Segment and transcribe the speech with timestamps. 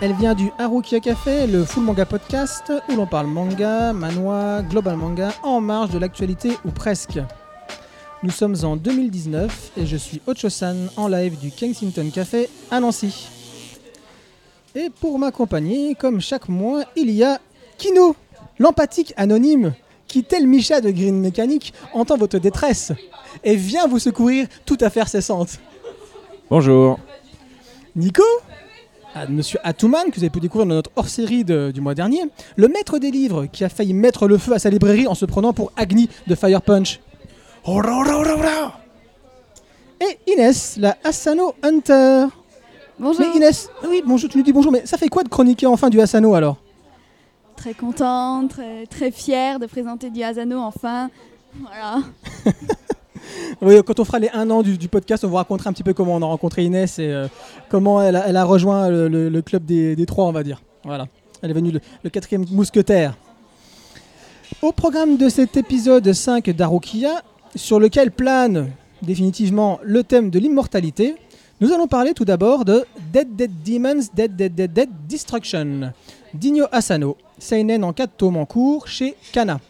[0.00, 4.96] Elle vient du Harukia Café, le Full Manga Podcast, où l'on parle manga, manhwa, global
[4.96, 7.18] manga, en marge de l'actualité ou presque.
[8.22, 13.28] Nous sommes en 2019 et je suis Ocho-san en live du Kensington Café à Nancy.
[14.76, 17.40] Et pour m'accompagner, comme chaque mois, il y a
[17.76, 18.14] Kino,
[18.60, 19.74] l'empathique anonyme,
[20.06, 22.92] qui, tel Micha de Green Mechanic, entend votre détresse
[23.42, 25.58] et vient vous secourir toute affaire cessante.
[26.48, 27.00] Bonjour.
[27.96, 28.22] Nico?
[29.26, 32.22] Monsieur Atouman, que vous avez pu découvrir dans notre hors-série du mois dernier,
[32.56, 35.24] le maître des livres qui a failli mettre le feu à sa librairie en se
[35.24, 37.00] prenant pour Agni de Fire Punch.
[40.00, 42.26] Et Inès, la Asano Hunter.
[42.98, 43.20] Bonjour.
[43.20, 45.90] Mais Inès, oui, bonjour, tu nous dis bonjour, mais ça fait quoi de chroniquer enfin
[45.90, 46.56] du Asano alors?
[47.56, 51.10] Très contente, très, très fière de présenter du Asano enfin.
[51.60, 52.02] Voilà.
[53.60, 56.16] Quand on fera les 1 an du, podcast, on vous racontera un petit peu comment
[56.16, 57.28] on a rencontré Inès et euh,
[57.68, 60.62] comment elle a, rejoint le, club des, des trois, on va dire.
[60.84, 61.06] Voilà.
[61.42, 63.16] Elle est venue le, le quatrième mousquetaire.
[64.62, 67.22] Au programme de cet épisode 5 d'Arukia,
[67.54, 68.70] sur lequel plane
[69.02, 71.14] définitivement le thème de l'immortalité,
[71.60, 75.92] nous allons parler tout d'abord de Dead Dead Demons Dead Dead Dead Dead Destruction
[76.34, 79.60] d'Igno Asano, Seinen en 4 tomes en cours chez Kana.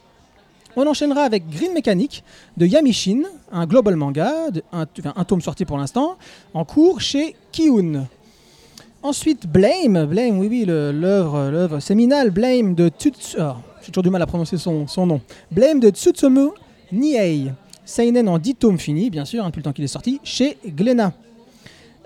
[0.81, 2.23] On enchaînera avec Green Mechanic
[2.57, 4.33] de Yamishin, un global manga,
[4.71, 6.17] un, tome sorti pour l'instant,
[6.55, 8.07] en cours chez Kiun.
[9.03, 13.35] Ensuite, Blame, Blame, oui, oui, l'œuvre, séminale, Blame de Tuts...
[13.41, 15.21] ah, J'ai toujours du mal à prononcer son, son nom.
[15.51, 16.51] Blame de Tsutsumu
[16.93, 17.51] Niei.
[17.85, 20.59] Seinen en 10 tomes finis, bien sûr, hein, depuis le temps qu'il est sorti, chez
[20.65, 21.13] Glénat.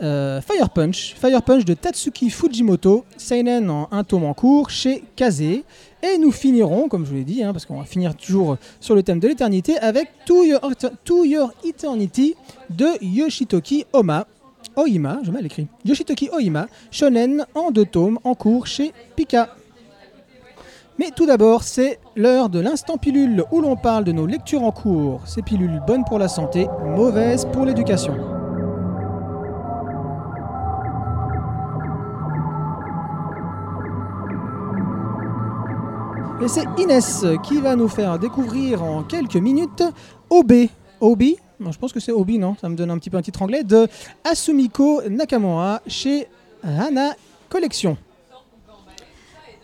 [0.02, 5.04] Euh, Fire Punch, Fire Punch de Tatsuki Fujimoto, Seinen en un tome en cours chez
[5.14, 5.40] Kaze.
[5.40, 8.96] Et nous finirons, comme je vous l'ai dit, hein, parce qu'on va finir toujours sur
[8.96, 10.60] le thème de l'éternité, avec To Your,
[11.04, 12.34] To Your Eternity
[12.68, 14.26] de Yoshitoki Oma.
[14.74, 15.68] Oima, je mal écrit.
[15.84, 19.54] Yoshitoki Oima, shonen en deux tomes en cours chez Pika.
[20.98, 24.72] Mais tout d'abord, c'est l'heure de l'instant pilule où l'on parle de nos lectures en
[24.72, 25.20] cours.
[25.26, 28.41] Ces pilules bonnes pour la santé, mauvaises pour l'éducation.
[36.42, 39.82] Et c'est Inès qui va nous faire découvrir en quelques minutes
[40.30, 40.52] OB.
[41.00, 41.22] OB
[41.60, 42.56] Je pense que c'est Obi, non?
[42.60, 43.62] Ça me donne un petit peu un titre anglais.
[43.62, 43.86] De
[44.24, 46.26] Asumiko Nakamura chez
[46.64, 47.14] Hana
[47.48, 47.96] Collection.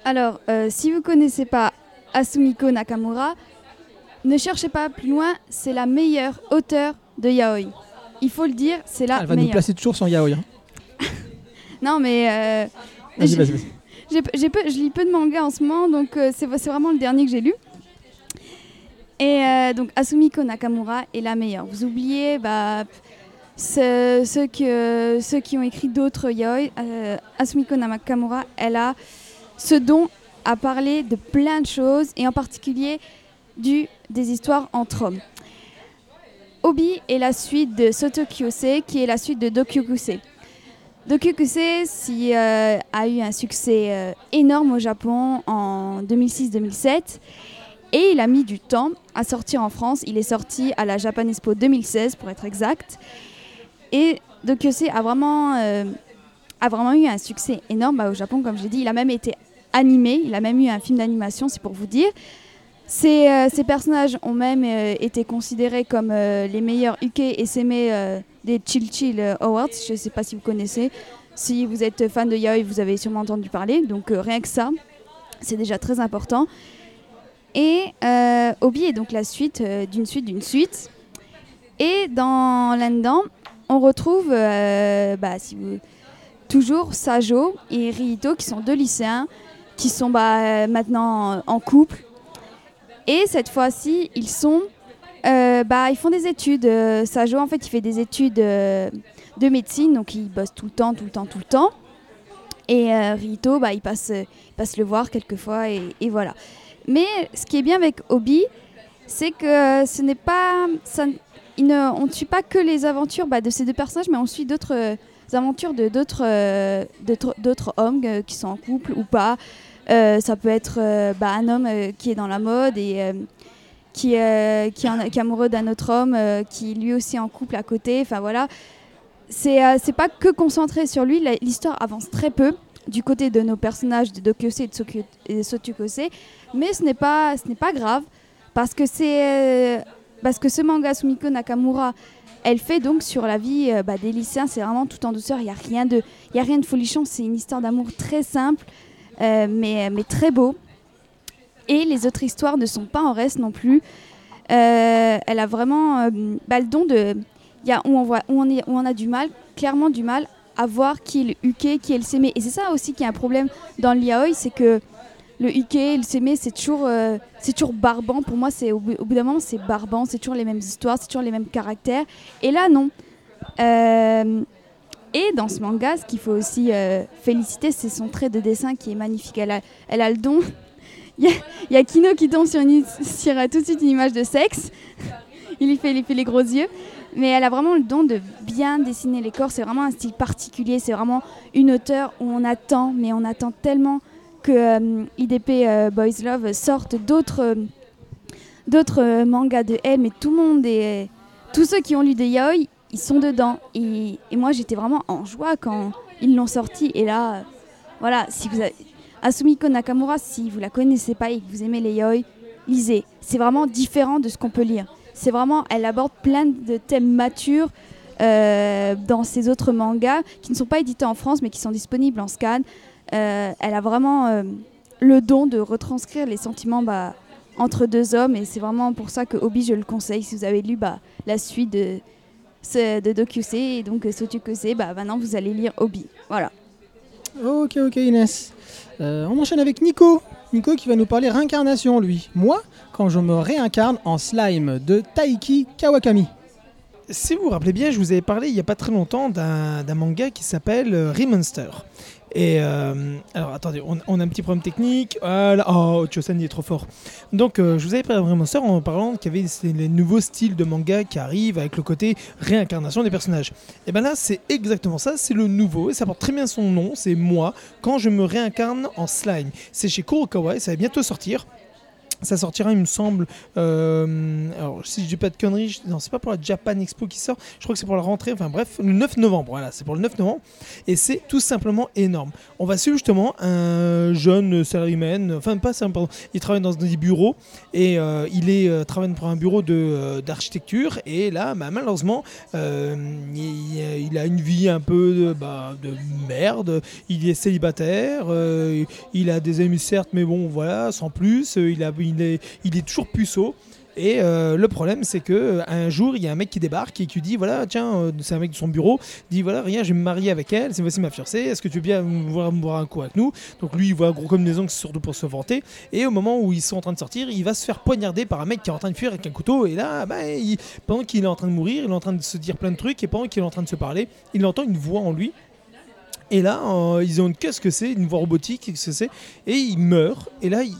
[0.04, 1.72] Alors, euh, si vous connaissez pas
[2.14, 3.34] Asumiko Nakamura,
[4.24, 7.70] ne cherchez pas plus loin, c'est la meilleure auteure de yaoi.
[8.20, 10.30] Il faut le dire, c'est la Elle va nous placer toujours son yaoi.
[10.30, 10.44] hein.
[11.82, 12.66] Non, mais euh,
[13.18, 13.64] Vas-y, j'ai- vas-y,
[14.10, 17.30] je lis peu de mangas en ce moment, donc euh, c'est vraiment le dernier que
[17.30, 17.54] j'ai lu.
[19.20, 21.66] Et euh, donc Asumiko Nakamura est la meilleure.
[21.66, 22.84] Vous oubliez bah,
[23.56, 24.46] ce- ceux,
[25.40, 26.70] qui ont écrit d'autres yaoi.
[26.78, 28.94] euh, Asumiko Nakamura, elle a
[29.56, 30.08] ce don
[30.44, 33.00] à parler de plein de choses, et en particulier
[33.56, 35.18] des histoires entre hommes.
[36.62, 40.20] Obi est la suite de Sotokyose, qui est la suite de Dokyokusei.
[41.08, 47.18] Dokyokusei si, euh, a eu un succès euh, énorme au Japon en 2006-2007
[47.94, 50.02] et il a mis du temps à sortir en France.
[50.06, 52.98] Il est sorti à la Japan Expo 2016 pour être exact.
[53.90, 55.84] Et Dokyokusei a euh,
[56.60, 58.80] a vraiment eu un succès énorme bah, au Japon, comme j'ai dit.
[58.80, 59.32] Il a même été
[59.72, 62.10] animé, il a même eu un film d'animation, c'est pour vous dire.
[62.86, 63.28] Ces,
[63.66, 69.34] personnages ont même été considérés comme les meilleurs Uke et euh, des Chill Chill euh,
[69.40, 69.68] Awards.
[69.86, 70.90] Je ne sais pas si vous connaissez.
[71.34, 73.86] Si vous êtes fan de yaoi, vous avez sûrement entendu parler.
[73.86, 74.70] Donc euh, rien que ça,
[75.40, 76.46] c'est déjà très important.
[77.54, 80.90] Et euh, Obi est donc la suite d'une suite d'une suite.
[81.78, 83.22] Et dans là-dedans,
[83.68, 85.78] on retrouve bah, si vous-
[86.48, 89.28] toujours Sajo et Rihito qui sont deux lycéens
[89.76, 92.04] qui sont bah, maintenant en couple.
[93.06, 94.62] Et cette fois-ci, ils sont,
[95.26, 96.64] euh, bah, ils font des études.
[96.66, 98.90] Euh, Sajo, en fait, il fait des études euh,
[99.38, 101.70] de médecine, donc il bosse tout le temps, tout le temps, tout le temps.
[102.68, 104.12] Et euh, Rito, bah, il, passe,
[104.76, 106.34] le voir quelquefois, et, et voilà.
[106.86, 108.44] Mais ce qui est bien avec Obi,
[109.06, 113.40] c'est que ce n'est pas, ça, ne- on ne suit pas que les aventures bah,
[113.40, 114.96] de ces deux personnages, mais on suit d'autres
[115.32, 116.24] aventures de d'autres
[117.38, 119.36] d'autres- hommes qui sont en couple ou pas.
[119.88, 120.78] Ça peut être
[121.18, 121.68] bah, un homme
[121.98, 123.12] qui est dans la mode et
[123.98, 127.56] qui, euh, qui, est amoureux d'un autre homme euh, qui lui aussi est en couple
[127.56, 128.00] à côté.
[128.00, 128.46] Enfin voilà,
[129.28, 131.20] c'est euh, pas que concentré sur lui.
[131.42, 132.54] L'histoire avance très peu
[132.86, 136.00] du côté de nos personnages de Dokyose et de Sotukose,
[136.54, 138.04] mais ce n'est pas pas grave
[138.54, 139.80] parce que c'est euh,
[140.22, 141.92] parce que ce manga Sumiko Nakamura
[142.44, 144.46] elle fait donc sur la vie bah, des lycéens.
[144.46, 145.38] C'est vraiment tout en douceur.
[145.40, 146.02] Il n'y a rien de,
[146.34, 147.04] y a rien de folichon.
[147.04, 148.64] C'est une histoire d'amour très simple,
[149.20, 150.54] mais, mais très beau.
[151.68, 153.82] Et les autres histoires ne sont pas en reste non plus.
[154.50, 156.10] Euh, elle a vraiment euh,
[156.48, 157.14] bah, le don de,
[157.66, 160.26] y a où on voit, où on, a du mal, clairement du mal
[160.56, 162.32] à voir qui est le uke, qui est le sémé.
[162.34, 163.48] Et c'est ça aussi qui est un problème
[163.78, 164.80] dans le c'est que
[165.40, 168.22] le et le sémé, c'est toujours, euh, toujours barbant.
[168.22, 170.04] Pour moi, c'est au, bout d'un moment, c'est barbant.
[170.04, 172.04] C'est toujours les mêmes histoires, c'est toujours les mêmes caractères.
[172.42, 172.90] Et là, non.
[173.60, 174.42] Euh,
[175.14, 176.70] et dans ce manga, ce qu'il faut aussi
[177.22, 179.38] féliciter, c'est son trait de dessin qui est magnifique.
[179.38, 180.40] Elle a, elle a le don.
[181.70, 184.22] Il y, a, Kino qui tombe sur, une, euh, tout de suite une image de
[184.22, 184.70] sexe.
[185.60, 186.68] il, y fait, les gros yeux.
[187.16, 189.50] Mais elle a vraiment le don de bien dessiner les corps.
[189.50, 190.78] C'est vraiment un style particulier.
[190.78, 191.22] C'est vraiment
[191.54, 193.98] une auteure où on attend, mais on attend tellement
[194.42, 197.56] que euh, IDP euh, Boys Love sorte d'autres
[199.24, 200.00] mangas de elle.
[200.00, 201.08] Mais tout le monde est.
[201.52, 203.58] Tous ceux qui ont lu des yaoi, ils sont dedans.
[203.74, 205.90] Et, et moi, j'étais vraiment en joie quand
[206.20, 206.92] ils l'ont sorti.
[206.94, 207.42] Et là,
[207.98, 208.74] voilà, si vous avez.
[209.22, 212.22] Asumiko Nakamura, si vous la connaissez pas et que vous aimez les yaoi,
[212.66, 213.04] lisez.
[213.20, 214.86] C'est vraiment différent de ce qu'on peut lire.
[215.14, 217.70] C'est vraiment, elle aborde plein de thèmes matures
[218.20, 221.70] euh, dans ses autres mangas qui ne sont pas édités en France mais qui sont
[221.70, 222.60] disponibles en scan.
[223.14, 224.42] Euh, elle a vraiment euh,
[225.00, 227.14] le don de retranscrire les sentiments bah,
[227.58, 230.44] entre deux hommes et c'est vraiment pour ça que Obi je le conseille si vous
[230.44, 232.00] avez lu bah, la suite de,
[232.74, 236.06] de Dokusei et donc Sotukosei, bah, maintenant vous allez lire Obi.
[236.28, 236.50] Voilà.
[237.44, 238.52] Ok, ok Inès.
[239.00, 240.22] Euh, on enchaîne avec Nico.
[240.52, 242.30] Nico qui va nous parler réincarnation, lui.
[242.34, 242.62] Moi,
[242.92, 246.26] quand je me réincarne en slime de Taiki Kawakami.
[247.10, 249.30] Si vous vous rappelez bien, je vous avais parlé il n'y a pas très longtemps
[249.30, 251.84] d'un manga qui s'appelle euh, Remonster.
[252.34, 255.18] Et euh, alors attendez, on, a un petit problème technique.
[255.20, 255.64] Voilà.
[255.68, 256.86] Oh, Chosen est trop fort.
[257.32, 260.20] Donc euh, je vous avais parlé de Remonster en parlant qu'il y avait les nouveaux
[260.20, 263.52] styles de manga qui arrivent avec le côté réincarnation des personnages.
[263.86, 266.70] Et ben là c'est exactement ça, c'est le nouveau et ça porte très bien son
[266.70, 269.50] nom, c'est moi quand je me réincarne en slime.
[269.72, 271.46] C'est chez Kurokawa et ça va bientôt sortir.
[272.20, 273.26] Ça sortira, il me semble.
[273.56, 277.06] euh, alors, si je dis pas de conneries, non, c'est pas pour la Japan Expo
[277.06, 277.36] qui sort.
[277.58, 278.32] Je crois que c'est pour la rentrée.
[278.32, 279.50] Enfin bref, le 9 novembre.
[279.50, 280.40] Voilà, c'est pour le 9 novembre.
[280.88, 282.30] Et c'est tout simplement énorme.
[282.58, 285.32] On va suivre justement un jeune salaryman.
[285.34, 286.08] Enfin, pas pardon.
[286.34, 287.36] Il travaille dans des bureaux
[287.72, 290.98] et euh, il euh, travaille pour un bureau de, d'architecture.
[291.06, 295.90] Et là, bah, malheureusement, il, a une vie un peu de, bah, de
[296.28, 296.82] merde.
[297.08, 298.26] Il est célibataire.
[299.14, 301.56] il a des amis certes, mais bon, voilà, sans plus.
[301.56, 303.54] Il, a, il, est, il est toujours puceau.
[303.98, 306.60] Et euh, le problème, c'est que euh, un jour, il y a un mec qui
[306.60, 309.60] débarque et qui dit voilà, tiens, euh, c'est un mec de son bureau, dit voilà,
[309.60, 311.82] rien, je vais me marier avec elle, c'est voici ma fiancée, est-ce que tu veux
[311.82, 313.32] bien voir, voir un coup avec nous?
[313.60, 315.64] Donc lui, il voit gros comme des ongles, c'est surtout pour se vanter.
[315.92, 318.24] Et au moment où ils sont en train de sortir, il va se faire poignarder
[318.24, 319.66] par un mec qui est en train de fuir avec un couteau.
[319.66, 320.18] Et là, bah,
[320.86, 322.70] pendant qu'il est en train de mourir, il est en train de se dire plein
[322.70, 325.00] de trucs, et pendant qu'il est en train de se parler, il entend une voix
[325.00, 325.32] en lui.
[326.30, 326.60] Et là,
[327.02, 329.10] ils ont une qu'est-ce que c'est, une voix robotique, qu'est-ce que c'est,
[329.46, 330.28] et il meurt.
[330.40, 330.74] Et là, il,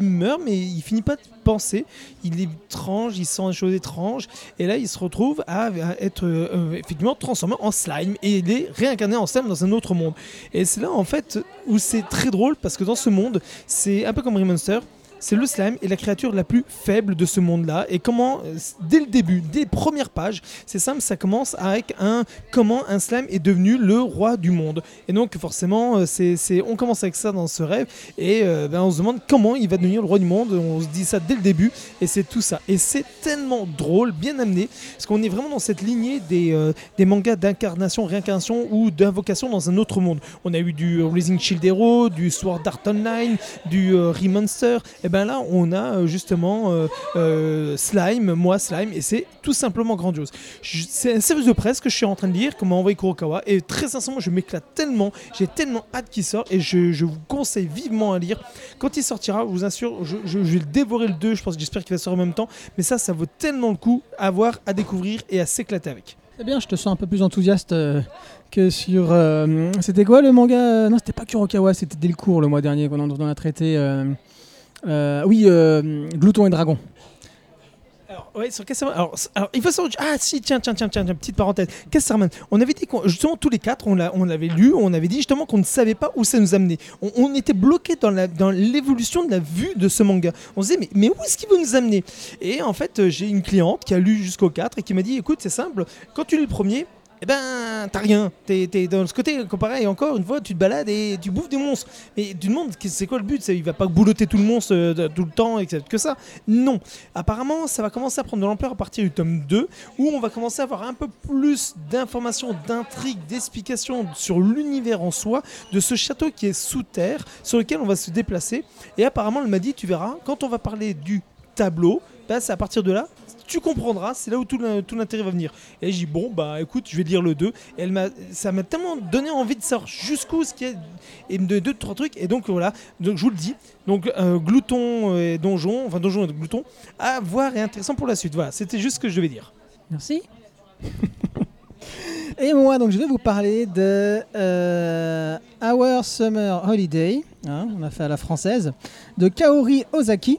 [0.00, 1.84] il meurt, mais il finit pas de penser.
[2.24, 4.28] Il est étrange, il sent des choses étranges.
[4.58, 8.16] Et là, il se retrouve à, être euh, euh, effectivement transformé en slime.
[8.22, 10.14] Et il est réincarné en slime dans un autre monde.
[10.52, 14.04] Et c'est là, en fait, où c'est très drôle, parce que dans ce monde, c'est
[14.04, 14.80] un peu comme Remonster.
[15.20, 17.86] C'est le slime et la créature la plus faible de ce monde-là.
[17.88, 18.56] Et comment, euh,
[18.88, 22.98] dès le début, dès les premières pages, c'est simple, ça commence avec un comment un
[22.98, 24.82] slime est devenu le roi du monde.
[25.08, 27.86] Et donc forcément, euh, c'est, on commence avec ça dans ce rêve
[28.18, 30.52] et euh, ben, on se demande comment il va devenir le roi du monde.
[30.52, 32.60] On se dit ça dès le début et c'est tout ça.
[32.66, 37.04] Et c'est tellement drôle, bien amené, parce qu'on est vraiment dans cette lignée des, des
[37.04, 40.20] mangas d'incarnation, réincarnation ou d'invocation dans un autre monde.
[40.44, 43.36] On a eu du Rising Shield Hero, du Sword Art Online,
[43.66, 44.78] du euh, Remonster.
[45.10, 46.86] Ben là, on a euh, justement euh,
[47.16, 50.30] euh, Slime, moi Slime, et c'est tout simplement grandiose.
[50.62, 52.96] C'est un service de presse que je suis en train de lire, qu'on m'a envoyé
[52.96, 57.18] Kurokawa, et très sincèrement, je m'éclate tellement, j'ai tellement hâte qu'il sorte, et je, vous
[57.28, 58.40] conseille vivement à lire.
[58.78, 61.42] Quand il sortira, je vous assure, je, je- je vais le dévorer le 2, je
[61.42, 62.48] pense, j'espère qu'il va sortir en même temps,
[62.78, 66.16] mais ça, ça vaut tellement le coup à voir, à découvrir et à s'éclater avec.
[66.38, 67.74] Eh bien, je te sens un peu plus enthousiaste
[68.50, 69.14] que sur.
[69.82, 70.88] c'était quoi le manga?
[70.88, 73.76] Non, c'était pas Kurokawa, c'était Delcourt le mois dernier qu'on en- a traité.
[74.84, 76.78] Oui, euh, Glouton et Dragon.
[78.10, 78.96] Alors, ouais, sur Castlevania.
[78.96, 79.92] Alors, alors, il faut savoir.
[79.98, 81.68] Ah, si, tiens, tiens, tiens, tiens, petite parenthèse.
[81.92, 82.28] Castlevania.
[82.50, 85.18] On avait dit justement, tous les quatre, on, l'a, on l'avait lu, on avait dit
[85.18, 86.78] justement qu'on ne savait pas où ça nous amenait.
[87.00, 90.32] On, était bloqué dans, dans l'évolution de la vue de ce manga.
[90.56, 92.02] On se disait, mais, mais où est-ce qu'il veut nous amener?
[92.40, 95.02] Et en fait, euh, j'ai une cliente qui a lu jusqu'au 4 et qui m'a
[95.02, 96.86] dit écoute, c'est simple, quand tu lis le premier,
[97.22, 98.32] eh ben, t'as rien.
[98.46, 101.50] T'es es dans ce côté, comparé, encore une fois, tu te balades et tu bouffes
[101.50, 101.86] des monstres.
[102.16, 103.46] Mais tu te demandes, c'est quoi le but?
[103.48, 106.16] Il va pas boulotter tout le monstre euh, tout le temps, et que ça?
[106.48, 106.80] Non.
[107.14, 110.20] Apparemment, ça va commencer à prendre de l'ampleur à partir du tome 2, où on
[110.20, 115.80] va commencer à avoir un peu plus d'informations, d'intrigues, d'explications sur l'univers en soi, de
[115.80, 118.64] ce château qui est sous terre, sur lequel on va se déplacer.
[118.96, 121.20] Et apparemment, elle m'a dit, tu verras, quand on va parler du
[121.54, 123.08] tableau, bah, c'est à partir de là,
[123.50, 125.52] tu comprendras, c'est là où tout l'intérêt va venir.
[125.82, 127.48] Et j'ai dit, bon, bah écoute, je vais lire le 2.
[127.48, 130.74] Et elle m'a, ça m'a tellement donné envie de savoir jusqu'où ce qu'il y a,
[131.28, 132.16] et de deux, trois trucs.
[132.16, 133.54] Et donc voilà, donc je vous le dis.
[133.86, 136.62] Donc euh, Glouton et Donjon, enfin Donjon et Glouton,
[136.98, 138.34] à voir et intéressant pour la suite.
[138.34, 139.52] Voilà, c'était juste ce que je devais dire.
[139.90, 140.22] Merci.
[142.38, 147.90] et moi, donc je vais vous parler de euh, Our Summer Holiday, hein, on a
[147.90, 148.72] fait à la française,
[149.18, 150.38] de Kaori Ozaki.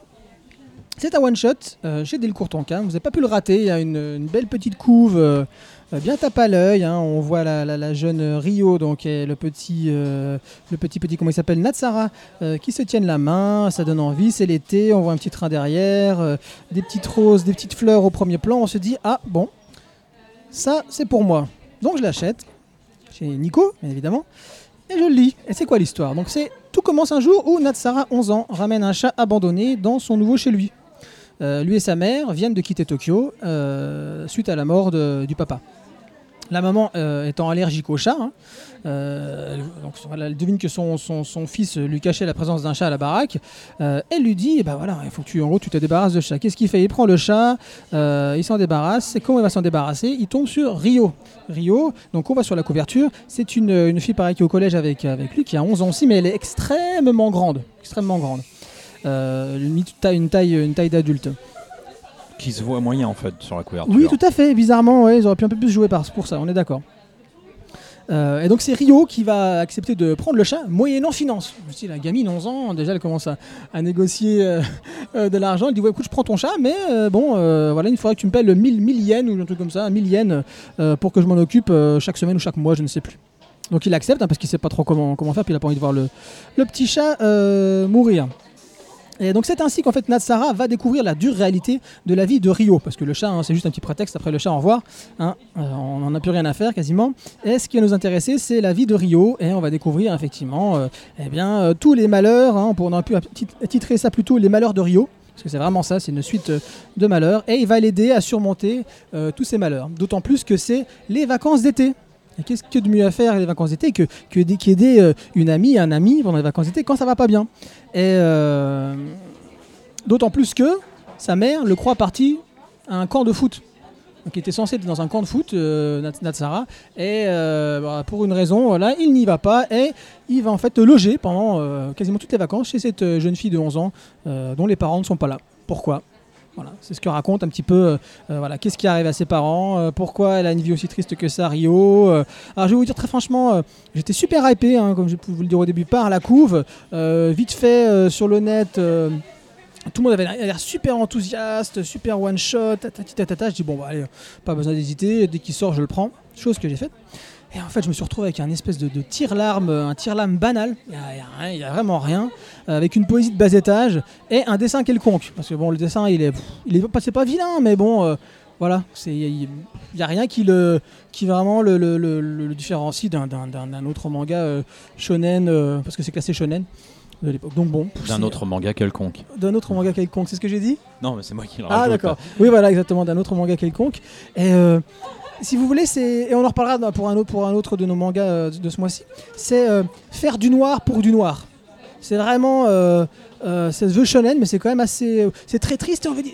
[1.01, 2.48] C'est un one-shot euh, chez Delcourt.
[2.53, 3.55] Vous n'avez pas pu le rater.
[3.55, 5.46] Il y a une, belle petite couve euh,
[5.93, 6.84] bien tape à l'œil.
[6.84, 6.96] Hein.
[7.00, 10.38] On voit la, jeune Rio, donc et le petit, euh,
[10.70, 12.12] le petit petit comment il s'appelle, Natsara,
[12.62, 13.72] qui se tiennent la main.
[13.72, 14.31] Ça donne envie.
[14.31, 14.93] C'est l'été.
[14.93, 16.38] On voit un petit train derrière,
[16.72, 18.60] des petites roses, des petites fleurs au premier plan.
[18.60, 19.50] On se dit ah bon,
[20.51, 21.48] ça c'est pour moi.
[21.81, 22.46] Donc je l'achète
[23.12, 24.24] chez Nico, bien évidemment.
[24.88, 25.36] Et je le lis.
[25.48, 26.13] Et c'est quoi l'histoire?
[26.13, 29.98] Donc c'est tout commence un jour où Natsara, 11 ans, ramène un chat abandonné dans
[29.98, 30.72] son nouveau chez lui.
[31.41, 35.36] Euh, lui et sa mère viennent de quitter Tokyo euh, suite à la mort du
[35.36, 35.60] papa.
[36.51, 38.33] La maman euh, étant allergique au chat, hein,
[38.83, 40.98] elle devine que son,
[41.48, 43.38] fils lui cachait la présence d'un chat à la baraque.
[43.79, 46.19] elle lui dit, bah voilà, il faut que tu, en gros, tu te débarrasses de
[46.19, 46.39] chat.
[46.39, 46.83] Qu'est-ce qu'il fait?
[46.83, 47.55] Il prend le chat,
[47.93, 49.15] il s'en débarrasse.
[49.15, 50.10] Et comment il va s'en débarrasser?
[50.10, 51.13] Il tombe sur Rio.
[51.48, 53.10] Rio, donc on va sur la couverture.
[53.29, 55.89] C'est une, fille pareille qui est au collège avec, avec lui, qui a 11 ans
[55.89, 57.62] aussi, mais elle est extrêmement grande.
[57.79, 58.41] Extrêmement grande.
[59.05, 61.29] Euh, une taille, une taille d'adulte.
[62.38, 63.93] Qui se voit moyen en fait sur la couverture.
[63.96, 64.53] Oui, tout à fait.
[64.53, 66.81] Bizarrement, ouais, ils auraient pu un peu plus jouer par, pour ça, on est d'accord.
[68.10, 71.53] Euh, et donc c'est Rio qui va accepter de prendre le chat, moyennant finance.
[71.77, 74.43] Dis, la gamine, 11 ans, déjà elle commence à, négocier
[75.15, 75.67] euh, de l'argent.
[75.70, 76.74] Elle dit, ouais, écoute, je prends ton chat, mais
[77.10, 77.34] bon,
[77.74, 79.72] voilà, il faudrait que tu me payes le 1000, 1000 yens ou un truc comme
[79.72, 80.43] ça, 1000 yens
[81.00, 83.17] pour que je m'en occupe chaque semaine ou chaque mois, je ne sais plus.
[83.70, 85.60] Donc il accepte hein, parce qu'il sait pas trop comment, comment faire, puis il a
[85.60, 86.10] pas envie de voir le,
[86.58, 87.17] le petit chat
[87.88, 88.27] mourir.
[89.22, 92.40] Et donc c'est ainsi qu'en fait Natsara va découvrir la dure réalité de la vie
[92.40, 94.51] de Rio, parce que le chat hein, c'est juste un petit prétexte, après le chat
[94.51, 94.82] au revoir,
[95.20, 97.13] hein, euh, on n'en a plus rien à faire quasiment.
[97.44, 100.12] Et ce qui va nous intéresser c'est la vie de Rio, et on va découvrir
[100.16, 100.88] effectivement euh,
[101.24, 103.13] eh bien, euh, tous les malheurs, on a pu
[103.70, 106.51] titrer ça plutôt les malheurs de Rio, parce que c'est vraiment ça, c'est une suite
[106.98, 108.86] de malheurs, et il va l'aider à surmonter
[109.36, 109.90] tous ces malheurs.
[109.90, 111.94] D'autant plus que c'est les vacances d'été.
[112.45, 115.77] Qu'est-ce que de mieux à faire les vacances d'été que, que qu'aider euh, une amie,
[115.77, 117.47] un ami pendant les vacances d'été quand ça va pas bien
[117.93, 118.95] Et euh,
[120.07, 120.79] d'autant plus que
[121.17, 122.39] sa mère le croit parti
[122.88, 123.61] à un camp de foot.
[124.25, 128.23] Donc il était censé être dans un camp de foot, euh, Natsara, et bah, pour
[128.23, 129.93] une raison, voilà, il n'y va pas et
[130.29, 133.57] il va en fait loger pendant quasiment toutes les vacances chez cette jeune fille de
[133.57, 133.91] 11 ans
[134.25, 135.38] dont les parents ne sont pas là.
[135.65, 136.03] Pourquoi?
[136.55, 137.75] Voilà, c'est ce que raconte un petit peu.
[137.75, 137.98] Euh,
[138.29, 140.88] euh, voilà, qu'est-ce qui arrive à ses parents, euh, pourquoi elle a une vie aussi
[140.88, 142.10] triste que ça, Rio.
[142.10, 142.25] alors
[142.58, 143.62] je vais vous dire très franchement,
[143.96, 146.63] j'étais super hypé, hein, comme je pouvais vous le dire au début, par la couve.
[146.91, 148.74] vite fait sur le net.
[148.74, 153.89] tout le monde avait l'air super enthousiaste, super one shot, tata, Je dis bon, bah,
[154.43, 156.12] pas besoin d'hésiter, dès qu'il sort, je le prends.
[156.36, 156.91] Chose que j'ai faite.
[157.53, 160.38] Et en fait, je me suis retrouvé avec un espèce de, de tire-larme, un tire-larme
[160.38, 160.75] banal.
[160.89, 162.31] Il n'y a, vraiment rien.
[162.70, 165.34] Euh, avec une poésie de bas étage et un dessin quelconque.
[165.36, 166.34] Parce que bon, le dessin, il est,
[166.65, 168.15] il est pas, c'est pas vilain, mais bon, euh,
[168.60, 169.50] voilà, il
[169.96, 170.79] n'y a, rien qui le,
[171.12, 174.63] qui vraiment le, le, le, différencie d'un, autre manga euh,
[174.96, 176.63] shonen, parce que c'est classé shonen
[177.22, 177.53] de l'époque.
[177.55, 177.89] Donc bon.
[178.08, 179.25] D'un autre manga quelconque.
[179.38, 180.77] D'un autre manga quelconque, c'est ce que j'ai dit?
[181.01, 182.17] Non, mais c'est moi qui le Ah d'accord.
[182.39, 184.00] Oui, voilà, exactement, d'un autre manga quelconque.
[184.38, 184.53] Et
[185.41, 187.86] si vous voulez, c'est et on en reparlera pour un autre, pour un autre de
[187.86, 189.03] nos mangas euh, de ce mois-ci.
[189.36, 191.48] C'est euh, faire du noir pour du noir.
[192.00, 193.05] C'est vraiment, euh,
[193.71, 196.05] c'est The Shonen, mais c'est quand même assez, c'est très triste.
[196.05, 196.33] Et on veut dire,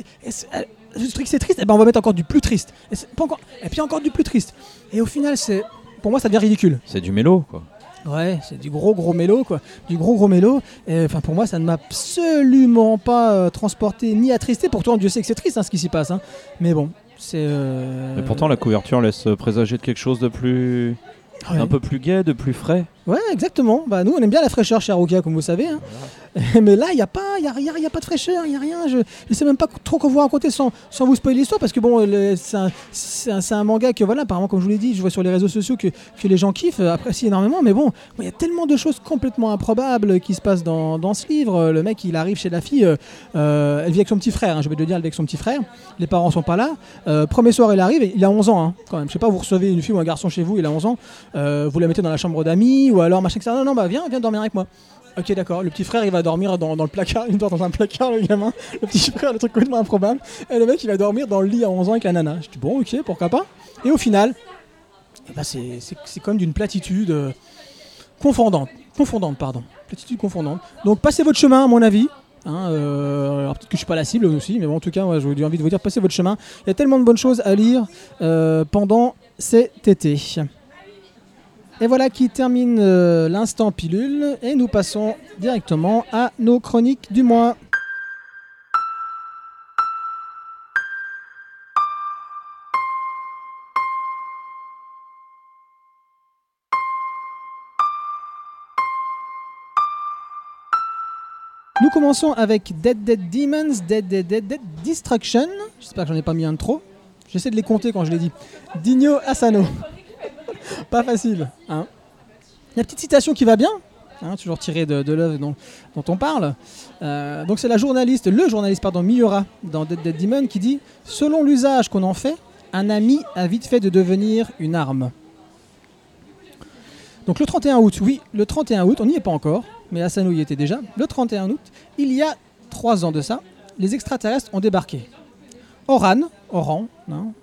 [0.96, 2.74] le truc c'est triste, et eh ben on va mettre encore du plus triste.
[2.92, 4.54] Et, encore, et puis encore du plus triste.
[4.94, 5.64] Et au final, c'est,
[6.02, 6.80] pour moi, ça devient ridicule.
[6.86, 7.64] C'est du mélo, quoi.
[8.06, 9.60] Ouais, c'est du gros gros mélo quoi,
[9.90, 10.62] du gros gros mélo.
[10.88, 14.70] Enfin pour moi ça ne m'a absolument pas transporté ni attristé.
[14.70, 16.12] Pourtant Dieu sait que c'est triste hein, ce qui s'y passe.
[16.12, 16.22] Hein.
[16.62, 16.90] Mais bon.
[17.07, 20.96] Euh, Mais pourtant, la couverture laisse présager de quelque chose de plus.
[21.50, 22.86] Un peu plus gai, de plus frais.
[23.06, 23.86] Ouais, exactement.
[23.88, 25.68] Bah, nous, on aime bien la fraîcheur chez Aruka, comme vous savez.
[25.68, 25.80] Hein.
[26.62, 28.52] Mais là, il n'y a, pas- y a, a- y a pas de fraîcheur, il
[28.52, 28.88] n'y a rien.
[28.88, 31.72] Je ne sais même pas trop quoi vous raconter sans, sans vous spoiler l'histoire, parce
[31.72, 32.06] que bon,
[32.92, 35.30] c'est un, manga que, voilà, apparemment, comme je vous l'ai dit, je vois sur les
[35.32, 38.32] réseaux sociaux que, que les gens kiffent, euh, apprécient énormément, mais bon, il y a
[38.32, 41.72] tellement de choses complètement improbables qui se passent dans, dans ce livre.
[41.72, 42.96] Le mec, il arrive chez la fille, euh,
[43.36, 45.08] euh, elle vit avec son petit frère, hein, je vais te le dire, elle vit
[45.08, 45.60] avec son petit frère,
[46.00, 46.72] les parents sont pas là.
[47.08, 49.08] Euh, premier soir, il arrive, il a 11 ans, hein, quand même.
[49.08, 50.86] Je sais pas, vous recevez une fille ou un garçon chez vous, il a 11
[50.86, 50.98] ans,
[51.36, 53.52] euh, vous la mettez dans la chambre d'amis, ou alors machin, etc.
[53.56, 54.66] Non, non, bah viens, viens dormir avec moi.
[55.18, 55.64] Ok, d'accord.
[55.64, 57.26] Le petit frère, il va dormir dans, le placard.
[57.30, 58.54] Il dort dans un placard, le gamin.
[58.82, 60.20] Le petit frère, le truc complètement improbable.
[60.50, 62.38] Et le mec, il va dormir dans le lit à 11 ans avec la nana.
[62.42, 63.46] Je dis, bon, ok, pourquoi pas.
[63.84, 64.34] Et au final,
[65.42, 67.32] c'est c'est- c'est comme d'une platitude euh,
[68.22, 68.70] confondante.
[68.96, 69.64] Confondante, pardon.
[69.88, 70.60] Platitude confondante.
[70.86, 72.08] Donc, passez votre chemin, à mon avis.
[72.46, 74.92] Hein, euh, alors peut-être que je suis pas la cible aussi, mais bon, en tout
[74.92, 76.38] cas, ouais, j'ai envie de vous dire, passez votre chemin.
[76.66, 77.86] Il y a tellement de bonnes choses à lire
[78.22, 80.16] euh, pendant cet été.
[81.80, 87.22] Et voilà qui termine euh, l'instant pilule et nous passons directement à nos chroniques du
[87.22, 87.56] mois.
[101.80, 105.48] Nous commençons avec Dead Dead Demons, Dead Dead Dead Dead Destruction.
[105.80, 106.82] J'espère que j'en ai pas mis un de trop.
[107.30, 108.32] J'essaie de les compter quand je l'ai dit.
[108.82, 109.64] Digno Asano.
[110.90, 111.50] Pas facile.
[111.70, 111.88] Hein.
[112.76, 113.70] La petite citation qui va bien,
[114.22, 115.56] hein, toujours tirée de, l'œuvre dont,
[116.08, 116.56] on parle.
[117.02, 120.80] Euh, donc c'est la journaliste, le journaliste pardon, Miura dans Dead Dead Demon qui dit
[121.04, 122.36] Selon l'usage qu'on en fait,
[122.74, 125.12] un ami a vite fait de devenir une arme.
[127.26, 130.32] Donc le 31 août, oui, le 31 août, on n'y est pas encore, mais Asano
[130.32, 130.80] y était déjà.
[130.96, 131.60] Le 31 août,
[131.98, 132.36] il y a
[132.70, 133.42] trois ans de ça,
[133.80, 135.10] les extraterrestres ont débarqué.
[135.88, 137.34] Oran, Oran, non,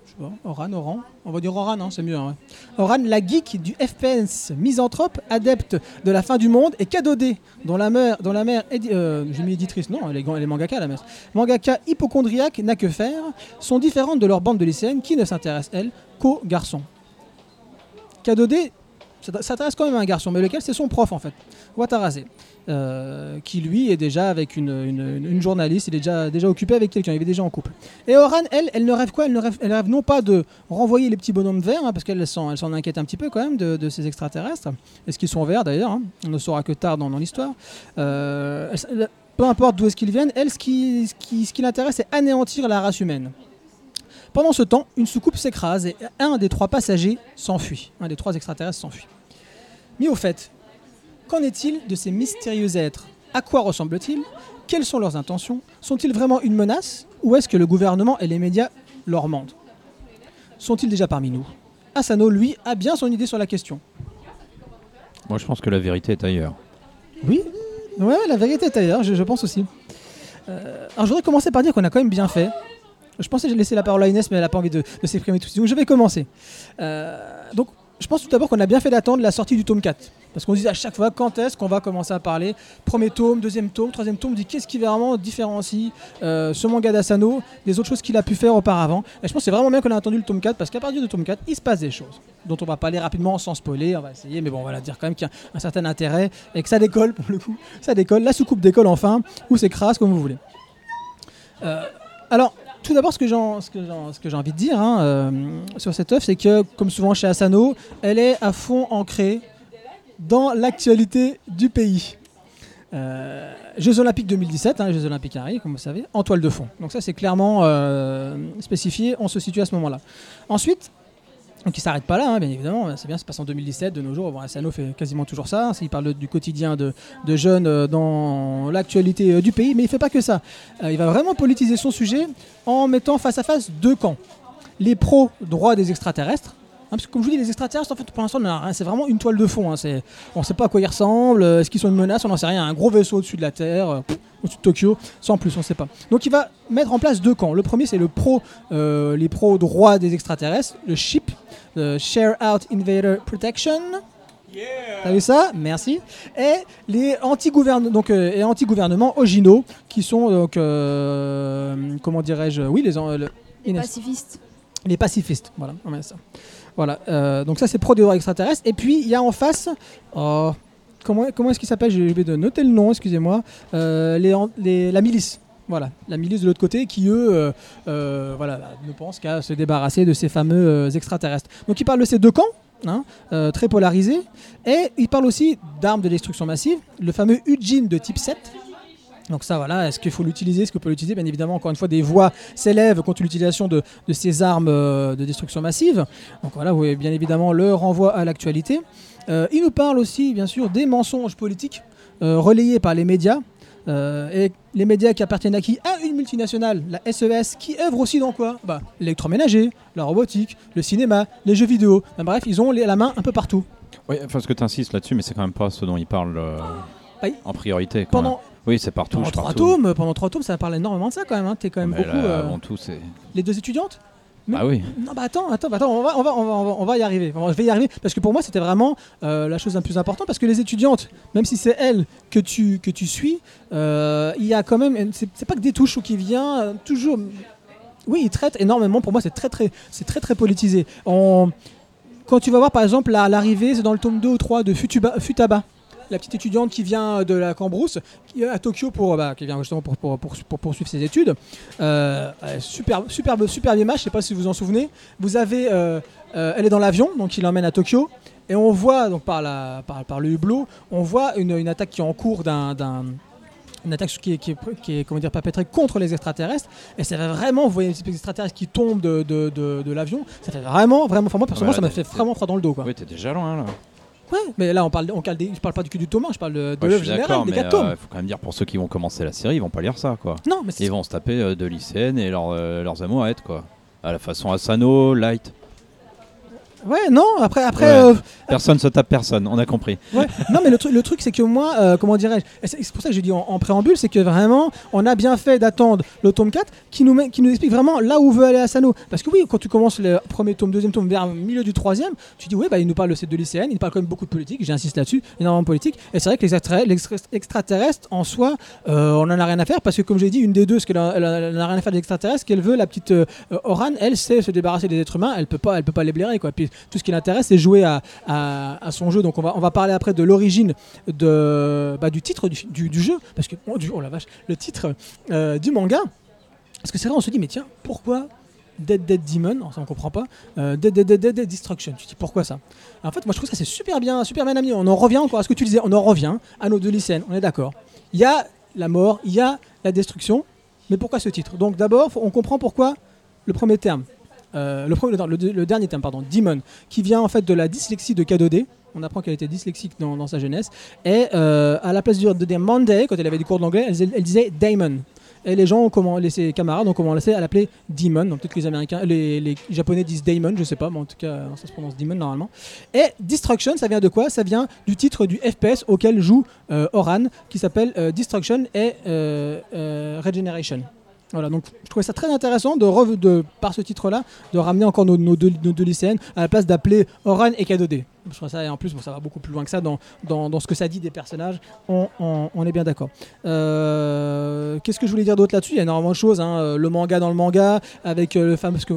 [0.45, 2.15] Oran, Oran, on va dire Oran, hein, c'est mieux.
[2.15, 2.35] hein.
[2.77, 7.75] Oran, la geek du FPS misanthrope, adepte de la fin du monde, et Kadode, dont
[7.75, 11.03] la mère, dont la mère euh, j'ai mis éditrice, non, elle est, mangaka la mère.
[11.33, 13.23] Mangaka hypochondriaque n'a que faire,
[13.59, 16.81] sont différentes de leur bande de lycéennes qui ne s'intéressent, elles, qu'aux garçons.
[18.23, 18.84] Kadode ça
[19.41, 20.61] s'intéresse quand même un garçon, mais lequel?
[20.61, 21.33] C'est son prof en fait,
[21.77, 22.21] Watarase,
[22.67, 26.89] euh, qui lui est déjà avec une, une- journaliste, il est déjà, déjà occupé avec
[26.89, 27.71] quelqu'un, il est déjà en couple.
[28.07, 29.25] Et Oran, elle, elle ne rêve quoi?
[29.25, 32.03] Elle, ne rêve, elle rêve non pas de renvoyer les petits bonhommes verts, hein, parce
[32.03, 34.69] qu'elle s'en, elle s'en inquiète un petit peu quand même de, ces extraterrestres.
[35.07, 36.01] Est-ce qu'ils sont verts d'ailleurs hein?
[36.25, 37.51] On ne saura que tard dans, l'histoire.
[37.97, 38.73] Euh,
[39.37, 42.81] peu importe d'où est-ce qu'ils viennent, elle, ce qui, ce qui l'intéresse, c'est anéantir la
[42.81, 43.31] race humaine.
[44.35, 47.93] Pendant ce temps, une soucoupe s'écrase et un des trois passagers s'enfuit.
[48.01, 49.07] Un des trois extraterrestres s'enfuit.
[49.97, 50.51] Mais au fait,
[51.29, 53.07] qu'en est-il de ces mystérieux êtres?
[53.33, 54.21] À quoi ressemblent-ils?
[54.67, 55.61] Quelles sont leurs intentions?
[55.79, 57.07] Sont-ils vraiment une menace?
[57.23, 58.67] Ou est-ce que le gouvernement et les médias
[59.05, 59.55] leur mentent?
[60.57, 61.47] Sont-ils déjà parmi nous?
[61.95, 63.79] Asano, lui, a bien son idée sur la question.
[65.29, 66.55] Moi, je pense que la vérité est ailleurs.
[67.25, 67.39] Oui,
[67.99, 69.63] ouais, la vérité est ailleurs, je, je pense aussi.
[70.49, 72.49] Euh, alors je voudrais commencer par dire qu'on a quand même bien fait.
[73.19, 74.83] Je pensais que j'ai laissé la parole à Inès, mais elle n'a pas envie de,
[75.03, 75.61] s'exprimer tout de suite.
[75.61, 76.25] Donc je vais commencer.
[76.79, 77.17] Euh,
[77.53, 77.67] donc
[77.99, 80.11] je pense tout d'abord qu'on a bien fait d'attendre la sortie du tome 4.
[80.33, 82.55] Parce qu'on se disait à chaque fois quand est-ce qu'on va commencer à parler.
[82.83, 86.91] Premier tome, deuxième tome, troisième tome, on dit qu'est-ce qui vraiment différencie euh, ce manga
[86.91, 89.03] d'Asano des autres choses qu'il a pu faire auparavant.
[89.23, 90.81] Et je pense que c'est vraiment bien qu'on a attendu le tome 4 parce qu'à
[90.81, 93.55] partir du tome 4, il se passe des choses dont on va parler rapidement sans
[93.55, 93.95] spoiler.
[93.95, 95.85] On va essayer, mais bon, on va dire quand même qu'il y a un certain
[95.85, 97.55] intérêt et que ça décolle pour le coup.
[97.79, 98.23] Ça décolle.
[98.23, 100.37] La soucoupe décolle enfin ou s'écrase comme vous voulez.
[101.63, 101.81] Euh,
[102.29, 102.53] alors,
[102.85, 105.31] tout d'abord, ce que j'ai envie de dire hein, euh,
[105.77, 109.41] sur cette œuvre, c'est que, comme souvent chez Asano, elle est à fond ancrée
[110.19, 112.17] dans l'actualité du pays.
[112.93, 116.67] Euh, Jeux Olympiques 2017, hein, Jeux Olympiques arrivent, comme vous savez, en toile de fond.
[116.79, 119.99] Donc ça, c'est clairement euh, spécifié, on se situe à ce moment-là.
[120.47, 120.91] Ensuite,
[121.65, 123.91] donc il s'arrête pas là, hein, bien évidemment, c'est bien, ça se passe en 2017,
[123.91, 126.93] de nos jours, bon, Asano fait quasiment toujours ça, il parle du quotidien de,
[127.27, 130.41] jeunes euh, dans l'actualité euh, du pays, mais il fait pas que ça.
[130.83, 132.27] Euh, il va vraiment politiser son sujet
[132.67, 134.15] en mettant face à face deux camps.
[134.79, 137.95] Les pros droits des extraterrestres, hein, parce que comme je vous dis, les extraterrestres, en
[137.95, 138.39] fait, pour l'instant,
[138.71, 139.71] c'est vraiment une toile de fond.
[139.73, 140.01] hein,
[140.35, 142.37] on ne sait pas à quoi ils ressemblent, est-ce qu'ils sont une menace, on n'en
[142.37, 142.63] sait rien.
[142.63, 144.03] Un gros vaisseau au-dessus de la Terre,
[144.43, 145.87] au-dessus de Tokyo, sans plus, on ne sait pas.
[146.11, 147.53] Donc il va mettre en place deux camps.
[147.53, 151.31] Le premier, c'est le pro, les pros droits des extraterrestres, le SHIP,
[151.75, 153.79] le Share Out Invader Protection.
[155.03, 155.51] T'as vu ça?
[155.53, 155.99] Merci.
[156.37, 156.53] Et
[156.87, 159.13] les anti-gouvernements, donc euh, et anti-gouvernements
[159.89, 163.29] qui sont donc euh, comment dirais-je Oui, les an- le-
[163.65, 163.81] Inès.
[163.87, 164.39] Pacifiste.
[164.85, 165.51] les pacifistes.
[165.57, 166.15] Voilà, on met ça.
[166.77, 166.99] Voilà.
[167.09, 168.61] euh, donc ça c'est pro des droits extraterrestres.
[168.65, 169.67] Et puis il y a en face,
[170.15, 170.51] oh,
[171.03, 171.91] comment comment est-ce qu'il s'appelle?
[171.91, 173.43] Je vais de noter le nom, excusez-moi.
[173.73, 175.39] Euh, les, les- la milice.
[175.67, 177.51] Voilà, la milice de l'autre côté qui, eux, euh,
[177.87, 181.49] euh, voilà, ne pensent qu'à se débarrasser de ces fameux euh, extraterrestres.
[181.67, 182.43] Donc, il parle de ces deux camps,
[182.85, 184.21] hein, euh, très polarisés,
[184.67, 188.37] et il parle aussi d'armes de destruction massive, le fameux Ujin de type 7,
[189.31, 191.15] Donc ça, voilà, est-ce qu'il faut l'utiliser Est-ce qu'on peut l'utiliser?
[191.15, 195.25] Bien évidemment, encore une fois, des voix s'élèvent contre l'utilisation de, de ces armes de
[195.25, 196.05] destruction massive.
[196.43, 198.81] Donc voilà, vous voyez bien évidemment le renvoi à l'actualité.
[199.27, 201.81] Il nous parle aussi, bien sûr, des mensonges politiques
[202.21, 203.39] relayés par les médias.
[203.87, 207.99] Euh, et les médias qui appartiennent à qui À une multinationale, la SES, qui œuvre
[207.99, 212.03] aussi dans quoi Bah, l'électroménager, la robotique, le cinéma, les jeux vidéo.
[212.13, 213.63] Enfin, bref, ils ont les- la main un peu partout.
[214.09, 216.05] Oui, enfin, ce que tu insistes là-dessus, mais c'est quand même pas ce dont il
[216.07, 216.57] parle euh,
[217.23, 217.33] Oui.
[217.45, 218.05] en priorité.
[218.05, 218.39] quand Pendant, même.
[218.67, 219.17] Oui, c'est partout.
[219.17, 221.45] pendant trois tomes, pendant trois tomes, ça parle énormément de ça quand même.
[221.45, 221.55] Hein.
[221.55, 222.17] T'es quand même Mais beaucoup.
[222.17, 222.77] là, euh, tout.
[223.35, 223.99] Les deux étudiantes?
[224.47, 224.83] Mais- Ah oui.
[225.03, 227.33] Non, bah attends, attends, attends, on va, on va, on va, on va, y arriver.
[227.35, 229.73] On va- je vais y arriver parce que pour moi, c'était vraiment euh, la chose
[229.73, 233.07] la plus importante parce que les étudiantes, même si c'est elles que tu, que tu
[233.07, 233.39] suis,
[233.73, 236.73] euh, il y a quand même, c'est pas que des touches ou qui vient euh,
[236.85, 237.17] toujours.
[238.07, 239.01] Oui, ils traitent énormément.
[239.01, 240.85] Pour moi, c'est très, très, c'est très, très politisé.
[241.07, 241.49] On-
[242.27, 244.61] quand tu vas voir par exemple la- l'arrivée, c'est dans le tome 2 ou 3
[244.63, 245.63] de Futuba- Futaba.
[246.11, 249.45] La petite étudiante qui vient de la Cambrousse, qui est à Tokyo pour, bah, qui
[249.45, 251.33] vient justement pour, pour, pour- pour poursuivre ses études.
[251.79, 254.89] Euh, euh, superbe, superbe, superbe image, je sais pas si vous vous en souvenez.
[255.19, 255.99] Vous avez, euh,
[256.35, 258.09] euh, elle est dans l'avion, donc il l'emmène à Tokyo,
[258.49, 261.89] et on voit donc par, la, par, par le hublot, on voit une, une attaque
[261.89, 263.05] qui est en cours d'un, d'un-
[263.85, 267.03] une attaque qui est, qui est, qui est, comment dire, perpétrée contre les extraterrestres, et
[267.03, 270.51] ça va vraiment, vous voyez les extraterrestres qui tombent de, de, de, de l'avion, ça
[270.51, 272.73] fait vraiment, vraiment, enfin moi personnellement, Ouais, ça m'a fait vraiment froid dans le dos,
[272.73, 272.83] quoi.
[272.85, 273.65] Oui, t'es déjà loin là.
[274.31, 276.29] Ouais, mais là on parle, on parle des- je parle pas du cul du Thomas,
[276.33, 278.53] je parle de, de Ouais, l'œuvre générale, des mais il faut quand même dire pour
[278.53, 280.35] ceux qui vont commencer la série, ils vont pas lire ça quoi.
[280.47, 283.63] Non, mais Ils vont se taper euh, de lycéennes et leurs, euh, leurs amourettes quoi.
[284.03, 285.53] À la façon Asano, Light.
[286.85, 287.91] Ouais, non, après, après Ouais.
[288.11, 288.13] euh,
[288.47, 289.97] Personne se tape personne, on a compris.
[290.13, 290.27] Ouais.
[290.51, 293.09] non, mais le, truc- le truc, c'est que moi, euh, comment dirais-je, c'est pour ça
[293.09, 296.31] que j'ai dit en, en préambule, c'est que vraiment, on a bien fait d'attendre le
[296.31, 298.93] tome 4 qui nous, met- qui nous explique vraiment là où veut aller Asano.
[299.09, 301.73] Parce que oui, quand tu commences le premier tome, deuxième tome, vers le milieu du
[301.73, 303.99] troisième, tu dis, ouais, bah, il nous parle de ces deux lycéennes, il parle quand
[303.99, 305.97] même beaucoup de politique, j'insiste là-dessus, énormément de politique.
[306.13, 306.97] Et c'est vrai que les
[307.31, 308.55] extraterrestres, en soi,
[308.87, 310.79] euh, on en a rien à faire parce que, comme j'ai dit, une des deux,
[310.79, 312.75] ce qu'elle a, elle a- elle a rien à faire des extraterrestres, ce qu'elle veut,
[312.75, 313.13] la petite
[313.63, 316.11] Oran, elle sait se débarrasser des êtres humains, elle peut pas, elle peut pas les
[316.13, 316.51] blairer, quoi.
[316.51, 318.01] Puis tout ce qui l'intéresse, c'est jouer à,
[318.91, 319.21] son jeu.
[319.21, 320.73] Donc on va, on va parler après de l'origine
[321.07, 324.95] de, bah, du titre du, jeu, parce que, oh, la vache, le titre
[325.31, 325.99] euh, du manga.
[326.81, 328.27] Parce que c'est vrai, on se dit, mais tiens, pourquoi
[328.79, 330.25] Dead Dead Demon Ça, on comprend pas.
[330.57, 331.93] Euh, Dead, Dead Dead Dead Dead Destruction.
[331.97, 332.59] Tu te dis pourquoi ça?
[333.03, 334.73] En fait, moi, je trouve ça c'est super bien, super bien amené.
[334.73, 335.79] On en revient encore à ce que tu disais.
[335.83, 337.23] On en revient à nos deux lycéennes.
[337.29, 337.73] On est d'accord.
[338.13, 340.45] Il y a la mort, il y a la destruction.
[340.89, 341.57] Mais pourquoi ce titre?
[341.57, 342.93] Donc d'abord, on comprend pourquoi
[343.45, 344.03] le premier terme.
[344.55, 348.65] Euh, le, dernier terme, pardon, Demon, qui vient en fait de la dyslexie de K2D.
[348.97, 350.69] On apprend qu'elle était dyslexique dans, sa jeunesse.
[351.03, 353.85] Et euh, à la place de, de dire Monday, quand elle avait des cours d'anglais,
[353.89, 354.99] elle, elle disait Daemon.
[355.45, 358.25] Et les gens, ont comment, ses camarades ont commencé à l'appeler Demon.
[358.25, 361.15] Donc peut-être que les Américains, les, Japonais disent Daemon, je sais pas, mais en tout
[361.17, 362.49] cas, ça se prononce Demon normalement.
[362.93, 364.29] Et Destruction, ça vient de quoi?
[364.29, 368.93] Ça vient du titre du FPS auquel joue euh, Oran, qui s'appelle euh, Destruction et
[369.05, 370.81] euh, euh, Regeneration.
[371.33, 375.17] Voilà, donc je trouvais ça très intéressant de, par ce titre-là, de ramener encore nos,
[375.35, 378.03] deux, nos lycéennes à la place d'appeler Oran et K2D.
[378.29, 379.99] Je trouve ça, et en plus, bon, ça va beaucoup plus loin que ça dans,
[380.23, 381.59] dans, ce que ça dit des personnages.
[381.89, 382.07] On,
[382.65, 383.09] est bien d'accord.
[383.45, 385.73] Euh, Qu'est-ce que je voulais dire d'autre là-dessus?
[385.73, 386.39] Il y a énormément de choses.
[386.41, 386.57] hein.
[386.59, 388.73] Euh, Le manga dans le manga, avec euh, le fameux.
[388.75, 388.95] Parce que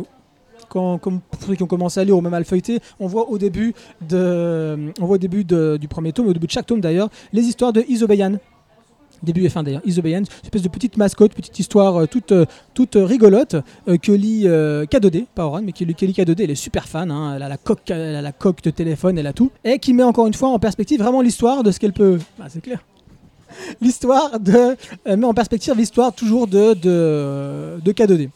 [0.69, 3.29] quand, comme ceux qui ont commencé à lire ou même à le feuilleter, on voit
[3.31, 3.75] au début,
[4.07, 7.09] de, on voit au début de- du premier tome, au début de chaque tome d'ailleurs,
[7.33, 8.37] les histoires de Isobeyan.
[9.23, 12.45] Début et fin d'ailleurs, Isobeyan, une espèce de petite mascotte, petite histoire euh, toute, euh,
[12.75, 13.57] toute rigolote
[13.89, 16.55] euh, que lit euh, K2D, pas Oran, mais qui lit, qui lit K2D, elle est
[16.55, 19.79] super fan, hein, elle, a la coque, la coque de téléphone, elle a tout, et
[19.79, 22.19] qui met encore une fois en perspective vraiment l'histoire de ce qu'elle peut.
[22.41, 22.85] Ah, c'est clair.
[23.81, 24.77] L'histoire de.
[25.07, 28.29] Met en perspective l'histoire toujours de, de, de K2D.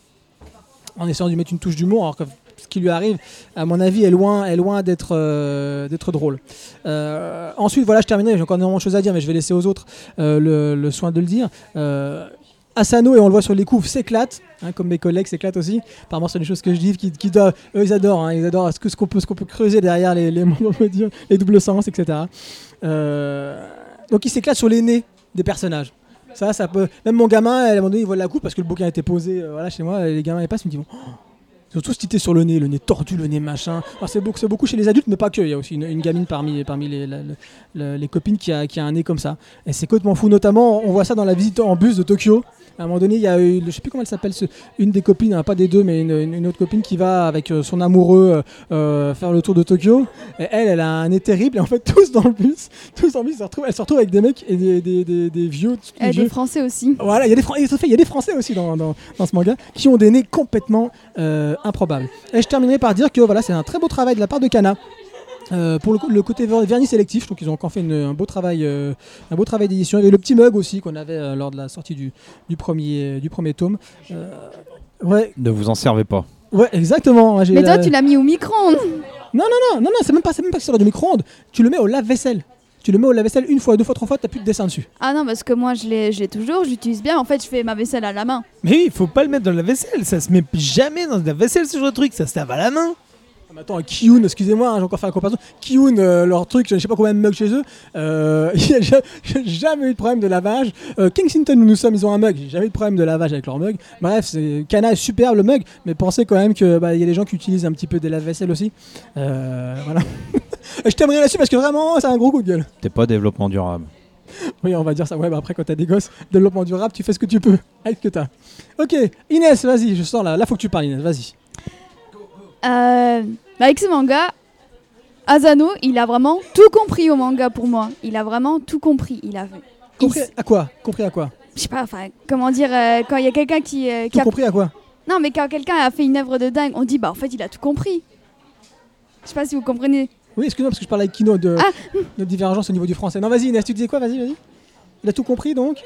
[0.98, 2.24] En essayant lui mettre une touche d'humour, alors que
[2.72, 3.18] qui lui arrive,
[3.54, 6.38] à mon avis, est loin, est loin d'être euh, drôle.
[6.86, 9.32] Euh, ensuite, voilà, je terminerai, j'ai encore énormément de choses à dire, mais je vais
[9.34, 9.86] laisser aux autres
[10.18, 11.48] euh, le, soin de le dire.
[12.74, 15.82] Asano, et on le voit sur les coups, s'éclate, hein, comme mes collègues s'éclatent aussi.
[16.04, 18.96] Apparemment, c'est des choses que je dis, qui, eux, ils adorent, hein, ils adorent ce
[18.96, 22.20] qu'on peut, ce peut creuser derrière les, les, doubles sens, etc.
[24.10, 25.04] Donc, ils s'éclatent sur les nez
[25.34, 25.92] des personnages.
[26.32, 26.88] Ça, ça peut.
[27.04, 28.86] Même mon gamin, à un moment donné, il voit la coupe parce que le bouquin
[28.86, 30.96] été posé chez moi, les gamins, ils passent, ils me disent oh,
[31.74, 33.82] ils ont tous tité sur le nez, le nez tordu, le nez machin.
[34.06, 35.40] C'est beaucoup, beaucoup chez les adultes, mais pas que.
[35.40, 37.22] Il y a aussi une, une gamine parmi, parmi les, la- la-
[37.74, 39.36] la- les copines qui a, qui a un nez comme ça.
[39.66, 40.28] Et c'est complètement fou.
[40.28, 42.44] Notamment, on voit ça dans la visite en bus de Tokyo.
[42.78, 44.32] À un moment donné, il y a eu, je sais plus comment elle s'appelle,
[44.78, 47.62] une des copines, hein, pas des deux, mais une, autre copine qui va avec euh,
[47.62, 50.06] son amoureux euh, euh, faire le tour de Tokyo.
[50.38, 51.58] Et elle, elle a un nez terrible.
[51.58, 53.74] Et en fait, tous dans le bus, tous dans le bus, elle se retrouve, elle
[53.74, 55.76] se retrouve avec des mecs et des, des, des, des vieux.
[56.00, 56.96] des vieux- des Français aussi.
[56.98, 58.74] voilà, il y a des Fran- et fait, il y a des Français aussi dans,
[58.76, 62.08] dans- dans ce manga qui ont des nez complètement euh, improbables.
[62.32, 64.40] Et je terminerai par dire que voilà, c'est un très beau travail de la part
[64.40, 64.76] de Kana.
[65.50, 68.14] Euh, pour le, côté ver- vernis sélectif, je trouve qu'ils ont encore fait une- un
[68.14, 68.94] beau travail, euh,
[69.30, 69.98] un beau travail d'édition.
[69.98, 72.12] Il y avait le petit mug aussi qu'on avait euh, lors de la sortie du,
[72.48, 73.76] du premier, du premier tome.
[74.12, 74.30] Euh,
[75.02, 76.24] ouais, Ne vous en servez pas.
[76.52, 77.38] ouais, exactement.
[77.38, 78.78] Mais toi, la- tu l'as mis au micro-ondes.
[79.34, 81.22] Non, non, non, non, c'est même pas, c'est même pas que c'est dans du micro-ondes.
[81.50, 82.44] Tu le mets au lave-vaisselle.
[82.82, 84.64] Tu le mets au lave-vaisselle une fois, deux fois, trois fois, t'as plus de dessin
[84.64, 84.88] dessus.
[85.00, 87.18] Ah non, parce que moi, je l'ai je l'ai toujours, j'utilise bien.
[87.18, 88.42] En fait, je fais ma vaisselle à la main.
[88.64, 90.04] Mais oui, il faut pas le mettre dans la vaisselle.
[90.04, 92.12] Ça se met jamais dans la vaisselle, ce genre de truc.
[92.12, 92.94] Ça se lave à la main.
[93.58, 95.38] Attends, Kiyun, excusez-moi, hein, j'ai encore fait la comparaison.
[95.60, 97.62] Kiyun, euh, leur truc, je sais pas combien de mugs chez eux,
[97.96, 99.00] euh, il a
[99.44, 100.72] jamais eu de problème de lavage.
[100.98, 103.04] Euh, Kensington, où nous sommes, ils ont un mug, j'ai jamais eu de problème de
[103.04, 103.76] lavage avec leur mug.
[104.00, 107.02] Bref, c'est Cana est superbe le mug, mais pensez quand même que bah, il y
[107.02, 108.72] a des gens qui utilisent un petit peu des lave-vaisselle aussi.
[109.16, 110.00] Euh, voilà.
[110.84, 112.66] je t'aimerais là-dessus parce que vraiment, c'est un gros coup de gueule.
[112.80, 113.84] T'es pas développement durable.
[114.64, 115.16] Oui, on va dire ça.
[115.18, 117.58] Ouais, bah après, quand t'as des gosses, développement durable, tu fais ce que tu peux
[117.84, 118.28] avec ce que t'as.
[118.78, 118.96] Ok,
[119.28, 120.38] Inès, vas-y, je sens là.
[120.38, 121.34] Là, faut que tu parles, Inès, vas-y.
[122.64, 123.22] Euh,
[123.58, 124.28] bah, avec ce manga,
[125.26, 127.90] Asano, il a vraiment tout compris au manga pour moi.
[128.02, 129.20] Il a vraiment tout compris.
[129.22, 129.46] Il a,
[129.98, 130.70] Compris à quoi?
[130.82, 131.30] Compris à quoi?
[131.54, 134.10] Je sais pas, enfin, comment dire, euh, quand il y a quelqu'un qui, euh, qui
[134.12, 134.72] Tout a compris à quoi?
[135.08, 137.26] Non, mais quand quelqu'un a fait une œuvre de dingue, on dit bah en fait
[137.26, 138.02] il a tout compris.
[139.22, 140.08] Je sais pas si vous comprenez.
[140.36, 141.98] Oui, excuse-moi, parce que je parlais avec Kino de, Ah.
[142.18, 143.20] de divergence au niveau du français.
[143.20, 143.98] Non, vas-y, Inès, tu disais quoi?
[143.98, 144.34] Vas-y, vas-y.
[145.04, 145.78] Il a tout compris donc?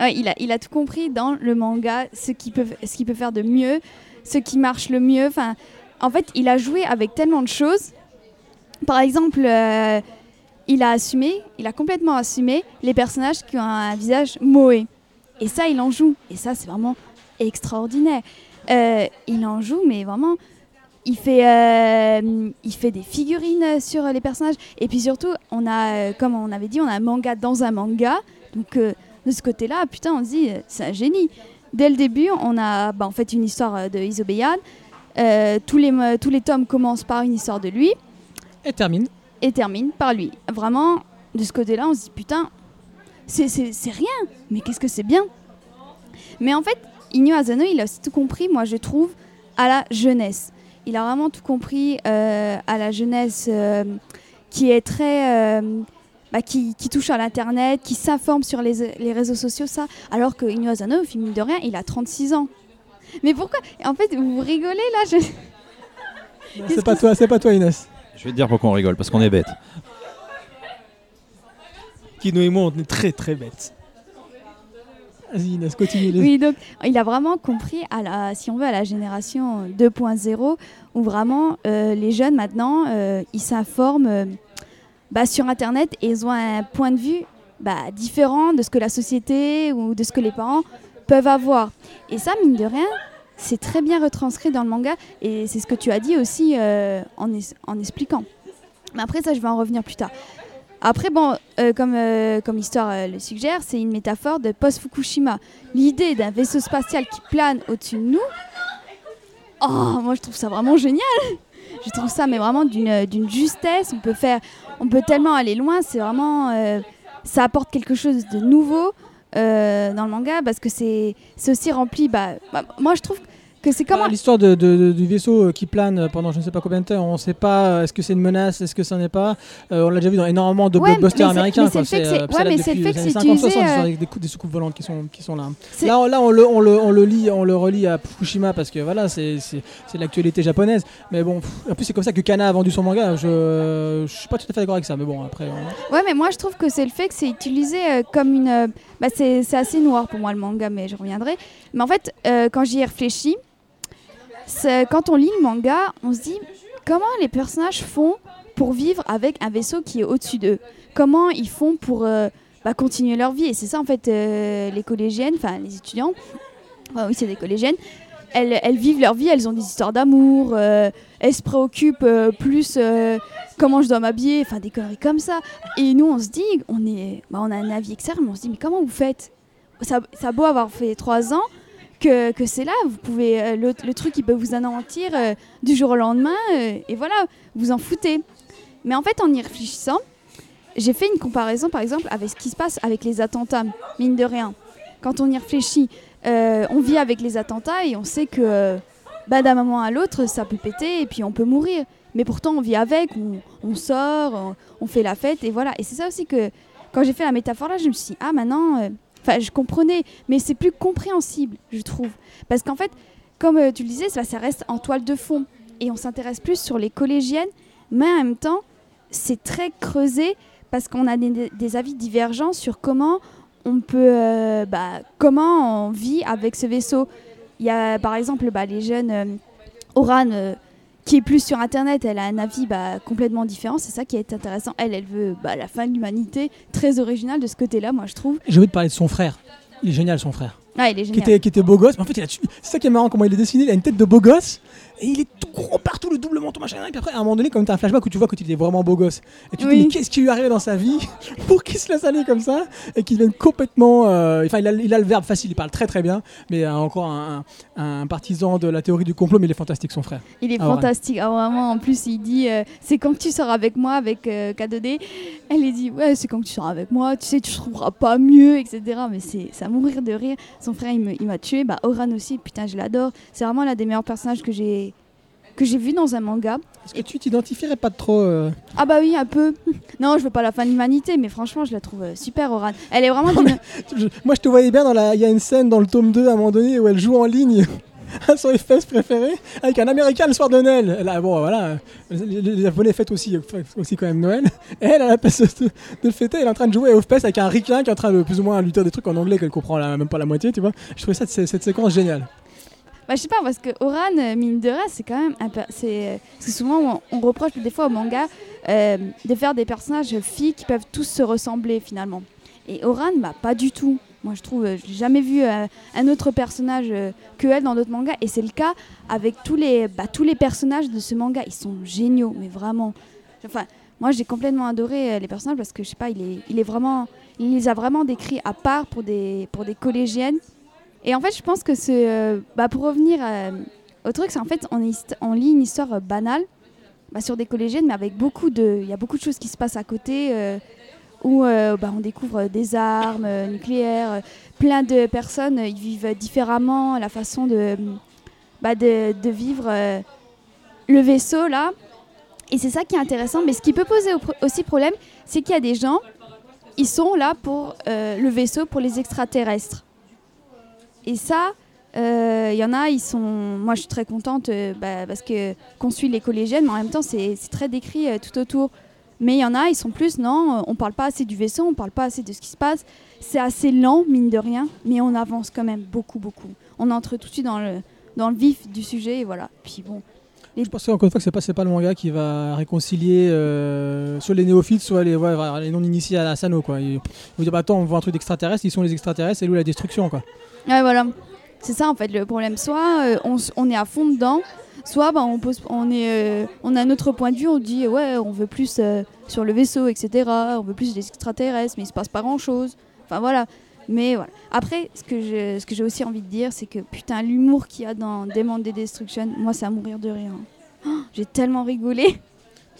[0.00, 3.14] Ouais, il a, il a tout compris dans le manga, ce qu'il peut, ce peut
[3.14, 3.80] faire de mieux,
[4.24, 5.26] ce qui marche le mieux.
[5.26, 5.54] Enfin,
[6.02, 7.92] en fait, il a joué avec tellement de choses.
[8.86, 10.00] Par exemple, euh,
[10.66, 14.86] il a assumé, il a complètement assumé les personnages qui ont un visage moé.
[15.40, 16.14] Et ça, il en joue.
[16.30, 16.96] Et ça, c'est vraiment
[17.38, 18.22] extraordinaire.
[18.68, 20.34] Euh, il en joue, mais vraiment,
[21.04, 24.56] il fait, euh, il fait des figurines sur les personnages.
[24.78, 27.70] Et puis surtout, on a, comme on avait dit, on a un manga dans un
[27.70, 28.18] manga.
[28.54, 31.30] Donc, de ce côté-là, putain, on se dit, c'est un génie.
[31.72, 34.56] Dès le début, on a bah, en fait une histoire de Isobeyan.
[35.18, 37.92] Euh, tous, les, tous les tomes commencent par une histoire de lui
[38.64, 39.06] Et termine.
[39.42, 40.30] et terminent par lui.
[40.52, 41.00] Vraiment,
[41.34, 42.48] de ce côté-là, on se dit, putain,
[43.26, 43.46] c'est-
[43.90, 44.06] rien,
[44.50, 45.22] mais qu'est-ce que c'est bien.
[46.40, 46.78] Mais en fait,
[47.12, 49.10] Inyo Asano, il a aussi tout compris, moi je trouve,
[49.56, 50.52] à la jeunesse.
[50.86, 53.84] Il a vraiment tout compris euh, à la jeunesse euh,
[54.50, 55.60] qui est très...
[56.32, 59.86] bah, qui, qui touche à l'internet, qui s'informe sur les, les réseaux sociaux, ça.
[60.10, 62.48] Alors que Inyo Asano, au film de rien, il a 36 ans.
[63.22, 63.58] Mais pourquoi?
[63.84, 65.26] En fait, vous rigolez là je-
[66.68, 67.88] C'est pas que- toi, c'est pas toi, Inès.
[68.16, 69.46] Je vais te dire pourquoi on rigole, parce qu'on est bête.
[72.20, 73.74] Kino et moi, on est très très bêtes.
[75.32, 76.10] Vas-y, Inès, continue.
[76.12, 79.66] les- Oui, donc il a vraiment compris, à la, si on veut, à la génération
[79.68, 80.58] 2.0,
[80.94, 84.24] où vraiment euh, les jeunes maintenant, euh, ils s'informent euh,
[85.10, 87.22] bah, sur Internet et ils ont un point de vue
[87.60, 90.62] bah, différent de ce que la société ou de ce que les parents
[91.14, 91.70] avoir.
[92.10, 92.86] Et ça, mine de rien,
[93.36, 96.54] c'est très bien retranscrit dans le manga et c'est ce que tu as dit aussi
[96.58, 97.28] euh, en,
[97.66, 98.24] en expliquant.
[98.94, 100.10] Mais après, ça, je vais en revenir plus tard.
[100.80, 105.38] Après, bon, euh, comme, euh, comme l'histoire le suggère, c'est une métaphore de post-Fukushima.
[105.74, 108.18] L'idée d'un vaisseau spatial qui plane au-dessus de nous,
[109.62, 111.00] oh, moi je trouve ça vraiment génial.
[111.84, 113.92] Je trouve ça, mais vraiment d'une justesse.
[113.92, 114.40] On peut faire,
[114.78, 115.82] on peut tellement aller loin.
[115.82, 116.52] C'est vraiment,
[117.24, 118.92] ça apporte quelque chose de nouveau
[119.36, 121.14] euh, dans le manga parce que c'est
[121.48, 122.08] aussi rempli.
[122.08, 123.18] Bah, bah, moi je trouve
[123.62, 126.38] que c'est comment Voilà, L'histoire de, de- de- du vaisseau euh, qui plane pendant je
[126.38, 128.18] ne sais pas combien de temps, on ne sait pas euh, est-ce que c'est une
[128.20, 129.36] menace, est-ce que ça n'est pas.
[129.70, 131.62] Euh, on l'a déjà vu dans énormément de Ouais, blockbusters américains.
[131.66, 133.84] mais c'est le fait que c'est- ouais, le fait que c'est 50, 60, utilisé, euh,
[133.96, 135.44] des, des soucoupes volantes qui sont, qui sont là.
[135.80, 138.52] Là, on, là on, le, on, le, on le lit, on le relie à Fukushima
[138.52, 140.82] parce que voilà, c'est c'est- c'est l'actualité japonaise.
[141.12, 141.40] Mais bon,
[141.70, 143.14] en plus c'est comme ça que Kana a vendu son manga.
[143.14, 145.44] Je, je suis pas tout à fait d'accord avec ça, mais bon après.
[145.48, 147.78] on- Ouais, mais moi je trouve que c'est le fait que c'est utilisé
[148.12, 148.72] comme une.
[149.02, 151.36] Bah, c'est assez noir pour moi le manga, mais je reviendrai.
[151.74, 153.36] Mais en fait, euh, quand j'y ai réfléchi,
[154.90, 156.38] quand on lit le manga, on se dit
[156.86, 158.14] comment les personnages font
[158.54, 160.60] pour vivre avec un vaisseau qui est au-dessus d'eux?
[160.94, 162.28] Comment ils font pour euh,
[162.64, 163.46] bah, continuer leur vie?
[163.46, 166.12] Et c'est ça en fait, euh, les collégiennes, enfin les étudiants,
[166.94, 167.76] oui, c'est des collégiennes.
[168.34, 170.90] Elles, vivent leur vie, elles ont des histoires d'amour, euh,
[171.20, 173.18] elles se préoccupent euh, plus euh,
[173.58, 175.40] comment je dois m'habiller, enfin des conneries comme ça.
[175.76, 178.34] Et nous, on se dit, on, est, bah, on a un avis externe, mais on
[178.34, 179.32] se dit, mais comment vous faites?
[179.82, 181.42] Ça, ça a beau avoir fait trois ans,
[182.00, 185.10] que, que c'est là, vous pouvez, le, truc, il peut vous anéantir
[185.62, 187.14] du jour au lendemain, et voilà,
[187.54, 188.20] vous en foutez.
[188.84, 189.98] Mais en fait, en y réfléchissant,
[190.76, 193.64] j'ai fait une comparaison, par exemple, avec ce qui se passe avec les attentats,
[193.98, 194.54] mine de rien.
[195.00, 195.88] Quand on y réfléchit,
[196.26, 198.78] euh, on vit avec les attentats et on sait que euh,
[199.28, 201.84] bah, d'un moment à l'autre, ça peut péter et puis on peut mourir.
[202.14, 203.10] Mais pourtant, on vit avec,
[203.62, 205.72] on, sort, on, fait la fête et voilà.
[205.78, 206.50] Et c'est ça aussi que,
[206.92, 208.90] quand j'ai fait la métaphore là, je me suis dit, ah maintenant, euh,
[209.22, 212.10] enfin, je comprenais, mais c'est plus compréhensible, je trouve.
[212.48, 212.90] Parce qu'en fait,
[213.38, 215.46] comme tu le disais, ça, reste en toile de fond.
[215.80, 217.48] Et on s'intéresse plus sur les collégiennes,
[217.90, 218.60] mais en même temps,
[219.10, 220.36] c'est très creusé
[220.70, 223.18] parce qu'on a des avis divergents sur comment
[223.64, 227.08] on peut, euh, bah, comment on vit avec ce vaisseau?
[227.60, 229.24] Il y a par exemple bah, les jeunes euh,
[229.94, 230.54] Oran euh,
[231.04, 233.78] qui est plus sur internet, elle a un avis bah, complètement différent.
[233.78, 234.72] C'est ça qui est intéressant.
[234.78, 238.14] Elle, elle veut bah, la fin de l'humanité, très original de ce côté-là, moi je
[238.14, 238.38] trouve.
[238.48, 239.38] J'ai envie de parler de son frère.
[239.82, 240.58] Il est génial, son frère.
[240.78, 241.22] Ah, il est Qui génial.
[241.22, 241.96] était, qui était beau gosse.
[241.98, 243.64] Mais en fait, c'est ça qui est marrant, comment il est dessiné.
[243.64, 244.60] Il a une tête de beau gosse.
[245.00, 246.76] Et il est tout gros partout, le double menton, machin.
[246.86, 248.28] Et puis après, à un moment donné, comme tu as un flashback où tu vois
[248.28, 249.20] qu'il est vraiment beau gosse.
[249.52, 249.78] Et tu te Oui.
[249.78, 250.98] dis, mais qu'est-ce qui lui est arrivé dans sa vie
[251.48, 254.06] pour qu'il se laisse aller comme ça et qu'il vienne complètement.
[254.08, 256.22] euh, Enfin, il, a, il a le verbe facile, il parle très très bien.
[256.50, 257.44] Mais euh, encore un,
[257.76, 260.20] un- un partisan de la théorie du complot, mais il est fantastique, son frère.
[260.40, 261.18] Il est Ah fantastique.
[261.18, 264.26] Ah, vraiment, en plus, il dit euh, C'est quand que tu sors avec moi, avec
[264.26, 265.00] euh, K2D.
[265.48, 267.90] Elle lui dit Ouais, c'est quand que tu sors avec moi, tu sais, tu trouveras
[267.90, 268.80] pas mieux, etc.
[269.10, 270.36] Mais c'est à mourir de rire.
[270.60, 271.64] Son frère, il m'a tué.
[271.64, 273.10] Bah, Oran aussi, putain, je l'adore.
[273.32, 274.91] C'est vraiment l'un des meilleurs personnages que j'ai
[275.56, 276.58] que j'ai vu dans un manga.
[276.84, 279.54] Est-ce que tu t'identifierais pas trop euh, Ah bah oui, un peu.
[280.00, 282.50] Non, je veux pas la fin de l'humanité, mais franchement, je la trouve euh, super,
[282.50, 282.72] Oran.
[282.90, 283.32] Elle est vraiment
[283.96, 285.14] je- Moi, je te voyais bien dans la.
[285.14, 286.98] Il y a une scène dans le tome 2 à un moment donné où elle
[286.98, 287.64] joue en ligne.
[288.28, 289.30] à son FPS préféré
[289.62, 290.98] avec un américain le soir de Noël.
[291.02, 291.78] Là, bon, voilà,
[292.10, 293.38] les, Japonais fêtent aussi,
[293.76, 294.44] aussi quand même Noël.
[294.82, 295.70] Et elle, à la place de,
[296.02, 297.92] le fêter, elle est en train de jouer au FPS avec un ricain qui est
[297.92, 299.96] en train de plus ou moins lui dire des trucs en anglais qu'elle comprend la-
[299.96, 300.72] même pas la moitié, tu vois.
[300.96, 302.26] Je trouvais ça, cette, cette séquence géniale.
[303.12, 305.50] Bah, je sais pas, parce que Oran, euh, mine de rien, c'est quand même un
[305.68, 308.26] c'est euh, que souvent, on, reproche des fois au manga
[308.70, 308.96] euh,
[309.26, 312.22] de faire des personnages filles qui peuvent tous se ressembler finalement.
[312.66, 313.98] Et Oran, bah, pas du tout.
[314.24, 317.90] Moi, je trouve, je n'ai jamais vu un autre personnage euh, que elle dans d'autres
[317.90, 318.16] mangas.
[318.22, 318.72] Et c'est le cas
[319.10, 321.42] avec tous les, bah, tous les personnages de ce manga.
[321.44, 322.94] Ils sont géniaux, mais vraiment.
[323.44, 323.66] Enfin,
[324.00, 326.62] moi, j'ai complètement adoré les personnages parce que, je sais pas, il est, il est
[326.62, 327.08] vraiment.
[327.38, 330.38] Il les a vraiment décrits à part pour des, pour des collégiennes.
[331.04, 333.50] Et en fait, je pense que euh, bah, pour revenir euh,
[334.04, 336.42] au truc, c'est en fait, on, lit une histoire euh, banale
[337.10, 338.78] bah, sur des collégiennes, mais avec beaucoup de.
[338.82, 340.32] Il y a beaucoup de choses qui se passent à côté.
[341.24, 344.22] où bah, on découvre des armes nucléaires,
[344.58, 347.76] plein de personnes, ils vivent différemment, la façon de,
[348.62, 349.70] de, vivre
[350.88, 351.72] le vaisseau là.
[352.50, 353.42] Et c'est ça qui est intéressant.
[353.46, 354.92] Mais ce qui peut poser au- aussi problème,
[355.24, 356.00] c'est qu'il y a des gens,
[356.76, 359.84] ils sont là pour le vaisseau, pour les extraterrestres.
[361.06, 361.52] Et ça,
[361.96, 363.18] euh, il y en a, ils sont.
[363.18, 366.76] Moi, je suis très contente euh, bah, parce que qu'on suit les collégiennes, mais en
[366.76, 368.70] même temps, c'est très décrit euh, tout autour.
[369.22, 371.36] Mais il y en a, ils sont plus, non, euh, on parle pas assez du
[371.36, 372.84] vaisseau, on parle pas assez de ce qui se passe.
[373.20, 376.48] C'est assez lent, mine de rien, mais on avance quand même beaucoup, beaucoup.
[376.80, 379.48] On entre tout de suite dans le, vif du sujet, et voilà.
[379.62, 380.02] Puis bon,
[380.56, 384.18] Je pense encore une fois que c'est pas, pas le manga qui va réconcilier euh,
[384.18, 386.60] soit les néophytes, soit les non-initiés à la Sano.
[386.60, 386.80] Quoi.
[386.80, 389.46] Ils vont dire bah, attends, on voit un truc d'extraterrestre, ils sont les extraterrestres, et
[389.46, 390.08] nous la destruction.
[390.08, 390.24] Quoi.
[390.68, 391.06] Ouais, voilà.
[391.60, 392.56] C'est ça en fait le problème.
[392.56, 394.40] Soit euh, on, on est à fond dedans,
[394.84, 397.58] soit bah, on, pose, on, est, euh, on a un autre point de vue, on
[397.58, 400.28] dit ouais, on veut plus euh, sur le vaisseau, etc.
[400.58, 402.76] On veut plus des extraterrestres, mais il se passe pas grand chose.
[403.04, 403.46] Enfin voilà.
[403.88, 404.30] Mais voilà.
[404.52, 405.20] Après, ce que
[405.74, 408.72] j'ai aussi envie de dire, c'est que putain, l'humour qu'il y a dans Demon des
[408.72, 410.30] Destruction, moi, c'est à mourir de rire.
[410.32, 410.44] hein.
[410.86, 412.20] Oh, j'ai tellement rigolé.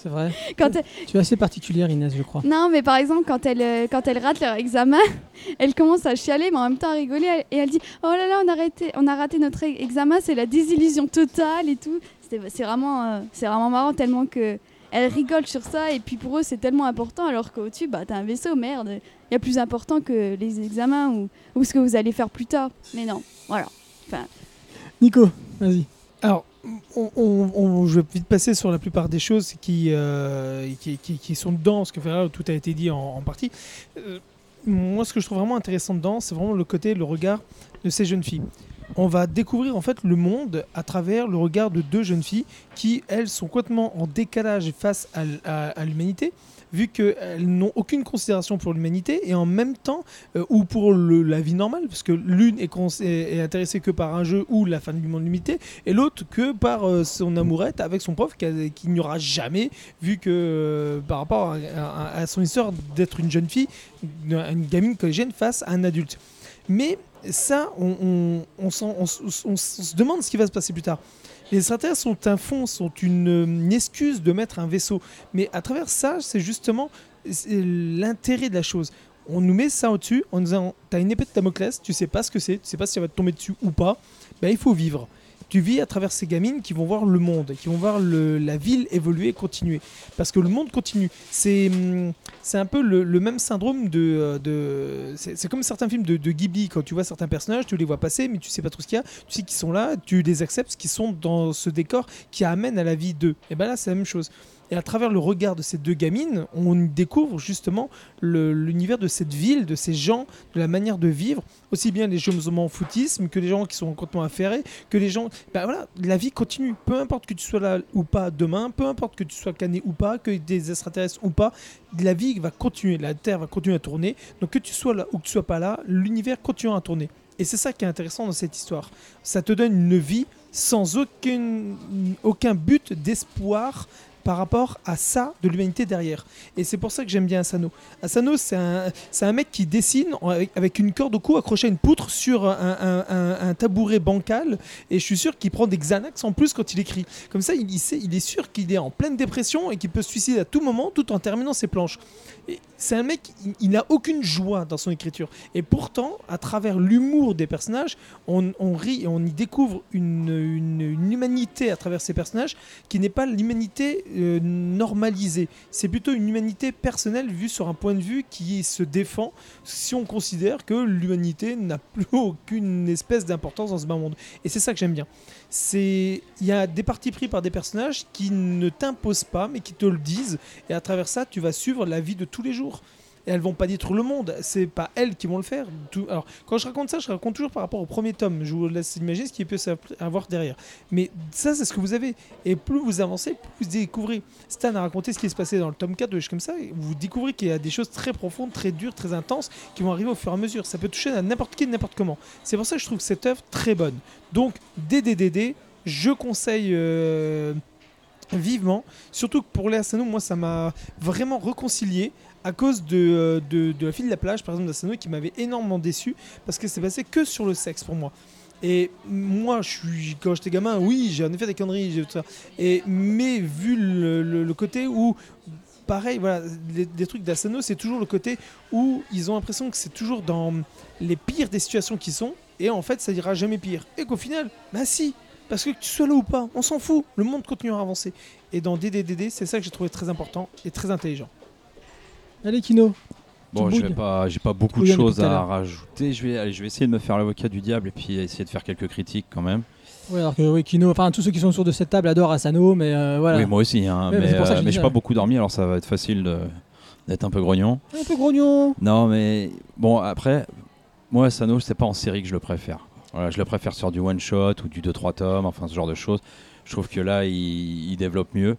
[0.03, 0.33] C'est vrai.
[0.59, 0.71] Quand
[1.07, 2.43] Tu es assez particulière, Inès, je crois.
[2.45, 4.99] non, mais par exemple, quand elle, euh, quand elle rate leur examen,
[5.61, 7.27] elle commence à chialer, mais en même temps à rigoler.
[7.27, 9.81] elle- Et elle dit Oh là là, on a raté, on a raté notre e-
[9.81, 12.01] examen, c'est la désillusion totale et tout.
[12.21, 14.59] C'était- C'est vraiment, euh, c'est vraiment marrant tellement que.
[14.95, 18.17] Elle rigole sur ça, et puis pour eux, c'est tellement important, alors qu'au-dessus, bah, t'as
[18.17, 18.99] un vaisseau, merde.
[19.31, 22.29] Il y a plus important que les examens ou, ou ce que vous allez faire
[22.29, 22.71] plus tard.
[22.93, 23.69] Mais non, voilà.
[25.01, 25.29] Nico,
[25.61, 25.85] vas-y.
[26.21, 26.45] Alors,
[26.97, 31.53] on, je vais vite passer sur la plupart des choses qui, euh, qui, qui- sont
[31.53, 33.51] dedans, parce que voilà, tout a été dit en, partie.
[33.97, 34.19] Euh,
[34.67, 37.41] moi, ce que je trouve vraiment intéressant dedans, c'est vraiment le côté, le regard
[37.85, 38.43] de ces jeunes filles.
[38.97, 42.45] On va découvrir en fait le monde à travers le regard de deux jeunes filles
[42.75, 46.33] qui, elles, sont complètement en décalage face à l'humanité,
[46.73, 50.05] vu qu'elles n'ont aucune considération pour l'humanité et en même temps,
[50.37, 54.45] euh, ou pour la vie normale, parce que l'une est, intéressée que par un jeu
[54.49, 58.15] ou la fin du monde limité, et l'autre que par euh, son amourette avec son
[58.15, 63.31] prof qu'il n'y aura jamais, vu que euh, par rapport à, son histoire d'être une
[63.31, 63.69] jeune fille,
[64.25, 66.19] une, gamine collégienne face à un adulte.
[66.69, 70.99] Mais ça, on, on se demande ce qui va se passer plus tard.
[71.53, 75.03] Les extraterrestres sont un fond, sont une, une excuse de mettre un vaisseau.
[75.35, 76.91] Mais à travers ça, c'est justement
[77.47, 78.91] l'intérêt de la chose.
[79.29, 82.23] On nous met ça au-dessus en disant T'as une épée de Damoclès, tu sais pas
[82.23, 83.99] ce que c'est, tu sais pas si ça va te tomber dessus ou pas.
[84.41, 85.07] Ben, il faut vivre.
[85.53, 88.57] Tu vis à travers ces gamines qui vont voir le monde, qui vont voir la
[88.57, 89.83] ville évoluer et continuer.
[90.17, 91.11] Parce que le monde continue.
[91.31, 92.15] C'est hum,
[92.55, 94.41] un peu le, même syndrome de.
[94.47, 97.85] euh, c'est comme certains films de, de Ghibli, quand tu vois certains personnages, tu les
[97.85, 99.03] vois passer, mais tu sais pas trop ce qu'il y a.
[99.03, 102.79] Tu sais qu'ils sont là, tu les acceptes, qu'ils sont dans ce décor qui amène
[102.79, 103.35] à la vie d'eux.
[103.51, 104.31] Et ben là, c'est la même chose.
[104.73, 107.91] Et à travers le regard de ces deux gamines, on découvre justement
[108.23, 111.43] l'univers de cette ville, de ces gens, de la manière de vivre,
[111.73, 115.11] aussi bien les gens en footisme que les gens qui sont complètement affairés, que les
[115.11, 115.29] gens.
[115.53, 116.75] Ben voilà, la vie continue.
[116.87, 119.83] Peu importe que tu sois là ou pas demain, peu importe que tu sois cané
[119.85, 121.53] ou pas, que des extraterrestres ou pas,
[122.01, 124.17] la vie va continuer, la Terre va continuer à tourner.
[124.41, 127.11] Donc que tu sois là ou que tu sois pas là, l'univers continue à tourner.
[127.39, 128.91] Et c'est ça qui est intéressant dans cette histoire.
[129.23, 133.87] Ça te donne une vie sans aucun but d'espoir
[134.23, 136.27] par rapport à ça de l'humanité derrière.
[136.57, 137.71] Et c'est pour ça que j'aime bien Asano.
[138.03, 140.15] Asano, c'est un, un mec qui dessine
[140.55, 144.59] avec, une corde au cou accrochée à une poutre sur un, un- tabouret bancal.
[144.91, 147.05] Et je suis sûr qu'il prend des Xanax en plus quand il écrit.
[147.31, 150.11] Comme ça, il, il est sûr qu'il est en pleine dépression et qu'il peut se
[150.11, 151.99] suicider à tout moment tout en terminant ses planches.
[152.77, 155.29] C'est un mec, il- il n'a aucune joie dans son écriture.
[155.55, 157.97] Et pourtant, à travers l'humour des personnages,
[158.27, 162.57] on, on rit et on y découvre une- une humanité à travers ces personnages
[162.89, 165.49] qui n'est pas l'humanité euh, normalisée.
[165.71, 169.33] C'est plutôt une humanité personnelle vue sur un point de vue qui se défend
[169.65, 174.17] si on considère que l'humanité n'a plus aucune espèce d'importance dans ce bas monde.
[174.45, 175.07] Et c'est ça que j'aime bien.
[175.51, 179.61] C'est il y a des partis pris par des personnages qui ne t'imposent pas mais
[179.61, 180.39] qui te le disent
[180.69, 182.83] et à travers ça tu vas suivre la vie de tous les jours.
[183.27, 185.67] Et elles vont pas détruire le monde, c'est pas elles qui vont le faire.
[186.09, 188.43] Alors, quand je raconte ça, je raconte toujours par rapport au premier tome.
[188.43, 189.57] Je vous laisse imaginer ce qu'il peut
[190.01, 190.57] avoir derrière.
[190.91, 192.15] Mais ça, c'est ce que vous avez.
[192.45, 194.23] Et plus vous avancez, plus vous découvrez.
[194.49, 196.55] Stan a raconté ce qui se passait dans le tome 4 de comme ça.
[196.75, 199.93] Vous découvrez qu'il y a des choses très profondes, très dures, très intenses qui vont
[199.93, 200.67] arriver au fur et à mesure.
[200.67, 202.19] Ça peut toucher à n'importe qui, n'importe comment.
[202.43, 203.99] C'est pour ça que je trouve cette œuvre très bonne.
[204.33, 205.55] Donc, DDDD,
[205.87, 206.71] je conseille.
[206.73, 207.55] euh,
[208.37, 212.13] vivement, surtout que pour les Asano, moi ça m'a vraiment réconcilié
[212.45, 215.79] à cause de, euh, la fille de la plage, par exemple d'Asano, qui m'avait énormément
[215.79, 216.15] déçu
[216.45, 218.13] parce que c'est passé que sur le sexe pour moi.
[218.63, 222.23] Et moi, je suis, quand j'étais gamin, oui, j'ai en effet des conneries, tout ça.
[222.59, 225.17] Et, mais vu le, côté où,
[225.87, 226.43] pareil, voilà,
[226.75, 228.39] les- trucs d'Asano, c'est toujours le côté
[228.71, 230.53] où ils ont l'impression que c'est toujours dans
[231.01, 233.85] les pires des situations qui sont, et en fait, ça ira jamais pire.
[233.99, 235.13] Et qu'au final, bah si,
[235.49, 238.13] parce que tu sois là ou pas, on s'en fout, le monde continuera à avancer.
[238.53, 241.29] Et dans DDDD, c'est ça que j'ai trouvé très important et très intelligent.
[242.45, 242.93] Allez, Kino.
[243.53, 246.13] Bon, je vais pas, j'ai pas beaucoup de choses à rajouter.
[246.13, 248.45] Je vais, allez, je vais essayer de me faire l'avocat du diable et puis essayer
[248.45, 249.63] de faire quelques critiques quand même.
[250.11, 252.33] Ouais, alors que oui, Kino, enfin tous ceux qui sont autour de cette table adorent
[252.33, 253.39] Asano, mais euh, voilà.
[253.39, 255.51] Oui, moi aussi, hein, mais mais, euh, je mais dis j'ai pas beaucoup dormi, alors
[255.51, 256.39] ça va être facile de-
[257.07, 257.79] d'être un peu grognon.
[257.95, 258.75] Un peu grognon.
[258.81, 260.47] Non, mais bon, après,
[261.11, 262.87] moi, Sano, c'est pas en série que je le préfère.
[263.13, 265.87] Voilà, je le préfère sur du one shot ou du 2-3 tomes, enfin ce genre
[265.87, 266.21] de choses.
[266.65, 268.57] Je trouve que là, il, il développe mieux.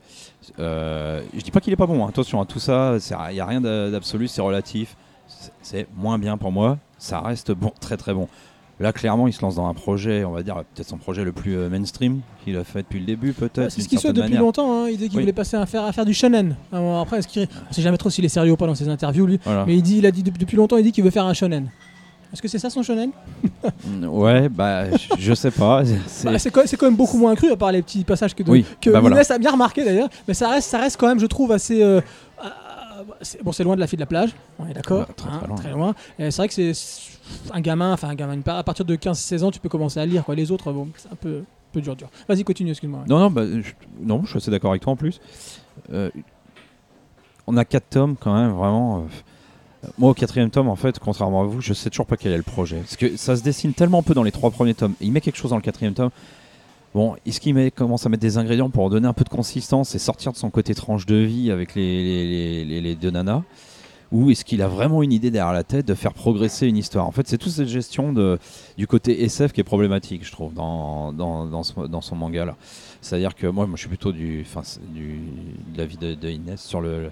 [0.59, 2.09] Euh, je dis pas qu'il est pas bon, hein.
[2.09, 2.95] attention, à tout ça,
[3.29, 4.95] il n'y a rien d'a- d'absolu, c'est relatif.
[5.61, 8.27] C'est- moins bien pour moi, ça reste bon, très très bon.
[8.79, 11.31] Là, clairement, il se lance dans un projet, on va dire, peut-être son projet le
[11.31, 13.71] plus euh, mainstream qu'il a fait depuis le début, peut-être.
[13.71, 14.41] C'est ce qu'il souhaite depuis manière.
[14.41, 14.83] longtemps.
[14.85, 14.89] hein.
[14.89, 15.23] Il dit qu'il Oui.
[15.23, 16.55] voulait passer à faire, à faire du shonen.
[16.71, 19.39] Alors, après, on sait jamais trop s'il est sérieux ou pas dans ses interviews, lui.
[19.45, 19.65] Voilà.
[19.65, 21.33] Mais il dit, il a dit depuis, depuis longtemps, il dit qu'il veut faire un
[21.35, 21.69] shonen.
[22.33, 23.11] Est-ce que c'est ça son shonen?
[24.01, 24.85] Ouais, bah,
[25.19, 25.83] je- sais pas.
[26.07, 28.49] c'est- Bah, C'est quand, même beaucoup moins cru, à part les petits passages que, de-
[28.51, 29.21] Oui, que bah voilà.
[29.29, 30.09] A bien remarqué d'ailleurs.
[30.27, 31.81] Mais ça reste, ça reste quand même, je trouve, assez.
[31.83, 32.01] euh,
[33.21, 35.05] c'est- bon, c'est loin de la fille de la plage, on est d'accord.
[35.15, 35.93] Très, hein, très loin.
[36.17, 36.73] C'est vrai que c'est
[37.51, 40.23] un gamin, enfin un gamin, à partir de 15-16 ans, tu peux commencer à lire.
[40.25, 40.35] Quoi.
[40.35, 42.09] Les autres, bon, c'est un peu, peu dur, dur.
[42.27, 43.03] Vas-y, continue, excuse-moi.
[43.07, 43.71] Non, non, bah, je,
[44.01, 45.19] non, je suis assez d'accord avec toi en plus.
[45.91, 46.09] Euh,
[47.47, 48.99] on a quatre tomes quand même, vraiment.
[48.99, 49.01] euh,
[49.97, 52.37] moi, au quatrième tome, en fait, contrairement à vous, je sais toujours pas quel est
[52.37, 52.77] le projet.
[52.77, 54.93] Parce que ça se dessine tellement peu dans les trois premiers tomes.
[55.01, 56.11] Il met quelque chose dans le quatrième tome.
[56.93, 59.99] Bon, est-ce qu'il commence à mettre des ingrédients pour donner un peu de consistance et
[59.99, 63.41] sortir de son côté tranche de vie avec les, deux nanas?
[64.11, 67.07] Ou est-ce qu'il a vraiment une idée derrière la tête de faire progresser une histoire?
[67.07, 68.13] En fait, c'est toute cette gestion
[68.77, 72.55] du côté SF qui est problématique, je trouve, dans, dans, son manga là.
[73.01, 75.19] C'est-à-dire que moi, je suis plutôt du, c'est du,
[75.73, 77.09] de l'avis de Inès sur le,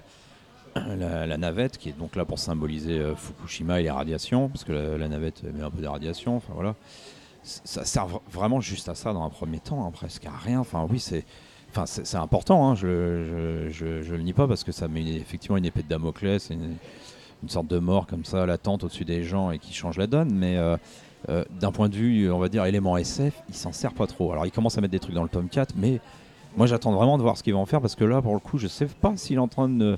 [0.76, 4.72] la, navette, qui est donc là pour symboliser euh, Fukushima et les radiations, parce que
[4.72, 6.36] la, navette met un peu des radiations.
[6.36, 6.74] Enfin voilà,
[7.42, 10.60] ça sert vra- vraiment juste à ça dans un premier temps, hein, presque à rien.
[10.60, 11.24] Enfin oui, c'est,
[11.74, 11.84] enfin
[12.20, 12.68] important.
[12.68, 15.88] hein, je, je, je, le nie pas parce que ça met effectivement une épée de
[15.88, 16.76] Damoclès, une,
[17.48, 20.56] sorte de mort comme ça latente au-dessus des gens et qui change la donne, mais
[20.56, 20.76] euh,
[21.28, 24.30] euh, d'un point de vue, on va dire, élément SF, il s'en sert pas trop.
[24.30, 26.00] Alors il commence à mettre des trucs dans le tome 4, mais
[26.56, 28.40] moi j'attends vraiment de voir ce qu'il va en faire parce que là, pour le
[28.40, 29.96] coup, je sais pas s'il est en train de.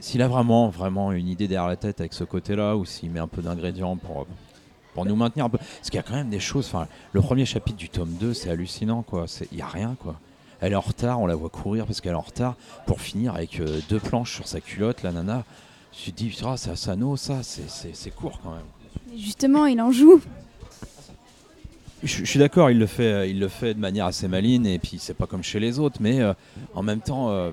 [0.00, 3.20] S'il a vraiment, vraiment une idée derrière la tête avec ce côté-là ou s'il met
[3.20, 4.26] un peu d'ingrédients pour,
[4.94, 5.58] pour nous maintenir un peu.
[5.58, 6.66] Parce qu'il y a quand même des choses.
[6.66, 9.26] Enfin, le premier chapitre du tome 2, c'est hallucinant, quoi.
[9.52, 10.16] Il y a rien, quoi.
[10.60, 12.54] Elle est en retard, on la voit courir parce qu'elle est en retard
[12.86, 15.44] pour finir avec euh, deux planches sur sa culotte, la nana.
[15.92, 19.18] Je me dis, ah, c'est Asano, ça, c'est- court quand même.
[19.18, 20.20] Justement, il en joue.
[22.02, 24.66] je, je suis d'accord, il le fait, euh, il le fait de manière assez maligne
[24.66, 26.32] et puis c'est pas comme chez les autres, mais euh,
[26.74, 27.50] en même temps, euh,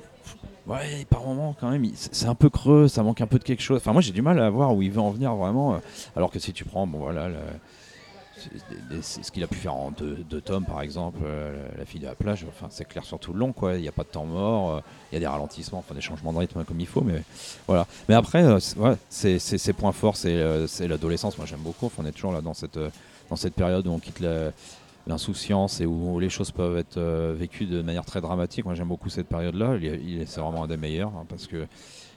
[0.67, 3.61] ouais, par moment quand même, c'est un peu creux, ça manque un peu de quelque
[3.63, 3.77] chose.
[3.77, 5.75] Enfin, moi j'ai du mal à voir où il veut en venir vraiment.
[5.75, 5.77] euh,
[6.15, 7.29] alors que si tu prends, bon voilà,
[9.01, 12.05] ce qu'il a pu faire en deux, deux tomes par exemple, euh, la, fille de
[12.05, 13.75] la plage, enfin c'est clair sur tout le long quoi.
[13.75, 14.79] Il n'y a pas de temps mort, euh,
[15.11, 17.23] il y a des ralentissements, enfin des changements de rythme comme il faut, mais
[17.67, 17.87] voilà.
[18.09, 21.37] Mais après, ouais, c'est ses points forts, c'est l'adolescence.
[21.37, 21.91] Moi j'aime beaucoup.
[21.97, 22.79] On est toujours là dans cette
[23.29, 24.51] dans cette période où on quitte la-
[25.07, 28.65] l'insouciance et où les choses peuvent être euh, vécues de manière très dramatique.
[28.65, 29.77] Moi j'aime beaucoup cette période-là.
[30.25, 31.67] C'est vraiment un des meilleurs hein, parce que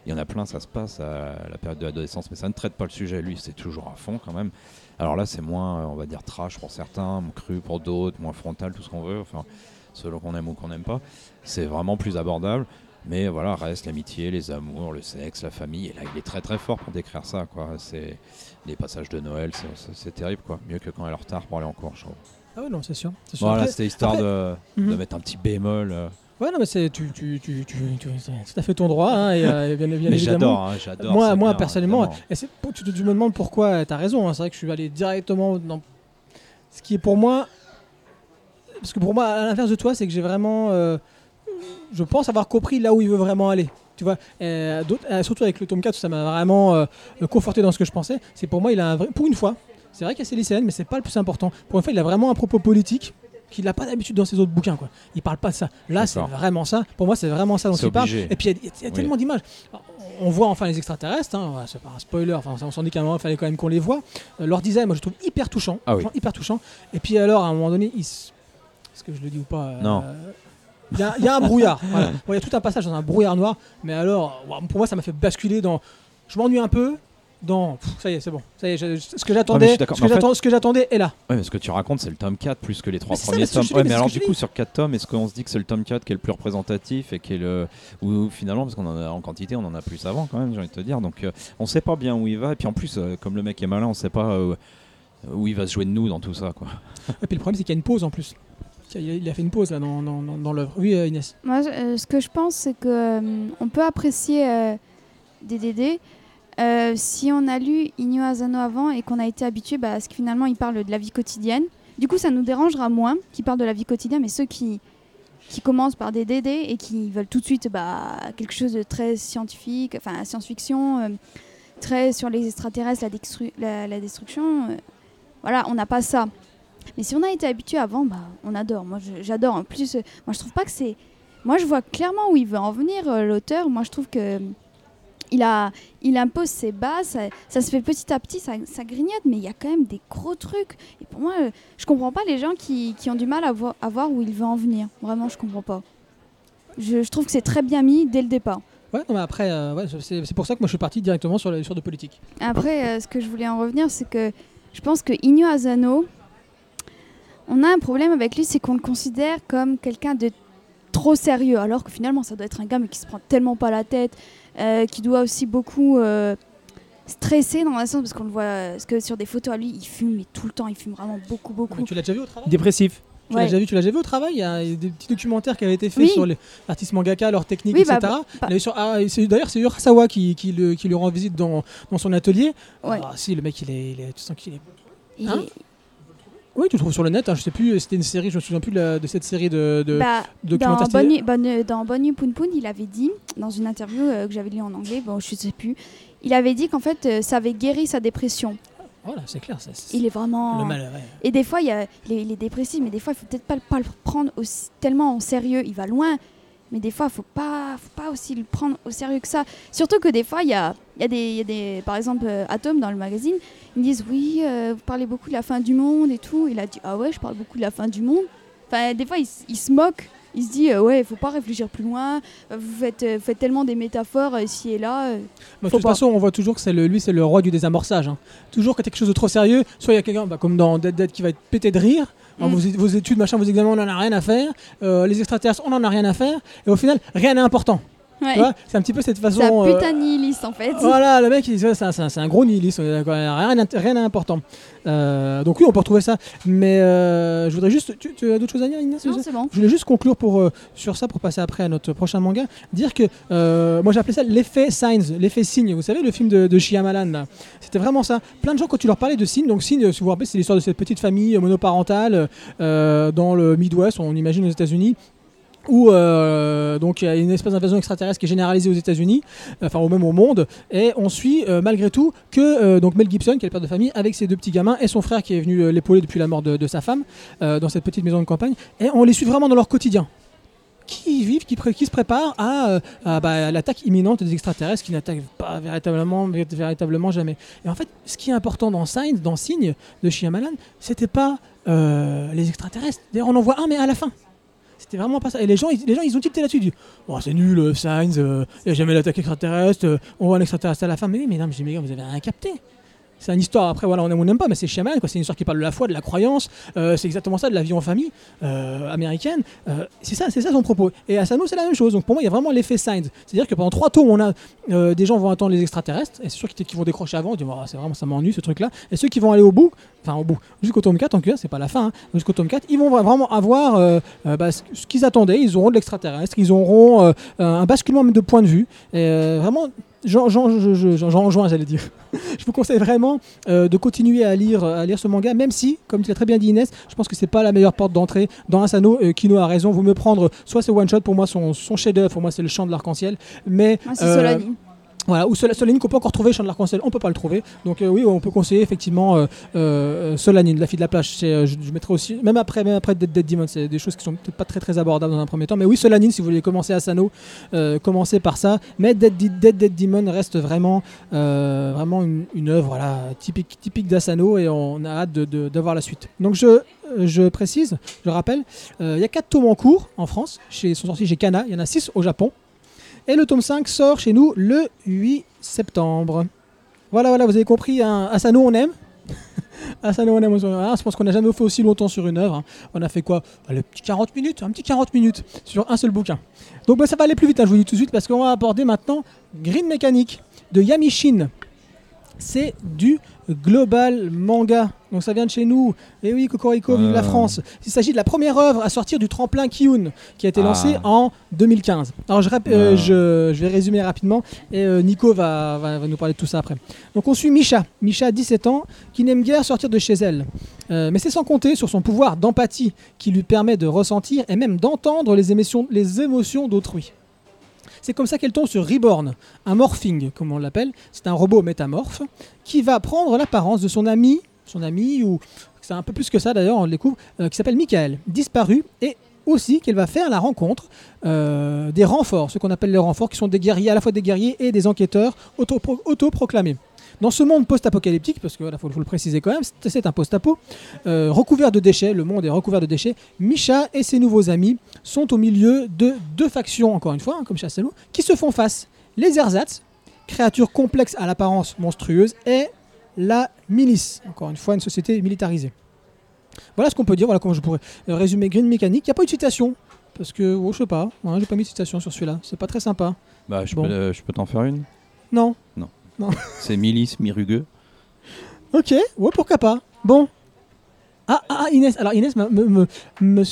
[0.07, 2.49] il y en a plein, ça se passe à la période de l'adolescence, mais ça
[2.49, 3.21] ne traite pas le sujet.
[3.21, 4.51] Lui, c'est toujours à fond quand même.
[4.99, 8.33] Alors là, c'est moins, euh, on va dire, trash pour certains, cru pour d'autres, moins
[8.33, 9.45] frontal, tout ce qu'on veut, enfin,
[9.93, 11.01] selon qu'on aime ou qu'on n'aime pas.
[11.45, 12.67] C'est vraiment plus abordable.
[13.07, 15.87] Mais voilà, reste l'amitié, les amours, le sexe, la famille.
[15.89, 17.47] Et là, il est très très fort pour décrire ça.
[17.47, 17.75] Quoi.
[17.79, 18.19] C'est
[18.67, 19.53] les passages de Noël,
[19.93, 20.43] c'est terrible.
[20.47, 20.61] quoi.
[20.69, 22.15] Mieux que quand elle est en retard pour aller en cours, je trouve.
[22.63, 23.13] Ah non, c'est sûr.
[23.33, 24.97] c'est c'était histoire après- de, de Mhm.
[24.97, 25.93] mettre un petit bémol.
[25.93, 26.09] euh.
[26.41, 29.11] Ouais, non, mais c'est tu, tu, tu, tu, tu- c'est tout à fait ton droit,
[29.13, 31.13] hein, et, euh, bien, bien j'adore, hein, j'adore.
[31.13, 32.49] Moi, moi bien, personnellement, et tu,
[32.85, 35.59] tu me demandes pourquoi, tu as raison, hein, c'est vrai que je suis allé directement
[35.59, 35.83] dans
[36.71, 37.47] ce qui est pour moi.
[38.81, 40.71] Parce que pour moi, à l'inverse de toi, c'est que j'ai vraiment.
[40.71, 40.97] euh,
[41.93, 43.69] je pense avoir compris là où il veut vraiment aller.
[43.97, 44.17] Tu vois,
[45.23, 46.87] surtout avec le tome 4, ça m'a vraiment
[47.29, 48.19] conforté dans ce que je pensais.
[48.35, 49.09] C'est pour moi, il a un vrai.
[49.15, 49.57] Pour une fois,
[49.93, 51.51] c'est vrai qu'il y a ses lycéennes, mais c'est pas le plus important.
[51.69, 53.15] Pour une fois, il a vraiment un propos politique
[53.51, 54.77] qu'il n'a pas d'habitude dans ses autres bouquins.
[54.77, 54.89] Quoi.
[55.17, 55.69] Il parle pas de ça.
[55.89, 56.85] Là, c'est vraiment ça.
[56.97, 58.09] Pour moi, c'est vraiment ça dont il parle.
[58.09, 58.93] Et puis, il y a- y Oui.
[58.93, 59.41] tellement d'images.
[60.21, 63.01] On voit enfin les extraterrestres, hein, c'est pas un spoiler, enfin, on s'en dit qu'à
[63.01, 64.03] un moment, il fallait quand même qu'on les voit.
[64.41, 65.79] Euh, leur design, moi, je trouve hyper touchant.
[65.87, 66.05] Ah oui.
[66.15, 66.61] Hyper touchant.
[66.93, 69.65] Et puis, alors, à un moment donné, ils Est-ce que je le dis ou pas
[69.69, 70.05] euh, Non.
[70.93, 71.81] Il y, a- il y a un brouillard.
[71.91, 72.09] voilà.
[72.11, 74.87] Bon, Il y a tout un passage dans un brouillard noir, mais alors, pour moi,
[74.87, 75.81] ça m'a fait basculer dans.
[76.29, 76.97] Je m'ennuie un peu.
[77.43, 77.77] Dans.
[77.77, 78.43] Pff, ça y est, c'est bon.
[78.59, 79.97] Ça y est, je- ce que j'attendais, d'accord.
[79.97, 81.15] ce que Mais en fait- j'attends- ce que j'attendais est là.
[81.31, 83.17] Ouais, mais ce que tu racontes, c'est le tome 4 plus que les trois Mais
[83.17, 83.63] c'est ça, premiers mais c'est ce que tomes.
[83.65, 84.39] je dis, Ouais, mais mais c'est alors, du coup, dis.
[84.39, 86.21] sur 4 tomes, est-ce qu'on se dit que c'est le tome 4 qui est le
[86.21, 87.67] plus représentatif et qui est le.
[88.03, 90.53] Ou finalement, parce qu'on en a en quantité, on en a plus avant quand même,
[90.53, 91.01] j'ai envie de te dire.
[91.01, 92.53] Donc, euh, on sait pas bien où il va.
[92.53, 94.55] Et puis en plus, euh, comme le mec est malin, on sait pas euh,
[95.33, 96.69] où il va se jouer de nous dans tout ça, quoi.
[97.23, 98.35] Et puis le problème, c'est qu'il y a une pause en plus.
[98.95, 100.73] Il a, il a fait une pause là dans, dans, dans- dans l'œuvre.
[100.77, 101.37] Oui, euh, Inès.
[101.45, 102.89] Moi, je- euh, ce que je pense, c'est que
[103.21, 104.75] euh, on peut apprécier euh,
[105.43, 106.01] des DD
[106.61, 110.01] euh, si on a lu Inyo Asano avant et qu'on a été habitué bah, à
[110.01, 111.65] ce que finalement il parle de la vie quotidienne.
[111.99, 114.81] Du coup, ça nous dérangera moins qu'il parle de la vie quotidienne, mais ceux qui
[115.49, 118.83] qui commencent par des DD et qui veulent tout de suite bah, quelque chose de
[118.83, 121.09] très scientifique, enfin science-fiction, euh,
[121.81, 123.05] très sur les extraterrestres,
[123.59, 124.71] la, destruction.
[124.71, 124.77] euh,
[125.43, 126.27] voilà, on n'a pas ça.
[126.97, 128.85] Mais si on a été habitué avant, bah, on adore.
[128.85, 129.57] Moi, j'adore.
[129.57, 129.95] En plus,
[130.27, 130.97] moi, je trouve pas que c'est.
[131.45, 133.69] Moi, je vois clairement où il veut en venir, l'auteur.
[133.71, 134.39] Moi, je trouve que
[135.31, 135.71] il, a,
[136.03, 137.07] il impose ses bases.
[137.09, 139.71] Ça, ça se fait petit à petit, ça, ça grignote, mais il y a quand
[139.71, 140.77] même des gros trucs.
[141.01, 143.53] Et pour moi, euh, je comprends pas les gens qui, qui ont du mal à,
[143.53, 144.89] vo- à voir où il veut en venir.
[145.03, 145.83] Vraiment, je comprends pas.
[146.79, 148.61] Je, je trouve que c'est très bien mis dès le départ.
[148.93, 151.39] Ouais, non, mais après, euh, ouais, c'est pour ça que moi je suis parti directement
[151.39, 152.21] sur, le- sur de politique.
[152.41, 154.33] Après, euh, ce que je voulais en revenir, c'est que
[154.73, 156.07] je pense que Inyo Asano,
[157.49, 160.31] on a un problème avec lui, c'est qu'on le considère comme quelqu'un de
[160.93, 163.57] trop sérieux, alors que finalement, ça doit être un gars mais qui se prend tellement
[163.57, 164.17] pas la tête,
[164.59, 166.35] euh, qui doit aussi beaucoup euh,
[167.07, 169.69] stresser dans la sens parce qu'on le voit, parce que sur des photos à lui,
[169.75, 171.79] il fume, mais tout le temps, il fume vraiment beaucoup, beaucoup.
[171.79, 173.03] Mais tu l'as déjà vu au travail Dépressif.
[173.31, 174.33] Tu l'as déjà vu, tu l'as déjà vu au travail?
[174.35, 176.11] Il y a des petits documentaires qui avaient été faits Oui.
[176.11, 176.37] sur les
[176.69, 177.99] artistes mangaka, leurs techniques, Oui, etc.
[178.03, 178.99] bah, bah- ah,
[179.29, 182.53] D'ailleurs, c'est Urasawa qui, qui, le, qui lui rend visite dans, dans son atelier.
[182.83, 182.99] Ouais.
[183.01, 184.61] Ah, si, le mec, il est, il est- tu sens qu'il est.
[185.17, 185.63] Il Hein est-
[186.61, 187.29] Oui, tu le trouves sur le net.
[187.29, 189.25] hein, je sais plus, c'était une série, je me souviens plus de, la- de cette
[189.25, 190.89] série de, de Bah, dans, documentaires.
[190.89, 194.33] Bonne Bonne- dans Bonne Nuit Poun Poun, il avait dit, dans une interview euh, que
[194.35, 195.75] j'avais lue en anglais, bon, je sais plus,
[196.23, 198.57] il avait dit qu'en fait, euh, ça avait guéri sa dépression.
[199.05, 199.59] Voilà, c'est clair.
[199.61, 200.59] ça, c'est- Il est vraiment.
[200.61, 201.01] Le mal, ouais.
[201.23, 203.17] Et des fois, il, y a, il, est, il est dépressif, mais des fois, il
[203.17, 205.63] faut peut-être pas, le- pas le prendre aussi, tellement au sérieux.
[205.65, 206.19] Il va loin,
[206.73, 209.45] mais des fois, il faut pas, faut pas aussi le prendre au sérieux que ça.
[209.73, 212.45] Surtout que des fois, il y a, y a y a des, par exemple, euh,
[212.49, 213.35] Atom dans le magazine,
[213.77, 216.47] ils me disent oui, euh, vous parlez beaucoup de la fin du monde et tout.
[216.49, 218.25] Il a dit ah ouais, je parle beaucoup de la fin du monde.
[218.69, 220.09] Enfin, des fois, il, se moque.
[220.33, 222.21] Il se dit euh, ouais, il faut pas réfléchir plus loin.
[222.53, 225.15] Euh, Vous faites, vous faites tellement des métaphores ici et là.
[225.61, 225.89] Bah, de toute pas.
[225.89, 228.07] façon, on voit toujours que c'est le, lui, c'est le roi du désamorçage.
[228.07, 228.17] hein.
[228.53, 230.27] Toujours quand il y a quelque chose de trop sérieux, soit il y a quelqu'un,
[230.29, 232.15] bah, comme dans Dead Dead, qui va être pété de rire.
[232.41, 232.55] Alors, Mm.
[232.55, 234.49] vos, vos études, machin, vos examens, on en a rien à faire.
[234.83, 236.39] Euh, les extraterrestres, on en a rien à faire.
[236.67, 237.81] Et au final, rien n'est important.
[238.23, 238.37] Ouais.
[238.69, 239.65] C'est un petit peu cette C'est un façon.
[239.67, 240.73] euh, putain de nihiliste en fait.
[240.81, 244.41] Voilà, le mec, il- c'est un, gros nihiliste, on est d'accord, rien, rien d'important.
[244.87, 246.17] Euh, donc oui, on peut retrouver ça.
[246.47, 247.99] Mais euh, je voudrais juste...
[247.99, 249.49] Tu, tu as d'autres choses à dire, Inès Non, c'est bon.
[249.51, 252.45] Je voulais juste conclure pour, euh, sur ça, pour passer après à notre prochain manga,
[252.73, 255.75] dire que euh, moi j'appelais ça l'effet Signs, l'effet signe.
[255.75, 257.25] Vous savez, le film de, de Shyamalan,
[257.61, 258.21] c'était vraiment ça.
[258.43, 260.27] Plein de gens, quand tu leur parlais de Signe, donc Signe, si vous vous rappelez,
[260.27, 262.29] c'est l'histoire de cette petite famille monoparentale
[262.61, 264.97] euh, dans le Midwest, on imagine aux États-Unis
[265.71, 269.23] où euh, donc il y a une espèce d'invasion extraterrestre qui est généralisée aux États-Unis,
[269.63, 273.09] enfin au même au monde, et on suit euh, malgré tout que euh, donc Mel
[273.09, 275.23] Gibson, qui est le père de famille, avec ses deux petits gamins et son frère
[275.23, 277.05] qui est venu l'épauler depuis la mort de, sa femme
[277.41, 280.07] dans cette petite maison de campagne, et on les suit vraiment dans leur quotidien.
[280.87, 282.35] Qui vivent, qui, se préparent
[283.05, 287.37] bah, à l'attaque imminente des extraterrestres qui n'attaquent pas véritablement, vé- véritablement jamais.
[287.65, 290.51] Et en fait, ce qui est important dans Signs, dans Signe de Shyamalan,
[290.81, 293.01] c'était pas les extraterrestres.
[293.13, 294.11] D'ailleurs, on en voit un, mais à la fin.
[294.81, 295.43] C'était vraiment pas ça.
[295.43, 296.73] Et les gens, ils, les gens, ils ont tilté là-dessus.
[297.07, 300.41] Oh, c'est nul, euh, Signs, il n'y a jamais l'attaque extraterrestre, euh, on voit un
[300.41, 301.07] extraterrestre à la fin.
[301.07, 302.55] Mais oui, mais non, mais, mais vous avez rien capté.
[303.21, 305.09] C'est une histoire, après, voilà, on aime ou on n'aime pas, mais c'est quoi.
[305.09, 306.49] C'est une histoire qui parle de la foi, de la croyance.
[306.77, 308.11] euh, c'est exactement ça, de la vie en famille
[308.43, 309.43] euh, américaine.
[309.69, 310.91] Euh, c'est ça, c'est ça son propos.
[311.07, 311.93] Et Asano, c'est la même chose.
[311.93, 313.11] Donc pour moi, il y a vraiment l'effet Signs.
[313.27, 314.33] C'est-à-dire que pendant trois tours, on a
[314.95, 317.47] des gens vont attendre les extraterrestres, et c'est sûr qu'ils vont décrocher avant, ils disent
[317.51, 318.71] Oh, c'est vraiment, ça m'ennuie ce truc-là.
[318.91, 319.71] Et ceux qui vont aller au bout,
[320.03, 322.65] enfin au bout, jusqu'au tome 4, en c'est pas la fin, hein, jusqu'au tome 4,
[322.71, 325.41] ils vont vraiment avoir bah, ce qu'ils attendaient.
[325.41, 328.67] Ils auront de l'extraterrestre, ils auront un basculement de point de vue.
[328.93, 329.69] Vraiment,
[330.05, 331.81] j'en j'en- je- je- j'en- j'en rejoins, j'allais dire.
[332.39, 335.79] je vous conseille vraiment euh, de continuer à lire, à lire ce manga, même si,
[335.87, 337.93] comme tu l'as très bien dit Inès, je pense que c'est pas la meilleure porte
[337.93, 338.99] d'entrée dans Asano.
[339.03, 341.77] Euh, Kino a raison, vous me prendre soit c'est One Shot, pour moi son, son
[341.77, 344.39] chef-d'œuvre, pour moi c'est le chant de l'arc-en-ciel, mais c'est euh.
[345.07, 347.15] Voilà, ou Sol- Solanine qu'on peut encore trouver, Chant de l'arc-en-ciel, on peut pas le
[347.15, 347.43] trouver.
[347.65, 349.27] Donc euh, oui, on peut conseiller effectivement euh,
[349.57, 351.19] euh, la fille de la plage.
[351.23, 354.05] Euh, je, mettrai aussi, même après, même après Dead, Dead Demon, c'est des choses qui
[354.05, 355.57] sont peut-être pas très très abordables dans un premier temps.
[355.57, 356.81] Mais oui, Solanine, si vous voulez commencer à
[357.55, 358.59] euh, commencez par ça.
[358.79, 360.83] Mais Dead, Dead, Dead Demon reste vraiment,
[361.13, 362.03] vraiment
[362.35, 362.79] une, œuvre
[363.19, 366.09] typique, typique d'Asano et on a hâte d'avoir la suite.
[366.19, 368.43] Donc je, précise, je rappelle,
[368.81, 371.53] il y a 4 tomes en cours en France, chez, sont sortis chez Kana, il
[371.53, 372.33] y en a 6 au Japon.
[373.09, 376.27] Et le tome 5 sort chez nous le 8 septembre.
[376.93, 378.71] Voilà, voilà, vous avez compris, hein, Asano on aime.
[379.83, 382.37] Asano on aime, hein, je pense qu'on n'a jamais fait aussi longtemps sur une œuvre.
[382.37, 382.45] hein.
[382.75, 383.23] On a fait quoi?
[383.49, 386.19] Allez, petit 40 minutes, un petit 40 minutes sur un seul bouquin.
[386.67, 388.07] Donc bah, ça va aller plus vite, hein, je vous dis tout de suite, parce
[388.07, 390.23] qu'on va aborder maintenant Green Mechanic
[390.53, 391.29] de Yamishin.
[392.19, 392.99] C'est du
[393.35, 394.71] global manga.
[394.93, 395.75] Donc ça vient de chez nous.
[396.03, 397.03] Et oui, Cocorico, vive la Euh.
[397.03, 397.41] France.
[397.65, 400.45] Il s'agit de la première œuvre à sortir du tremplin Kiyun, qui a été Ah.
[400.45, 401.93] lancé en 2015.
[402.09, 402.77] Alors je, rap- euh, Ah.
[402.77, 404.23] je, je vais résumer rapidement
[404.53, 406.57] et euh, Nico va, va- va nous parler de tout ça après.
[406.95, 410.27] Donc on suit Misha, Misha a 17 ans, qui n'aime guère sortir de chez elle.
[410.73, 414.37] Euh, mais c'est sans compter sur son pouvoir d'empathie qui lui permet de ressentir et
[414.37, 416.93] même d'entendre les émotions, les émotions d'autrui.
[417.83, 419.15] C'est comme ça qu'elle tombe sur Reborn,
[419.47, 420.73] un morphing, comme on l'appelle.
[420.93, 422.03] C'est un robot métamorphe
[422.45, 425.19] qui va prendre l'apparence de son ami, son ami, ou
[425.61, 428.65] c'est un peu plus que ça d'ailleurs, on le découvre, euh, qui s'appelle Michael, disparu,
[428.83, 430.69] et aussi qu'elle va faire la rencontre
[431.05, 433.93] euh, des renforts, ce qu'on appelle les renforts, qui sont des guerriers, à la fois
[433.93, 436.57] des guerriers et des enquêteurs autopro- autoproclamés.
[437.01, 440.39] Dans ce monde post-apocalyptique, parce qu'il faut, faut le préciser quand même, c'est un post-apo,
[440.87, 444.59] euh, recouvert de déchets, le monde est recouvert de déchets, Misha et ses nouveaux amis
[444.83, 447.47] sont au milieu de deux factions, encore une fois, hein, comme chez
[447.93, 448.69] qui se font face.
[448.99, 449.63] Les ersatz,
[450.07, 452.49] créatures complexes à l'apparence monstrueuse, et
[452.99, 455.53] la milice, encore une fois une société militarisée.
[456.57, 458.87] Voilà ce qu'on peut dire, voilà comment je pourrais euh, résumer Green Mechanic.
[458.87, 459.55] Il n'y a pas eu de citation,
[459.97, 462.39] parce que, oh, je sais pas, hein, j'ai pas mis de citation sur celui-là, c'est
[462.39, 462.95] pas très sympa.
[463.29, 463.63] Bah, je Bon.
[463.63, 464.65] peux, euh, je peux t'en faire une?
[465.13, 465.35] Non
[466.41, 467.45] C'est Milice Mirugueux.
[468.53, 469.59] Ok, ouais, pourquoi pas.
[469.85, 470.09] Bon.
[471.07, 472.67] Ah, ah, ah, Inès, alors Inès me, me, me,
[473.01, 473.23] me,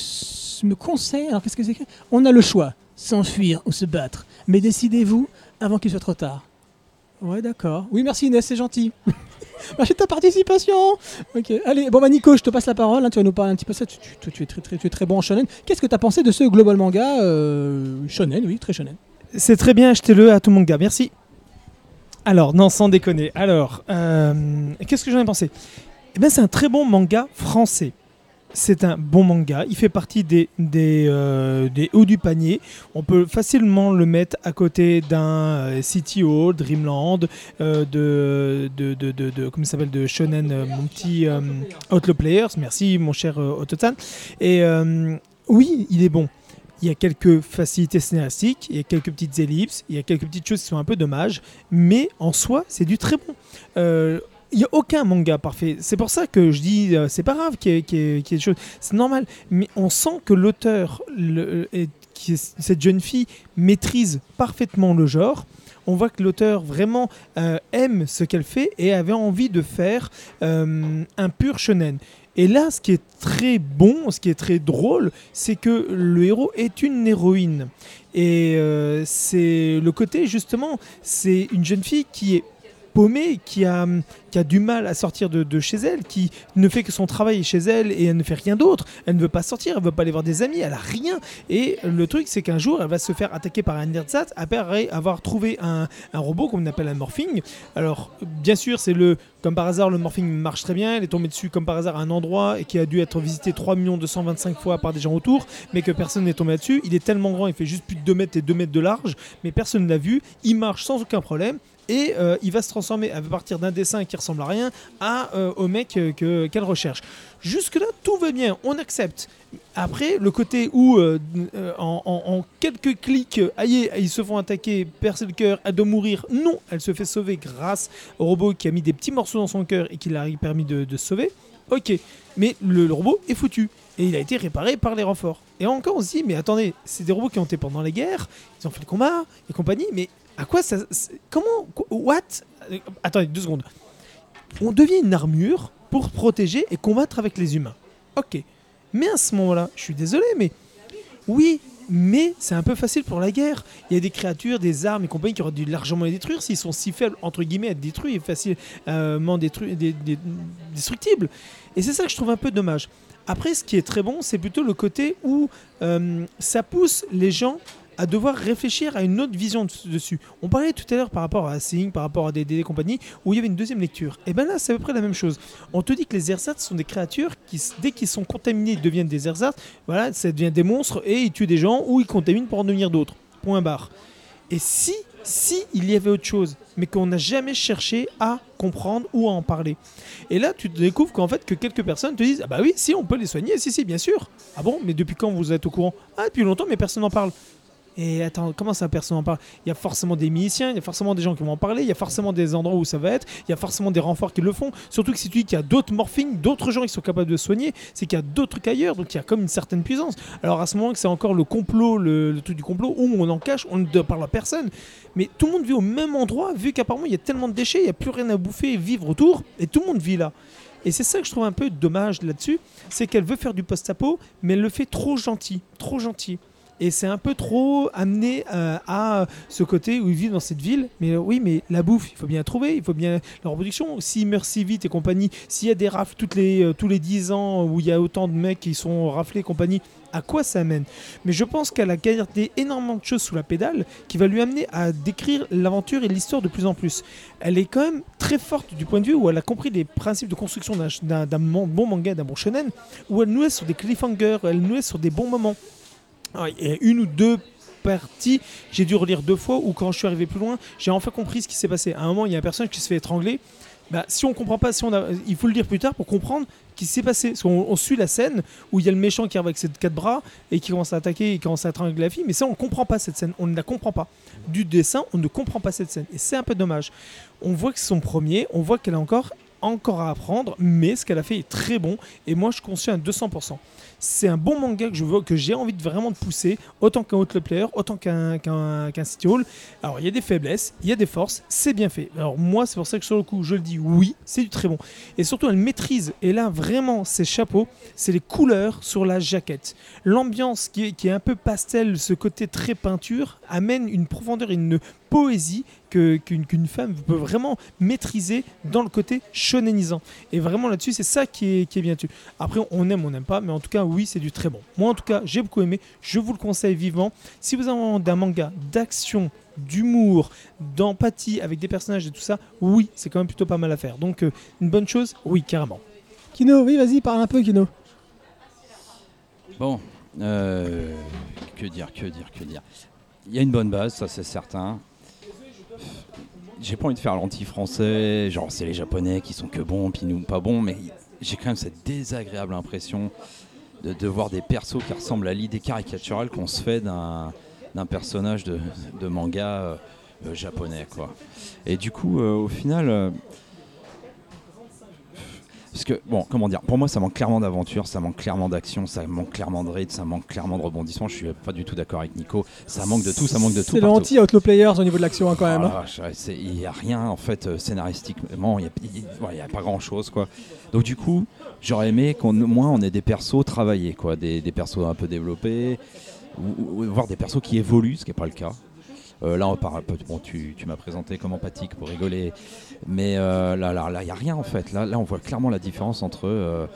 [0.65, 4.27] me conseille, alors qu'est-ce que c'est écrit On a le choix, s'enfuir ou se battre.
[4.49, 5.29] Mais décidez-vous
[5.61, 6.45] avant qu'il soit trop tard.
[7.23, 7.87] Ouais, d'accord.
[7.91, 8.93] Oui, merci Inès, c'est gentil.
[9.79, 10.75] merci de ta participation.
[11.37, 13.53] Ok, allez, bon bah Nico, je te passe la parole, hein, tu vas nous parler
[13.53, 13.87] un petit peu de ça.
[13.87, 15.47] Tu, tu- tu- tu es, très, très, tu es très bon en shonen.
[15.67, 18.95] Qu'est-ce que tu as pensé de ce global manga euh, shonen, oui, très shonen
[19.37, 21.11] C'est très bien, achetez-le à tout mon gars, merci.
[22.29, 23.33] Alors, non, sans déconner.
[23.35, 24.35] Alors, euh,
[24.87, 25.51] qu'est-ce que j'en ai pensé?
[26.15, 27.93] Eh bien, c'est un très bon manga français.
[28.53, 29.65] C'est un bon manga.
[29.71, 32.61] Il fait partie des, euh, hauts du panier.
[32.95, 37.21] On peut facilement le mettre à côté d'un euh, CTO, Dreamland,
[37.63, 41.27] euh, de, de, de, de, comment s'appelle, de Shonen, mon petit
[41.91, 42.59] Outlaw Players.
[42.59, 43.93] Merci, mon cher Ototan.
[44.39, 44.63] Et
[45.49, 46.29] oui, il est bon.
[46.83, 50.03] Il y a quelques facilités scénaristiques, il y a quelques petites ellipses, il y a
[50.03, 53.35] quelques petites choses qui sont un peu dommages, mais en soi, c'est du très bon.
[53.77, 54.21] Euh,
[54.53, 55.77] il n'y a aucun manga parfait.
[55.81, 58.23] C'est pour ça que je dis, euh, c'est pas grave qu'il y ait, y ait-
[58.23, 59.27] des choses, c'est normal.
[59.51, 61.03] Mais on sent que l'auteur
[61.73, 61.91] est-
[62.35, 63.27] cette jeune fille
[63.57, 65.47] maîtrise parfaitement le genre.
[65.87, 67.09] On voit que l'auteur vraiment
[67.39, 70.11] euh, aime ce qu'elle fait et avait envie de faire
[70.43, 71.99] euh, un pur shonen.
[72.39, 76.25] Et là, ce qui est très bon, ce qui est très drôle, c'est que le
[76.25, 77.69] héros est une héroïne.
[78.15, 82.45] Et euh, c'est le côté, justement, c'est une jeune fille qui est
[82.95, 83.87] paumée, qui a,
[84.31, 87.07] qui a du mal à sortir de, de chez elle, qui ne fait que son
[87.07, 88.85] travail chez elle et elle ne fait rien d'autre.
[89.07, 90.77] Elle ne veut pas sortir, elle ne veut pas aller voir des amis, elle a
[90.77, 91.21] rien.
[91.49, 94.89] Et le truc, c'est qu'un jour, elle va se faire attaquer par un ersatz après
[94.91, 97.43] avoir trouvé un, un robot qu'on appelle un morphing.
[97.77, 98.11] Alors,
[98.43, 99.17] bien sûr, c'est le.
[99.43, 100.97] Comme par hasard, le morphing marche très bien.
[100.97, 103.21] Elle est tombée dessus comme par hasard à un endroit et qui a dû être
[103.21, 106.81] visité 3 225 fois par des gens autour, mais que personne n'est tombé dessus.
[106.85, 108.81] Il est tellement grand, il fait juste plus de 2 mètres et 2 mètres de
[108.81, 109.15] large,
[109.45, 110.23] mais personne ne l'a vu.
[110.43, 111.59] Il marche sans aucun problème.
[111.89, 114.71] Et euh, il va se transformer, va partir d'un dessin qui ressemble à rien
[115.01, 117.01] à, euh, au mec euh, que- qu'elle recherche.
[117.41, 119.29] Jusque-là, tout va bien, on accepte.
[119.75, 121.01] Après, le côté où,
[121.79, 126.27] en, quelques clics, aïe, ils se font attaquer, percer le cœur, elle doit mourir.
[126.31, 129.47] Non, elle se fait sauver grâce au robot qui a mis des petits morceaux dans
[129.47, 131.31] son cœur et qui l'a permis de, sauver.
[131.71, 131.93] Ok,
[132.37, 133.71] mais le, le robot est foutu.
[133.99, 135.41] Et il a été réparé par les renforts.
[135.61, 137.93] Et encore, on se dit, mais attendez, c'est des robots qui ont été pendant les
[137.93, 138.29] guerres,
[138.61, 140.09] ils ont fait le combat et compagnie, mais
[140.39, 140.79] à quoi ça.
[141.29, 141.69] Comment.
[141.91, 142.23] What?
[143.03, 143.63] Attendez, deux secondes.
[144.63, 147.75] On devient une armure pour protéger et combattre avec les humains.
[148.17, 148.43] Ok.
[148.95, 150.51] Mais à ce moment-là, je suis désolé, mais.
[151.27, 151.61] Oui,
[151.91, 153.65] mais c'est un peu facile pour la guerre.
[153.91, 156.41] Il y a des créatures, des armes et compagnie qui auraient dû largement les détruire
[156.43, 160.19] s'ils sont si faibles, entre guillemets, à être détruits et facilement détruits, dé- dé-
[160.75, 161.29] destructibles.
[161.77, 162.89] Et c'est ça que je trouve un peu dommage.
[163.27, 165.51] Après, ce qui est très bon, c'est plutôt le côté où
[165.83, 167.59] euh, ça pousse les gens
[167.99, 170.19] à devoir réfléchir à une autre vision de- dessus.
[170.41, 173.35] On parlait tout à l'heure par rapport à Sing, par rapport à des, compagnies, où
[173.35, 174.19] il y avait une deuxième lecture.
[174.27, 175.39] Et bien là, c'est à peu près la même chose.
[175.73, 179.09] On te dit que les ersatz sont des créatures qui, dès qu'ils sont contaminés, deviennent
[179.09, 179.57] des ersatz.
[179.87, 182.65] Voilà, ça devient des monstres et ils tuent des gens ou ils contaminent pour en
[182.65, 183.15] devenir d'autres.
[183.43, 183.91] Point barre.
[184.51, 184.95] Et si,
[185.25, 189.33] si il y avait autre chose, mais qu'on n'a jamais cherché à comprendre ou à
[189.33, 189.77] en parler.
[190.31, 192.73] Et là, tu te découvres qu'en fait, que quelques personnes te disent Ah bah oui,
[192.77, 194.31] si, on peut les soigner, si, si, bien sûr.
[194.57, 195.93] Ah bon, mais depuis quand vous êtes au courant?
[196.17, 197.31] Ah, depuis longtemps, mais personne n'en parle.
[198.01, 199.39] Et attends, comment ça, personne n'en parle?
[199.67, 201.57] Il y a forcément des musiciens, il y a forcément des gens qui vont en
[201.57, 203.91] parler, il y a forcément des endroits où ça va être, il y a forcément
[203.91, 204.71] des renforts qui le font.
[204.89, 207.29] Surtout que si tu dis qu'il y a d'autres morphings, d'autres gens qui sont capables
[207.29, 209.83] de soigner, c'est qu'il y a d'autres trucs donc il y a comme une certaine
[209.83, 210.15] puissance.
[210.45, 213.17] Alors à ce moment que c'est encore le complot, le, le truc du complot, où
[213.19, 214.71] on en cache, on ne parle à personne.
[215.17, 217.55] Mais tout le monde vit au même endroit, vu qu'apparemment il y a tellement de
[217.55, 220.01] déchets, il n'y a plus rien à bouffer et vivre autour, et tout le monde
[220.01, 220.33] vit là.
[220.85, 223.65] Et c'est ça que je trouve un peu dommage là-dessus, c'est qu'elle veut faire du
[223.65, 226.39] post-apo, mais elle le fait trop gentil, trop gentil.
[226.81, 230.61] Et c'est un peu trop amené euh, à ce côté où ils vivent dans cette
[230.63, 230.89] ville.
[231.01, 233.51] Mais euh, oui, mais la bouffe, il faut bien la trouver, il faut bien la
[233.51, 234.01] reproduction.
[234.01, 234.25] Si
[234.65, 237.65] vite et compagnie, s'il y a des rafles toutes les, euh, tous les 10 ans
[237.65, 239.81] où il y a autant de mecs qui sont raflés et compagnie,
[240.13, 240.85] à quoi ça mène?
[241.25, 244.41] Mais je pense qu'elle a gardé énormément de choses sous la pédale qui va lui
[244.41, 247.03] amener à décrire l'aventure et l'histoire de plus en plus.
[247.41, 249.85] Elle est quand même très forte du point de vue où elle a compris les
[249.85, 252.69] principes de construction d'un- bon manga, d'un bon shonen,
[253.11, 255.57] où elle nous laisse sur des cliffhangers, elle nous laisse sur des bons moments.
[256.81, 257.39] Une ou deux
[257.83, 258.41] parties,
[258.73, 261.43] j'ai dû relire deux fois, où quand je suis arrivé plus loin, j'ai enfin compris
[261.43, 261.93] ce qui s'est passé.
[261.95, 263.41] À un moment, il y a un personnage qui se fait étrangler.
[263.91, 264.91] Bah, si on comprend pas, si on
[265.27, 267.33] il faut le lire plus tard pour comprendre ce qui s'est passé.
[267.45, 269.95] On suit la scène où il y a le méchant qui arrive avec ses quatre
[269.95, 272.45] bras et qui commence à attaquer et qui commence à étrangler la fille, mais ça
[272.45, 274.07] on comprend pas cette scène, on ne la comprend pas.
[274.49, 276.93] Du dessin, on ne comprend pas cette scène et c'est un peu dommage.
[277.41, 280.95] On voit que c'est son premier, on voit qu'elle a encore encore à apprendre, mais
[280.95, 283.57] ce qu'elle a fait est très bon et moi je conçois à 200%.
[284.01, 287.03] C'est un bon manga que je veux, que j'ai envie de vraiment de pousser, autant
[287.03, 289.45] qu'un Outlet Player, autant qu'un qu'un qu'un City Hall.
[289.83, 292.11] Alors il y a des faiblesses, il y a des forces, c'est bien fait.
[292.17, 294.51] Alors moi c'est pour ça que sur le coup je le dis oui, c'est du
[294.51, 294.79] très bon.
[295.17, 299.75] Et surtout elle maîtrise, et là vraiment ses chapeaux, c'est les couleurs sur la jaquette.
[300.05, 304.79] L'ambiance qui est, un peu pastel, ce côté très peinture, amène une profondeur une
[305.09, 310.03] poésie qu'une femme peut vraiment maîtriser dans le côté shonenisant.
[310.33, 311.97] Et vraiment là-dessus, c'est ça qui est, bien.
[312.39, 314.61] Après, on aime, on n'aime pas, mais en tout cas, oui, c'est du très bon.
[314.77, 315.81] Moi, en tout cas, j'ai beaucoup aimé.
[316.01, 317.13] Je vous le conseille vivement.
[317.41, 320.31] Si vous avez d'un manga d'action, d'humour,
[320.77, 323.77] d'empathie avec des personnages et tout ça, oui, c'est quand même plutôt pas mal à
[323.77, 323.99] faire.
[323.99, 324.31] Donc, euh,
[324.61, 325.81] une bonne chose, oui, carrément.
[326.33, 327.67] Kino, oui, vas-y, parle un peu, Kino.
[329.59, 329.81] Bon,
[330.21, 330.95] euh,
[331.57, 332.63] que dire, que dire, que dire.
[333.27, 334.79] Il y a une bonne base, ça c'est certain.
[336.61, 340.07] J'ai pas envie de faire l'anti-français, genre c'est les japonais qui sont que bons, puis
[340.07, 340.77] nous pas bons, mais
[341.21, 343.11] j'ai quand même cette désagréable impression
[343.83, 347.33] de, de voir des persos qui ressemblent à l'idée caricaturale qu'on se fait d'un
[347.89, 348.59] personnage de,
[349.01, 349.77] de manga euh,
[350.27, 351.15] euh, japonais, quoi.
[351.65, 353.11] Et du coup, euh, au final, euh,
[355.73, 358.87] Parce que, bon, comment dire, pour moi, ça manque clairement d'aventure, ça manque clairement d'action,
[358.89, 361.07] ça manque clairement de raid, ça manque clairement de rebondissement.
[361.07, 362.45] Je suis pas du tout d'accord avec Nico.
[362.67, 363.73] Ça manque de tout, ça manque de tout.
[363.73, 363.95] C'est partout.
[363.95, 365.63] l'anti-Outlaw Players au niveau de l'action hein, quand même.
[365.63, 365.85] hein.
[366.03, 370.11] Ah, Il n'y a rien en fait scénaristiquement, il n'y a, y pas grand chose
[370.11, 370.27] quoi.
[370.73, 371.27] Donc du coup,
[371.61, 375.79] j'aurais aimé qu'au moins on ait des persos travaillés, quoi, des, persos un peu développés,
[376.39, 378.53] ou, voire des persos qui évoluent, ce qui n'est pas le cas.
[379.25, 382.33] Euh, là, on parle, bon, tu, tu m'as présenté comme empathique pour rigoler,
[382.87, 384.73] mais euh, là, là, il n'y a rien en fait.
[384.73, 386.67] Là, là, on voit clairement la différence entre euh,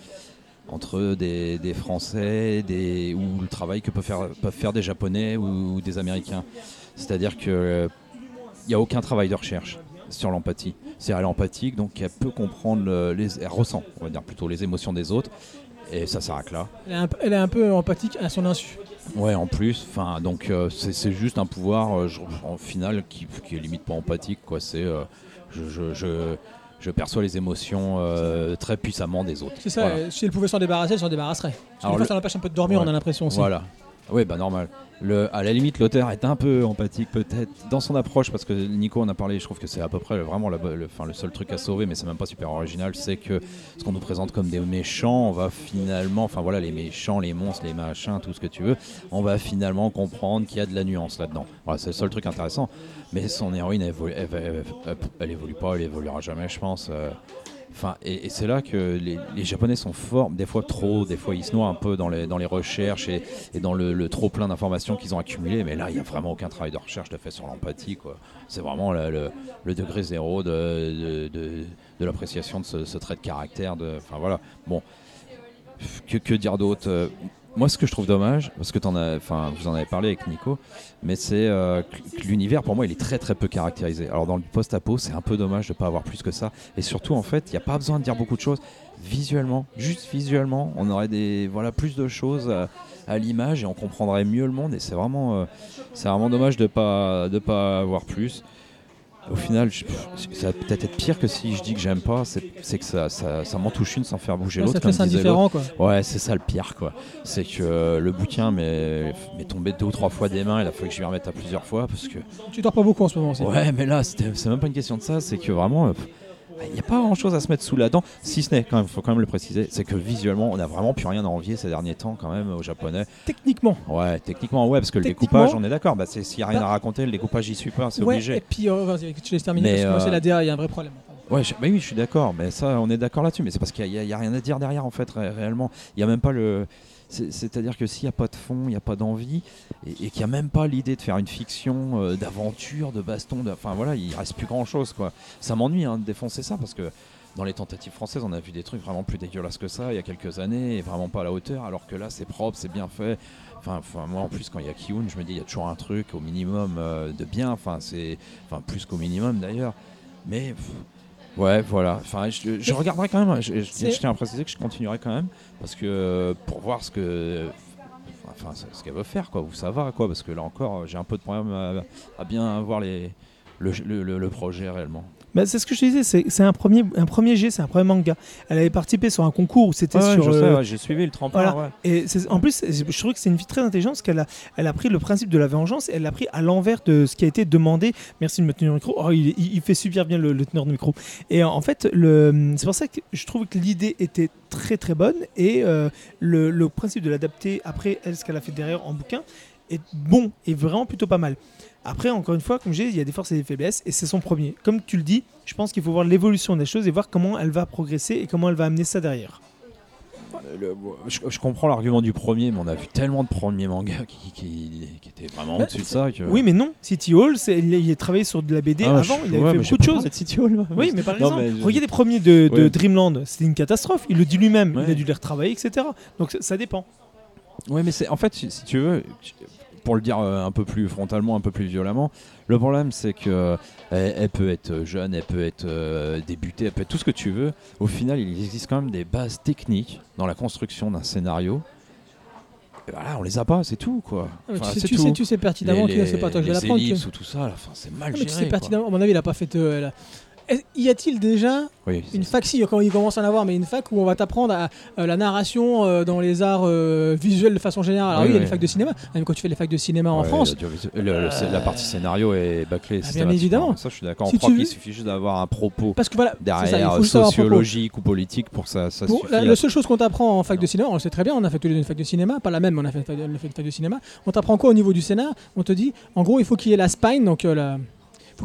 [0.68, 5.36] entre des, des Français, des, ou le travail que peuvent faire, peuvent faire des Japonais
[5.36, 6.44] ou, des Américains.
[6.96, 7.88] C'est-à-dire que
[8.64, 9.78] il n'y a aucun travail de recherche
[10.08, 10.74] sur l'empathie.
[11.02, 14.22] C'est elle est empathique, donc elle peut comprendre, le- les, elle ressent, on va dire
[14.22, 15.30] plutôt les émotions des autres,
[15.90, 16.68] et ça s'arrête là.
[16.86, 18.78] Elle, est un, peu- elle est un peu empathique à son insu.
[19.16, 22.08] Ouais, en plus, enfin, donc euh, c'est juste un pouvoir euh,
[22.44, 24.60] en final qui, qui est limite pas empathique, quoi.
[24.60, 25.02] C'est euh,
[25.50, 26.36] je, je, je,
[26.78, 27.98] je perçois les émotions
[28.60, 29.56] très puissamment des autres.
[29.58, 30.10] C'est ça, Voilà.
[30.10, 31.50] si elle pouvait s'en débarrasser, elle s'en débarrasserait.
[31.50, 32.86] Parce que Alors des fois, le- ça l'empêche un peu de dormir, Ouais.
[32.86, 33.38] on a l'impression aussi.
[33.38, 33.64] Voilà.
[34.10, 34.68] Oui, bah normal.
[35.00, 38.52] Le, à la limite, l'auteur est un peu empathique peut-être dans son approche parce que
[38.52, 39.40] Nico en a parlé.
[39.40, 40.58] Je trouve que c'est à peu près vraiment le,
[41.12, 42.94] seul truc à sauver, mais c'est même pas super original.
[42.94, 43.40] C'est que
[43.78, 47.32] ce qu'on nous présente comme des méchants, on va finalement, enfin voilà, les méchants, les
[47.34, 48.76] monstres, les machins, tout ce que tu veux,
[49.10, 51.46] on va finalement comprendre qu'il y a de la nuance là-dedans.
[51.64, 52.68] Voilà, c'est le seul truc intéressant.
[53.12, 56.88] Mais son héroïne, elle évolue pas, elle évoluera jamais, je pense.
[56.90, 57.10] euh.
[57.74, 61.44] Enfin, et, c'est là que les, Japonais sont forts, des fois trop, des fois ils
[61.44, 63.22] se noient un peu dans les, dans les recherches et,
[63.60, 65.64] dans le, trop plein d'informations qu'ils ont accumulées.
[65.64, 67.98] Mais là, il n'y a vraiment aucun travail de recherche de fait sur l'empathie.
[68.48, 69.30] C'est vraiment le,
[69.64, 71.64] le- degré zéro de, de,
[72.00, 73.76] l'appréciation de ce, trait de caractère.
[73.76, 74.38] De, enfin voilà.
[74.66, 74.82] Bon,
[76.06, 77.08] que, que dire d'autre Euh,
[77.54, 80.26] Moi, ce que je trouve dommage, parce que en as, vous en avez parlé avec
[80.26, 80.58] Nico,
[81.02, 84.08] mais c'est euh, que l'univers, pour moi, il est très très peu caractérisé.
[84.08, 86.50] Alors dans le post-apo, c'est un peu dommage de ne pas avoir plus que ça.
[86.78, 88.58] Et surtout, en fait, il n'y a pas besoin de dire beaucoup de choses.
[89.02, 92.50] Visuellement, juste visuellement, on aurait des, voilà, plus de choses
[93.06, 94.72] à, l'image et on comprendrait mieux le monde.
[94.72, 95.44] Et c'est vraiment, euh,
[95.94, 98.44] vraiment dommage de ne pas, de pas avoir plus.
[99.30, 99.84] Au final, je-
[100.32, 102.84] ça va peut-être être pire que si je dis que j'aime pas, c'est c'est que
[102.84, 104.80] ça, ça, ça m'en touche une sans faire bouger Ouais, l'autre.
[104.80, 105.00] ça l'autre.
[105.02, 105.62] indifférent, quoi.
[105.78, 106.92] Ouais, c'est ça le pire, quoi.
[107.24, 110.60] C'est que euh, le bouquin m'est m'est tombé deux ou trois fois des mains.
[110.60, 112.18] Il a fallu que je m'y remette à plusieurs fois parce que.
[112.50, 113.42] Tu dors pas beaucoup en ce moment aussi.
[113.42, 115.20] Ouais, mais là, c'est même pas une question de ça.
[115.20, 115.92] C'est que vraiment, euh,
[116.68, 118.02] il n'y a pas grand chose à se mettre sous la dent.
[118.22, 120.66] Si ce n'est, quand même, faut quand même le préciser, c'est que visuellement, on a
[120.66, 123.04] vraiment plus rien à envier ces derniers temps, quand même, aux japonais.
[123.24, 123.76] Techniquement.
[123.88, 125.96] Ouais, techniquement, ouais, parce que le découpage, on est d'accord.
[125.96, 128.14] Bah, S'il n'y a rien Bah- à raconter, le découpage, j'y suis pas, c'est Ouais,
[128.16, 128.36] obligé.
[128.36, 130.46] et puis, euh, vas-y, tu laisses terminer, parce que moi, euh, c'est la DA, il
[130.46, 130.92] y a un vrai problème.
[131.30, 133.42] Ouais, je- bah oui, je suis d'accord, mais ça, on est d'accord là-dessus.
[133.42, 135.70] Mais c'est parce qu'il n'y a, rien à dire derrière, en fait, ré- réellement.
[135.96, 136.66] Il n'y a même pas le.
[137.12, 139.42] C'est- C'est-à-dire que s'il n'y a pas de fond, il n'y a pas d'envie,
[139.86, 143.44] et, qu'il n'y a même pas l'idée de faire une fiction euh, d'aventure, de baston,
[143.52, 145.12] enfin voilà, il reste plus grand-chose, quoi.
[145.40, 146.90] Ça m'ennuie hein, de défoncer ça, parce que
[147.36, 149.96] dans les tentatives françaises, on a vu des trucs vraiment plus dégueulasses que ça il
[149.96, 152.58] y a quelques années, et vraiment pas à la hauteur, alors que là, c'est propre,
[152.58, 153.18] c'est bien fait.
[153.58, 155.40] Enfin, enfin, moi, en plus, quand il y a Kiun, je me dis, il y
[155.40, 159.38] a toujours un truc au minimum euh, de bien, enfin, c'est, enfin, plus qu'au minimum
[159.38, 159.74] d'ailleurs.
[160.26, 160.54] Mais
[161.36, 161.96] Ouais, voilà.
[161.96, 163.40] Enfin, je, je regarderai quand même.
[163.40, 165.28] Je, je- tiens à préciser que je continuerai quand même
[165.60, 167.48] parce que euh, pour voir ce que,
[168.28, 170.08] enfin, ce qu'elle veut faire, quoi, où ça va, quoi.
[170.08, 171.84] Parce que là encore, j'ai un peu de problème à,
[172.18, 173.12] à bien voir les,
[173.58, 175.04] le, le- le- le projet réellement.
[175.34, 177.66] Bah, c'est ce que je te disais, c'est un premier, un premier G, c'est un
[177.66, 178.14] premier manga.
[178.48, 180.24] Elle avait participé sur un concours où c'était Ouais, sur.
[180.24, 181.52] je euh, sais, ouais, j'ai suivi le tremplin.
[181.52, 181.70] voilà.
[181.84, 181.90] ouais.
[181.90, 184.26] Et en plus, je trouve que c'est une fille très intelligente parce qu'elle a,
[184.56, 187.06] elle a pris le principe de la vengeance et elle l'a pris à l'envers de
[187.06, 187.92] ce qui a été demandé.
[188.20, 188.94] Merci de me tenir le micro.
[188.96, 190.94] Oh, il, fait super bien le, le teneur de micro.
[191.30, 195.14] Et en fait, c'est pour ça que je trouve que l'idée était très très bonne
[195.36, 195.88] et euh,
[196.20, 199.22] le, le principe de l'adapter après elle, ce qu'elle a fait derrière en bouquin
[199.70, 201.36] est bon et vraiment plutôt pas mal.
[201.84, 203.82] Après, encore une fois, comme j'ai dit, il y a des forces et des faiblesses
[203.86, 204.54] et c'est son premier.
[204.62, 207.38] Comme tu le dis, je pense qu'il faut voir l'évolution des choses et voir comment
[207.38, 209.40] elle va progresser et comment elle va amener ça derrière.
[210.34, 210.76] Euh, le-
[211.08, 214.30] je, je comprends l'argument du premier, mais on a vu tellement de premiers mangas qui,
[214.32, 216.10] qui, qui étaient vraiment Bah, au-dessus de ça.
[216.12, 216.22] Que...
[216.22, 219.28] Oui, mais non, City Hall, il, a travaillé sur de la BD Ah, avant, je-
[219.28, 220.08] il avait ouais, fait beaucoup de choses.
[220.12, 220.64] City Hall.
[220.76, 222.70] Oui, mais par Non, exemple, mais regarde les premiers de, de Ouais.
[222.70, 224.06] Dreamland, c'était une catastrophe.
[224.08, 224.84] Il le dit lui-même, Ouais.
[224.86, 225.84] il a dû les retravailler, etc.
[226.18, 226.86] Donc ça, ça dépend.
[227.68, 229.02] Ouais, mais c'est en fait, si, si tu veux,
[229.84, 232.10] pour le dire euh, un peu plus frontalement, un peu plus violemment,
[232.46, 233.56] le problème c'est que euh,
[233.90, 237.04] elle, elle peut être jeune, elle peut être euh, débutée, elle peut être tout ce
[237.04, 237.52] que tu veux.
[237.80, 241.62] Au final, il existe quand même des bases techniques dans la construction d'un scénario.
[242.88, 244.28] Et voilà, on les a pas, c'est tout quoi.
[244.32, 245.02] Ah, mais Enfin, tu, sais, tu, tout.
[245.02, 246.80] sais, tu sais pertinemment Les- que c'est pas toi qui vais les l'apprendre.
[246.80, 248.26] tu- tout ça, là, c'est mal Ah, mais géré.
[248.28, 249.54] tu sais pertinemment, à mon avis, il a pas fait.
[249.54, 249.92] euh, elle, a- est-
[250.76, 253.64] y a-t-il déjà Oui, une fac si quand il commence à en avoir, mais une
[253.64, 257.54] fac où on va t'apprendre à, euh, la narration euh, dans les arts euh, visuels
[257.54, 258.10] de façon générale?
[258.12, 258.92] Alors Oui, oui, il y a les facs de cinéma.
[259.14, 260.54] Même quand tu fais les facs de cinéma en France,
[260.94, 263.00] le- le- la partie scénario est bâclée.
[263.04, 263.76] Ah, bien évidemment.
[263.76, 264.28] Ça, je suis d'accord.
[264.28, 266.36] Si On croit tu qu'il veux- suffit juste d'avoir un propos parce que voilà, ça,
[266.40, 267.04] il derrière, avoir un propos.
[267.26, 269.20] sociologique ou politique pour ça, ça suffit.
[269.30, 271.24] la, à- la seule chose qu'on t'apprend en fac de cinéma, on le sait très
[271.24, 272.80] bien, on a fait tous les deux une fac de cinéma, pas la même, mais
[272.80, 273.98] on a fait, une fac de- on a fait une fac de cinéma.
[274.26, 276.70] On t'apprend quoi au niveau du scénar On te dit, en gros, il faut qu'il
[276.70, 277.78] y ait la spine, donc euh, la.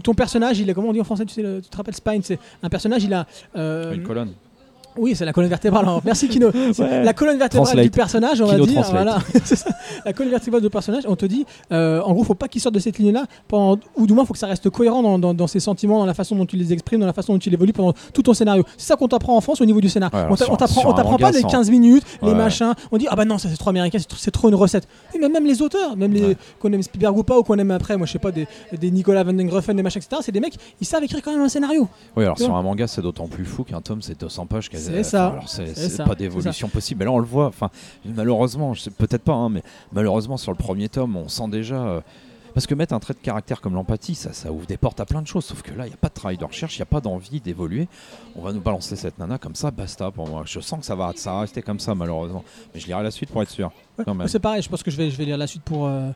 [0.04, 2.70] Ton personnage, il est comment on dit en français, tu te rappelles spine, c'est un
[2.70, 3.26] personnage, il a.
[3.56, 4.34] euh, Une colonne.
[4.98, 5.88] Oui, c'est la colonne vertébrale.
[5.88, 6.02] hein.
[6.06, 6.50] Merci Kino.
[6.80, 7.04] Ouais.
[7.04, 7.84] La colonne vertébrale Translate.
[7.86, 8.84] du personnage, on va Kino dire.
[8.92, 9.18] Voilà.
[9.44, 9.70] C'est ça.
[10.06, 12.76] La colonne vertébrale du personnage, on te dit, euh, en gros, faut pas qu'il sorte
[12.76, 13.26] de cette ligne-là,
[13.96, 16.14] ou du moins, faut que ça reste cohérent dans, dans- dans ses sentiments, dans la
[16.14, 18.64] façon dont tu les exprimes, dans la façon dont tu évolues pendant tout ton scénario.
[18.78, 20.14] C'est ça qu'on t'apprend en France au niveau du scénar.
[20.14, 22.74] Ouais, on t'apprend pas les sans- 15 minutes, les machins.
[22.92, 24.88] On dit, ah bah non, ça c'est trop américain, c'est trop, une recette.
[25.20, 27.98] Mais même les auteurs, même les qu'on aime Spielberg ou pas, ou qu'on aime après,
[27.98, 30.22] moi je sais pas, des, des Nicolas Van den Gruffen, des machins, etc.
[30.24, 31.88] C'est des mecs, ils savent écrire quand même un scénario.
[32.16, 34.70] Oui, alors sur un manga, c'est d'autant plus fou qu'un tome, c'est 200 pages.
[34.70, 35.28] quasi- C'est ça.
[35.28, 37.00] alors c'est pas d'évolution possible.
[37.00, 37.48] Mais là, on le voit.
[37.48, 37.70] Enfin,
[38.06, 41.76] malheureusement, peut-être pas, hein, mais malheureusement, sur le premier tome, on sent déjà.
[41.76, 42.02] euh,
[42.54, 45.06] parce que mettre un trait de caractère comme l'empathie, ça, ça ouvre des portes à
[45.06, 45.46] plein de choses.
[45.46, 47.02] Sauf que là, il n'y a pas de travail de recherche, il n'y a pas
[47.02, 47.88] d'envie d'évoluer.
[48.36, 50.42] On va nous balancer cette nana comme ça, basta pour moi.
[50.46, 52.44] Je sens que ça va, ça va rester comme ça, malheureusement.
[52.74, 53.72] Mais je lirai la suite pour être sûr.
[54.00, 54.06] Ouais.
[54.28, 56.10] C'est pareil, je pense que je vais, je vais lire la suite pour, euh,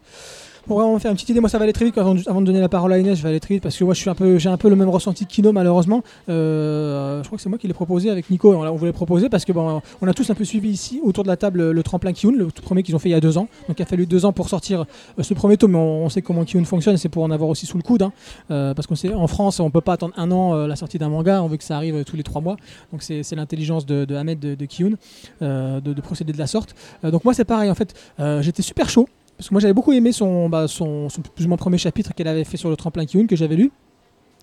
[0.66, 1.40] pour vraiment faire une petite idée.
[1.40, 1.98] Moi, ça va aller très vite.
[1.98, 3.78] Avant de, avant de donner la parole à Inès, je vais aller très vite parce
[3.78, 6.04] que moi, je suis un peu, j'ai un peu le même ressenti que Kino, malheureusement.
[6.30, 8.54] Euh, je crois que c'est moi qui l'ai proposé avec Nico.
[8.54, 11.24] On, on voulait proposer parce que bon, on a tous un peu suivi ici autour
[11.24, 13.20] de la table le tremplin Kiun, le tout premier qu'ils ont fait il y a
[13.20, 13.48] deux ans.
[13.68, 14.86] Donc, il a fallu deux ans pour sortir
[15.20, 15.72] euh, ce premier tome.
[15.72, 16.98] Mais on, sait comment Kiun fonctionne.
[16.98, 18.12] C'est pour en avoir aussi sous le coude, hein.
[18.52, 21.10] Euh, parce qu'on sait en France, on peut pas attendre un an la sortie d'un
[21.10, 21.42] manga.
[21.42, 22.58] On veut que ça arrive tous les trois mois.
[22.92, 24.92] Donc, c'est l'intelligence de, Ahmed de, de Kiun
[25.42, 26.76] de, de procéder de la sorte.
[27.04, 27.70] Donc moi, c'est pareil.
[27.70, 27.96] En fait,
[28.42, 29.08] j'étais super chaud.
[29.42, 32.28] Parce que moi j'avais beaucoup aimé son, bah, son, plus ou moins premier chapitre qu'elle
[32.28, 33.72] avait fait sur le tremplin Kiun que j'avais lu.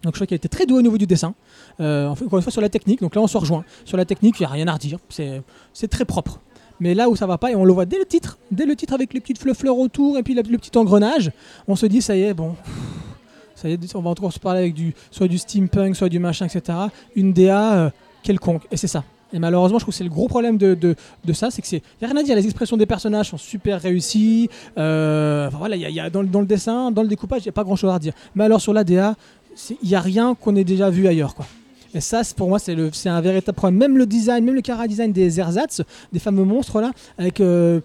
[0.02, 1.36] Donc je crois qu'elle était très douée au niveau du dessin.
[1.78, 3.00] Euh, encore une fois sur la technique.
[3.00, 3.64] Donc là on se rejoint.
[3.84, 4.98] Sur la technique, il n'y a rien à redire.
[5.08, 6.40] C'est très propre.
[6.80, 8.74] Mais là où ça va pas, et on le voit dès le titre, dès le
[8.74, 11.30] titre avec les petites fleurs autour et puis le petit engrenage,
[11.68, 12.56] on se dit ça y est, bon,
[13.54, 16.18] ça y est, on va encore se parler avec du, soit du steampunk, soit du
[16.18, 16.76] machin, etc.
[17.14, 17.90] Une DA euh,
[18.24, 18.66] quelconque.
[18.72, 19.04] Et c'est ça.
[19.32, 21.68] Et malheureusement, je trouve que c'est le gros problème de, de, de ça, c'est que
[21.68, 22.34] c'est, y a rien à dire.
[22.34, 24.48] Les expressions des personnages sont super réussies.
[24.78, 27.08] Euh, enfin, voilà, il y a, y a dans, le- dans le dessin, dans le
[27.08, 28.14] découpage, il n'y a pas grand chose à dire.
[28.34, 29.16] Mais alors sur l'ADA,
[29.82, 31.46] il n'y a rien qu'on ait déjà vu ailleurs, quoi.
[31.94, 32.76] Et ça, pour moi, c'est,
[33.08, 33.78] un véritable problème.
[33.78, 35.80] Même le design, même le cara design des ersatz,
[36.12, 37.80] des fameux monstres là, avec euh,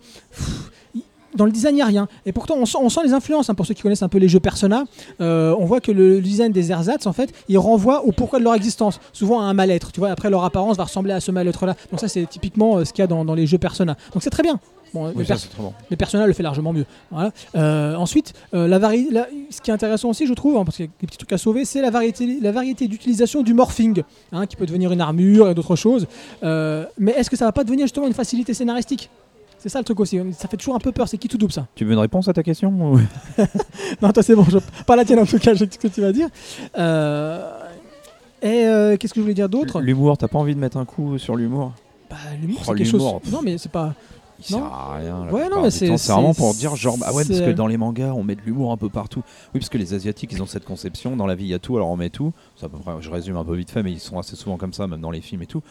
[1.36, 2.08] dans le design, il n'y a rien.
[2.26, 3.50] Et pourtant, on sent, on sent les influences.
[3.50, 4.84] hein, pour ceux qui connaissent un peu les jeux Persona,
[5.22, 8.44] euh, on voit que le design des ersatz, en fait, il renvoie au pourquoi de
[8.44, 9.00] leur existence.
[9.14, 9.92] Souvent à un mal-être.
[9.92, 11.76] Tu vois, après, leur apparence va ressembler à ce mal-être-là.
[11.92, 13.96] Donc ça, c'est typiquement euh, ce qu'il y a dans, dans les jeux Persona.
[14.14, 14.60] Donc c'est très bien.
[14.94, 15.96] Bon, Oui, pers- trop bon.
[15.98, 16.86] Persona le fait largement mieux.
[17.10, 17.32] Voilà.
[17.56, 20.86] Euh, ensuite, la vari- la- ce qui est intéressant aussi, je trouve, hein, parce qu'il
[20.86, 24.04] y a des petits trucs à sauver, c'est la variété, la variété d'utilisation du morphing,
[24.32, 26.06] hein, qui peut devenir une armure et d'autres choses.
[26.44, 29.10] Mais est-ce que ça va pas devenir justement une facilité scénaristique?
[29.64, 31.54] C'est ça le truc aussi, ça fait toujours un peu peur, c'est qui tout double
[31.54, 33.00] ça Tu veux une réponse à ta question ou-
[34.02, 34.60] Non, toi c'est bon, je...
[34.86, 36.28] pas la tienne en tout cas, je sais ce que tu vas dire.
[36.78, 37.50] Euh,
[38.42, 39.80] Et euh, qu'est-ce que je voulais dire d'autre?
[39.82, 41.72] L'humour, t'as pas envie de mettre un coup sur l'humour?
[42.10, 43.22] Bah, l'humour, Oh, c'est quelque chose.
[43.24, 43.32] pff.
[43.32, 43.94] Non, mais c'est pas.
[44.50, 44.60] Il Non.
[44.64, 45.28] sert à rien.
[45.32, 48.12] Ouais, non, mais c'est- vraiment pour dire genre, ah ouais, parce que dans les mangas,
[48.14, 49.22] on met de l'humour un peu partout.
[49.54, 51.16] Oui, parce que les Asiatiques, ils ont cette conception.
[51.16, 52.34] Dans la vie, il y a tout, alors on met tout.
[53.00, 55.12] Je résume un peu vite fait, mais ils sont assez souvent comme ça, même dans
[55.12, 55.62] les films et tout.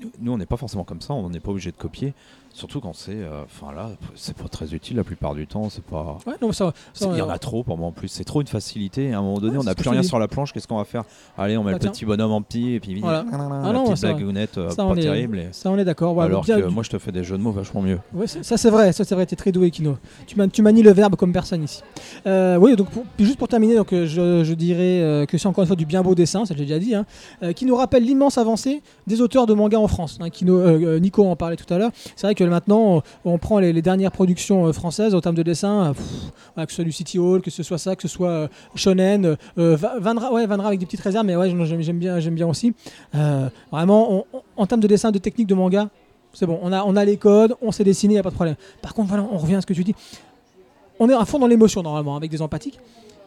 [0.00, 2.14] Nous- Nous, on n'est pas forcément comme ça, on n'est pas obligé de copier.
[2.54, 3.12] Surtout quand c'est.
[3.12, 5.68] euh, Enfin là, c'est pas très utile la plupart du temps.
[5.70, 6.18] C'est pas.
[6.26, 8.08] Ouais, non, ça, ça, Il y en euh, a trop pour moi en plus.
[8.08, 9.08] C'est trop une facilité.
[9.08, 10.52] Et à un moment donné, Ouais, on n'a plus rien sur la planche.
[10.52, 11.04] Qu'est-ce qu'on va faire?
[11.36, 13.24] Allez, on met le petit bonhomme en petit et puis Voilà.
[13.30, 15.38] la Ah non, petite ça- blagounette euh, pas est- terrible.
[15.38, 16.20] et- Ça, on est d'accord.
[16.20, 18.00] alors bien- que moi, je te fais des jeux de mots vachement mieux.
[18.12, 19.96] Ouais, ça c'est vrai, ça c'est vrai, t'es très doué Kino.
[20.26, 21.82] Tu, man- tu manies le verbe comme personne ici.
[22.26, 25.68] Euh, oui, donc pour- juste pour terminer, donc, je, je dirais que c'est encore une
[25.68, 27.04] fois du bien beau dessin, ça j'ai déjà dit, hein,
[27.54, 30.18] qui nous rappelle l'immense avancée des auteurs de manga en France.
[30.20, 31.90] hein, Kino- Nico en parlait tout à l'heure.
[32.16, 35.94] C'est vrai que maintenant, on, prend les, dernières productions euh, françaises en termes de dessin,
[36.56, 38.48] euh, que ce soit du City Hall, que ce soit ça, que ce soit euh,
[38.74, 42.74] Shonen, Va- Vanra, ouais, avec des petites réserves, mais ouais, j'aime bien, j'aime bien aussi.
[43.70, 44.26] Vraiment,
[44.56, 45.88] en termes de dessin, de technique de manga,
[46.32, 48.30] c'est bon, on a, on a les codes, on sait dessiner, il n'y a pas
[48.30, 48.56] de problème.
[48.82, 49.94] Par contre, voilà, on revient à ce que tu dis.
[51.00, 52.78] On est à fond dans l'émotion normalement avec des empathiques.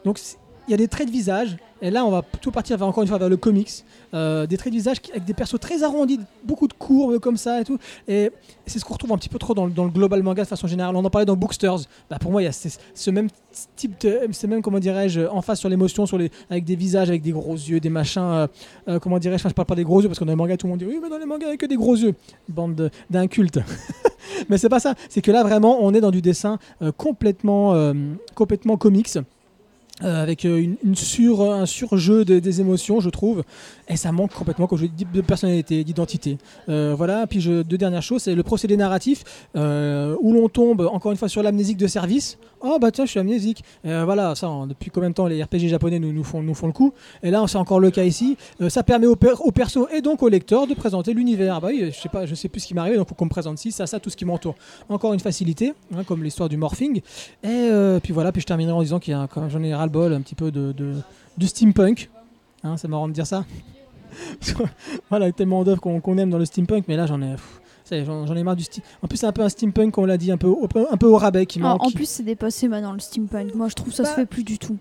[0.05, 0.19] Donc
[0.67, 3.03] il y a des traits de visage, et là on va plutôt partir vers, encore
[3.03, 3.83] une fois vers le comics.
[4.13, 7.61] Euh, des traits de visage avec des persos très arrondis, beaucoup de courbes comme ça
[7.61, 7.77] et tout.
[8.07, 8.29] Et
[8.65, 10.95] c'est ce qu'on retrouve un petit peu trop dans, le- global manga de façon générale.
[10.95, 11.79] On en parlait dans Booksters.
[12.09, 13.27] Bah, pour moi, il y a ce, même
[13.75, 14.19] type de.
[14.31, 16.05] C'est même, comment dirais-je, en face sur l'émotion,
[16.49, 18.21] avec des visages, avec des gros yeux, des machins.
[18.21, 18.47] euh,
[18.89, 20.57] euh, comment dirais-je Enfin, je parle pas des gros yeux parce que dans les mangas,
[20.57, 21.95] tout le monde dit oui, mais dans les mangas, il n'y a que des gros
[21.95, 22.13] yeux.
[22.49, 23.59] Bande de- d'incultes.
[24.49, 24.95] mais c'est pas ça.
[25.09, 27.93] C'est que là, vraiment, on est dans du dessin euh, complètement, euh,
[28.35, 29.07] complètement comics
[30.03, 33.43] euh, avec euh, une, sur, un surjeu des, émotions, je trouve.
[33.87, 36.37] Et ça manque complètement, comme je dis, de personnalité, d'identité.
[36.69, 37.27] Euh, voilà.
[37.27, 39.23] Puis je, deux dernières choses, c'est le procédé narratif
[39.55, 42.37] euh, où l'on tombe encore une fois sur l'amnésique de service.
[42.63, 43.63] Oh bah tiens, je suis amnésique.
[43.85, 46.53] Euh, voilà, ça, hein, depuis combien de temps les RPG japonais nous, nous, font, nous
[46.53, 46.93] font le coup?
[47.23, 48.37] Et là, c'est encore le cas ici.
[48.61, 51.55] Euh, ça permet au, per- perso et donc au lecteur de présenter l'univers.
[51.55, 53.25] Ah bah oui, je sais pas, je sais plus ce qui m'arrive, donc faut qu'on
[53.25, 54.55] me présente ci, ça, ça, tout ce qui m'entoure.
[54.89, 57.01] Encore une facilité, hein, comme l'histoire du morphing.
[57.43, 60.13] Et euh, puis voilà, puis je terminerai en disant qu'il y a, quand ai ras-le-bol
[60.13, 60.95] un petit peu de, de,
[61.37, 62.09] du steampunk.
[62.63, 63.45] Hein, c'est marrant de dire ça.
[65.09, 67.21] voilà, il y a tellement d'œuvres qu'on qu'on aime dans le steampunk, mais là j'en
[67.21, 67.35] ai,
[68.03, 68.83] j'en j'en ai marre du steam.
[69.01, 71.07] En plus, c'est un peu un steampunk, on l'a dit, un peu, au- un peu
[71.07, 71.83] au rabais qui En, manque.
[71.83, 73.55] en plus, c'est dépassé maintenant le steampunk.
[73.55, 74.77] Moi, je trouve ça se Bah, fait plus du tout.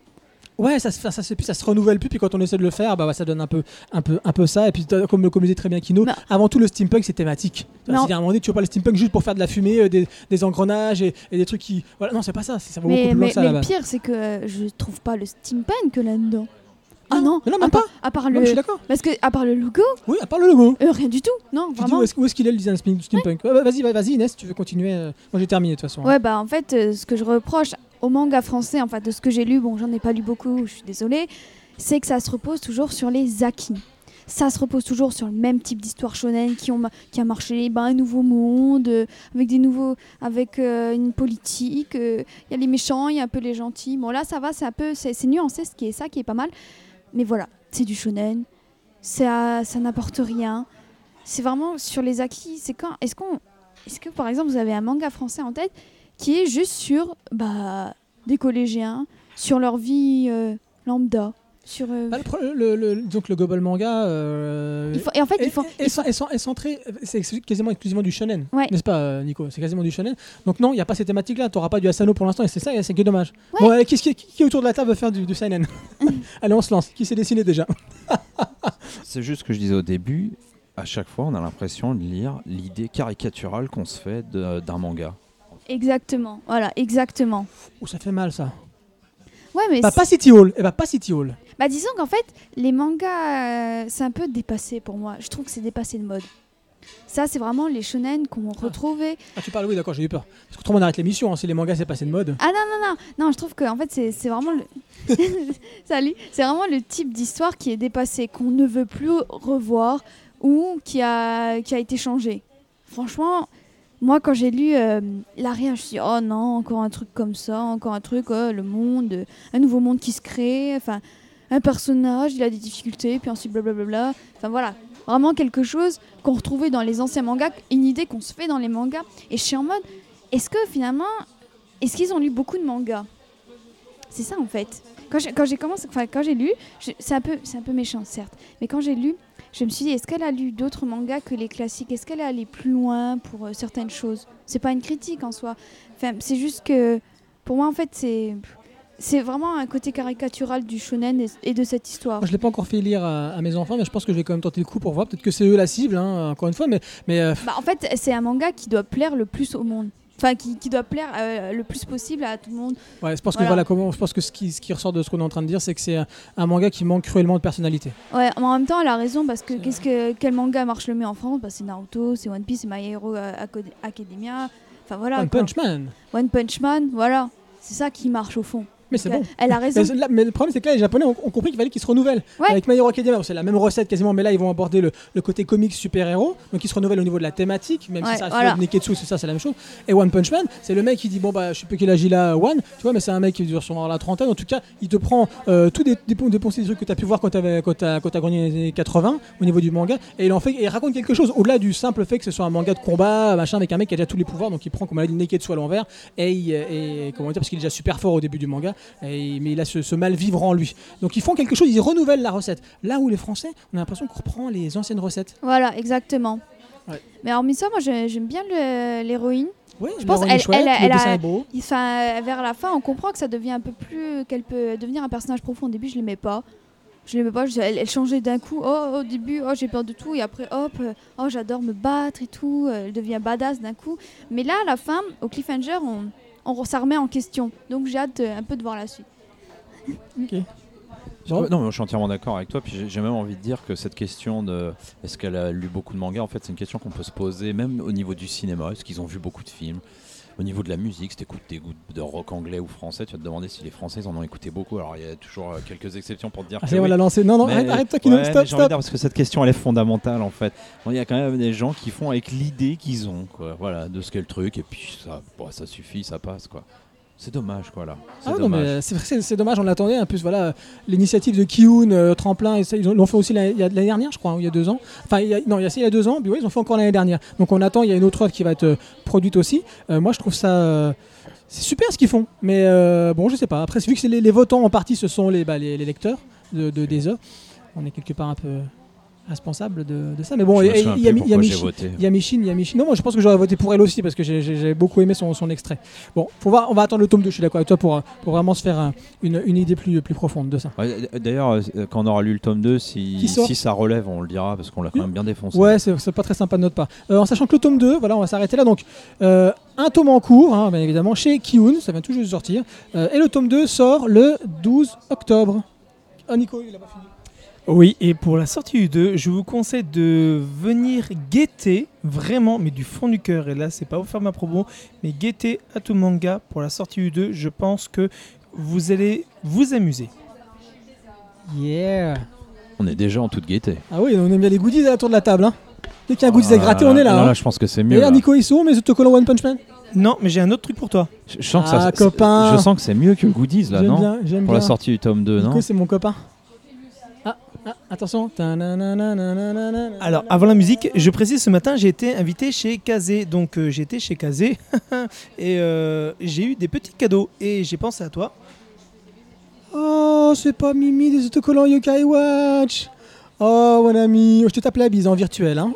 [0.60, 2.70] Ouais, ça, se ça, plus, ça se renouvelle plus, puis quand on essaie de le
[2.70, 4.68] faire, bah, ouais, ça donne un peu, un peu, un peu ça.
[4.68, 7.66] Et puis, comme le disait très bien Kino, avant tout, le steampunk, c'est thématique.
[7.86, 9.46] C'est-à-dire, à un moment donné, tu veux pas le steampunk juste pour faire de la
[9.46, 11.84] fumée, euh, des, des engrenages et, et des trucs qui.
[11.98, 13.60] Voilà, non, c'est pas ça, ça va beaucoup Mais, plus loin que ça mais le
[13.60, 16.46] pire, c'est que euh, je trouve pas le steampunk là-dedans.
[17.12, 17.82] Ah Non, non, à même pas.
[18.02, 18.40] à part Non, le.
[18.42, 18.78] je suis d'accord.
[18.86, 20.76] Parce que, à part le logo, Oui, à part le logo.
[20.80, 21.30] euh, rien du tout.
[21.52, 21.98] Non, Tu vraiment.
[21.98, 23.42] où est-ce où est-ce qu'il est le design steam- steampunk?
[23.44, 25.88] Ouais, bah, Vas-y, vas- vas-y, Inès, tu veux continuer euh, Moi, j'ai terminé de toute
[25.90, 26.02] façon.
[26.02, 26.08] hein.
[26.08, 27.72] Ouais, bah en fait, euh, ce que je reproche
[28.02, 30.66] au manga français, enfin de ce que j'ai lu, bon, j'en ai pas lu beaucoup,
[30.66, 31.28] je suis désolée,
[31.78, 33.74] c'est que ça se repose toujours sur les acquis.
[34.26, 37.94] Ça se repose toujours sur le même type d'histoire shonen qui, a marché, ben, un
[37.94, 41.94] nouveau monde, euh, avec des nouveaux, avec euh, une politique.
[41.94, 43.96] Il y a les méchants, il y a un peu les gentils.
[43.96, 46.24] Bon là, ça va, c'est un peu, c'est nuancé, ce qui est ça qui est
[46.24, 46.48] pas mal.
[47.12, 48.44] Mais voilà, c'est du shonen,
[49.00, 50.66] ça, ça n'apporte rien.
[51.24, 52.58] C'est vraiment sur les acquis.
[52.58, 53.40] C'est quand, est-ce qu'on,
[53.86, 55.72] est-ce que par exemple vous avez un manga français en tête
[56.20, 57.94] qui est juste sur bah,
[58.26, 59.06] des collégiens,
[59.36, 60.54] sur leur vie euh,
[60.86, 61.32] lambda.
[61.62, 64.04] Sur, euh, Bah, le pro- le, le- donc le Gobble manga.
[64.06, 65.64] euh, il faut- et en fait, il faut,
[66.38, 68.66] centré, c'est quasiment exclusivement du shonen, Ouais.
[68.70, 69.48] n'est-ce pas, euh, Nico?
[69.50, 70.16] C'est quasiment du shonen.
[70.46, 71.48] Donc non, il n'y a pas ces thématiques-là.
[71.50, 73.32] Tu n'auras pas du Asano pour l'instant, et c'est ça, et c'est que dommage.
[73.60, 73.78] Ouais.
[73.78, 75.66] Bon, qui, qui, qui autour de la table veut faire du, du seinen?
[76.42, 76.88] Allez, on se lance.
[76.88, 77.66] Qui s'est dessiné déjà?
[79.04, 80.32] C'est juste ce que je disais au début.
[80.76, 85.14] À chaque fois, on a l'impression de lire l'idée caricaturale qu'on se fait d'un manga.
[85.68, 86.40] Exactement.
[86.46, 87.46] Voilà, exactement.
[87.80, 88.52] Ouh, ça fait mal ça.
[89.54, 90.52] Ouais, mais Bah, pas City Hall.
[90.56, 91.34] Eh bah, pas City Hall.
[91.58, 92.24] bah, disons qu'en fait,
[92.56, 95.16] les mangas, euh, c'est un peu dépassé pour moi.
[95.18, 96.22] Je trouve que c'est dépassé de mode.
[97.06, 99.16] Ça, c'est vraiment les shonen qu'on retrouvait.
[99.36, 100.24] Ah, tu parles, oui, d'accord, j'ai eu peur.
[100.46, 101.32] Parce que autrement, on arrête l'émission.
[101.32, 102.36] hein, si les mangas, c'est passé de mode.
[102.38, 102.96] Ah non, non, non,
[103.26, 104.64] non, je trouve que en fait, c'est c'est vraiment le.
[105.84, 106.14] Salut.
[106.32, 110.02] C'est vraiment le type d'histoire qui est dépassé, qu'on ne veut plus revoir
[110.40, 112.42] ou qui a, qui a été changé.
[112.90, 113.48] Franchement,
[114.00, 115.00] moi, quand j'ai lu euh,
[115.36, 118.50] je me suis dit, oh non, encore un truc comme ça, encore un truc, oh,
[118.52, 121.00] le monde, euh, un nouveau monde qui se crée, enfin,
[121.50, 124.14] un personnage, il a des difficultés, puis ensuite blablabla.
[124.36, 124.74] Enfin voilà,
[125.06, 128.58] vraiment quelque chose qu'on retrouvait dans les anciens mangas, une idée qu'on se fait dans
[128.58, 129.02] les mangas.
[129.30, 129.82] Et je suis en mode,
[130.32, 131.04] est-ce que finalement,
[131.80, 133.04] est-ce qu'ils ont lu beaucoup de mangas?
[134.08, 134.82] C'est ça en fait.
[135.10, 138.68] Quand j'ai, commencé, enfin quand j'ai lu, c'est un c'est un peu méchant certes, mais
[138.68, 139.16] quand j'ai lu,
[139.52, 141.90] je me suis dit, est-ce qu'elle a lu d'autres mangas que les classiques?
[141.92, 144.26] Est-ce qu'elle est allée plus loin pour euh, certaines choses?
[144.46, 145.56] C'est pas une critique en soi.
[145.96, 147.00] Enfin, c'est juste que
[147.44, 148.36] pour moi en fait c'est
[149.00, 152.20] c'est vraiment un côté caricatural du shonen et, de cette histoire.
[152.20, 154.12] Moi, je l'ai pas encore fait lire à, à mes enfants, mais je pense que
[154.12, 155.06] je vais quand même tenter le coup pour voir.
[155.06, 156.66] Peut-être que c'est eux la cible, hein, encore une fois.
[156.66, 159.64] Mais, mais euh, Bah, en fait, c'est un manga qui doit plaire le plus au
[159.64, 159.88] monde.
[160.22, 162.74] Enfin, qui, qui doit plaire euh, le plus possible à tout le monde.
[163.02, 163.64] ouais, je pense que Voilà.
[163.64, 163.90] comment.
[163.90, 165.46] Je pense que ce qui, ce qui ressort de ce qu'on est en train de
[165.46, 165.96] dire, c'est que c'est
[166.36, 167.90] un, manga qui manque cruellement de personnalité.
[168.12, 170.88] Ouais, mais en même temps, elle a raison parce que qu'est-ce que quel manga marche
[170.88, 171.40] le mieux en France?
[171.40, 173.32] Bah, C'est Naruto, c'est One Piece, c'est My Hero euh,
[173.82, 174.50] Academia.
[174.84, 175.20] Enfin voilà.
[175.20, 175.40] One quoi.
[175.40, 175.88] Punch Man.
[176.12, 177.30] One Punch Man, voilà.
[177.62, 178.66] C'est ça qui marche au fond.
[178.90, 179.22] Mais c'est bon.
[179.38, 179.82] Elle a raison.
[180.10, 181.86] Mais, le problème, c'est que là, les Japonais ont, ont compris qu'il fallait qu'ils se
[181.86, 182.22] renouvellent.
[182.38, 182.46] Ouais.
[182.50, 184.90] Avec My Hero Academia, c'est la même recette quasiment, mais là, ils vont aborder le,
[185.14, 186.36] le côté comics super-héros.
[186.52, 188.56] Donc, ils se renouvellent au niveau de la thématique, même Ouais, si ça reste voilà.
[188.56, 189.52] Neketsu, c'est ça, c'est la même chose.
[189.88, 191.90] Et One Punch Man, c'est le mec qui dit Bon, bah, je sais plus quel
[191.90, 194.28] âge il a, One, tu vois, mais c'est un mec qui dure sûrement la trentaine.
[194.28, 196.92] En tout cas, il te prend euh, tous des, des, des, des trucs que tu
[196.92, 197.74] as pu voir quand tu as, quand
[198.20, 200.68] grandi dans les années 80 au niveau du manga, et il en fait, et il
[200.68, 203.56] raconte quelque chose au-delà du simple fait que ce soit un manga de combat, machin,
[203.56, 205.06] avec un mec qui a déjà tous les pouvoirs, donc il prend, comme on l'a
[205.06, 205.84] dit, Neketsu à l'envers,
[206.18, 208.74] et, il- et comment dire, parce qu'il est déjà super fort au début du manga,
[209.02, 210.74] et, mais il a ce, ce mal vivre en lui.
[211.02, 212.62] Donc ils font quelque chose, ils renouvellent la recette.
[212.82, 215.34] Là où les Français, on a l'impression qu'on reprend les anciennes recettes.
[215.42, 216.40] Voilà, exactement.
[216.88, 217.00] Ouais.
[217.24, 218.42] Mais hormis ça, moi j'ai- j'aime bien
[219.02, 219.48] l'héroïne.
[219.80, 221.16] Oui, Je pense elle- chouette, elle elle a-.
[221.56, 224.24] Enfin, vers la fin, on comprend que ça devient un peu plus.
[224.28, 225.66] qu'elle peut devenir un personnage profond.
[225.66, 226.42] Au début, je l'aimais pas.
[227.06, 227.46] Je l'aimais pas.
[227.46, 228.60] je- elle, elle changeait d'un coup.
[228.62, 230.14] Oh, au début, oh, j'ai peur de tout.
[230.14, 230.72] Et après, hop,
[231.18, 232.68] oh, j'adore me battre et tout.
[232.70, 233.96] Elle devient badass d'un coup.
[234.30, 236.04] Mais là, à la fin, au cliffhanger, on,
[236.44, 237.50] on, ça remet en question.
[237.68, 239.06] Donc, j'ai hâte euh, un peu de voir la suite.
[240.16, 240.44] Bon.
[241.28, 242.60] Ouais, Non, mais je suis entièrement d'accord avec toi.
[242.60, 244.72] Puis j'ai même envie de dire que cette question de
[245.04, 247.10] est-ce qu'elle a lu beaucoup de mangas, en fait, c'est une question qu'on peut se
[247.12, 248.72] poser même au niveau du cinéma.
[248.72, 249.80] Est-ce qu'ils ont vu beaucoup de films?
[250.40, 253.12] Au niveau de la musique, si t'écoutes des goûts de rock anglais ou français, tu
[253.12, 254.78] vas te demander si les Français ils en ont écouté beaucoup.
[254.78, 256.88] Alors il y a toujours euh, quelques exceptions pour te dire Ah, que on oui.
[256.88, 257.22] l'a lancé.
[257.24, 258.16] Non, non, Mais- arrête, arrête-toi, ouais, Kino.
[258.16, 258.68] mais Stop, stop.
[258.70, 260.54] parce que cette question elle est fondamentale en fait.
[260.82, 263.54] Bon, Il y a quand même des gens qui font avec l'idée qu'ils ont, quoi.
[263.58, 266.64] Voilà, de ce qu'est le truc, et puis ça, bon, ça suffit, ça passe, quoi.
[267.22, 267.98] C'est dommage, quoi, là.
[268.22, 268.62] C'est Ah dommage.
[268.66, 269.98] mais c'est c'est dommage, on l'attendait.
[269.98, 270.54] En plus, voilà,
[270.88, 274.18] l'initiative de Kiun, euh, Tremplin, et ça, ils ont- l'ont fait aussi l'année dernière, je
[274.18, 274.80] crois, ou il y a deux ans.
[275.04, 276.38] Enfin, il y a- non, il y a, il y a deux ans, puis oui,
[276.40, 277.18] ils ont fait encore l'année dernière.
[277.38, 279.60] Donc on attend, il y a une autre œuvre qui va être euh, produite aussi.
[279.90, 280.48] Euh, moi, je trouve ça.
[280.48, 280.92] euh,
[281.46, 283.60] c'est super ce qu'ils font, mais euh, bon, je sais pas.
[283.62, 285.84] Après, vu que c'est les, les votants en partie, ce sont les, bah, les, les
[285.84, 286.16] lecteurs
[286.54, 287.18] de, de- des œuvres,
[287.76, 288.48] on est quelque part un peu
[289.30, 290.36] responsable de, de ça.
[290.36, 290.72] Mais bon, il y, a,
[292.10, 292.78] Michine, il a Michine.
[292.78, 295.14] Non, moi je pense que j'aurais voté pour elle aussi parce que j'ai- beaucoup aimé
[295.14, 295.78] son, son extrait.
[296.14, 298.02] Bon, faut voir, on va attendre le tome 2, je suis d'accord avec toi, pour,
[298.22, 298.92] pour vraiment se faire un-
[299.22, 300.70] une, une idée plus, plus profonde de ça.
[300.78, 304.20] Ouais, D'ailleurs, euh, quand on aura lu le tome 2, Qui si, ça relève, on
[304.20, 305.56] le dira, parce qu'on l'a quand même bien défoncé.
[305.58, 306.88] Ouais, c'est c'est pas très sympa de notre part.
[307.10, 308.64] Euh, en sachant que le tome 2, voilà, on va s'arrêter là.
[308.64, 308.82] Donc,
[309.22, 312.30] euh, un tome en cours, hein, bien évidemment, chez Kiun, ça vient tout juste de
[312.30, 312.62] sortir.
[312.94, 315.62] Euh, et le tome 2 sort le 12 octobre.
[316.28, 317.04] Ah, Nico, il a pas fini.
[317.66, 322.70] Oui, et pour la sortie du 2, je vous conseille de venir guetter, vraiment, mais
[322.70, 323.48] du fond du cœur.
[323.48, 324.66] Et là, c'est pas pour faire ma promo,
[325.04, 327.32] mais guetter à tout manga pour la sortie du 2.
[327.32, 328.08] Je pense que
[328.52, 330.08] vous allez vous amuser.
[331.56, 332.14] Yeah.
[332.78, 333.76] On est déjà en toute gaieté.
[333.92, 335.44] Ah oui, on aime bien les goodies à la tour de la table.
[335.44, 335.54] Hein.
[336.08, 337.12] Dès qu'il y a un goodies à gratter, on est là.
[337.12, 337.26] Non, hein.
[337.26, 338.00] là, je pense que c'est mieux.
[338.00, 338.10] là.
[338.10, 339.58] Nico, ils sont où mes autocollants One Punch Man
[339.94, 341.08] Non, mais j'ai un autre truc pour toi.
[341.28, 342.52] Je, je sens que Ah, ça, c'est- copain.
[342.56, 343.98] je sens que c'est mieux que Goodies, là, non?
[343.98, 344.54] bien, Pour bien.
[344.54, 345.48] la sortie du tome 2, non?
[345.48, 346.14] Nico, c'est mon copain.
[347.66, 348.30] Ah, attention.
[350.00, 353.26] Alors, avant la musique, je précise, ce matin, j'ai été invité chez Kazé.
[353.26, 354.58] Donc, euh, j'ai été chez Kazé
[355.38, 357.28] et euh, j'ai eu des petits cadeaux.
[357.40, 358.34] Et j'ai pensé à toi.
[359.74, 362.88] Oh, c'est pas Mimi des autocollants Yokai Watch.
[363.38, 365.58] Oh, mon ami, je te tape la bise en virtuel.
[365.58, 365.72] Hein.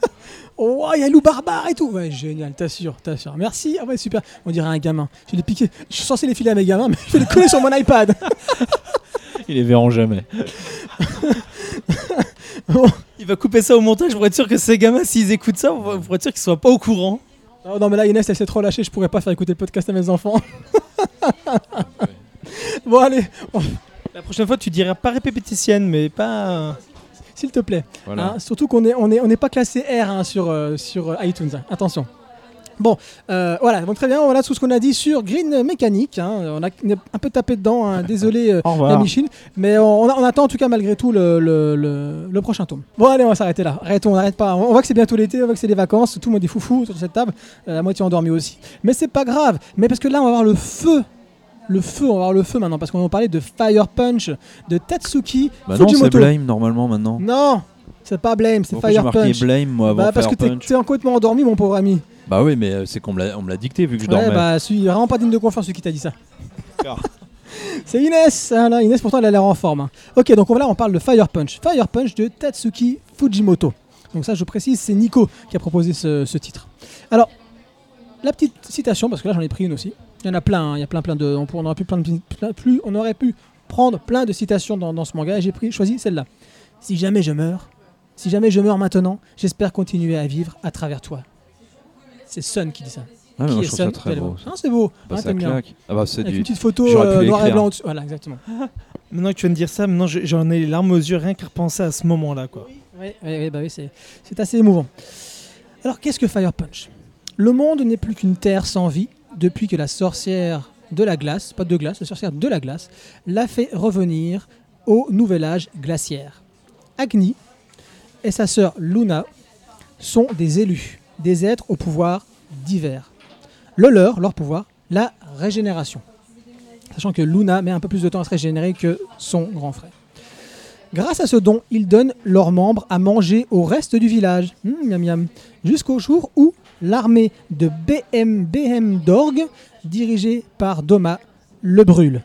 [0.56, 1.90] oh, il y a Lou Barbare et tout.
[1.90, 3.36] Ouais, génial, t'assures, t'assures.
[3.36, 3.78] Merci.
[3.80, 4.22] Ah ouais, super.
[4.46, 5.08] On dirait un gamin.
[5.30, 5.70] Je l'ai piqué.
[5.90, 7.70] Je suis censé les filer à mes gamins, mais je vais les coller sur mon
[7.74, 8.14] iPad.
[9.48, 10.24] Ils les verront jamais.
[13.18, 15.70] Il va couper ça au montage pour être sûr que ces gamins, s'ils écoutent ça,
[15.70, 17.18] pour être sûr qu'ils soient pas au courant.
[17.64, 18.84] Oh, non, mais là, Inès, elle s'est trop lâchée.
[18.84, 20.40] Je pourrais pas faire écouter le podcast à mes enfants.
[22.86, 23.26] bon, allez,
[24.14, 26.76] La prochaine fois, tu diras pas répétitienne, mais pas.
[27.34, 27.84] s'il te plaît.
[28.06, 28.34] Voilà.
[28.34, 31.10] Hein, surtout qu'on est, on est, on n'est pas classé R hein, sur, euh, sur
[31.10, 31.50] euh, iTunes.
[31.70, 32.06] Attention.
[32.80, 32.96] Bon,
[33.30, 36.18] euh, voilà, donc très bien, voilà tout ce qu'on a dit sur Green Mécanique.
[36.18, 36.30] hein.
[36.58, 38.02] On a un peu tapé dedans, hein.
[38.06, 38.96] désolé euh, la.
[38.98, 39.26] Michine,
[39.56, 42.82] mais on, attend en tout cas malgré tout le, le, le- le prochain tome.
[42.96, 43.78] Bon, allez, on va s'arrêter là.
[43.82, 44.54] Arrêtons, on n'arrête pas.
[44.54, 46.44] On voit que c'est bientôt l'été, on voit que c'est les vacances, tout le monde
[46.44, 47.32] est foufou sur cette table,
[47.66, 48.58] euh, la moitié endormie aussi.
[48.84, 51.02] Mais c'est pas grave, mais parce que là, on va avoir le feu.
[51.70, 54.30] Le feu, on va avoir le feu maintenant, parce qu'on va parler de Fire Punch,
[54.70, 56.16] de Tatsuki Bah non, c'est Fujimoto.
[56.18, 57.18] Blame normalement maintenant.
[57.20, 57.60] Non,
[58.04, 59.40] c'est pas Blame, c'est Fire Punch.
[59.40, 61.98] Blame moi avant Bah, parce Fire que t'es t'es complètement endormi, mon pauvre ami.
[62.28, 64.34] Bah oui, mais euh, c'est qu'on me l'a dicté vu que je Ouais, dormais.
[64.34, 66.12] bah, celui vraiment pas digne de confiance, celui qui t'a dit ça.
[66.76, 67.00] D'accord.
[67.86, 68.80] C'est Inès, hein.
[68.82, 69.80] Inès pourtant elle a l'air en forme.
[69.80, 69.90] hein.
[70.16, 71.58] Ok, donc on- là on parle de Fire Punch.
[71.62, 73.72] Fire Punch de Tatsuki Fujimoto.
[74.14, 76.68] Donc ça je précise, c'est Nico qui a proposé ce, ce titre.
[77.10, 77.30] Alors,
[78.22, 79.94] la petite citation, parce que là j'en ai pris une aussi.
[80.22, 81.34] Il y en a plein, hein, il y a plein plein de...
[81.54, 83.34] On, aurait pu, plein de- plein- plus, on aurait pu
[83.68, 86.26] prendre plein de citations dans, dans ce manga et j'ai pris, choisi celle-là.
[86.80, 87.70] Si jamais je meurs,
[88.16, 91.22] si jamais je meurs maintenant, j'espère continuer à vivre à travers toi.
[92.28, 93.02] C'est Sun qui dit ça.
[93.38, 94.36] Ah, qui moi, est je Sun très beau.
[94.46, 94.92] Ah, c'est beau.
[95.08, 95.74] Bah, Ah, ça claque.
[95.88, 96.38] Ah bah c'est Avec du.
[96.38, 97.70] une petite photo euh, noir et blanc.
[97.84, 98.38] Voilà, exactement.
[99.12, 101.16] Maintenant que tu viens de dire ça, maintenant je- j'en ai les larmes aux yeux
[101.16, 102.46] rien qu'à repenser à ce moment-là.
[102.46, 102.66] quoi.
[103.00, 103.90] Oui, oui, oui, bah oui, c'est,
[104.24, 104.84] c'est assez émouvant.
[105.84, 106.90] Alors, qu'est-ce que Fire Punch?
[107.38, 111.52] Le monde n'est plus qu'une terre sans vie depuis que la sorcière de la glace,
[111.54, 112.90] pas de glace, la sorcière de la glace,
[113.26, 114.48] l'a fait revenir
[114.86, 116.42] au nouvel âge glaciaire.
[116.98, 117.34] Agni
[118.24, 119.24] et sa sœur Luna
[119.98, 122.26] sont des élus, des êtres au pouvoir
[122.66, 123.10] divers.
[123.76, 126.00] Le leur, leur pouvoir, la régénération.
[126.94, 129.72] Sachant que Luna met un peu plus de temps à se régénérer que son grand
[129.72, 129.92] frère.
[130.94, 134.54] Grâce à ce don, ils donnent leurs membres à manger au reste du village.
[134.66, 135.26] Hum.
[135.64, 139.46] Jusqu'au jour où l'armée de BM BM Dorg,
[139.84, 141.20] dirigée par Doma,
[141.60, 142.22] le brûle.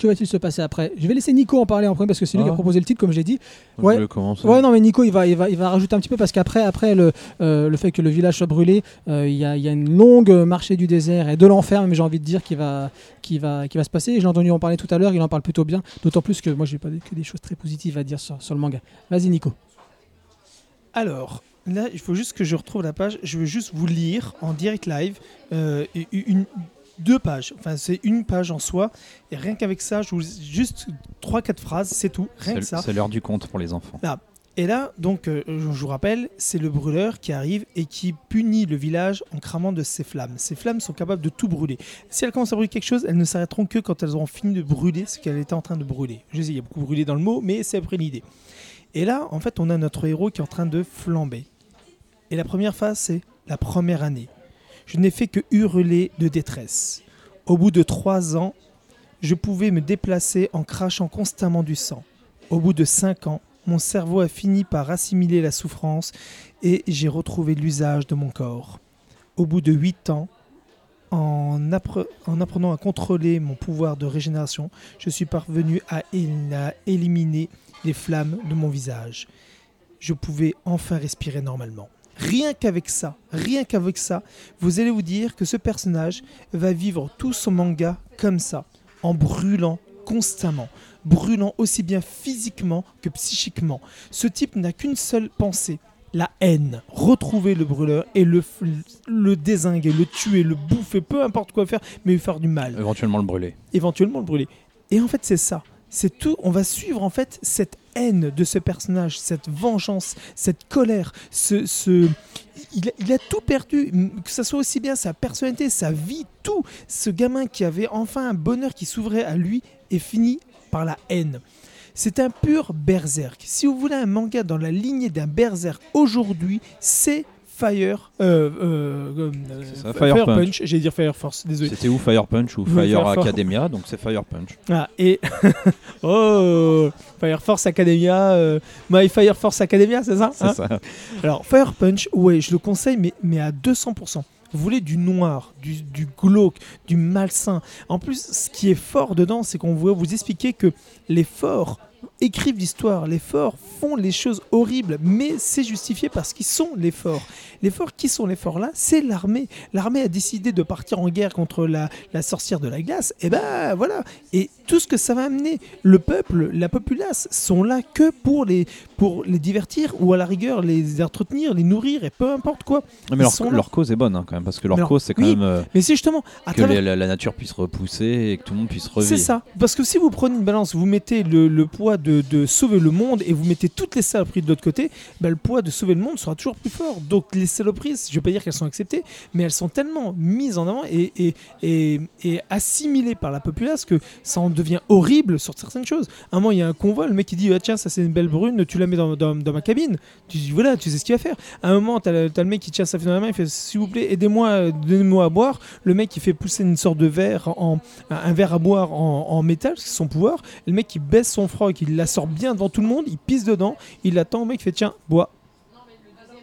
[0.00, 0.92] Que va-t-il se passer après?
[0.96, 2.54] Je vais laisser Nico en parler en premier parce que c'est lui qui a Ah.
[2.54, 3.38] proposé le titre, comme j'ai dit.
[3.76, 3.98] Ouais.
[4.44, 6.32] Ouais, non, mais Nico, il va, il va, il va rajouter un petit peu parce
[6.32, 7.12] qu'après, après le,
[7.42, 9.72] euh, le fait que le village soit brûlé, euh, il y, a, il y a
[9.72, 12.90] une longue marché du désert et de l'enfer, mais j'ai envie de dire, qui va,
[13.20, 14.18] qui va, qui va se passer.
[14.20, 15.82] J'ai entendu en parler tout à l'heure, il en parle plutôt bien.
[16.02, 18.54] D'autant plus que moi, j'ai pas que des choses très positives à dire sur, sur
[18.54, 18.80] le manga.
[19.10, 19.52] Vas-y, Nico.
[20.92, 23.18] Alors, là, il faut juste que je retrouve la page.
[23.22, 25.18] Je veux juste vous lire en direct live
[25.52, 26.44] euh, une,
[27.00, 27.54] deux pages.
[27.58, 28.90] Enfin, c'est une page en soi.
[29.30, 30.86] Et rien qu'avec ça, je vous juste
[31.22, 32.28] 3-4 phrases, c'est tout.
[32.38, 32.82] Rien que C'est ça.
[32.82, 34.00] c'est l'heure du compte pour les enfants.
[34.56, 38.66] Et là, donc, euh, je vous rappelle, c'est le brûleur qui arrive et qui punit
[38.66, 40.34] le village en cramant de ses flammes.
[40.36, 41.78] Ces flammes sont capables de tout brûler.
[42.10, 44.52] Si elles commencent à brûler quelque chose, elles ne s'arrêteront que quand elles auront fini
[44.54, 46.24] de brûler ce qu'elle était en train de brûler.
[46.32, 48.22] Je sais, il y a beaucoup brûlé dans le mot, mais c'est après l'idée.
[48.92, 51.46] Et là, en fait, on a notre héros qui est en train de flamber.
[52.32, 54.28] Et la première phase, c'est la première année.
[54.90, 57.04] Je n'ai fait que hurler de détresse.
[57.46, 58.54] Au bout de trois ans,
[59.22, 62.02] je pouvais me déplacer en crachant constamment du sang.
[62.50, 66.10] Au bout de cinq ans, mon cerveau a fini par assimiler la souffrance
[66.64, 68.80] et j'ai retrouvé l'usage de mon corps.
[69.36, 70.26] Au bout de huit ans,
[71.12, 76.02] en, appre- en apprenant à contrôler mon pouvoir de régénération, je suis parvenu à
[76.86, 77.48] éliminer
[77.84, 79.28] les flammes de mon visage.
[80.00, 81.88] Je pouvais enfin respirer normalement.
[82.20, 84.22] Rien qu'avec ça, rien qu'avec ça,
[84.60, 86.22] vous allez vous dire que ce personnage
[86.52, 88.66] va vivre tout son manga comme ça,
[89.02, 90.68] en brûlant constamment,
[91.04, 93.80] brûlant aussi bien physiquement que psychiquement.
[94.10, 95.78] Ce type n'a qu'une seule pensée,
[96.12, 96.82] la haine.
[96.88, 98.42] Retrouver le brûleur et le,
[99.06, 102.76] le désinguer, le tuer, le bouffer, peu importe quoi faire, mais lui faire du mal
[102.78, 103.54] Éventuellement le brûler.
[103.72, 104.48] éventuellement le brûler.
[104.90, 105.62] Et en fait, c'est ça.
[105.90, 106.36] C'est tout.
[106.38, 111.12] On va suivre en fait cette haine de ce personnage, cette vengeance, cette colère.
[111.30, 112.08] Ce, ce...
[112.72, 113.90] Il, a, tout perdu,
[114.24, 116.62] que ce soit aussi bien sa personnalité, sa vie, tout.
[116.86, 120.38] Ce gamin qui avait enfin un bonheur qui s'ouvrait à lui est fini
[120.70, 121.40] par la haine.
[121.94, 123.42] C'est un pur berserk.
[123.44, 127.24] Si vous voulez un manga dans la lignée d'un berserk aujourd'hui, c'est
[127.60, 130.36] Fire, euh, euh, euh, ça, Fire, Fire Punch.
[130.38, 130.62] Punch.
[130.64, 131.68] J'allais dire Fire Force, désolé.
[131.68, 133.18] C'était où Fire Punch ou Fire Force.
[133.18, 134.58] Academia Donc c'est Fire Punch.
[134.70, 135.20] Ah, et.
[136.02, 136.88] oh
[137.20, 138.58] Fire Force Academia.
[138.88, 140.68] My Fire Force Academia, c'est ça C'est hein ça.
[141.22, 144.22] Alors, Fire Punch, ouais, je le conseille, mais, mais à 200%.
[144.52, 146.56] Vous voulez du noir, du, du glauque,
[146.88, 147.60] du malsain.
[147.90, 150.72] En plus, ce qui est fort dedans, c'est qu'on va vous expliquer que
[151.08, 151.78] les forts
[152.20, 156.90] écrivent l'histoire, les forts font les choses horribles, mais c'est justifié parce qu'ils sont les
[156.90, 157.22] forts.
[157.62, 158.70] Les forts, qui sont les forts là?
[158.74, 159.48] C'est l'armée.
[159.72, 161.88] L'armée a décidé de partir en guerre contre la,
[162.22, 163.14] sorcière de la glace.
[163.20, 164.02] Et ben voilà.
[164.32, 168.44] Et tout ce que ça va amener, le peuple, la populace, sont là que pour
[168.44, 168.66] les,
[169.00, 172.82] pour les divertir ou à la rigueur les entretenir, les nourrir et peu importe quoi.
[173.10, 175.36] Mais leur, cause est bonne hein, quand même, parce que leur cause c'est quand oui,
[175.36, 178.36] même euh, Mais c'est justement à que travers les- la, la nature puisse repousser et
[178.36, 179.08] que tout le monde puisse revivre.
[179.08, 179.40] C'est ça.
[179.58, 182.78] Parce que si vous prenez une balance, vous mettez le, le poids de, de sauver
[182.78, 184.90] le monde et vous mettez toutes les saloperies de l'autre côté,
[185.22, 187.00] bah, le poids de sauver le monde sera toujours plus fort.
[187.00, 189.02] Donc les saloperies, je vais pas dire qu'elles sont acceptées,
[189.32, 193.86] mais elles sont tellement mises en avant et, et, et, et assimilées par la populace
[193.86, 196.06] que ça en devient horrible sur certaines choses.
[196.32, 197.88] À un moment, il y a un convoi, le mec qui dit ah, Tiens, ça
[197.88, 199.96] c'est une belle brune, tu la dans, ma cabine.
[200.28, 201.36] Tu dis Voilà, tu sais ce qu'il va faire.
[201.62, 203.34] À un moment, tu as, le mec qui tient sa fille dans la main, il
[203.34, 205.60] fait S'il vous plaît, aidez-moi, donnez-moi à boire.
[205.84, 207.80] Le mec qui fait pousser une sorte de verre, en,
[208.10, 210.42] un verre à boire en, métal, c'est son pouvoir.
[210.66, 213.18] Le mec qui baisse son froc, il la sort bien devant tout le monde, il
[213.18, 215.30] pisse dedans, il attend, le mec fait Tiens, bois.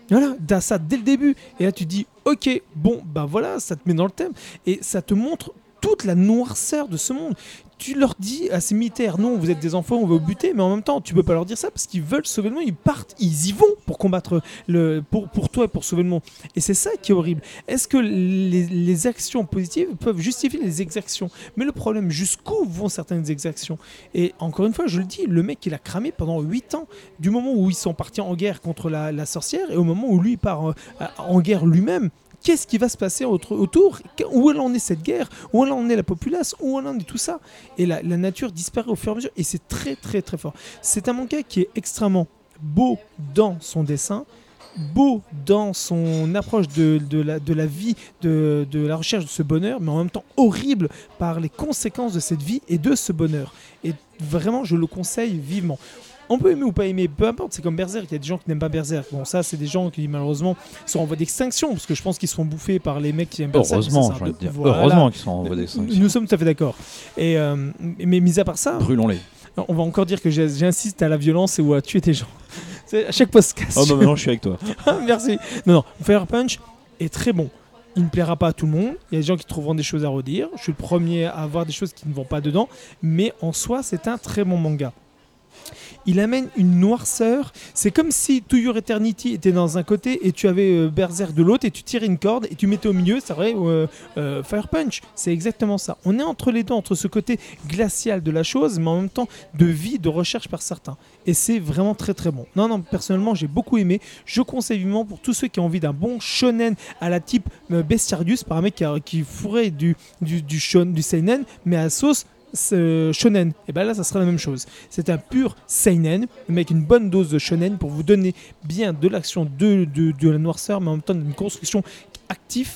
[0.09, 1.35] Voilà, t'as ça dès le début.
[1.59, 4.31] Et là, tu dis, ok, bon, bah voilà, ça te met dans le thème.
[4.65, 7.35] Et ça te montre toute la noirceur de ce monde.
[7.77, 10.53] Tu leur dis à ces militaires, non, vous êtes des enfants, on va vous buter,
[10.53, 12.55] mais en même temps, tu peux pas leur dire ça parce qu'ils veulent sauver le
[12.55, 16.01] monde, ils partent, ils y vont pour combattre le, pour, pour toi et pour sauver
[16.03, 16.21] le monde.
[16.55, 17.41] Et c'est ça qui est horrible.
[17.67, 21.29] Est-ce que les, actions positives peuvent justifier les exactions?
[21.55, 23.77] Mais le problème, jusqu'où vont certaines exactions?
[24.15, 26.87] Et encore une fois, je le dis, le mec, il a cramé pendant 8 ans,
[27.19, 30.19] du moment où ils sont partis en guerre contre la, sorcière et au moment où
[30.19, 30.73] lui part euh,
[31.17, 32.09] en guerre lui-même.
[32.43, 33.99] Qu'est-ce qui va se passer autour?
[34.31, 35.29] Où elle en est cette guerre?
[35.53, 36.55] Où elle en est la populace?
[36.59, 37.39] Où elle en est tout ça?
[37.77, 39.31] Et la, nature disparaît au fur et à mesure.
[39.35, 40.53] Et c'est très très très fort.
[40.81, 42.27] C'est un manga qui est extrêmement
[42.61, 42.97] beau
[43.35, 44.25] dans son dessin,
[44.93, 49.97] beau dans son approche de, la, vie, de la recherche de ce bonheur, mais en
[49.97, 50.89] même temps horrible
[51.19, 53.53] par les conséquences de cette vie et de ce bonheur.
[53.83, 55.79] Et vraiment, je le conseille vivement.
[56.29, 58.27] On peut aimer ou pas aimer, peu importe, c'est comme Berserk, il y a des
[58.27, 59.05] gens qui n'aiment pas Berserk.
[59.11, 60.55] Bon, ça, c'est des gens qui malheureusement
[60.85, 63.29] sont en voie d'extinction, parce que je pense qu'ils se font bouffer par les mecs
[63.29, 63.81] qui aiment Berserk.
[63.81, 64.49] Heureusement, de.
[64.49, 64.79] Voilà.
[64.79, 65.99] Heureusement qu'ils sont en voie d'extinction.
[65.99, 66.75] Nous sommes tout à fait d'accord.
[67.17, 69.19] Et euh, mais mis à part ça, Brûlons-les.
[69.55, 72.27] on va encore dire que j'insiste à la violence et ou à tuer des gens.
[73.07, 73.77] À chaque podcast.
[73.77, 74.57] Oh non, maintenant je suis avec toi.
[75.05, 75.37] Merci.
[75.65, 76.57] Non, non, Fire Punch
[77.01, 77.49] est très bon.
[77.97, 78.93] Il ne plaira pas à tout le monde.
[79.11, 80.47] Il y a des gens qui trouveront des choses à redire.
[80.55, 82.69] Je suis le premier à avoir des choses qui ne vont pas dedans.
[83.01, 84.93] Mais en soi, c'est un très bon manga.
[86.07, 87.53] Il amène une noirceur.
[87.73, 91.43] C'est comme si To Your Eternity était dans un côté et tu avais euh, de
[91.43, 94.41] l'autre et tu tirais une corde et tu mettais au milieu, c'est vrai, euh, euh,
[94.43, 95.01] Fire Punch.
[95.15, 95.97] C'est exactement ça.
[96.05, 99.09] On est entre les deux, entre ce côté glacial de la chose, mais en même
[99.09, 100.97] temps de vie, de recherche par certains.
[101.25, 102.45] Et c'est vraiment très très bon.
[102.55, 103.99] Non, non, personnellement, j'ai beaucoup aimé.
[104.25, 107.49] Je conseille vivement pour tous ceux qui ont envie d'un bon shonen à la type
[107.71, 111.89] euh, Bestiarius, par un mec qui, fourrait du, du, du, shon- du seinen, mais à
[111.89, 113.51] sauce ce shonen.
[113.67, 114.65] Et ben là, ça sera la même chose.
[114.89, 118.33] C'est un pur seinen, mais avec une bonne dose de shonen pour vous donner
[118.63, 121.83] bien de l'action, de, de, de la noirceur, mais en même temps une construction
[122.29, 122.71] active,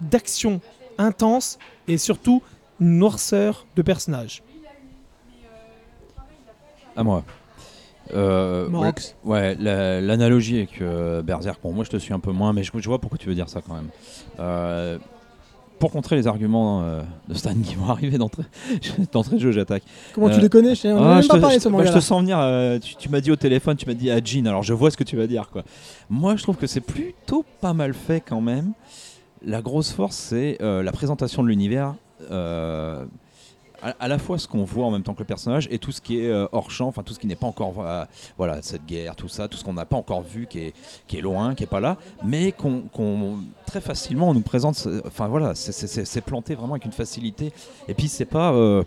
[0.00, 0.60] d'action
[0.98, 1.58] intense
[1.88, 2.42] et surtout
[2.80, 4.42] une noirceur de personnage.
[6.96, 7.24] À moi.
[8.12, 8.92] Euh, ouais,
[9.24, 12.64] ouais, la- l'analogie avec euh, Berserk, bon, moi je te suis un peu moins, mais
[12.64, 13.88] je, je vois pourquoi tu veux dire ça quand même.
[14.40, 14.98] Euh,
[15.80, 18.44] pour contrer les arguments euh, de Stan qui vont arriver d'entrée
[19.32, 19.82] de jeu, j'attaque.
[20.14, 21.86] Comment tu Euh, les connais je Ah, pas parlé de ce bah, manga.
[21.86, 24.22] je te sens venir, euh, tu, tu m'as dit au téléphone, tu m'as dit à
[24.22, 25.48] Jean, alors je vois ce que tu vas dire.
[25.50, 25.64] quoi.
[26.08, 28.72] Moi je trouve que c'est plutôt pas mal fait quand même.
[29.44, 31.94] La grosse force c'est la présentation de l'univers.
[33.82, 36.00] À, la fois ce qu'on voit en même temps que le personnage et tout ce
[36.00, 38.04] qui est euh, hors champ, enfin tout ce qui n'est pas encore euh,
[38.36, 41.54] voilà cette guerre, tout ça, tout ce qu'on n'a pas encore vu, qui est, loin,
[41.54, 44.86] qui est pas là, mais qu'on très facilement on nous présente.
[45.06, 47.52] Enfin voilà, c'est planté vraiment avec une facilité.
[47.88, 48.84] Et puis c'est pas euh,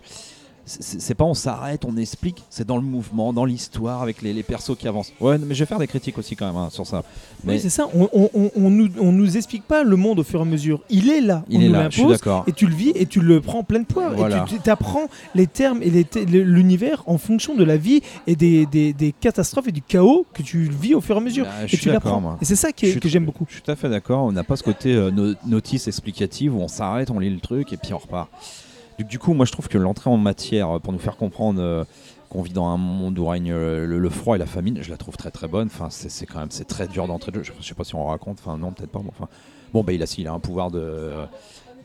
[0.66, 4.42] c'est pas on s'arrête, on explique, c'est dans le mouvement, dans l'histoire, avec les, les
[4.42, 5.12] persos qui avancent.
[5.20, 7.02] Ouais, mais je vais faire des critiques aussi quand même hein, sur ça.
[7.44, 7.86] Mais Oui, c'est ça.
[7.94, 10.80] On, on, nous, on nous explique pas le monde au fur et à mesure.
[10.88, 11.44] Il est là.
[11.50, 12.16] il on est nous là, je suis l'impose.
[12.18, 12.44] d'accord.
[12.46, 14.08] Et tu le vis et tu le prends plein de poids.
[14.10, 14.46] Voilà.
[14.54, 15.90] Et tu apprends les termes et
[16.26, 20.42] l'univers en fonction de la vie et des, des, des catastrophes et du chaos que
[20.42, 21.44] tu vis au fur et à mesure.
[21.44, 22.38] Bah, je et suis tu d'accord, l'apprends.
[22.40, 23.44] Et c'est ça qui est- que j'aime beaucoup.
[23.48, 24.24] Je suis tout à fait d'accord.
[24.24, 27.40] On n'a pas ce côté euh, no- notice explicative où on s'arrête, on lit le
[27.40, 28.28] truc et puis on repart.
[28.98, 31.84] Du, coup, moi je trouve que l'entrée en matière euh, pour nous faire comprendre euh,
[32.30, 34.96] qu'on vit dans un monde où règne euh, le, froid et la famine, je la
[34.96, 35.66] trouve très très bonne.
[35.66, 37.32] Enfin, c'est quand même c'est très dur d'entrer.
[37.34, 38.38] Je, je sais pas si on raconte.
[38.40, 39.00] Enfin, non, peut-être pas.
[39.00, 39.28] Bon, enfin,
[39.72, 41.12] bon, bah il a, il a un pouvoir de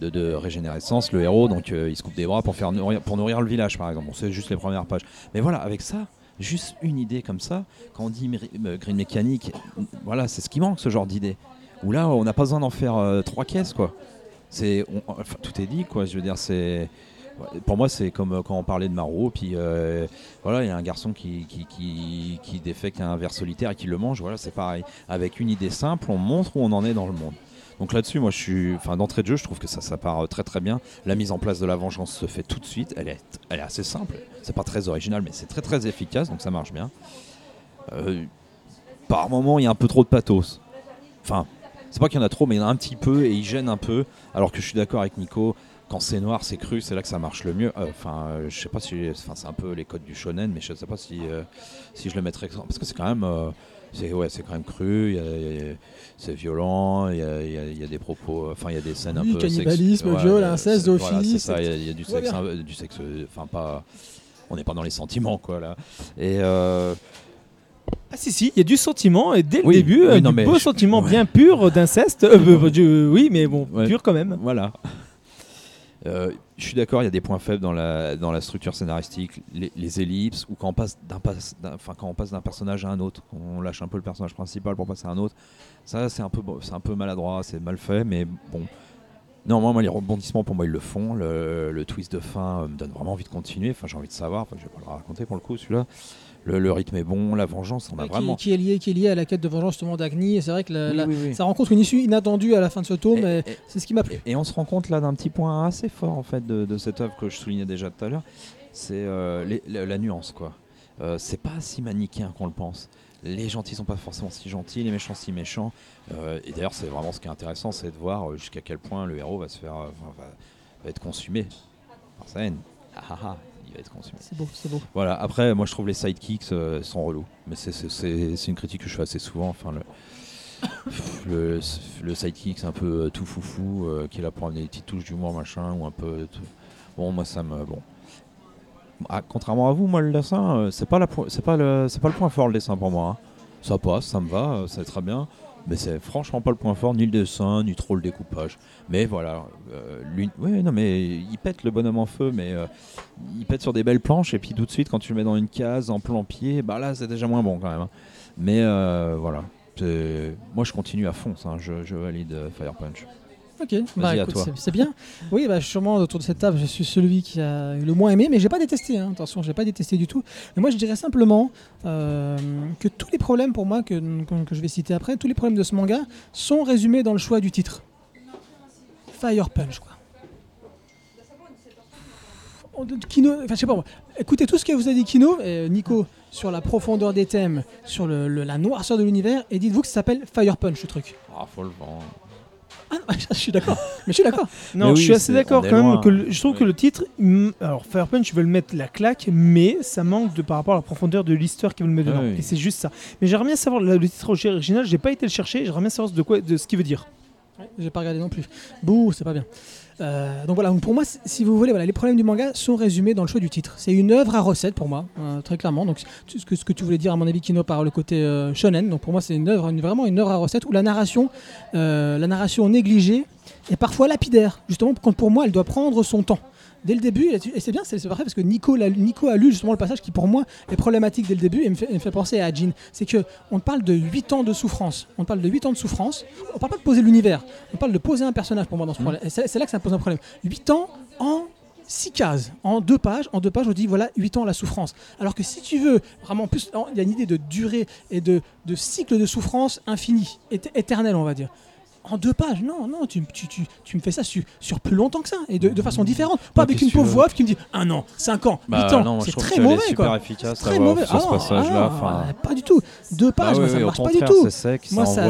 [0.01, 3.17] de, de régénérescence, le héros, donc il se coupe des bras pour faire nourrir, pour
[3.17, 4.07] nourrir le village, par exemple.
[4.07, 5.01] Bon, c'est juste les premières pages.
[5.33, 6.07] Mais voilà, avec ça,
[6.39, 8.31] juste une idée comme ça, quand on dit
[8.79, 9.51] green mécanique,
[10.05, 11.35] voilà, c'est ce qui manque, ce genre d'idée.
[11.83, 12.95] Où là, on n'a pas besoin d'en faire
[13.25, 13.93] trois caisses, quoi.
[14.49, 14.85] C'est,
[15.41, 16.05] tout est dit, quoi.
[16.05, 16.89] Je veux dire, c'est,
[17.65, 20.07] pour moi, c'est comme euh, quand on parlait de Maro, puis euh,
[20.43, 23.75] voilà, il y a un garçon qui, qui, qui, qui défecte un verre solitaire et
[23.75, 24.21] qui le mange.
[24.21, 24.83] Voilà, c'est pareil.
[25.07, 27.33] Avec une idée simple, on montre où on en est dans le monde.
[27.79, 30.23] Donc là-dessus, moi, je suis, enfin, d'entrée de jeu, je trouve que ça, ça part
[30.23, 30.81] euh, très très bien.
[31.05, 32.93] La mise en place de la vengeance se fait tout de suite.
[32.97, 34.15] Elle est, elle est assez simple.
[34.41, 36.89] C'est pas très original, mais c'est très très efficace, donc ça marche bien.
[39.07, 40.61] Par moment, il y a un peu trop de pathos.
[41.23, 41.47] Enfin,
[41.91, 43.25] c'est pas qu'il y en a trop, mais il y en a un petit peu
[43.25, 44.05] et il gêne un peu.
[44.33, 45.55] Alors que je suis d'accord avec Nico,
[45.89, 47.71] quand c'est noir, c'est cru, c'est là que ça marche le mieux.
[47.77, 50.51] Euh, Enfin, euh, je sais pas si, enfin, c'est un peu les codes du shonen,
[50.53, 51.41] mais je sais pas si, euh,
[51.95, 53.49] si je le mettrais parce que c'est quand même, euh,
[53.91, 55.17] c'est ouais, c'est quand même cru.
[56.17, 58.75] c'est violent, il y a, il y a- il y a des propos, enfin, il
[58.75, 60.85] y a des scènes Oui, un peu cannibalisme, viol, inceste,
[61.39, 62.31] c'est- voilà, Il y a, il y a du sexe,
[62.65, 62.97] du sexe,
[63.27, 63.83] enfin pas,
[64.51, 65.75] on n'est pas dans les sentiments quoi là.
[66.19, 66.37] Et
[68.11, 70.21] Ah si si, il y a du sentiment et dès Oui, le début, oui, euh,
[70.21, 71.09] non, du beau je- sentiment ouais.
[71.09, 72.23] bien pur d'inceste.
[72.29, 73.87] Euh, euh, oui, mais bon, Ouais.
[73.87, 74.37] pur quand même.
[74.41, 74.73] Voilà.
[76.05, 78.73] Euh, je suis d'accord, il y a des points faibles dans la, dans la structure
[78.73, 81.19] scénaristique, les, les ellipses, ou quand on passe d'un
[81.97, 84.75] quand on passe d'un personnage à un autre, on lâche un peu le personnage principal
[84.77, 85.35] pour passer à un autre.
[85.83, 88.61] Ça, c'est un peu, c'est un peu maladroit, c'est mal fait, mais bon.
[89.45, 91.13] Néanmoins, moi, les rebondissements, pour moi, ils le font.
[91.15, 93.71] Le, le twist de fin euh, me donne vraiment envie de continuer.
[93.71, 94.43] Enfin, j'ai envie de savoir.
[94.43, 95.85] Enfin, je vais pas le raconter pour le coup, celui-là.
[96.49, 98.35] Le, le rythme est bon, la vengeance, on a vraiment.
[98.35, 100.37] qui est lié, qui est lié à la quête de vengeance justement d'Agni.
[100.37, 102.69] Et c'est vrai que la- Oui, la- oui, ça rencontre une issue inattendue à la
[102.69, 103.19] fin de ce tome.
[103.19, 104.19] Et- et et- c'est ce qui m'a plu.
[104.25, 106.77] Et, on se rend compte là d'un petit point assez fort en fait de, de
[106.77, 108.23] cette œuvre que je soulignais déjà tout à l'heure,
[108.71, 110.53] c'est euh, les- la, la nuance quoi.
[111.01, 112.89] Euh, c'est pas si manichéen qu'on le pense.
[113.23, 115.71] Les gentils sont pas forcément si gentils, les méchants si méchants.
[116.13, 118.79] Euh, et d'ailleurs, c'est vraiment ce qui est intéressant, c'est de voir euh, jusqu'à quel
[118.79, 119.91] point le héros va se faire, va,
[120.83, 121.45] va être consumé
[122.17, 122.57] par sa haine.
[122.95, 123.37] Ah, ah, ah,
[123.69, 124.17] il va être consumé.
[124.19, 124.81] C'est beau, c'est beau.
[124.93, 125.13] Voilà.
[125.15, 128.95] Après, moi, je trouve les sidekicks euh, sont relous, mais c'est- une critique que je
[128.95, 129.49] fais assez souvent.
[129.49, 129.81] Enfin, le,
[131.27, 131.59] le,
[132.01, 134.67] le sidekick, c'est un peu euh, tout foufou, euh, qui est là pour amener des
[134.67, 136.27] petites touches d'humour, machin, ou un peu.
[136.31, 136.39] tout-
[136.97, 137.63] Bon, moi, ça me.
[137.63, 137.81] Bon.
[139.07, 141.23] Ah, contrairement à vous, moi, le dessin, c'est pas, la pas,
[141.57, 143.17] le, c'est pas le point fort, le dessin pour moi.
[143.21, 143.25] hein.
[143.61, 145.27] Ça passe, ça me va, euh, c'est très bien.
[145.67, 148.57] Mais c'est franchement pas le point fort, ni le dessin, ni trop le découpage.
[148.89, 150.01] Mais voilà, euh,
[150.63, 152.65] non, mais il pète le bonhomme en feu, mais euh,
[153.37, 155.23] il pète sur des belles planches, et puis tout de suite, quand tu le mets
[155.23, 157.81] dans une case, en plan pied, bah là, c'est déjà moins bon quand même.
[157.81, 157.89] hein.
[158.37, 159.43] Mais euh, voilà,
[160.55, 161.57] moi je continue à fond, hein.
[161.59, 163.05] je, je valide euh, Fire Punch.
[163.61, 164.43] Ok, bah, à écoute, toi.
[164.45, 164.93] c'est- c'est bien.
[165.31, 168.27] Oui, bah, sûrement autour de cette table, je suis celui qui a le moins aimé,
[168.31, 168.97] mais j'ai pas détesté.
[168.97, 169.09] hein.
[169.11, 170.23] Attention, j'ai pas détesté du tout.
[170.55, 171.51] Mais moi, je dirais simplement
[171.85, 172.37] euh,
[172.79, 175.33] que tous les problèmes pour moi que, que- que je vais citer après, tous les
[175.33, 175.99] problèmes de ce manga
[176.33, 177.83] sont résumés dans le choix du titre.
[179.11, 179.91] Fire Punch, quoi.
[182.73, 183.83] On- Kino, enfin, je sais pas moi.
[184.17, 187.63] Écoutez tout ce que vous a dit Kino, et Nico, sur la profondeur des thèmes,
[187.83, 190.87] sur le- le- la noirceur de l'univers, et dites-vous que ça s'appelle Fire Punch, ce
[190.87, 191.15] truc.
[191.37, 192.03] Ah, faut le vendre.
[192.91, 193.77] Ah, non, je suis d'accord.
[194.07, 194.47] Mais je suis d'accord.
[194.75, 197.49] Non, je suis assez d'accord quand même que le- je trouve que le titre, mm,
[197.61, 200.73] alors Fire Punch, je veux le mettre la claque, mais ça manque de par rapport
[200.73, 202.27] à la profondeur de l'histoire qu'ils veulent mettre Ah dedans.
[202.31, 202.35] oui.
[202.39, 202.91] Et c'est juste ça.
[203.21, 204.85] Mais j'aimerais bien savoir le, le titre original.
[204.85, 205.65] J'ai pas été le chercher.
[205.65, 207.05] J'aimerais bien savoir de quoi, de ce qu'il veut dire.
[207.77, 208.43] J'ai pas regardé non plus.
[208.81, 209.45] Bouh, c'est pas bien.
[210.01, 213.13] Euh, donc voilà, pour moi, si vous voulez, voilà, les problèmes du manga sont résumés
[213.13, 213.73] dans le choix du titre.
[213.77, 215.85] C'est une œuvre à recette pour moi, euh, très clairement.
[215.85, 218.89] Donc ce que, tu voulais dire à mon avis, Kino, par le côté euh, shonen.
[218.89, 221.29] Donc pour moi, c'est une œuvre, vraiment une œuvre à recette où la narration,
[221.75, 223.25] euh, la narration négligée
[223.71, 224.61] est parfois lapidaire.
[224.67, 226.39] Justement, quand pour moi, elle doit prendre son temps.
[226.85, 229.51] Dès le début, et c'est bien, c'est parfait parce que Nico, l'a- Nico a lu
[229.51, 231.99] justement le passage qui pour moi est problématique dès le début et me fait, me
[231.99, 232.71] fait penser à Jin.
[232.93, 235.07] C'est que on parle de 8 ans de souffrance.
[235.17, 236.25] On parle de 8 ans de souffrance.
[236.55, 237.43] On parle pas de poser l'univers.
[237.73, 239.21] On parle de poser un personnage pour moi dans ce problème.
[239.23, 240.19] Et c'est là que ça pose un problème.
[240.43, 240.89] 8 ans
[241.19, 241.43] en
[241.85, 243.27] 6 cases, en deux pages.
[243.33, 244.93] En deux pages, on dit voilà 8 ans la souffrance.
[245.19, 247.87] Alors que si tu veux, vraiment, en plus, il y a une idée de durée
[248.11, 251.49] et de, de cycle de souffrance infini, éte- éternel, on va dire.
[252.11, 254.95] En deux pages, non, non, tu, tu, tu, tu me fais ça sur, sur plus
[254.95, 256.39] longtemps que ça et de, de façon différente.
[256.53, 258.87] Pas avec une pauvre voix off qui me dit un an, 5 ans, 8 Bah
[258.97, 259.03] ans.
[259.03, 260.17] non, moi, je c'est très mauvais super quoi.
[260.17, 261.03] efficace Très mauvais.
[261.03, 261.09] off
[261.51, 262.81] Ah non, ah, pas du tout.
[263.11, 264.49] Deux pages, bah moi, oui, ça oui, marche pas du tout.
[264.49, 265.27] Sec, Moi, ça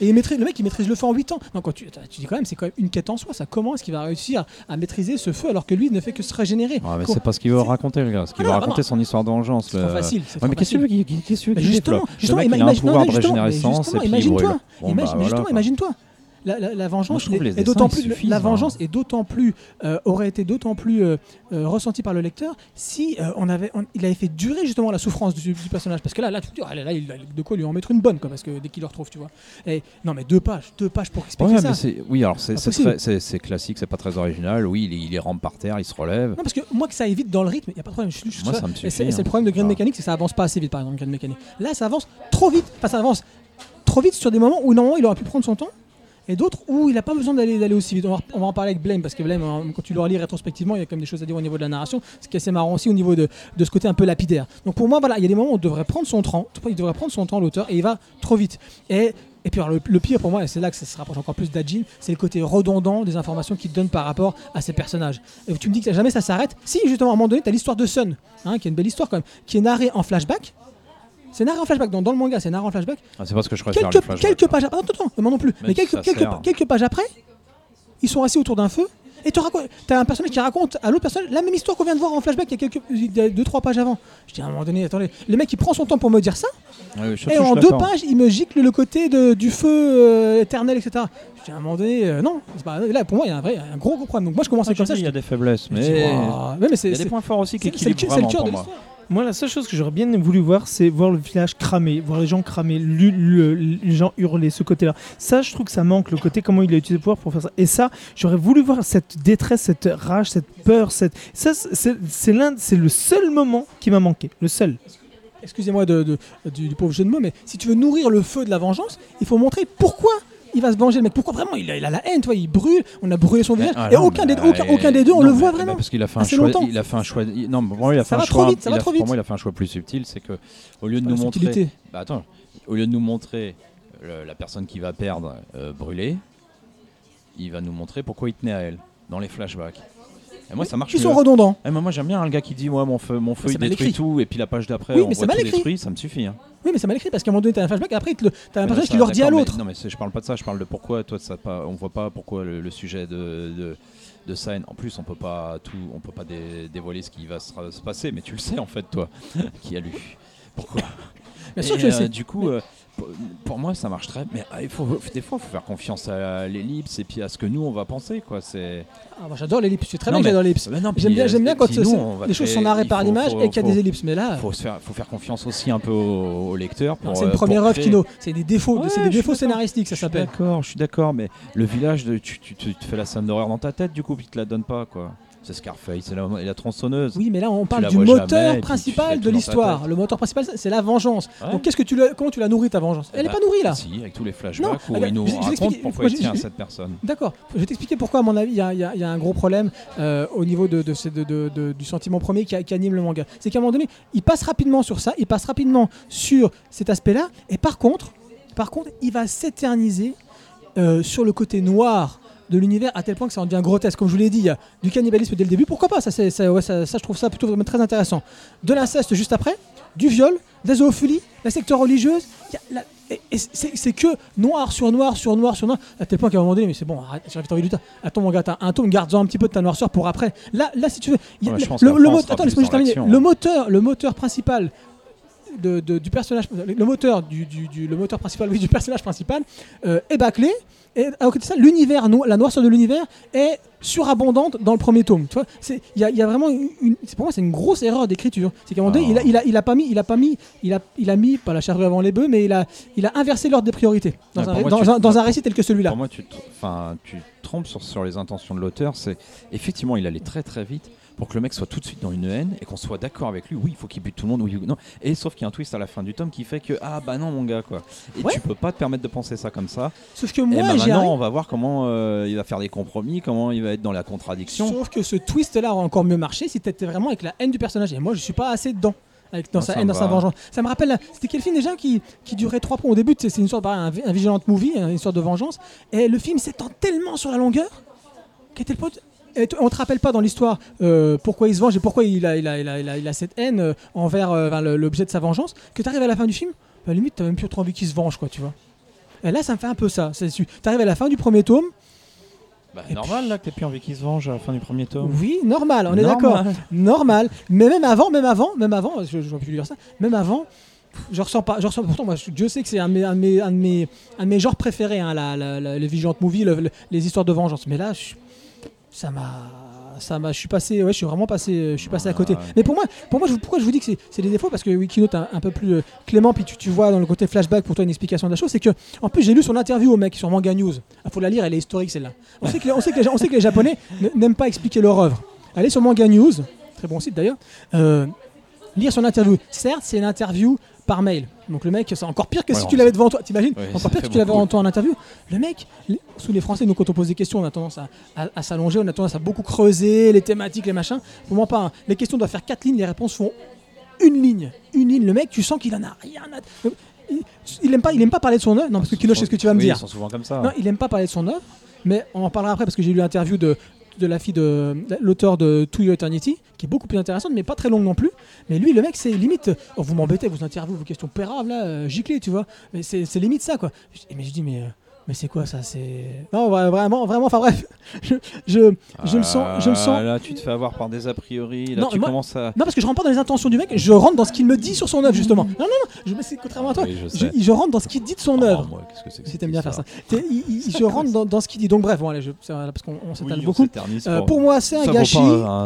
[0.00, 1.38] Et maîtrise- le mec, il maîtrise le feu en 8 ans.
[1.54, 3.34] Donc, quand tu, tu dis quand même, c'est quand même une quête en soi.
[3.34, 6.12] Ça, comment est-ce qu'il va réussir à maîtriser ce feu alors que lui ne fait
[6.12, 6.74] que se régénérer?
[6.82, 8.26] Ouais, c'est pas ce qu'il veut raconter, le gars.
[8.26, 8.88] Ce qu'il Ah veut non, raconter non.
[8.88, 9.68] son histoire de vengeance.
[9.70, 10.22] C'est facile.
[10.42, 13.04] mais qu'est-ce que tu veux justement, non, imagine-toi.
[14.80, 15.89] Bon, Imagine- bah, imagine-toi.
[16.44, 18.40] La, la- la vengeance, Moi, est- d'autant plus, suffisent, la hein.
[18.40, 19.54] vengeance est d'autant plus
[19.84, 21.16] euh, aurait été d'autant plus euh,
[21.52, 24.90] euh, ressentie par le lecteur si euh, on avait, on- il avait fait durer justement
[24.90, 26.00] la souffrance du, du personnage.
[26.00, 27.64] Parce que là, là, tu te dis, ah, là, là, il a de quoi lui
[27.64, 29.28] en mettre une bonne, quoi, parce que dès qu'il le retrouve, tu vois.
[29.66, 31.72] Et non, mais deux pages, deux pages pour expliquer Ouais, ça.
[31.86, 34.66] mais oui, alors c'est classique, c'est pas très original.
[34.66, 36.30] Oui, il, il rampe par terre, il se relève.
[36.30, 37.90] Non, parce que moi, que ça aille vite dans le rythme, il n'y a pas
[37.90, 38.10] de problème.
[38.12, 39.16] Je, je- Moi, ça me suffit, C'est c'est hein.
[39.18, 39.68] le problème de Green Ah.
[39.68, 41.36] Mechanic, c'est que ça avance pas assez vite, par exemple, Green Mechanic.
[41.58, 42.64] Là, ça avance trop vite.
[42.78, 43.24] Enfin, ça avance
[43.84, 45.68] trop vite sur des moments où normalement il aurait pu prendre son temps.
[46.30, 48.06] Et d'autres où il n'a pas besoin d'aller aussi vite.
[48.06, 50.76] On va, en parler avec Blame, parce que Blame, hein, quand tu le relis rétrospectivement,
[50.76, 52.00] il y a quand même des choses à dire au niveau de la narration.
[52.20, 53.28] Ce qui est assez marrant aussi au niveau de,
[53.58, 54.46] ce côté un peu lapidaire.
[54.64, 56.46] Donc pour moi, voilà, il y a des moments où on devrait prendre son temps.
[56.68, 58.60] Il devrait prendre son temps, l'auteur, et il va trop vite.
[58.88, 59.12] Et
[59.50, 61.82] puis le, pire pour moi, et c'est là que ça se rapproche encore plus d'Ajin,
[61.98, 65.20] c'est le côté redondant des informations qu'il donne par rapport à ces personnages.
[65.48, 66.56] Et tu me dis que jamais ça s'arrête.
[66.64, 68.76] Si, justement, à un moment donné, tu as l'histoire de Sun, hein, qui est une
[68.76, 70.54] belle histoire quand même, qui est narrée en flashback.
[71.32, 72.98] C'est narré en flashback, dans, dans le manga, c'est narré en flashback.
[73.18, 74.20] Ah, c'est parce que je les flashbacks.
[74.20, 77.02] quelques pages après, attends, attends, moi non plus, mais quelques, pages après,
[78.02, 78.86] ils sont assis autour d'un feu.
[79.22, 79.38] Et tu
[79.90, 82.14] as un personnage qui raconte à l'autre personnage la même histoire qu'on vient de voir
[82.14, 83.98] en flashback il y a quelques, il y a deux trois pages avant.
[84.26, 86.20] Je dis à un moment donné, attendez, le mec il prend son temps pour me
[86.20, 86.48] dire ça,
[87.16, 90.78] je- et en deux pages, il me gicle le côté de- du feu euh, éternel,
[90.78, 91.04] etc.
[91.38, 93.36] Je dis à un moment donné, euh, non, pas- là pour moi il y a
[93.36, 94.24] un, vrai, un gros, gros problème.
[94.30, 94.94] Donc moi je commençais Ah, comme ça.
[94.94, 97.68] Il y a des faiblesses, dis, mais il y a des points forts aussi qui
[97.68, 98.66] le équilibrent le vraiment cœur de pour moi.
[99.10, 102.20] Moi, la seule chose que j'aurais bien voulu voir, c'est voir le village cramé, voir
[102.20, 104.94] les gens cramer, lu- les gens hurler, ce côté-là.
[105.18, 107.32] Ça, je trouve que ça manque, le côté comment il a utilisé le pouvoir pour
[107.32, 107.50] faire ça.
[107.58, 111.14] Et ça, j'aurais voulu voir cette détresse, cette rage, cette peur, cette...
[111.34, 114.76] ça, c'est l'un, c'est le seul moment qui m'a manqué, le seul.
[115.42, 118.50] excusez-moi du, du pauvre jeu de mots, mais si tu veux nourrir le feu de
[118.50, 120.12] la vengeance, il faut montrer pourquoi
[120.54, 121.12] il va se venger le mec.
[121.14, 121.54] Pourquoi vraiment?
[121.56, 123.88] Il a, il a la haine, toi, il brûle, on a brûlé son visage, Ah
[123.90, 125.74] et non, aucun, mais, des, aucun, aucun des deux, on non, le voit mais vraiment.
[125.76, 126.46] Parce qu'il a fait un choix.
[126.46, 126.66] longtemps.
[126.68, 127.24] Il a fait un choix.
[127.24, 128.42] Non, vraiment, il a fait Ça un va choix.
[128.44, 129.06] trop vite, ça va trop Pour vite.
[129.06, 130.38] moi, il a fait un choix plus subtil, c'est que
[130.82, 132.24] au lieu de nous montrer, bah attends,
[132.66, 133.54] au lieu de nous montrer
[134.02, 136.16] le- la personne qui va perdre euh, brûlée,
[137.38, 138.78] il va nous montrer pourquoi il tenait à elle
[139.08, 139.80] dans les flashbacks.
[140.52, 140.92] Et moi, ça marche.
[140.94, 141.56] Ils sont redondants.
[141.64, 143.58] Eh, mais moi, j'aime bien le gars qui dit ouais, mon feu, mon feu, il
[143.58, 145.56] mal détruit tout, et puis la page d'après, Oui, on mais voit mal tout écrit.
[145.58, 146.26] détruit, ça me suffit.
[146.26, 146.34] hein.
[146.64, 148.14] Oui, mais ça m'a écrit parce qu'à un moment donné, t'as un flashback, et après,
[148.14, 148.28] tu as
[148.62, 149.56] un personnage qui leur dit à l'autre.
[149.56, 151.72] Non, mais je parle pas de ça, je parle de pourquoi toi, ça pas, on
[151.72, 153.76] voit pas pourquoi le, le sujet de, de,
[154.26, 154.64] de scène.
[154.66, 157.52] En plus, on peut pas tout, on peut pas dé- dévoiler ce qui va se,
[157.70, 159.08] se passer, mais tu le sais en fait, toi,
[159.62, 159.92] qui a lu.
[160.56, 160.82] Pourquoi?
[161.54, 162.08] Bien sûr Et, que euh, sais.
[162.08, 162.60] Du coup, euh,
[163.44, 164.24] pour, moi, ça marche très.
[164.32, 167.28] Mais ah, il faut, des fois, il faut faire confiance à l'ellipse et puis à
[167.28, 168.40] ce que nous on va penser, quoi.
[168.40, 168.84] C'est.
[169.20, 170.68] Ah, moi, j'adore l'ellipse, c'est très Non, bien que mais- j'adore l'ellipse.
[170.68, 173.40] Bah J'aime bien, j'aime bien quand les choses sont narrées il par faut- l'image faut-
[173.40, 174.04] et qu'il y a faut- des ellipses.
[174.04, 176.96] Mais là, faut, se faire, faut faire confiance aussi un peu au, au lecteur.
[176.96, 178.04] pour, c'est une euh, première œuvre Kino.
[178.18, 180.26] C'est des défauts, Ouais, c'est des défauts scénaristiques, ça s'appelle.
[180.26, 183.26] D'accord, je suis d'accord, mais le village, de, tu, tu- tu te fais la scène
[183.26, 185.12] d'horreur dans ta tête, du coup, puis tu te la donnes pas, quoi.
[185.52, 187.16] C'est Scarface, c'est la, tronçonneuse.
[187.16, 189.88] Oui, mais là, on parle du jamais, moteur principal de l'histoire.
[189.88, 191.28] Le moteur principal, c'est la vengeance.
[191.42, 191.50] Ouais.
[191.52, 193.10] Donc, qu'est-ce que tu comment tu la nourris ta vengeance?
[193.12, 193.74] Elle est Bah, pas nourrie là.
[193.74, 196.04] Si, avec tous les flashbacks Non, où regarde, il nous je- je raconte expliquer- pourquoi
[196.04, 196.92] il je- tient à je- cette personne.
[197.02, 197.32] D'accord.
[197.54, 199.70] Je vais t'expliquer pourquoi, à mon avis, il y a, y y un gros problème
[199.98, 203.02] euh, au niveau de, de ce- de- de- de- du sentiment premier qui anime le
[203.02, 203.24] manga.
[203.40, 206.90] C'est qu'à un moment donné, il passe rapidement sur ça, il passe rapidement sur cet
[206.90, 208.12] aspect-là, et par contre,
[208.54, 210.14] par contre, il va s'éterniser
[210.78, 212.19] euh, sur le côté noir
[212.50, 213.98] de l'univers à tel point que ça en devient grotesque.
[213.98, 215.64] Comme je vous l'ai dit, il y a du cannibalisme dès le début.
[215.66, 216.00] Pourquoi pas?
[216.00, 218.22] Ça, ça, ouais, ça, ça, je trouve ça plutôt vraiment très intéressant.
[218.62, 219.56] De l'inceste juste après,
[219.96, 222.24] du viol, de la zoophilie, la secte religieuse.
[222.70, 222.82] La-
[223.32, 224.06] c'est que
[224.38, 226.74] noir sur noir sur noir sur noir, à tel point qu'à un moment donné, mais
[226.74, 227.80] c'est bon, j'ai envie du temps.
[228.04, 230.32] Attends, mon gars, t'as un tome, garde-en un petit peu de ta noirceur pour après.
[230.52, 232.36] Là, là si tu veux, a- Ouais, je le, qu'après, le attends,
[233.16, 233.20] hein.
[233.20, 234.70] moteur, le moteur principal
[235.58, 239.02] de- de- du personnage, le moteur du, du- du- le moteur principal, oui, du personnage
[239.02, 239.42] principal
[239.86, 240.50] euh, est bâclé.
[240.96, 244.78] Et à côté de ça, l'univers, no- la noirceur de l'univers est surabondante dans le
[244.78, 245.26] premier tome.
[245.28, 248.08] Tu vois, c'est, il y, y a vraiment une, pour moi, c'est une grosse erreur
[248.08, 248.50] d'écriture.
[248.66, 249.10] C'est qu'à un moment donné, Ah.
[249.10, 251.08] il a, il a, il a pas mis, il a pas mis, il a, il
[251.10, 253.64] a mis pas la charrue avant les bœufs, mais il a, il a inversé l'ordre
[253.66, 255.90] des priorités dans, Ouais, un, moi, dans tu- un- dans un récit tel que celui-là.
[255.90, 258.96] Pour moi, tu enfin, tu trompes sur, sur les intentions de l'auteur.
[258.96, 259.16] C'est
[259.52, 260.90] effectivement, il allait très très vite
[261.20, 263.28] pour que le mec soit tout de suite dans une haine et qu'on soit d'accord
[263.28, 263.56] avec lui.
[263.56, 264.40] Oui, il faut qu'il bute tout le monde.
[264.40, 264.76] Oui, ou non.
[265.02, 266.78] Et sauf qu'il y a un twist à la fin du tome qui fait que
[266.80, 267.82] ah bah non mon gars quoi.
[268.18, 268.32] Et Ouais.
[268.32, 269.92] tu peux pas te permettre de penser ça comme ça.
[270.14, 272.58] Sauf que et moi, bah, j'ai maintenant, on va voir comment euh, il va faire
[272.58, 274.66] des compromis, comment il va être dans la contradiction.
[274.72, 277.58] Sauf que ce twist-là aurait encore mieux marché si t'étais vraiment avec la haine du
[277.58, 277.92] personnage.
[277.92, 278.94] Et moi, je suis pas assez dedans.
[279.32, 280.32] Avec, dans Non, sa haine, dans sa vengeance.
[280.50, 283.14] Ça me rappelle, c'était quel film déjà qui, qui durait trois points au début?
[283.18, 285.58] C'est une sorte, pareil, un, un Vigilant movie, une histoire de vengeance.
[285.92, 287.68] Et le film s'étend tellement sur la longueur
[288.54, 289.00] qu'était le pote.
[289.36, 292.24] Et on te rappelle pas dans l'histoire euh, pourquoi il se venge et pourquoi il
[292.26, 295.04] a, il a, il a, il a, il a cette haine euh, envers euh, l'objet
[295.04, 296.50] de sa vengeance, que tu arrives à la fin du film,
[296.86, 298.52] bah, limite t'as même plus trop envie qu'il se venge, quoi, tu vois.
[299.22, 300.12] Et là, ça me fait un peu ça.
[300.14, 301.64] Tu arrives à la fin du premier tome,
[302.74, 304.86] Bah, normal là que t'aies plus envie qu'il se venge à la fin du premier
[304.86, 305.10] tome.
[305.20, 306.44] oui, normal, on est d'accord.
[306.70, 307.28] normal.
[307.48, 310.46] Mais même avant, même avant, même avant, je, je plus dire ça, même avant,
[311.12, 313.04] je ressens pas, je ressens pourtant, moi, je- Dieu sait que c'est un de mes,
[313.04, 313.88] un de mes, un de mes,
[314.18, 317.06] un de mes genres préférés, hein, la, la- la- les Vigilant Movie, le- le- les
[317.06, 317.66] histoires de vengeance.
[317.66, 318.14] Mais là, je-
[319.00, 319.30] ça m'a,
[319.98, 322.36] ça m'a, je suis passé, ouais, je suis vraiment passé, je suis passé à côté.
[322.54, 324.50] Mais pour moi, pour moi, je, pourquoi je vous dis que c'est, c'est des défauts?
[324.50, 326.98] Parce que Wikinote est un, un peu plus euh, clément, puis tu, tu vois dans
[326.98, 328.70] le côté flashback pour toi une explication de la chose, c'est que,
[329.00, 330.74] en plus, j'ai lu son interview au mec sur Manga News.
[331.04, 332.12] Il faut la lire, elle est historique celle-là.
[332.42, 333.78] On sait que, les- on sait que les, on sait que les Japonais
[334.14, 335.22] n'aiment pas expliquer leur œuvre.
[335.56, 336.32] Allez sur Manga News,
[336.76, 337.36] très bon site d'ailleurs,
[337.74, 338.06] euh,
[338.76, 339.36] lire son interview.
[339.50, 341.28] Certes, c'est une interview par mail.
[341.48, 343.22] Donc le mec, c'est encore pire que Ouais, si tu l'avais devant toi.
[343.22, 344.94] T'imagines Ouais, Encore pire que tu l'avais en toi en interview.
[345.30, 347.78] Le mec, les- sous les Français, nous quand on pose des questions, on a tendance
[347.78, 351.00] à, à- à s'allonger, on a tendance à beaucoup creuser les thématiques, les machins.
[351.28, 351.58] Pour moi, pas.
[351.58, 351.72] hein.
[351.88, 353.30] Les questions doivent faire quatre lignes, les réponses font
[354.04, 354.50] une ligne.
[354.74, 355.04] Une ligne.
[355.04, 356.68] Le mec, tu sens qu'il en a rien à.
[357.10, 357.18] Il,
[357.62, 358.70] il aime pas, il aime pas parler de son œuvre.
[358.70, 359.74] Non, parce que Kilo, je sais ce que tu vas me dire.
[359.76, 360.40] Ils sont souvent comme ça.
[360.40, 361.42] Non, il aime pas parler de son œuvre,
[361.84, 363.56] mais on en parlera après parce que j'ai lu l'interview de,
[364.00, 367.42] de la fille de l'auteur de To Your Eternity, qui est beaucoup plus intéressante, mais
[367.42, 368.10] pas très longue non plus.
[368.48, 369.50] Mais lui, le mec, c'est limite.
[369.76, 372.46] oh, vous m'embêtez, vous interviewez vos questions pérables, là, euh, giclées, tu vois.
[372.74, 373.70] Mais c'est limite ça, quoi.
[374.14, 374.62] Mais je dis, mais.
[374.62, 374.66] euh,
[375.10, 377.64] mais c'est quoi ça C'est non vra- vraiment vraiment enfin bref
[378.02, 378.14] je,
[378.46, 378.72] je,
[379.04, 381.74] je le sens je Ah, sens Là, tu te fais avoir par des a priori.
[381.74, 382.52] Là, Non, tu moi- commences à.
[382.56, 384.30] non parce que je rentre pas dans les intentions du mec je rentre dans ce
[384.30, 386.74] qu'il me dit sur son œuvre justement non non non je mais c'est contrairement à
[386.74, 386.96] toi Oui,
[387.40, 389.28] je rentre dans ce qu'il dit de son Oh, œuvre moi, qu'est-ce que c'est que
[389.28, 389.82] si t'aimes bien faire ça
[390.12, 392.82] il- il- je rentre dans, dans ce qu'il dit donc bref bon allez je, parce
[392.84, 393.66] qu'on on s'étale Oui, beaucoup
[394.06, 395.18] Euh, pour- moi, c'est un gâchis.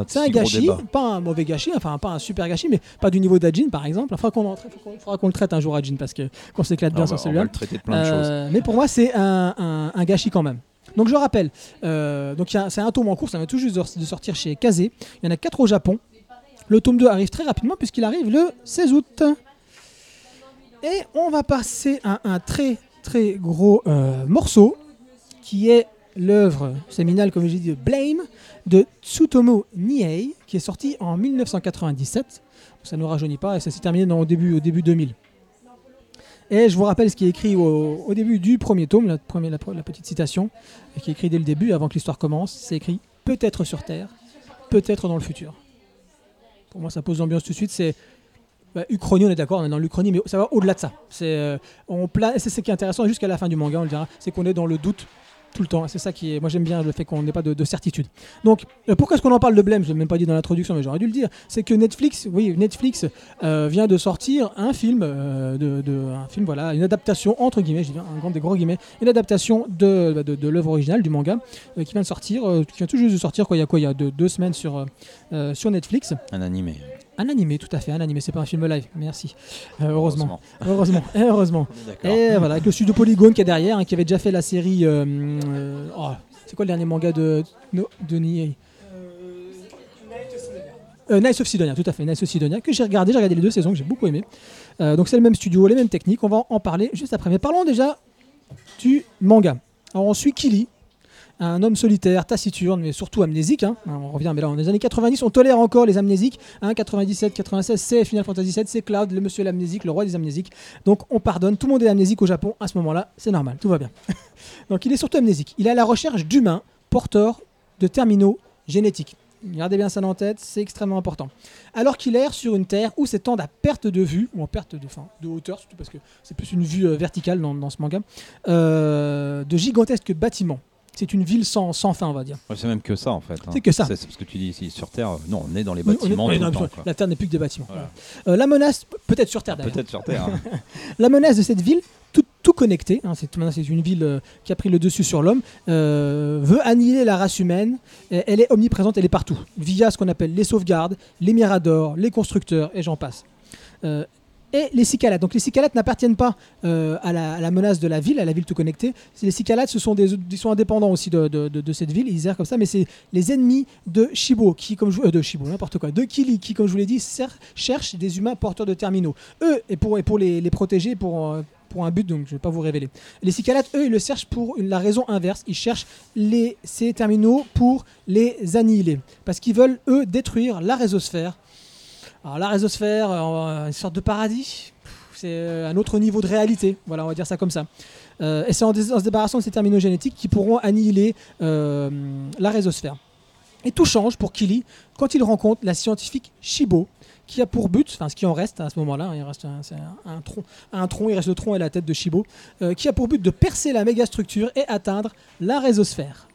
[0.08, 3.20] C'est un gâchis, pas un mauvais gâchis, enfin pas un super gâchis, mais pas du
[3.20, 4.14] niveau d'Ajin par exemple.
[4.14, 6.22] Il faudra qu'on le traite un jour Ajin parce que
[6.54, 8.04] qu'on s'éclate bien Ah, sur bah, va celui-là.
[8.14, 10.58] Euh, mais pour moi, c'est un, un- gâchis quand même.
[10.96, 11.50] Donc je rappelle,
[11.82, 14.92] euh, donc c'est un tome en cours, ça vient tout juste de, sortir chez Kazé.
[15.22, 15.98] Il y en a 4 au Japon.
[16.68, 19.22] Le tome 2 arrive très rapidement puisqu'il arrive le 16 août.
[20.82, 24.76] Et on va passer à un très très gros euh, morceau
[25.42, 25.86] qui est
[26.16, 28.22] l'œuvre séminale, comme j'ai dit, de Blame
[28.66, 32.42] de Tsutomu Niei, qui est sorti en 1997.
[32.82, 35.14] Ça ne nous rajeunit pas et ça s'est terminé dans, au, début, au début 2000.
[36.50, 40.06] Et je vous rappelle ce qui est écrit au, début du premier tome, la, petite
[40.06, 40.50] citation,
[41.00, 42.52] qui est écrit dès le début, avant que l'histoire commence.
[42.52, 44.08] C'est écrit peut-être sur Terre,
[44.70, 45.54] peut-être dans le futur.
[46.70, 47.70] Pour moi, ça pose l'ambiance tout de suite.
[47.70, 47.94] C'est
[48.74, 50.92] bah, Uchronie, on est d'accord, on est dans l'Uchronie, mais ça va au-delà de ça.
[51.08, 51.58] C'est euh,
[52.36, 54.44] c'est ce qui est intéressant jusqu'à la fin du manga, on le dira, c'est qu'on
[54.46, 55.06] est dans le doute
[55.54, 55.88] tout le temps.
[55.88, 56.40] C'est ça qui est.
[56.40, 58.06] Moi, j'aime bien le fait qu'on n'ait pas de, de certitude.
[58.44, 60.34] Donc, euh, pourquoi est-ce qu'on en parle de Blame Je l'ai même pas dit dans
[60.34, 61.28] l'introduction, mais j'aurais dû le dire.
[61.48, 63.06] C'est que Netflix, oui, Netflix
[63.42, 67.84] euh, vient de sortir un film, euh, de, un film, voilà, une adaptation entre guillemets,
[67.84, 71.02] je dis un grand des gros guillemets, une adaptation de, bah, de, de l'œuvre originale
[71.02, 71.38] du manga
[71.76, 73.46] qui vient de sortir, qui vient tout juste de sortir.
[73.46, 73.78] Quoi, il y a quoi?
[73.78, 74.84] Il y a deux, deux semaines sur
[75.54, 76.12] sur Netflix.
[76.32, 76.74] Un animé.
[77.16, 78.20] Un animé, tout à fait, un animé.
[78.20, 78.86] C'est pas un film live.
[78.96, 79.34] Merci.
[79.80, 81.66] Euh, heureusement, heureusement, et heureusement.
[81.86, 82.10] D'accord.
[82.10, 84.42] Et voilà, avec le studio Polygone qui est derrière, hein, qui avait déjà fait la
[84.42, 84.84] série.
[84.84, 85.04] euh,
[85.46, 86.10] euh, oh,
[86.46, 87.42] c'est quoi le dernier manga de,
[87.72, 88.56] no, de Niei
[91.10, 93.34] euh, Nice of Sidonia, tout à fait, Nice of Sidonia, que j'ai regardé, j'ai regardé
[93.34, 94.24] les deux saisons, que j'ai beaucoup aimé.
[94.80, 97.30] Euh, donc c'est le même studio, les mêmes techniques, on va en parler juste après.
[97.30, 97.98] Mais parlons déjà
[98.78, 99.56] du manga.
[99.92, 100.66] Alors on suit Kili,
[101.40, 103.62] un homme solitaire, taciturne, mais surtout amnésique.
[103.64, 103.76] hein.
[103.86, 106.38] On revient, mais là, dans les années 90, on tolère encore les amnésiques.
[106.62, 110.14] Hein, 97, 96, c'est Final Fantasy VII, c'est Cloud, le monsieur l'amnésique, le roi des
[110.14, 110.50] amnésiques.
[110.84, 113.56] Donc on pardonne, tout le monde est amnésique au Japon à ce moment-là, c'est normal,
[113.60, 113.90] tout va bien.
[114.70, 115.54] Donc il est surtout amnésique.
[115.58, 117.40] Il est à la recherche d'humains porteurs
[117.80, 118.38] de terminaux
[118.68, 119.16] génétiques.
[119.44, 121.28] Gardez bien ça en tête, c'est extrêmement important.
[121.74, 124.74] Alors qu'il erre sur une terre où s'étendent à perte de vue, ou en perte
[124.74, 127.68] de, fin, de hauteur, surtout parce que c'est plus une vue euh, verticale dans, dans
[127.68, 127.98] ce manga,
[128.48, 130.60] euh, de gigantesques bâtiments.
[130.96, 132.36] C'est une ville sans, sans fin, on va dire.
[132.48, 133.34] Ouais, c'est même que ça en fait.
[133.34, 133.50] hein.
[133.52, 133.84] C'est que ça.
[133.86, 135.92] C'est parce que tu dis ici sur Terre, non, on est dans les Oui, on
[136.06, 136.68] est- bâtiments on est temps.
[136.86, 137.66] la Terre n'est plus que des bâtiments.
[137.68, 137.90] Voilà.
[138.28, 139.72] Euh, la menace, peut-être sur Terre d'ailleurs.
[139.72, 140.24] Peut-être sur Terre.
[140.52, 140.58] hein.
[140.98, 141.80] La menace de cette ville,
[142.12, 145.40] tout, tout connecté, hein, c'est, une ville euh, qui a pris le dessus sur l'homme,
[145.68, 147.78] euh, veut annihiler la race humaine.
[148.12, 151.96] Et elle est omniprésente, elle est partout, via ce qu'on appelle les sauvegardes, les miradors,
[151.96, 153.24] les constructeurs, et j'en passe.
[154.54, 155.20] Et les cicalates.
[155.20, 158.44] Donc les cicalates n'appartiennent pas euh, à, la, menace de la ville, à la ville
[158.44, 158.94] tout connectée.
[159.20, 162.56] Les cicalates, ce sont ils sont indépendants aussi de, cette ville, ils errent comme ça,
[162.56, 166.02] mais c'est les ennemis de Shibo, qui, comme je, euh, de Shibo, n'importe quoi, de
[166.04, 167.04] Kili, qui, comme je vous l'ai dit,
[167.56, 169.16] cherchent des humains porteurs de terminaux.
[169.42, 172.36] Eux, et pour, et pour les, protéger, pour, euh, pour un but, donc je ne
[172.36, 172.90] vais pas vous révéler.
[173.24, 175.42] Les cicalates, eux, ils le cherchent pour la raison inverse.
[175.48, 179.00] Ils cherchent les, ces terminaux pour les annihiler.
[179.24, 181.36] Parce qu'ils veulent, eux, détruire la résosphère.
[182.24, 184.72] Alors, la résosphère, euh, une sorte de paradis.
[185.14, 186.76] C'est euh, un autre niveau de réalité.
[186.86, 187.66] Voilà, on va dire ça comme ça.
[188.20, 191.90] Euh, et c'est en, se débarrassant de ces terminaux génétiques qu'ils pourront annihiler euh,
[192.38, 192.96] la résosphère.
[193.64, 194.64] Et tout change pour Kili
[194.98, 196.86] quand il rencontre la scientifique Shibo,
[197.26, 199.46] qui a pour but, enfin ce qui en reste à ce moment-là, hein, il reste
[199.46, 202.26] un, tronc, un tronc, il reste le tronc et la tête de Shibo,
[202.60, 206.28] euh, qui a pour but de percer la mégastructure et atteindre la résosphère.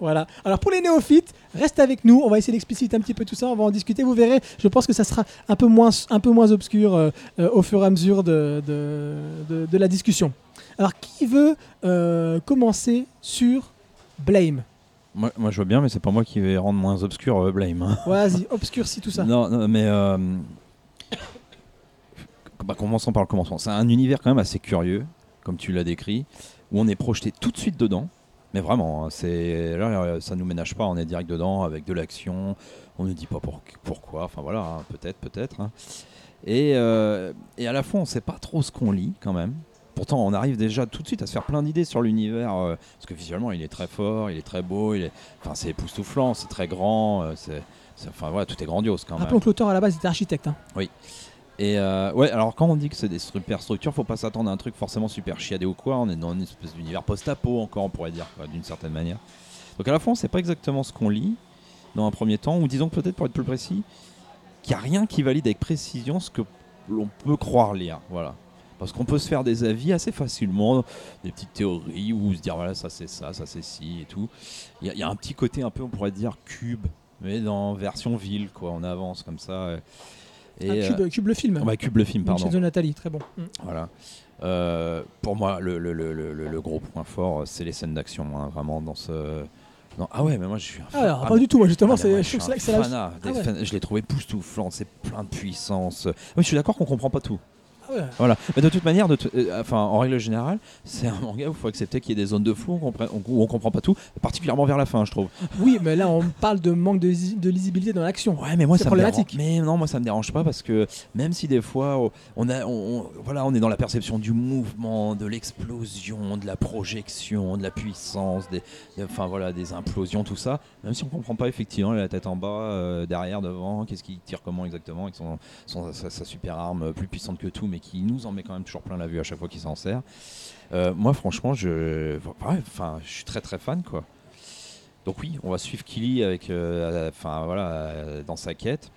[0.00, 0.26] Voilà.
[0.44, 3.34] Alors pour les néophytes, reste avec nous, on va essayer d'expliciter un petit peu tout
[3.34, 5.90] ça, on va en discuter, vous verrez, je pense que ça sera un peu moins,
[6.10, 9.14] un peu moins obscur euh, euh, au fur et à mesure de, de,
[9.48, 10.32] de- de la discussion.
[10.78, 13.72] Alors qui veut euh, commencer sur
[14.18, 14.62] Blame?
[15.14, 17.80] Moi, moi, je veux bien, mais c'est pas moi qui vais rendre moins obscur Blame.
[17.82, 17.98] hein.
[18.06, 19.24] Vas-y, obscurcis tout ça.
[19.24, 19.86] Non, non, mais.
[22.64, 23.58] bah, commençons par le commencement.
[23.58, 25.06] C'est un univers quand même assez curieux,
[25.44, 26.24] comme tu l'as décrit,
[26.72, 28.08] où on est projeté tout de suite dedans.
[28.54, 30.84] Mais vraiment, hein, c'est là, euh, ça nous ménage pas.
[30.86, 32.56] On est direct dedans avec de l'action.
[32.98, 34.24] On ne dit pas pour- pourquoi.
[34.24, 35.60] Enfin voilà, hein, peut-être, peut-être.
[35.60, 35.70] hein.
[36.46, 39.54] Et, euh, et à la fois, on sait pas trop ce qu'on lit quand même.
[39.94, 42.76] Pourtant, on arrive déjà tout de suite à se faire plein d'idées sur l'univers, euh,
[42.96, 45.12] parce que visuellement, il est très fort, il est très beau, il est,
[45.42, 47.62] enfin, c'est époustouflant, c'est très grand, euh, c'est,
[48.08, 49.22] enfin voilà, tout est grandiose quand même.
[49.22, 50.46] Rappelons que l'auteur à la base était architecte.
[50.48, 50.54] hein.
[51.58, 54.50] Et euh, ouais, alors quand on dit que c'est des super structures, faut pas s'attendre
[54.50, 55.96] à un truc forcément super chiadé ou quoi.
[55.96, 59.18] On est dans une espèce d'univers post-apo encore, on pourrait dire, d'une certaine manière.
[59.78, 61.34] Donc à la fois, on sait pas exactement ce qu'on lit
[61.94, 63.82] dans un premier temps, ou disons peut-être pour être plus précis,
[64.62, 66.42] qu'il n'y a rien qui valide avec précision ce que
[66.90, 68.00] l'on peut croire lire.
[68.10, 68.34] Voilà.
[68.78, 70.84] Parce qu'on peut se faire des avis assez facilement,
[71.24, 74.28] des petites théories, ou se dire voilà, ça c'est ça, ça c'est ci et tout.
[74.82, 76.86] Il y, y a un petit côté un peu, on pourrait dire, cube,
[77.22, 78.72] mais dans version ville, quoi.
[78.72, 79.76] On avance comme ça.
[80.60, 81.58] Et, Un euh, cube, cube le film.
[81.60, 82.50] ah bah, Cube le film, Donc, pardon.
[82.50, 83.18] Chez Nathalie, très bon.
[83.36, 83.42] Mm.
[83.64, 83.88] Voilà.
[84.42, 87.72] Euh, pour moi, le, le- le- le- le- le gros point fort, euh, c'est les
[87.72, 89.44] scènes d'action, hein, vraiment dans ce.
[89.98, 90.80] non, ah ouais, mais moi je suis.
[90.82, 92.48] un Ah, fan- alors, ah, pas du tout, moi justement, ah, c'est, je suis un
[92.48, 93.42] la- Ah ouais.
[93.42, 96.06] fan- Je l'ai trouvé époustouflant, c'est plein de puissance.
[96.06, 97.38] Oui, je suis d'accord qu'on comprend pas tout.
[97.88, 98.04] Ah ouais.
[98.18, 98.36] Voilà.
[98.56, 101.54] Mais de toute manière, de euh, enfin, en règle générale, c'est un manga où il
[101.54, 102.92] faut accepter qu'il y ait des zones de flou, on
[103.26, 105.28] où on comprend pas tout, particulièrement vers la fin, je trouve.
[105.60, 108.40] Oui, mais là on parle de manque de, lisi- de lisibilité dans l'action.
[108.40, 109.12] Ouais, mais moi C'est ça me dérange.
[109.12, 109.36] problématique.
[109.38, 112.48] Mais non, moi ça me dérange pas parce que même si des fois oh, on
[112.48, 116.56] a, on, on- voilà, on est dans la perception du mouvement, de l'explosion, de la
[116.56, 118.62] projection, de la puissance, des,
[118.96, 120.60] des- enfin voilà, des implosions, tout ça.
[120.84, 124.18] Même si on comprend pas effectivement la tête en bas, euh, derrière, devant, qu'est-ce qu'il
[124.20, 127.75] tire comment exactement, avec son, son- sa, sa super arme plus puissante que tout, mais
[127.80, 129.74] qui nous en met quand même toujours plein la vue à chaque fois qu'il s'en
[129.74, 130.02] sert.
[130.72, 134.04] Euh, moi, franchement, je, enfin, je suis très très fan quoi.
[135.04, 137.92] Donc oui, on va suivre Killy avec, euh, enfin voilà,
[138.26, 138.90] dans sa quête.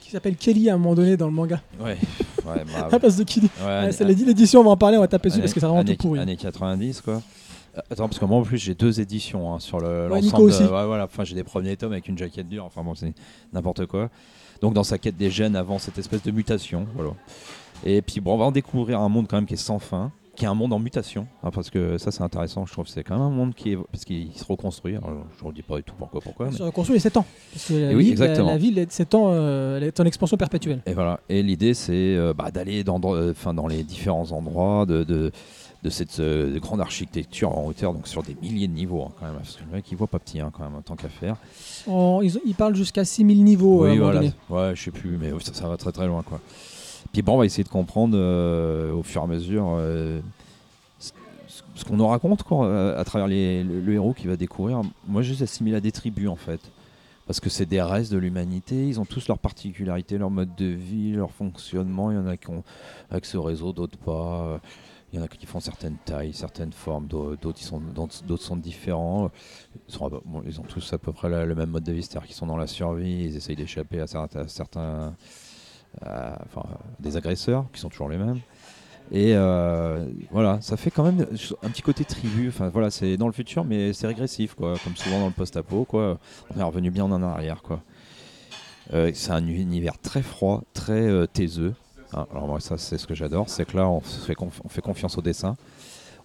[0.00, 1.60] Qui s'appelle Kelly à un moment donné dans le manga.
[1.80, 1.98] Ouais,
[2.46, 3.50] ouais, bah, la place de Kelly.
[3.66, 5.66] ouais, c'est l'édi- l'édition, on va en parler, on va taper dessus parce que c'est
[5.66, 6.20] vraiment année- tout pourri.
[6.20, 7.20] Années 90 quoi.
[7.76, 10.46] Euh, Attends, parce que moi en plus j'ai deux éditions hein, sur le Ouais, Nico
[10.46, 10.68] l'ensemble.
[10.68, 12.64] de- ouais, voilà, enfin j'ai des premiers tomes avec une jaquette dure.
[12.64, 13.12] Enfin bon, c'est
[13.52, 14.08] n'importe quoi.
[14.62, 17.10] Donc dans sa quête des gènes avant cette espèce de mutation, voilà.
[17.84, 20.10] Et puis bon, on va en découvrir un monde quand même qui est sans fin,
[20.36, 22.66] qui est un monde en mutation, hein, parce que ça c'est intéressant.
[22.66, 24.96] Je trouve que c'est quand même un monde qui est parce qu'il se reconstruit.
[24.96, 26.46] Alors, je ne dis pas du tout pourquoi, pourquoi.
[26.46, 27.26] mais- Sur reconstruit les 7 ans.
[27.52, 28.46] Parce que la, Et oui, ville, exactement.
[28.46, 30.80] la, la ville est de 7 ans, euh, elle est en expansion perpétuelle.
[30.86, 31.20] Et voilà.
[31.28, 35.30] Et l'idée, c'est euh, bah, d'aller dans, euh, enfin, dans les différents endroits de, de,
[35.84, 39.26] de cette euh, grande architecture en hauteur, donc sur des milliers de niveaux hein, quand
[39.26, 39.36] même.
[39.36, 41.36] Parce que le mec, il voit pas petit hein, quand même, tant qu'à faire.
[41.86, 43.84] En- ils, ils parlent jusqu'à 6000 niveaux.
[43.84, 44.20] oui, voilà.
[44.50, 46.40] Ouais, je sais plus, mais ça, ça va très très loin, quoi.
[47.14, 50.20] Puis bon, on va essayer de comprendre euh, au fur et à mesure euh,
[50.98, 54.82] ce, qu'on nous raconte, quoi, euh, à travers le, héros qui va découvrir.
[55.06, 56.58] Moi, je les assimile à des tribus, en fait.
[57.28, 60.66] Parce que c'est des restes de l'humanité, ils ont tous leurs particularités, leur mode de
[60.66, 62.10] vie, leur fonctionnement.
[62.10, 62.64] Il y en a qui ont
[63.12, 64.60] accès au réseau, d'autres pas.
[65.12, 69.30] Il y en a qui font certaines tailles, certaines formes, d'au- d'autres sont, différents.
[69.88, 72.56] Ils, ont tous à peu près le même mode de vie, c'est-à-dire qu'ils sont dans
[72.56, 75.14] la survie, ils essayent d'échapper à certains,
[76.02, 76.66] enfin,
[77.00, 78.40] des agresseurs, qui sont toujours les mêmes.
[79.12, 81.26] Et euh, voilà, ça fait quand même
[81.62, 82.48] un petit côté tribu.
[82.48, 84.76] Enfin voilà, c'est dans le futur, mais c'est régressif, quoi.
[84.82, 86.18] Comme souvent dans le post-apo, quoi.
[86.54, 87.82] On est revenu bien en arrière, quoi.
[88.92, 91.74] Euh, c'est un univers très froid, très euh, taiseux.
[92.12, 94.68] Ah, alors moi, ça, c'est ce que j'adore, c'est que là, on fait, conf- on
[94.68, 95.56] fait confiance au dessin.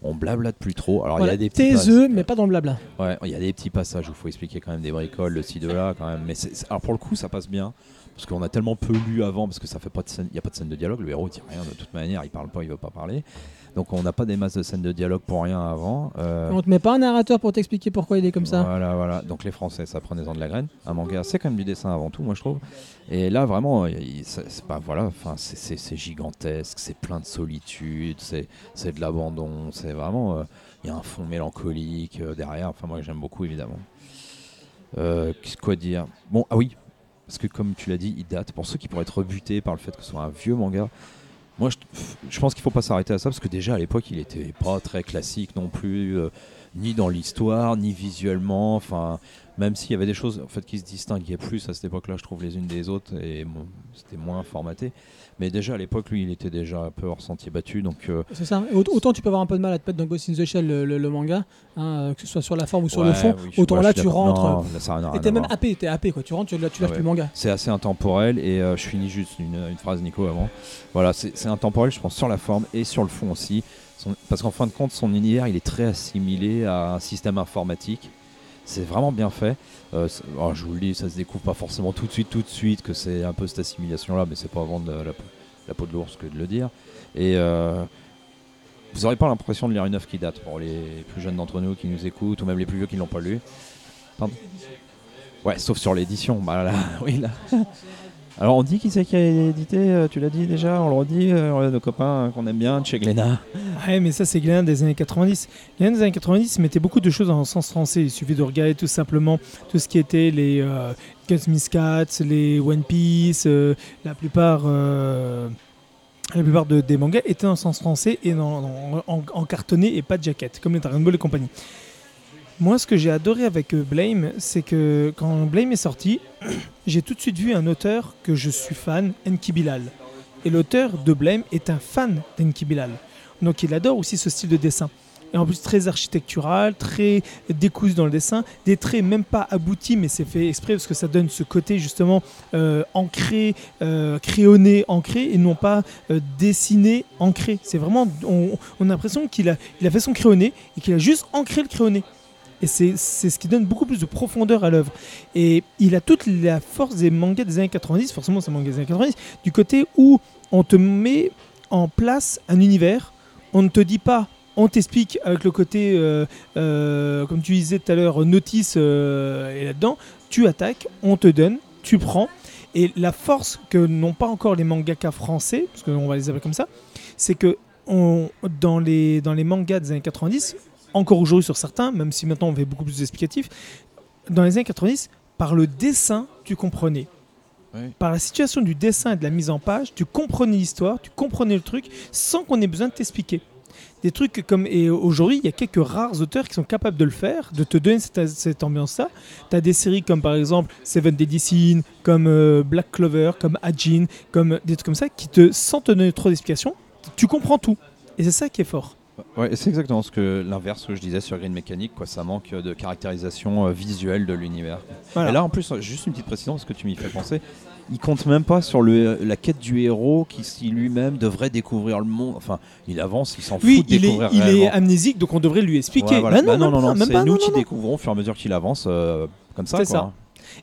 [0.02, 1.04] On blablate plus trop.
[1.04, 2.78] Alors il Voilà, y a des petits taiseux, mais pas dans le blabla.
[3.00, 5.34] Ouais, il y a des petits passages où il faut expliquer quand même des bricoles,
[5.34, 6.22] le ci de là quand même.
[6.26, 6.36] Mais
[6.70, 7.74] alors pour le coup, ça passe bien
[8.20, 10.38] parce qu'on a tellement peu lu avant parce que ça fait pas de il y
[10.38, 11.00] a pas de scène de dialogue.
[11.00, 13.24] Le héros il dit rien de toute manière, il parle pas, il veut pas parler.
[13.78, 16.12] Donc on n'a pas des masses de scènes de dialogue pour rien avant.
[16.18, 18.64] Euh, On te met pas un narrateur pour t'expliquer pourquoi il est comme ça.
[18.64, 19.22] Voilà, voilà.
[19.22, 20.68] Donc les Français, ça prenez-en de la graine.
[20.86, 22.60] Un manga, c'est quand même du dessin avant tout, moi je trouve.
[23.10, 23.88] Et là, vraiment,
[24.24, 28.50] c'est pas voilà, enfin c'est- gigantesque, c'est plein de solitude, c'est
[28.94, 30.44] de l'abandon, c'est vraiment, euh,
[30.84, 32.68] il y a un fond mélancolique euh, derrière.
[32.68, 33.80] Enfin moi j'aime beaucoup évidemment.
[34.98, 35.32] Euh,
[35.62, 36.06] quoi dire?
[36.32, 36.76] Bon, ah oui,
[37.30, 38.52] parce que comme tu l'as dit, il date.
[38.54, 40.90] Pour ceux qui pourraient être rebutés par le fait que ce soit un vieux manga,
[41.60, 44.18] moi je, pense qu'il faut pas s'arrêter à ça parce que déjà à l'époque il
[44.18, 46.30] était pas très classique non plus, euh,
[46.74, 48.76] ni dans l'histoire, ni visuellement.
[48.76, 49.20] Enfin,
[49.60, 52.18] même s'il y avait des choses en fait qui se distinguaient plus à cette époque-là,
[52.18, 53.46] je trouve les unes des autres et
[53.94, 54.92] c'était moins formaté.
[55.40, 58.24] Mais déjà à l'époque, lui, il était déjà un peu hors sentier battu, donc euh,
[58.34, 58.62] C'est ça.
[58.74, 60.44] Autant tu peux avoir un peu de mal à te mettre dans Ghost in the
[60.46, 61.46] Shell, le, le- le manga,
[61.78, 63.36] hein, euh, que ce soit sur la forme ou sur le fond.
[63.44, 64.42] oui, autant ouais, là, tu rentres.
[65.02, 66.24] Non, et t'es même happé, t'es happé quoi.
[66.24, 66.98] Tu rentres, tu, là, tu lâches Ah ouais.
[66.98, 67.30] plus le manga.
[67.34, 70.50] C'est assez intemporel et euh, je finis juste une, une phrase Nico avant.
[70.94, 73.64] Voilà, c'est c'est intemporel je pense sur la forme et sur le fond aussi.
[73.98, 77.38] Son- parce qu'en fin de compte son univers il est très assimilé à un système
[77.38, 78.10] informatique.
[78.70, 79.58] C'est vraiment bien fait.
[79.96, 82.44] Euh, alors, je vous le dis, ça se découvre pas forcément tout de suite, tout
[82.44, 85.24] de suite que c'est un peu cette assimilation là, mais c'est pas la, peau-
[85.68, 86.70] la peau de l'ours que de le dire.
[87.16, 87.84] Et euh,
[88.94, 91.60] vous n'aurez pas l'impression de lire une œuvre qui date pour les plus jeunes d'entre
[91.62, 93.40] nous qui nous écoutent ou même les plus vieux qui l'ont pas lu.
[95.44, 96.36] Ouais, sauf sur l'édition.
[96.36, 97.30] Bah là, oui là.
[98.42, 100.96] Alors on dit qui c'est qui a édité, euh, tu l'as dit déjà, on le
[100.96, 103.42] redit, euh, nos copains euh, qu'on aime bien, chez Glénat.
[103.86, 105.50] Ouais, mais ça, c'est Glénat des années 90.
[105.78, 108.04] Glénat des années 90 mettait beaucoup de choses en sens français.
[108.04, 109.40] Il suffit de regarder tout simplement
[109.70, 110.94] tout ce qui était les euh,
[111.28, 113.46] Guns Miss Cats, les One Piece,
[114.06, 114.62] la plupart.
[114.66, 119.98] la plupart de- des mangas étaient en sens français et dans- dans- en, en cartonné
[119.98, 121.50] et pas de jaquette, comme les Dragon Ball et compagnie.
[122.62, 126.20] Moi, ce que j'ai adoré avec euh, Blame, c'est que quand Blame est sorti,
[126.88, 129.84] j'ai tout de suite vu un auteur que je suis fan, Enki Bilal.
[130.44, 132.92] Et l'auteur de Blame est un fan d'Enki Bilal.
[133.42, 134.90] Donc il adore aussi ce style de dessin.
[135.34, 139.96] Et en plus très architectural, très décousu dans le dessin, des traits même pas aboutis,
[139.96, 142.22] mais c'est fait exprès parce que ça donne ce côté justement
[142.54, 145.84] euh, ancré, euh, crayonné, ancré, et non pas
[146.38, 147.58] dessiné, ancré.
[147.64, 150.98] C'est vraiment, on, a l'impression qu'il a, il a fait son crayonné et qu'il a
[150.98, 152.04] juste ancré le crayonné.
[152.62, 154.92] Et c'est ce qui donne beaucoup plus de profondeur à l'œuvre.
[155.36, 158.70] Et il a toute la force des mangas des années 90, forcément c'est un manga
[158.70, 160.20] des années 90, du côté où
[160.52, 161.32] on te met
[161.70, 163.14] en place un univers,
[163.54, 166.26] on ne te dit pas, on t'explique avec le côté, euh,
[166.58, 169.98] euh, comme tu disais tout à l'heure, notice euh, et là-dedans,
[170.30, 172.30] tu attaques, on te donne, tu prends.
[172.76, 176.42] Et la force que n'ont pas encore les mangaka français, parce qu'on va les appeler
[176.42, 176.68] comme ça,
[177.18, 177.58] c'est que
[177.88, 178.30] on,
[178.60, 180.56] dans, les, dans les mangas des années 90,
[180.94, 183.50] encore aujourd'hui sur certains, même si maintenant on fait beaucoup plus d'explicatifs,
[184.30, 187.08] dans les années 90, par le dessin, tu comprenais.
[187.74, 187.82] Oui.
[188.00, 191.12] Par la situation du dessin et de la mise en page, tu comprenais l'histoire, tu
[191.16, 193.42] comprenais le truc sans qu'on ait besoin de t'expliquer.
[194.02, 194.66] Des trucs comme.
[194.66, 197.64] Et aujourd'hui, il y a quelques rares auteurs qui sont capables de le faire, de
[197.64, 199.10] te donner cette, cette ambiance-là.
[199.50, 203.58] Tu as des séries comme par exemple Seven Deadly Sin, comme euh, Black Clover, comme
[203.62, 206.76] Ajin, comme des trucs comme ça, qui te, sans te donner trop d'explications,
[207.18, 207.78] tu comprends tout.
[208.18, 208.96] Et c'est ça qui est fort.
[209.38, 212.06] Ouais, c'est exactement ce que l'inverse que je disais sur Green Mechanic, quoi.
[212.06, 214.80] Ça manque de caractérisation euh, visuelle de l'univers.
[215.14, 215.30] Voilà.
[215.30, 217.42] Et là, en plus, euh, juste une petite précision, parce que tu m'y fais penser,
[217.92, 222.00] il compte même pas sur le, la quête du héros qui, si lui-même devrait découvrir
[222.00, 222.36] le monde.
[222.38, 225.34] Enfin, il avance, il s'en Oui, fout de il est, découvrir il est amnésique, donc
[225.34, 226.16] on devrait lui expliquer.
[226.16, 226.42] Ouais, voilà.
[226.42, 227.58] Bah non, Bah non, non, non, c'est nous non, qui non, non.
[227.60, 229.26] découvrons au fur et à mesure qu'il avance, euh,
[229.56, 229.78] comme ça.
[229.78, 230.00] C'est quoi.
[230.02, 230.12] ça.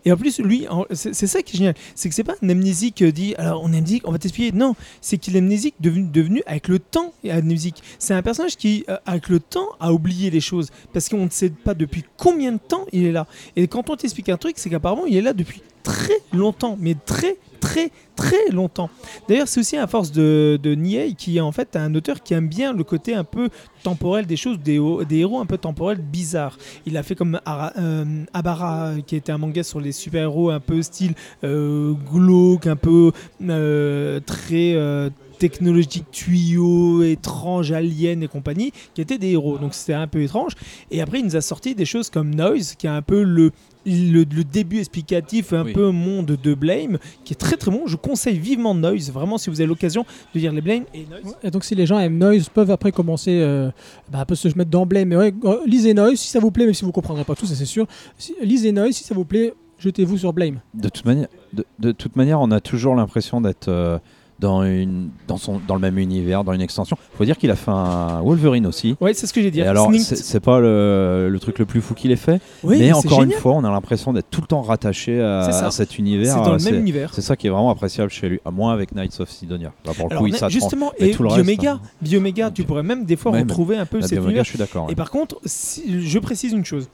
[0.07, 1.75] Et en plus, lui, c'est ça qui est génial.
[1.97, 4.57] C'est que c'est pas un amnésique euh, dit, alors on est amnésique, on va t'expliquer.
[4.57, 7.83] Non, c'est qu'il est amnésique devenu, devenu avec le temps amnésique.
[7.99, 10.71] C'est un personnage qui, euh, avec le temps, a oublié les choses.
[10.93, 13.27] Parce qu'on ne sait pas depuis combien de temps il est là.
[13.57, 16.77] Et quand on t'explique un truc, c'est qu'apparemment, il est là depuis très longtemps.
[16.81, 18.91] Mais très, très, très longtemps.
[19.29, 20.75] D'ailleurs, c'est aussi à force de, de
[21.15, 23.49] qui est en fait un auteur qui aime bien le côté un peu
[23.85, 26.59] temporel des choses, des, héros- un peu temporels bizarres.
[26.87, 30.61] Il a fait comme Ara- euh, Abara, qui était un manga sur les super-héros un
[30.61, 31.15] peu style
[31.45, 35.09] euh, glauque, un peu euh, très, euh,
[35.39, 39.59] technologiques, tuyaux, étranges, aliens et compagnie, qui étaient des héros.
[39.59, 40.53] Donc c'était un peu étrange.
[40.91, 43.53] Et après, il nous a sorti des choses comme Noise, qui est un peu le,
[43.87, 45.73] le, le début explicatif, un Oui.
[45.73, 47.87] peu monde de Blame, qui est très très bon.
[47.87, 50.05] Je conseille vivement Noise, vraiment, si vous avez l'occasion
[50.35, 51.37] de lire les Blame et Noise.
[51.43, 53.71] Et donc si les gens aiment Noise, peuvent après commencer euh,
[54.11, 55.05] bah, un peu se mettre d'emblée.
[55.05, 55.33] Mais ouais,
[55.67, 57.87] lisez Noise si ça vous plaît, même si vous comprendrez pas tout, ça c'est sûr.
[58.19, 60.61] Si- lisez Noise si ça vous plaît, jetez-vous sur Blame.
[60.75, 63.99] De toute manière, de, de toute manière, on a toujours l'impression d'être euh,
[64.39, 66.97] dans une, dans son, dans le même univers, dans une extension.
[67.15, 68.97] Faut dire qu'il a fait un Wolverine aussi.
[69.01, 69.61] Ouais, c'est ce que j'ai dit.
[69.61, 72.93] Et alors, c'est pas le, le truc le plus fou qu'il ait fait, Oui, mais
[72.93, 76.35] encore une fois, on a l'impression d'être tout le temps rattaché à, cet univers.
[76.35, 77.15] C'est dans le même univers.
[77.15, 79.73] C'est ça qui est vraiment appréciable chez lui, à moins avec Knights of Sidonia.
[79.85, 81.81] Là, pour le coup, il justement, et tout le reste, hein.
[82.01, 84.45] Bioméga, tu pourrais même des fois Ouais, retrouver un peu cet Bioméga, univers.
[84.45, 84.87] je suis d'accord.
[84.87, 84.95] Et ouais.
[84.95, 86.89] par contre, si- je précise une chose.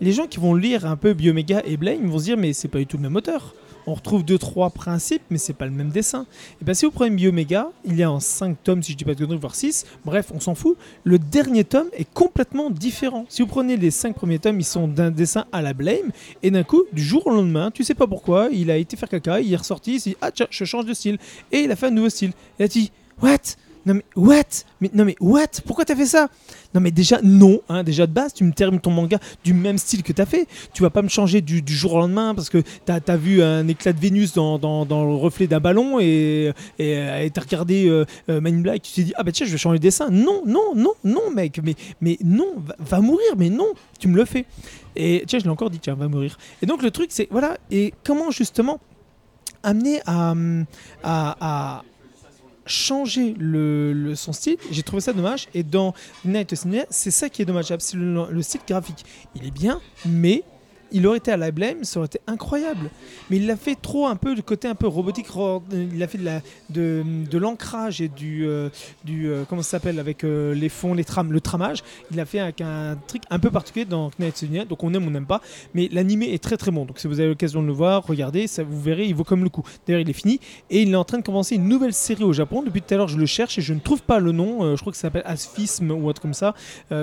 [0.00, 2.68] Les gens qui vont lire un peu Bioméga et Blame vont se dire mais c'est
[2.68, 3.54] pas du tout le même auteur.
[3.86, 6.26] On retrouve deux trois principes mais c'est pas le même dessin.
[6.60, 9.14] Et bien si vous prenez Bioméga, il est en 5 tomes si je dis pas
[9.14, 9.86] de conneries voire 6.
[10.04, 10.76] Bref, on s'en fout.
[11.04, 13.26] Le dernier tome est complètement différent.
[13.28, 16.10] Si vous prenez les 5 premiers tomes, ils sont d'un dessin à la Blame
[16.42, 19.08] et d'un coup, du jour au lendemain, tu sais pas pourquoi, il a été faire
[19.08, 21.18] caca, il est ressorti, il s'est dit ah tiens, je change de style
[21.52, 22.32] et il a fait un nouveau style.
[22.58, 22.92] Là tu dis
[23.22, 23.56] what?
[23.86, 24.64] Non mais what?
[24.80, 25.62] Mais, Non mais what?
[25.64, 26.28] Pourquoi t'as fait ça?
[26.74, 29.78] Non mais déjà non, hein, déjà de base tu me termines ton manga du même
[29.78, 30.48] style que t'as fait.
[30.74, 33.66] Tu vas pas me changer du, jour au lendemain parce que t'as as vu un
[33.68, 38.04] éclat de Vénus dans, le reflet d'un ballon et et euh, et t'as regardé euh,
[38.28, 40.10] euh, Man in Black, tu t'es dit ah bah tiens je vais changer le dessin.
[40.10, 43.68] Non non non non mec, mais mais non va, mourir mais non
[44.00, 44.46] tu me le fais.
[44.96, 46.38] Et tiens je l'ai encore dit tiens va mourir.
[46.60, 48.80] Et donc le truc c'est voilà et comment justement
[49.62, 50.34] amener à
[52.66, 55.48] changer le, son style, j'ai trouvé ça dommage.
[55.54, 55.94] Et dans
[56.24, 57.80] Night of c'est ça qui est dommageable.
[57.80, 59.04] C'est le, le style graphique.
[59.34, 60.42] Il est bien, mais
[60.92, 62.90] il aurait été à la blême, ça aurait été incroyable.
[63.30, 65.28] Mais il l'a fait trop un peu de côté un peu robotique.
[65.28, 66.40] ro- Il a fait de la-
[67.38, 68.68] l'ancrage et du, euh,
[69.04, 71.82] du euh, comment ça s'appelle avec euh, les fonds, les trames, le tramage.
[72.10, 74.64] Il a fait avec un truc un peu particulier dans Night of Sidonia.
[74.64, 75.40] Donc on aime, on n'aime pas.
[75.74, 76.84] Mais l'animé est très très bon.
[76.84, 79.50] Donc si vous avez l'occasion de le voir, regardez, vous verrez, il vaut comme le
[79.50, 79.62] coup.
[79.86, 80.40] D'ailleurs, il est fini
[80.70, 82.62] et il est en train de commencer une nouvelle série au Japon.
[82.62, 84.74] Depuis tout à l'heure, je le cherche et je ne trouve pas le nom.
[84.76, 86.54] Je crois que ça s'appelle Asphisme ou autre comme ça.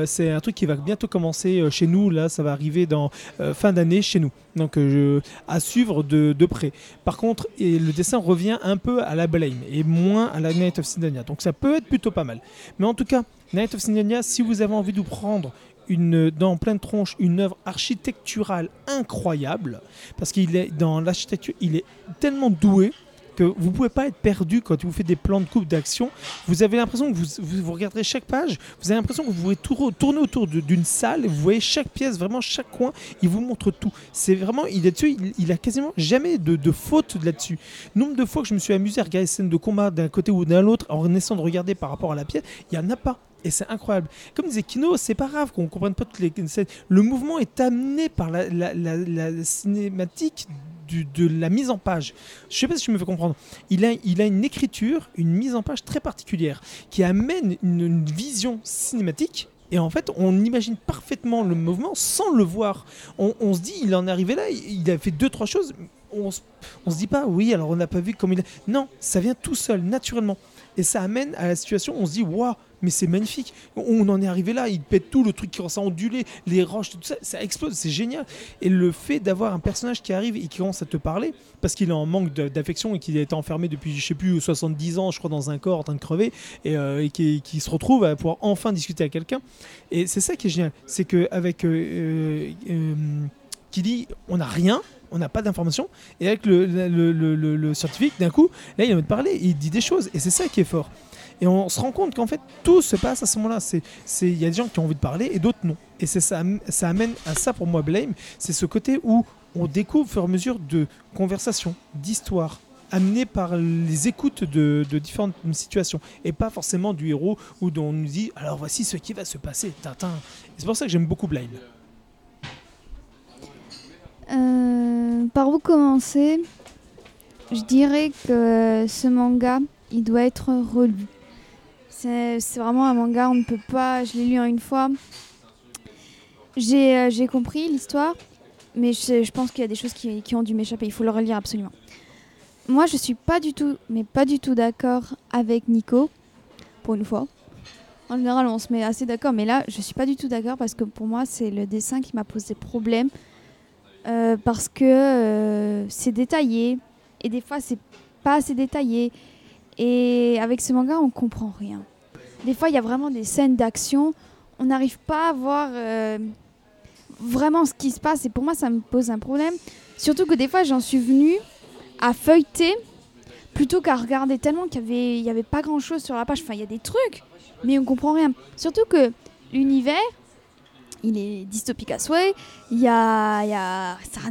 [0.05, 2.10] C'est un truc qui va bientôt commencer chez nous.
[2.10, 4.31] Là, ça va arriver dans euh, fin chez nous.
[4.55, 6.71] Donc euh, à suivre de, de près.
[7.05, 10.53] Par contre, et le dessin revient un peu à la Blame et moins à la
[10.53, 11.23] Night of Sidonia.
[11.23, 12.39] Donc ça peut être plutôt pas mal.
[12.79, 13.23] Mais en tout cas,
[13.53, 15.51] Night of Sidonia, si vous avez envie de vous prendre
[15.87, 19.81] une, dans pleine tronche une œuvre architecturale incroyable,
[20.17, 21.85] parce qu'il est dans l'architecture, il est
[22.19, 22.91] tellement doué
[23.35, 26.10] que vous pouvez pas être perdu quand vous fait des plans de coupe d'action.
[26.47, 29.41] Vous avez l'impression que vous, vous, vous regarderez chaque page, vous avez l'impression que vous
[29.41, 33.41] pouvez tour- tourner autour d'une salle vous voyez chaque pièce, vraiment chaque coin, il vous
[33.41, 33.91] montre tout.
[34.11, 37.57] C'est vraiment, il est dessus, il, a quasiment jamais de, faute là-dessus.
[37.95, 40.10] Nombre de fois que je me suis amusé à regarder des scènes de combat d'un
[40.10, 42.77] côté ou d'un autre en essayant de regarder par rapport à la pièce, il y
[42.77, 43.19] en a pas.
[43.43, 44.07] Et c'est incroyable.
[44.35, 46.65] Comme disait Kino, c'est pas grave qu'on comprenne pas toutes les scènes.
[46.88, 50.47] Le mouvement est amené par la cinématique
[51.14, 52.14] de la mise en page.
[52.49, 53.36] Je sais pas si je me fais comprendre.
[53.70, 58.06] Il a, il a une écriture, une mise en page très particulière qui amène une,
[58.06, 59.48] vision cinématique.
[59.72, 62.86] Et en fait, on imagine parfaitement le mouvement sans le voir.
[63.18, 65.74] On, se dit, il en est arrivé là, il a fait deux, trois choses.
[66.11, 66.30] On,
[66.86, 68.44] on se dit pas, oui, alors on n'a pas vu comme il a.
[68.68, 70.38] Non, ça vient tout seul, naturellement.
[70.77, 73.53] Et ça amène à la situation, on se dit, waouh, mais c'est magnifique.
[73.75, 76.63] On en est arrivé là, il pète tout, le truc qui commence à onduler, les
[76.63, 78.25] roches, tout ça, ça explose, c'est génial.
[78.61, 81.75] Et le fait d'avoir un personnage qui arrive et qui commence à te parler, parce
[81.75, 84.99] qu'il est en manque d'affection et qu'il a été enfermé depuis, je sais plus, 70
[84.99, 86.33] ans, je crois, dans un corps en train de crever,
[86.65, 89.39] et, euh, qui, se retrouve à pouvoir enfin discuter avec quelqu'un.
[89.89, 92.93] Et c'est ça qui est génial, c'est qu'avec euh, euh,
[93.71, 94.81] qui dit on n'a rien,
[95.14, 95.88] on n'a pas d'informations,
[96.19, 97.11] et avec le, le,
[97.56, 100.19] le- scientifique, d'un coup, là il a envie de parler, il dit des choses, et
[100.19, 100.90] c'est ça qui est fort.
[101.41, 103.57] Et on se rend compte qu'en fait, tout se passe à ce moment-là.
[104.22, 105.76] Il y a des gens qui ont envie de parler et d'autres non.
[105.99, 108.14] Et ça, ça amène à ça pour moi, Blame.
[108.38, 109.26] C'est ce côté où
[109.56, 112.60] on découvre au fur et à mesure de conversations, d'histoires,
[112.91, 115.99] amenées par les écoutes de, de différentes situations.
[116.23, 119.38] Et pas forcément du héros où on nous dit alors voici ce qui va se
[119.38, 120.11] passer, Tintin.
[120.57, 121.48] C'est pour ça que j'aime beaucoup Blame.
[124.31, 126.41] Euh, par où commencer?
[127.51, 129.59] Je dirais que ce manga,
[129.91, 131.05] il doit être relu.
[131.89, 134.03] C'est vraiment un manga, on ne peut pas.
[134.03, 134.89] Je l'ai lu en une fois.
[136.57, 138.15] J'ai euh, compris l'histoire,
[138.75, 140.85] mais je, pense qu'il y a des choses qui, qui ont dû m'échapper.
[140.85, 141.71] Il faut le relire absolument.
[142.67, 146.09] Moi, je suis pas du tout, mais pas du tout d'accord avec Nico,
[146.83, 147.27] pour une fois.
[148.09, 150.57] En général, on se met assez d'accord, mais là, je suis pas du tout d'accord
[150.57, 153.09] parce que pour moi, c'est le dessin qui m'a posé problème.
[154.05, 156.77] Euh, parce que euh, c'est détaillé
[157.21, 157.80] et des fois c'est
[158.23, 159.11] pas assez détaillé
[159.77, 161.81] Et avec ce manga, on comprend rien.
[162.45, 164.13] Des fois, il y a vraiment des scènes d'action.
[164.59, 166.17] On n'arrive pas à voir euh,
[167.19, 168.25] vraiment ce qui se passe.
[168.25, 169.53] Et pour moi, ça me pose un problème.
[169.97, 171.38] Surtout que des fois, j'en suis venue
[171.99, 172.73] à feuilleter
[173.53, 176.41] plutôt qu'à regarder tellement qu'il n'y avait, avait pas grand-chose sur la page.
[176.41, 177.23] Enfin, il y a des trucs,
[177.63, 178.31] mais on comprend rien.
[178.57, 179.11] Surtout que
[179.53, 179.95] l'univers,
[181.03, 182.34] il est dystopique à souhait.
[182.71, 184.30] Il y a, ça,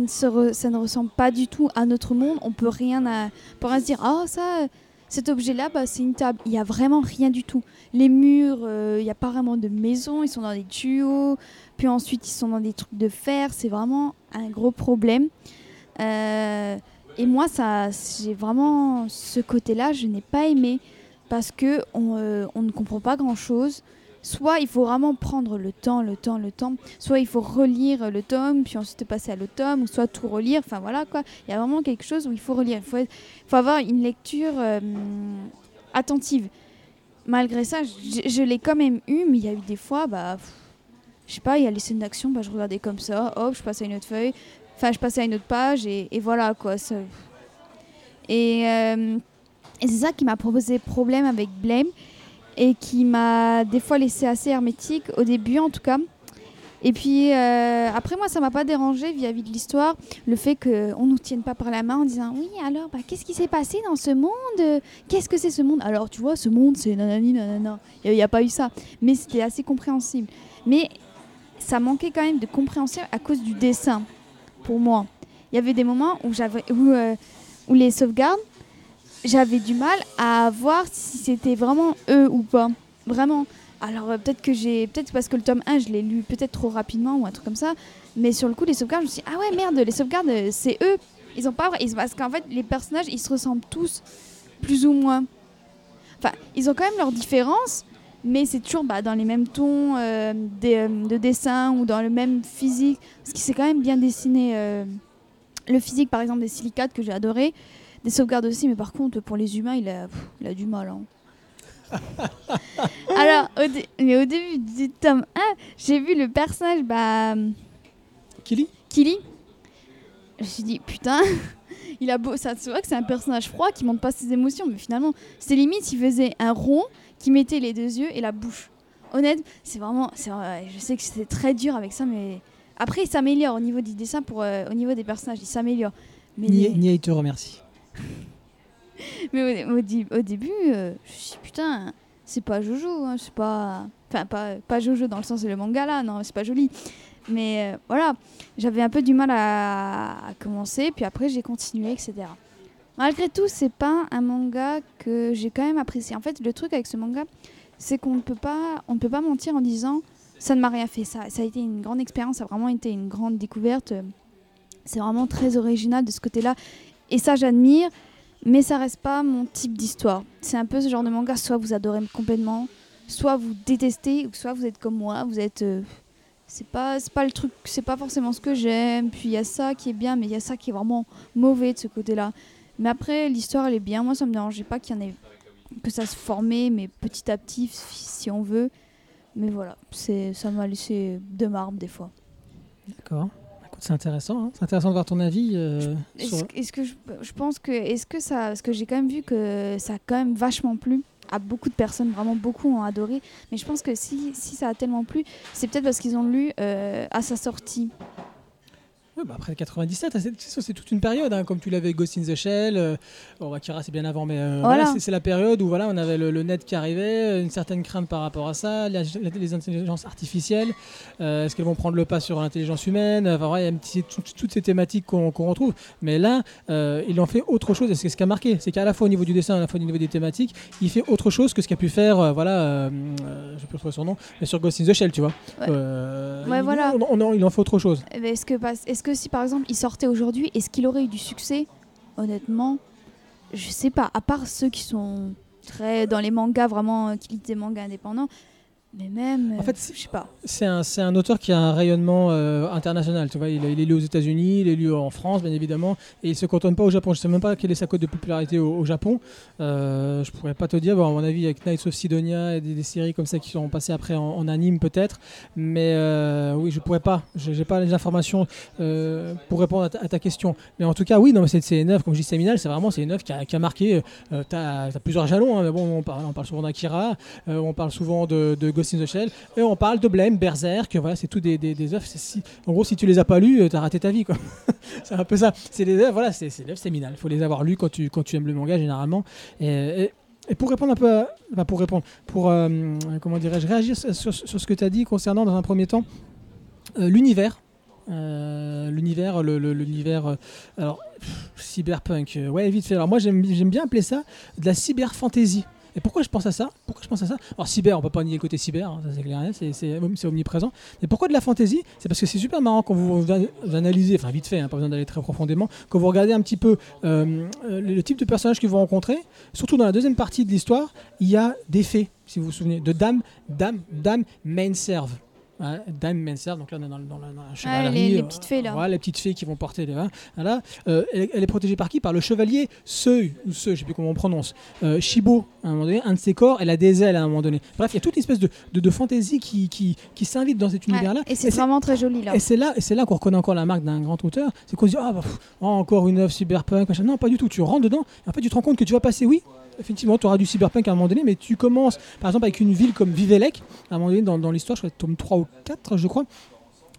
[0.70, 2.38] ne ressemble pas du tout à notre monde.
[2.42, 3.30] On peut rien, à,
[3.62, 3.98] rien se dire.
[4.02, 4.66] Ah ça,
[5.08, 6.38] cet objet-là, bah, c'est une table.
[6.46, 7.62] Il y a vraiment rien du tout.
[7.92, 10.22] Les murs, euh, il n'y a pas vraiment de maison.
[10.22, 11.36] Ils sont dans des tuyaux.
[11.76, 13.52] Puis ensuite, ils sont dans des trucs de fer.
[13.52, 15.28] C'est vraiment un gros problème.
[16.00, 16.78] Euh,
[17.18, 17.46] et moi,
[18.18, 20.80] j'ai vraiment ce côté-là, je n'ai pas aimé
[21.28, 23.82] parce que on, euh, on ne comprend pas grand-chose.
[24.22, 26.74] Soit il faut vraiment prendre le temps, le temps, le temps.
[27.00, 30.28] Soit il faut relire le tome, puis ensuite passer à l'autre tome, ou soit tout
[30.28, 30.62] relire.
[30.64, 31.22] Enfin voilà quoi.
[31.46, 32.78] Il y a vraiment quelque chose où il faut relire.
[32.78, 33.06] Il
[33.46, 34.80] faut, avoir une lecture euh,
[35.92, 36.46] attentive.
[37.26, 40.36] Malgré ça, je, l'ai quand même eu, mais il y a eu des fois, bah,
[41.26, 43.54] je sais pas, il y a les scènes d'action, bah, je regardais comme ça, hop,
[43.56, 44.34] je passe à une autre feuille,
[44.76, 46.74] enfin je passe à une autre page, et, voilà quoi.
[48.28, 49.18] Et, euh,
[49.80, 51.86] et c'est ça qui m'a posé problème avec Blame
[52.56, 55.98] et qui m'a des fois laissé assez hermétique, au début en tout cas.
[56.84, 59.96] Et puis euh, après moi ça m'a pas dérangé vis-à-vis de l'histoire,
[60.26, 63.24] le fait qu'on nous tienne pas par la main en disant oui alors bah, qu'est-ce
[63.24, 64.80] qui s'est passé dans ce monde?
[65.06, 65.78] Qu'est-ce que c'est ce monde?
[65.82, 68.70] Alors tu vois ce monde c'est nanani nanana, il n'y a, pas eu ça,
[69.00, 70.26] mais c'était assez compréhensible.
[70.66, 70.88] Mais
[71.60, 74.02] ça manquait quand même de compréhension à cause du dessin
[74.64, 75.06] pour moi.
[75.52, 77.14] Il y avait des moments où j'avais où, euh,
[77.68, 78.40] où les sauvegardes
[79.24, 82.68] j'avais du mal à voir si c'était vraiment eux ou pas.
[83.06, 83.46] Vraiment.
[83.80, 84.86] Alors euh, peut-être que j'ai.
[84.86, 87.44] Peut-être parce que le tome 1, je l'ai lu peut-être trop rapidement ou un truc
[87.44, 87.74] comme ça.
[88.16, 90.28] Mais sur le coup, les sauvegardes, je me suis dit, ah ouais, merde, les sauvegardes,
[90.28, 90.96] euh, c'est eux.
[91.36, 91.70] Ils ont pas.
[91.96, 94.02] Parce qu'en fait, les personnages, ils se ressemblent tous,
[94.60, 95.24] plus ou moins.
[96.18, 97.84] Enfin, ils ont quand même leurs différences,
[98.22, 102.42] mais c'est toujours bah, dans les mêmes tons euh, de dessin ou dans le même
[102.44, 103.00] physique.
[103.22, 104.84] Parce qu'il s'est quand même bien dessiné.
[105.66, 107.54] le physique, par exemple, des silicates que j'ai adoré.
[108.04, 110.66] Des sauvegardes aussi, mais par contre, pour les humains, il a, pff, il a du
[110.66, 110.88] mal.
[110.88, 111.00] hein.
[113.16, 115.40] Alors, au, dé- mais au début du tome 1,
[115.76, 117.34] j'ai vu le personnage, bah,
[118.44, 119.16] Kili Kili.
[120.38, 121.20] Je me suis dit, putain,
[122.00, 122.36] il a beau.
[122.36, 125.12] Ça se voit que c'est un personnage froid qui montre pas ses émotions, mais finalement,
[125.38, 126.82] c'est limite s'il faisait un rond
[127.18, 128.70] qui mettait les deux yeux et la bouche.
[129.12, 130.10] Honnête, c'est vraiment.
[130.16, 132.40] je sais que c'est très dur avec ça, mais.
[132.78, 135.92] Après, il s'améliore au niveau du dessin, pour, euh, au niveau des personnages, il s'améliore.
[136.38, 137.60] Mais, Nia les- Nia, il te remercie.
[139.32, 141.92] Mais au, au début, euh, je me suis dit, putain,
[142.24, 143.86] c'est pas Jojo, hein, c'est pas.
[144.08, 146.70] Enfin, pas, pas Jojo dans le sens de le manga là, non, c'est pas joli.
[147.28, 148.14] Mais euh, voilà,
[148.58, 152.14] j'avais un peu du mal à, commencer, puis après j'ai continué, etc.
[152.98, 156.14] Malgré tout, c'est pas un manga que j'ai quand même apprécié.
[156.16, 157.24] En fait, le truc avec ce manga,
[157.78, 160.02] c'est qu'on ne peut pas, on peut pas mentir en disant
[160.38, 161.04] ça ne m'a rien fait.
[161.04, 163.94] Ça, ça a été une grande expérience, ça a vraiment été une grande découverte.
[164.84, 166.56] C'est vraiment très original de ce côté-là,
[167.12, 167.88] et ça j'admire.
[168.44, 170.24] Mais ça reste pas mon type d'histoire.
[170.40, 172.66] C'est un peu ce genre de manga, soit vous adorez complètement,
[173.06, 175.82] soit vous détestez, ou soit vous êtes comme moi, vous êtes euh,
[176.52, 179.44] c'est pas pas le truc c'est pas forcément ce que j'aime puis il y a
[179.44, 181.88] ça qui est bien mais il y a ça qui est vraiment mauvais de ce
[181.88, 182.32] côté-là
[182.78, 185.14] mais après l'histoire elle est bien moi ça me dérangeait pas qu'il y en ait
[185.82, 188.68] que ça se formait mais petit à petit si on veut
[189.34, 192.10] mais voilà c'est ça m'a laissé de marbre des fois
[192.86, 193.30] D'accord.
[193.82, 194.44] C'est intéressant.
[194.44, 194.50] hein.
[194.54, 195.52] C'est intéressant de voir ton avis.
[195.54, 198.94] euh, est-ce sur- que je, je pense que est-ce que ça parce que j'ai quand
[198.94, 201.02] même vu que ça a quand même vachement plu
[201.32, 204.68] à beaucoup de personnes vraiment beaucoup ont adoré mais je pense que si, si ça
[204.68, 207.90] a tellement plu c'est peut-être parce qu'ils ont lu euh, à sa sortie
[209.14, 212.34] Ouais, bah après 97, c'est- toute une période, hein, comme tu l'avais Ghost in the
[212.34, 212.78] Shell.
[212.78, 212.96] euh,
[213.40, 214.84] bon, Akira, c'est bien avant, mais euh, Voilà.
[214.84, 217.82] voilà, c'est- la période où voilà, on avait le, le net qui arrivait, une certaine
[217.82, 220.68] crainte par rapport à ça, la- la- les intelligences artificielles.
[221.20, 223.72] euh, Est-ce qu'elles vont prendre le pas sur l'intelligence humaine Enfin, voilà, il y a
[223.74, 225.74] un petit- tout- toutes ces thématiques qu'on retrouve.
[226.00, 226.40] Mais là,
[226.70, 227.90] euh, il en fait autre chose.
[227.90, 229.60] Et c'est ce qui a marqué, c'est qu'à la fois au niveau du dessin, à
[229.60, 232.18] la fois au niveau des thématiques, il fait autre chose que ce qu'a pu faire,
[232.18, 235.20] euh, voilà, je sais plus retrouver son nom, mais sur Ghost in the Shell, tu
[235.20, 235.32] vois.
[235.60, 235.68] Ouais.
[235.68, 236.94] Ouais, il- voilà.
[237.10, 238.02] on- on- il en fait autre chose.
[238.14, 238.72] Eh ben, Est-ce que, pas-
[239.02, 241.66] est-ce que si par exemple il sortait aujourd'hui, est-ce qu'il aurait eu du succès?
[242.16, 242.78] Honnêtement,
[243.52, 244.12] je sais pas.
[244.14, 245.34] À part ceux qui sont
[245.66, 248.28] très dans les mangas, vraiment, qui lisent des mangas indépendants,
[248.94, 250.26] Mais même, En fait, c'est- je sais pas.
[250.44, 253.30] C'est un, c'est un auteur qui a un rayonnement euh, international.
[253.30, 255.96] Tu vois, il, il est lu aux États-Unis, il est lu en France, bien évidemment,
[256.22, 257.14] et il se cantonne pas au Japon.
[257.14, 259.18] Je sais même pas quelle est sa cote de popularité au, au Japon.
[259.60, 260.94] Euh, je pourrais pas te dire.
[260.94, 263.48] Bon, à mon avis, avec Knights of Sidonia et des, des séries comme ça qui
[263.48, 265.20] sont passées après en, en anime peut-être.
[265.56, 267.22] Mais euh, oui, je pourrais pas.
[267.34, 268.46] J'ai pas les informations
[268.78, 270.54] euh, pour répondre à ta, à ta question.
[270.78, 272.58] Mais en tout cas, oui, non, mais c'est une œuvre, comme je dis, séminale.
[272.58, 274.02] C'est vraiment c'est une œuvre qui a, qui a marqué.
[274.50, 275.58] T'as as plusieurs jalons.
[275.58, 277.16] hein, mais bon, on parle, on parle souvent d'Akira,
[277.46, 279.26] on parle souvent de, de Ghost in.
[279.56, 282.04] Et on parle de Blame, Berserk, voilà, c'est tout des, des, œuvres.
[282.66, 284.36] en gros, si tu les as pas lues, euh, t'as raté ta vie, quoi.
[285.04, 285.52] c'est un peu ça.
[285.70, 287.14] C'est des œuvres, voilà, c'est des œuvres séminales.
[287.16, 289.24] Faut les avoir lues quand tu, quand tu aimes le manga, généralement.
[289.60, 290.12] Et,
[290.58, 291.24] pour répondre un peu,
[291.64, 295.44] pour répondre, pour, euh, comment dirais-je, réagir sur, sur- ce que tu as dit concernant,
[295.44, 296.04] dans un premier temps,
[296.98, 297.60] euh, l'univers.
[298.10, 300.34] Euh, l'univers, l'univers, euh,
[300.76, 300.98] alors,
[301.56, 302.96] cyberpunk, euh, ouais, vite fait.
[302.96, 304.24] Alors, moi, j'aime j'aime bien appeler ça
[304.58, 305.64] de la cyberfantasy.
[305.96, 306.70] Et pourquoi je pense à ça?
[306.86, 307.36] Pourquoi je pense à ça?
[307.56, 310.72] Alors cyber, on peut pas nier le côté cyber, hein, ça c'est clair, c'est- omniprésent.
[311.00, 314.16] Mais pourquoi de la fantasy C'est parce que c'est super marrant quand vous, vous analysez,
[314.16, 316.76] enfin vite fait, hein, pas besoin d'aller très profondément, quand vous regardez un petit peu
[317.04, 319.18] euh, euh, le, type de personnage que vous rencontrez,
[319.52, 322.52] surtout dans la deuxième partie de l'histoire, il y a des fées, si vous vous
[322.52, 325.12] souvenez, de dames, dames, dames main serve.
[325.60, 328.08] Ouais, dame main serve, donc là on est dans, dans la, dans la chevalerie.
[328.14, 328.72] les euh, petites fées, là.
[328.72, 329.92] Voilà, les petites fées qui vont porter les.
[329.92, 330.60] hein, Voilà.
[330.88, 332.00] Euh, elle, elle est protégée par qui?
[332.00, 334.54] Par le chevalier Seu, ou Seu, je sais plus comment on prononce.
[334.82, 337.22] Euh, Shibo, à un moment donné, un de ses corps, elle a des ailes à
[337.22, 337.60] un moment donné.
[337.78, 340.58] Bref, il y a toute une espèce de, de, de fantaisie qui, qui, qui s'invite
[340.58, 341.20] dans cet Ouais, univers-là.
[341.28, 342.34] et c'est vraiment très joli là.
[342.34, 344.50] Et c'est là, là qu'on reconnaît encore la marque d'un grand auteur.
[344.66, 347.04] C'est qu'on se dit, ah, bah, pff, oh, encore une œuvre cyberpunk, machin.
[347.04, 347.48] Non, pas du tout.
[347.48, 349.42] Tu rentres dedans, et en fait, tu te rends compte que tu vas passer, oui,
[349.78, 352.60] effectivement, tu auras du cyberpunk à un moment donné, mais tu commences, par exemple, avec
[352.60, 355.46] une ville comme Vivelec, à un moment donné, dans, l'histoire, je crois, tome 3 ou
[355.64, 356.24] 4, je crois.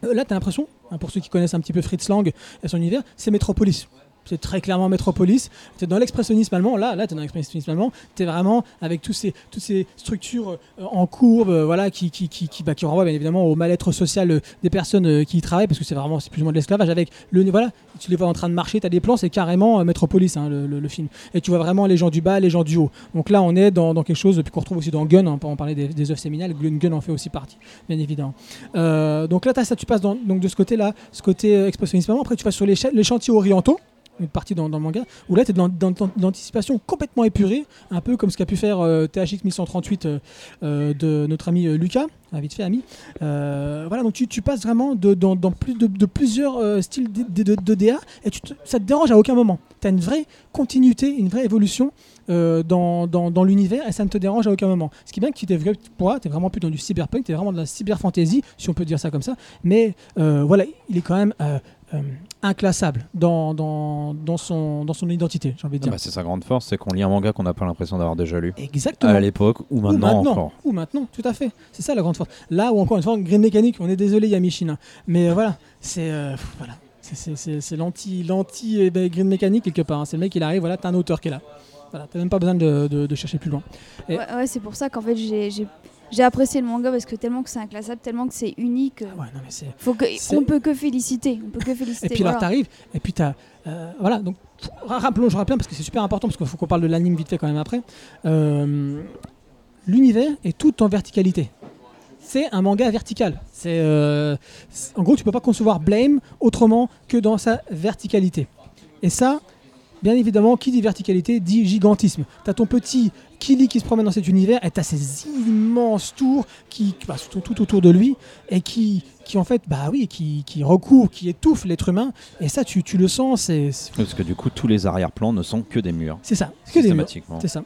[0.04, 2.32] Euh, là, tu as l'impression, hein, pour ceux qui connaissent un petit peu Fritz Lang
[2.64, 3.88] et son univers, c'est Metropolis.
[4.26, 5.50] C'est très clairement Metropolis.
[5.78, 6.78] Tu dans l'expressionnisme allemand.
[6.78, 7.92] Là, là tu es dans l'expressionnisme allemand.
[8.16, 12.10] Tu es vraiment avec tous ces, toutes ces structures euh, en courbe euh, voilà, qui,
[12.10, 15.38] qui, qui, qui, bah, qui renvoient bien évidemment au mal-être social euh, des personnes qui
[15.38, 16.90] y travaillent parce que c'est vraiment plus ou moins de l'esclavage.
[16.90, 19.30] Avec le, voilà, tu les vois en train de marcher, tu as des plans, c'est
[19.30, 21.08] carrément Metropolis hein, le, film.
[21.34, 22.92] Et tu vois vraiment les gens du bas, les gens du haut.
[23.16, 25.28] Donc là, on est dans, quelque chose qu'on retrouve aussi dans Gun.
[25.28, 26.54] hein, on parlait des, des œuvres séminales.
[26.54, 27.58] Gun, Gun en fait aussi partie,
[27.90, 28.34] bien évidemment.
[28.74, 32.22] Donc là, t'as ça, tu passes donc de ce côté-là, ce côté expressionnisme allemand.
[32.24, 33.80] Après, tu vas sur les chantiers orientaux
[34.20, 37.66] une partie dans, le manga, où là tu es dans, dans- dans l'anticipation complètement épurée,
[37.92, 40.20] un peu comme ce qu'a pu faire euh, THX 1138 euh,
[40.64, 42.84] euh, de notre ami euh, Lucas, ah, vite fait ami.
[43.20, 45.36] Voilà, donc tu, passes vraiment de, dans,
[46.14, 49.60] plusieurs styles de, de- DA, et tu te- ça te dérange à aucun moment.
[49.82, 51.92] Tu as une vraie continuité, une vraie évolution
[52.28, 54.90] dans, dans, l'univers, et ça ne te dérange à aucun moment.
[55.06, 55.58] Ce qui est bien que tu t'es
[55.98, 58.42] pour toi, tu es vraiment plus dans du cyberpunk, tu es vraiment dans la cyberfantasy,
[58.58, 61.34] si on peut dire ça comme ça, mais voilà, il est quand même...
[61.94, 62.00] euh,
[62.42, 65.92] inclassable dans, dans, dans, son, dans son identité, j'ai envie de Ah dire.
[65.94, 68.16] bah, c'est sa grande force, c'est qu'on lit un manga qu'on n'a pas l'impression d'avoir
[68.16, 68.54] déjà lu.
[68.58, 69.12] Exactement.
[69.14, 70.52] À l'époque ou Ou maintenant, maintenant, encore.
[70.64, 71.52] ou maintenant, tout à fait.
[71.72, 72.30] C'est ça la grande force.
[72.50, 76.12] Là où encore une fois, Green Mécanique, on est désolé Yamishina, mais euh, voilà, c'est
[76.12, 80.00] euh, voilà, c'est- c'est- c'est c'est l'anti l'anti eh ben, Green Mécanique quelque part.
[80.02, 80.06] hein.
[80.06, 81.42] C'est le mec il arrive, voilà, t'as un auteur qui est là.
[81.92, 83.62] Voilà, t'as même pas besoin de, de- de chercher plus loin.
[84.10, 85.52] Et- Ouais, ouais, c'est pour ça qu'en fait j'ai
[86.16, 89.02] j'ai- apprécié le manga parce que tellement que c'est inclassable, tellement que c'est unique.
[89.02, 89.68] euh, Ouais, non mais.
[89.78, 91.40] Faut que, on peut que féliciter.
[91.46, 92.06] On peut que féliciter.
[92.08, 92.40] Et puis là, voilà.
[92.40, 93.34] t'arrives, et puis t'as.
[93.68, 94.36] euh, voilà, donc
[94.86, 96.88] ra- rappelons, je rappelle parce que c'est super important parce qu'il faut qu'on parle de
[96.88, 97.82] l'anime vite fait quand même après.
[98.26, 99.02] Euh,
[99.86, 101.50] L'univers est tout en verticalité.
[102.22, 103.42] C'est un manga vertical.
[103.52, 104.38] C'est euh,
[104.70, 108.48] c'est- en gros, tu peux pas concevoir Blame autrement que dans sa verticalité.
[109.02, 109.42] Et ça,
[110.02, 112.24] bien évidemment, qui dit verticalité dit gigantisme.
[112.46, 113.12] T'as ton petit
[113.44, 117.42] Kili qui se promène dans cet univers et t'as ces immenses tours qui, bah, tout,
[117.42, 118.16] tout autour de lui
[118.48, 122.14] et qui, qui en fait, bah oui, qui, qui recouvrent, qui étouffent l'être humain.
[122.40, 125.44] Et ça, tu, tu le sens, c'est Parce que du coup, tous les arrière-plans ne
[125.44, 126.20] sont que des murs.
[126.24, 126.54] c'est ça.
[126.74, 127.06] Que des murs.
[127.42, 127.66] C'est ça.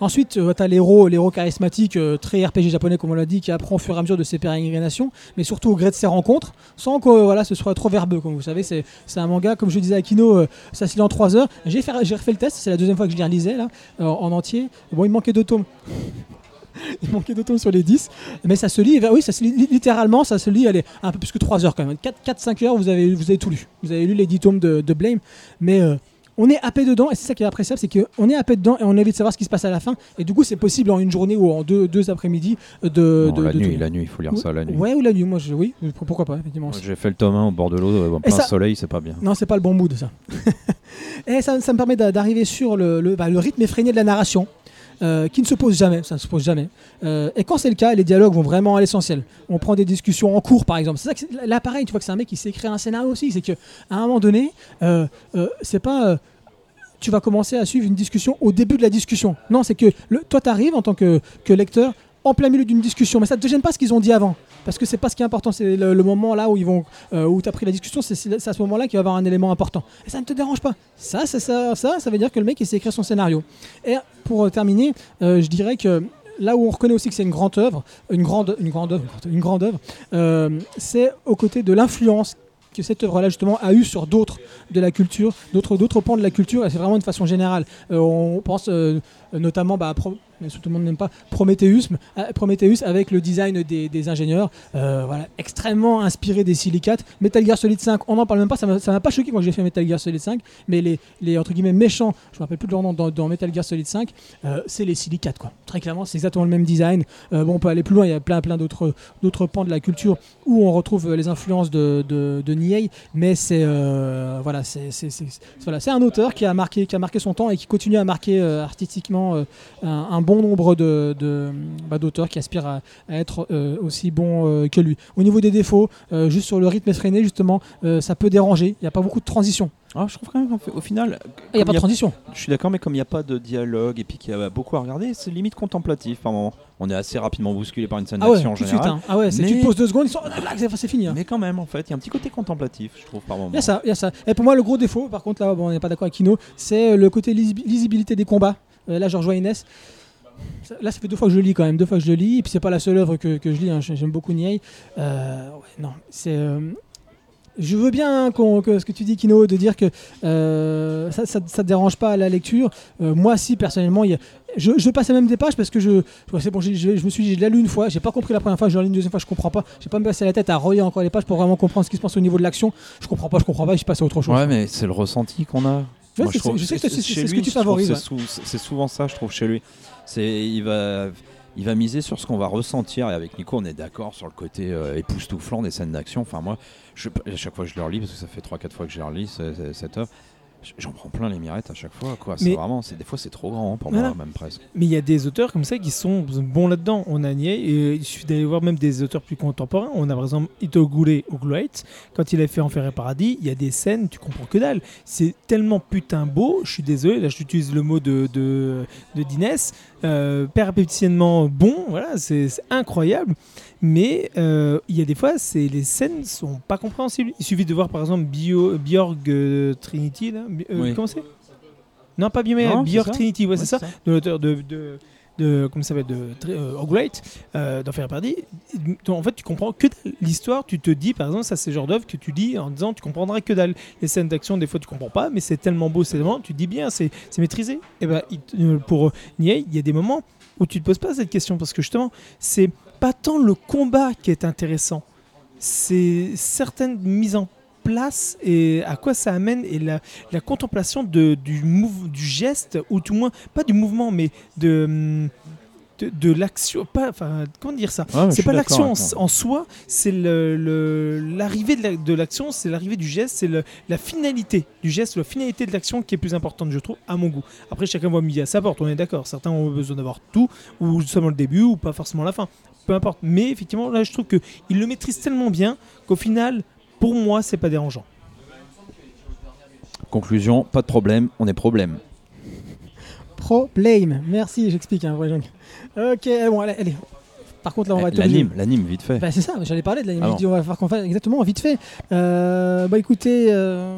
[0.00, 3.76] Ensuite, tu as l'héros, charismatique, euh, très RPG japonais comme on l'a dit, qui apprend
[3.76, 6.52] au fur et à mesure de ses pérégrinations, mais surtout au gré de ses rencontres,
[6.76, 8.20] sans que euh, voilà, ce soit trop verbeux.
[8.20, 8.84] Comme vous savez, c'est
[9.16, 11.48] un manga, comme je disais à Kino, euh, ça se lit en 3 heures.
[11.66, 13.68] J'ai fait- j'ai refait le test, c'est la deuxième fois que je les relisais là,
[14.00, 14.68] euh, en entier.
[14.92, 15.64] Bon, il manquait deux tomes.
[17.02, 18.08] Il manquait deux tomes sur les 10,
[18.44, 21.10] mais ça se lit, oui, ça se lit li- littéralement, ça se lit, allez, un
[21.12, 21.96] peu plus que 3 heures quand même.
[22.24, 23.66] 4-5 heures, vous avez, vous avez tout lu.
[23.82, 25.18] Vous avez lu les 10 tomes de, Blame,
[25.60, 25.96] mais euh,
[26.38, 28.76] on est happé dedans, et c'est ça qui est appréciable, c'est qu'on est happé dedans
[28.78, 30.32] et on a envie de savoir ce qui se passe à la fin, et du
[30.34, 33.42] coup, c'est possible en une journée ou en deux, deux après-midi euh, de, Non, de,
[33.42, 33.80] la de nuit, tout.
[33.80, 34.76] la nuit, il faut lire ça la nuit.
[34.76, 35.74] Ouais, ou la nuit, moi, je, oui,
[36.06, 36.70] pourquoi pas, effectivement.
[36.72, 38.76] J'ai fait le tome 1 au bord de l'eau, euh, en Et plein ça- soleil,
[38.76, 39.14] c'est pas bien.
[39.22, 40.10] Non, c'est pas le bon mood, ça.
[41.26, 43.96] et ça, ça me permet d'a- d'arriver sur le, le- bah, le rythme effréné de
[43.96, 44.46] la narration,
[45.02, 46.68] euh, qui ne se pose jamais, ça ne se pose jamais.
[47.04, 49.22] Euh, et quand c'est le cas, les dialogues vont vraiment à l'essentiel.
[49.48, 50.98] On prend des discussions en cours, par exemple.
[50.98, 52.78] C'est ça que là, pareil, tu vois que c'est un mec qui sait écrire un
[52.78, 53.32] scénario aussi.
[53.32, 53.54] C'est qu'à
[53.90, 54.52] un moment donné,
[54.82, 55.06] euh,
[55.62, 56.18] c'est pas.
[57.00, 59.36] tu vas commencer à suivre une discussion au début de la discussion.
[59.48, 61.94] Non, c'est que le, toi, tu arrives en tant que, que lecteur
[62.24, 64.12] en plein milieu d'une discussion, mais ça ne te gêne pas ce qu'ils ont dit
[64.12, 64.36] avant?
[64.64, 66.84] Parce que c'est pas ce qui est important, c'est le, moment là où ils vont,
[67.12, 69.16] euh, où tu as pris la discussion, c'est à ce moment-là qu'il va y avoir
[69.16, 69.82] un élément important.
[70.06, 70.74] Et ça ne te dérange pas.
[70.96, 73.42] Ça, ça, ça, ça, veut dire que le mec il sait écrire son scénario.
[73.84, 74.92] Et pour euh, terminer,
[75.22, 76.02] euh, je dirais que
[76.38, 79.04] là où on reconnaît aussi que c'est une grande œuvre, une grande, une grande œuvre,
[79.26, 79.78] une grande œuvre,
[80.76, 82.36] c'est aux côtés de l'influence
[82.74, 84.38] que cette œuvre-là justement a eu sur d'autres
[84.70, 87.64] de la culture, d'autres d'autres pans de la culture, et c'est vraiment de façon générale.
[87.90, 88.70] On pense
[89.32, 91.88] notamment bah, Pro- mais tout le monde n'aime pas Prometheus,
[92.18, 97.04] euh, Prometheus avec le design des, ingénieurs, euh, voilà, extrêmement inspiré des silicates.
[97.20, 99.52] Metal Gear Solid 5, on n'en parle même pas, ça m'a pas choqué quand j'ai
[99.52, 102.66] fait Metal Gear Solid 5, mais les, les entre guillemets méchants, je me rappelle plus
[102.66, 104.10] de leur nom dans, Metal Gear Solid 5,
[104.44, 105.52] euh, c'est les silicates quoi.
[105.66, 107.04] Très clairement, c'est exactement le même design.
[107.30, 109.80] Bon, on peut aller plus loin, il y a plein plein d'autres pans de la
[109.80, 112.54] culture où on retrouve les influences de, de, de
[113.14, 113.64] mais c'est
[114.42, 114.62] voilà,
[115.60, 118.04] voilà, un auteur qui a marqué qui a marqué son temps et qui continue à
[118.04, 119.44] marquer artistiquement
[119.82, 121.50] un, un bon nombre de, de-
[121.88, 124.96] bah, d'auteurs qui aspirent à, à être euh, aussi bons euh, que lui.
[125.16, 127.60] Au niveau des défauts, euh, juste sur le rythme effréné, justement,
[128.00, 128.68] ça peut déranger.
[128.80, 129.70] Il n'y a pas beaucoup de transition.
[129.96, 131.18] Ah, je trouve quand même qu'en fait, au final,
[131.52, 132.12] Il n'y a pas de transition.
[132.32, 134.40] Je suis d'accord, mais comme il n'y a pas de dialogue et puis qu'il y
[134.40, 136.52] a beaucoup à regarder, c'est limite contemplatif par moment.
[136.78, 138.68] On est assez rapidement bousculé par une scène Ah ouais, d'action en de suite.
[138.70, 138.90] général.
[138.90, 139.00] hein.
[139.08, 140.20] Ah ouais, c'est- tu Mais- te poses deux secondes, ils sont...
[140.24, 141.08] ah, c'est fini.
[141.08, 141.12] hein.
[141.16, 143.36] Mais quand même, en fait, il y a un petit côté contemplatif, je trouve, par
[143.36, 143.50] moment.
[143.52, 144.12] Il y a ça, il y a ça.
[144.28, 146.14] Et pour moi, le gros défaut, par contre, là, bon, on n'est pas d'accord avec
[146.14, 148.54] Kino, c'est le côté lisi- lisibilité des combats.
[148.88, 149.66] Euh, là, je rejoins Inès.
[150.80, 152.38] Là, ça fait deux fois que je lis quand même, deux fois que je lis.
[152.38, 153.70] Et puis, c'est pas la seule œuvre que, que je lis.
[153.70, 153.80] hein.
[153.80, 154.60] J'aime beaucoup Niei.
[154.98, 156.30] Euh, ouais, non, c'est.
[156.34, 156.60] euh,
[157.58, 159.86] Je veux bien hein, que ce que tu dis, Kino, de dire que
[160.24, 162.70] euh, ça, ça, ça te dérange pas à la lecture.
[163.00, 164.18] Moi, si, personnellement, y a-
[164.56, 166.02] je, je passais même des pages parce que je,
[166.40, 168.32] c'est bon, je, je me suis dit, je l'ai lu une fois, j'ai pas compris
[168.32, 169.64] la première fois, je l'ai lu une deuxième fois, je comprends pas.
[169.80, 171.90] J'ai pas me passer la tête à relire encore les pages pour vraiment comprendre ce
[171.90, 172.72] qui se passe au niveau de l'action.
[173.00, 174.34] Je comprends pas, je comprends pas, je passe à autre chose.
[174.34, 175.84] Ouais, mais c'est le ressenti qu'on a.
[176.18, 177.94] Ouais, Moi, c'est- trouve je sais que c'est- ce que tu je favorises,
[178.44, 179.62] c'est souvent ça, je trouve, chez lui.
[180.10, 181.06] C'est il va,
[181.56, 183.08] il va miser sur ce qu'on va ressentir.
[183.10, 186.22] Et avec Nico, on est d'accord sur le côté euh, époustouflant des scènes d'action.
[186.22, 186.58] Enfin, moi,
[187.26, 188.98] à chaque fois que je le relis, parce que ça fait 3-4 fois que je
[188.98, 190.08] le relis, ce- ce- cette œuvre,
[190.78, 192.16] j'en prends plein les mirettes à chaque fois.
[192.18, 192.36] Quoi.
[192.36, 194.08] C'est Mais- vraiment, c'est des fois, c'est trop grand hein, pour Voilà.
[194.08, 194.60] moi, même presque.
[194.74, 197.04] Mais il y a des auteurs comme ça qui sont bons là-dedans.
[197.06, 199.90] On a Nier, et il suffit d'aller voir même des auteurs plus contemporains.
[199.94, 201.84] On a par exemple Itogure Ogloit.
[202.14, 204.58] Quand il a fait Enfer et Paradis, il y a des scènes, tu comprends que
[204.58, 204.80] dalle.
[205.04, 206.60] C'est tellement putain beau.
[206.64, 208.84] Je suis désolé, là j'utilise le mot de, de,
[209.14, 209.72] de Dinès.
[210.04, 210.46] Euh,
[211.50, 213.34] bon, voilà, c'est incroyable.
[213.82, 217.32] Mais euh, il y a des fois, c'est les scènes sont pas compréhensibles.
[217.38, 220.44] Il suffit de voir par exemple Bio, Bjorg euh, Trinity, là.
[220.70, 220.94] Euh, Oui.
[220.94, 221.22] comment c'est?
[222.18, 223.10] Non, pas Bjorg, Bjorg.
[223.12, 224.98] Trinity, ouais, Ouais, c'est ça de l'auteur de, de,
[225.38, 226.76] de comment ça s'appelle de euh,
[227.54, 228.06] euh, d'Enfer.
[229.06, 230.12] Donc, En fait, tu comprends que dalle.
[230.20, 230.66] l'histoire.
[230.66, 233.00] Tu te dis, par exemple, ça c'est genre d'œuvre que tu lis en disant, tu
[233.00, 233.74] comprendras que dalle.
[234.02, 236.52] Les scènes d'action, des fois, tu comprends pas, mais c'est tellement beau, c'est tellement, tu
[236.52, 237.80] te dis bien, c'est maîtrisé.
[238.02, 240.22] Et ben, il- euh, pour Niei, il y a des moments
[240.60, 242.70] où tu te poses pas cette question parce que justement, c'est
[243.00, 245.02] pas tant le combat qui est intéressant,
[245.58, 247.48] c'est certaines mises en
[247.82, 250.00] place et à quoi ça amène et la,
[250.32, 254.84] la contemplation de, du, mouv- du geste, ou tout moins, pas du mouvement, mais de,
[254.86, 255.28] hum,
[256.00, 256.84] de, de l'action.
[256.84, 258.06] Pas, enfin, comment dire ça?
[258.14, 262.14] Ouais, mais je C'est pas l'action en, soi, c'est le- le- l'arrivée de la- de
[262.14, 266.02] l'action, c'est l'arrivée du geste, c'est le- la finalité du geste, la finalité de l'action
[266.02, 267.44] qui est plus importante, je trouve, à mon goût.
[267.70, 269.26] Après, chacun voit midi à sa porte, on est d'accord.
[269.26, 270.48] Certains ont besoin d'avoir tout,
[270.80, 272.48] ou seulement le début, ou pas forcément la fin.
[272.86, 273.18] Peu importe.
[273.22, 276.62] Mais effectivement, là, je trouve qu'il le maîtrise tellement bien qu'au final,
[276.98, 278.04] pour moi, c'est pas dérangeant.
[280.10, 281.98] Conclusion, pas de problème, on est problème.
[283.36, 284.22] Problème.
[284.26, 285.04] Merci, j'explique.
[285.04, 285.44] Hein, ouais, donc.
[285.96, 286.94] Ok, bon, allez, allez.
[287.62, 289.18] Par contre, là, on va Eh, L'anime, l'anime, vite fait.
[289.18, 290.22] Bah, c'est ça, j'allais parler de l'anime.
[290.22, 290.36] Ah Je bon.
[290.38, 291.78] dis, on va faire qu'on fasse exactement vite fait.
[292.10, 293.96] Euh, bah écoutez, euh,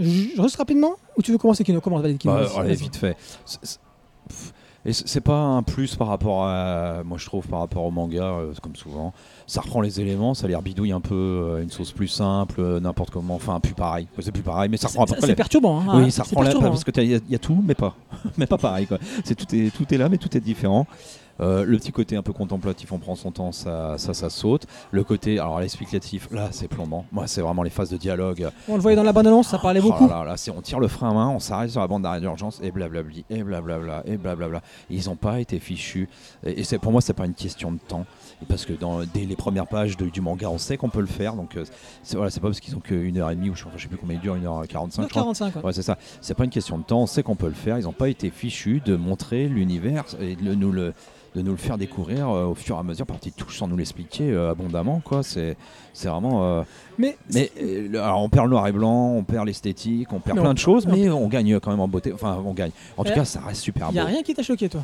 [0.00, 1.80] je reste rapidement ou tu veux commencer Kino?
[1.80, 2.34] Commence, Kino?
[2.34, 3.16] Bah, allez, vite fait.
[4.86, 8.22] Et c'est pas un plus par rapport à, moi je trouve par rapport au manga,
[8.24, 9.14] euh, comme souvent.
[9.46, 13.10] Ça reprend les éléments, ça les bidouille un peu, euh, une sauce plus simple, n'importe
[13.10, 14.08] comment, enfin plus pareil.
[14.20, 15.80] C'est plus pareil, mais ça reprend à peu C'est près c'est les- perturbant.
[15.80, 17.94] Hein, Oui, ça reprend la parce que il y, a tout, mais pas,
[18.36, 18.98] mais pas pareil quoi.
[19.24, 20.86] C'est tout est tout est là, mais tout est différent.
[21.40, 24.66] Euh, le petit côté un peu contemplatif, on prend son temps, ça, ça, ça saute.
[24.92, 27.06] Le côté, alors l'explicatif, là, c'est plombant.
[27.12, 28.48] Moi, c'est vraiment les phases de dialogue.
[28.68, 30.06] On le voyait dans la bande annonce, ça parlait Oh beaucoup.
[30.08, 32.02] là là, là, c'est- on tire le frein à main, on s'arrête sur la bande
[32.02, 34.62] d'arrêt d'urgence et blablabli, et blablabla, et blablabla.
[34.90, 36.08] Ils n'ont pas été fichus.
[36.46, 38.06] Et, et c'est pour moi, c'est pas une question de temps.
[38.42, 41.00] Et parce que dans, dès les premières pages de- du manga, on sait qu'on peut
[41.00, 41.34] le faire.
[41.34, 41.64] Donc, euh,
[42.02, 43.82] c'est voilà, c'est pas parce qu'ils ont qu'une heure et demie ou je, enfin, je
[43.82, 45.22] sais plus combien il dure, une heure 45 je crois.
[45.22, 45.56] 45.
[45.56, 45.62] ouais.
[45.64, 45.98] Ouais, c'est ça.
[46.20, 47.00] C'est pas une question de temps.
[47.02, 47.78] On sait qu'on peut le faire.
[47.78, 50.92] Ils n'ont pas été fichus de montrer l'univers et de nous le
[51.34, 53.66] de nous le faire découvrir euh, au fur et à mesure par petites touches sans
[53.66, 55.22] nous l'expliquer euh, abondamment quoi.
[55.22, 55.56] C'est
[55.92, 56.62] c'est vraiment euh,
[56.98, 57.16] Mais,
[57.94, 60.86] alors on perd le noir et blanc on perd l'esthétique on perd plein de choses
[60.86, 62.12] mais on gagne quand même en beauté.
[62.12, 62.70] Enfin on gagne.
[62.96, 64.08] En tout Eh, cas ça reste super il n'y a beau.
[64.10, 64.82] rien qui t'a choqué, toi?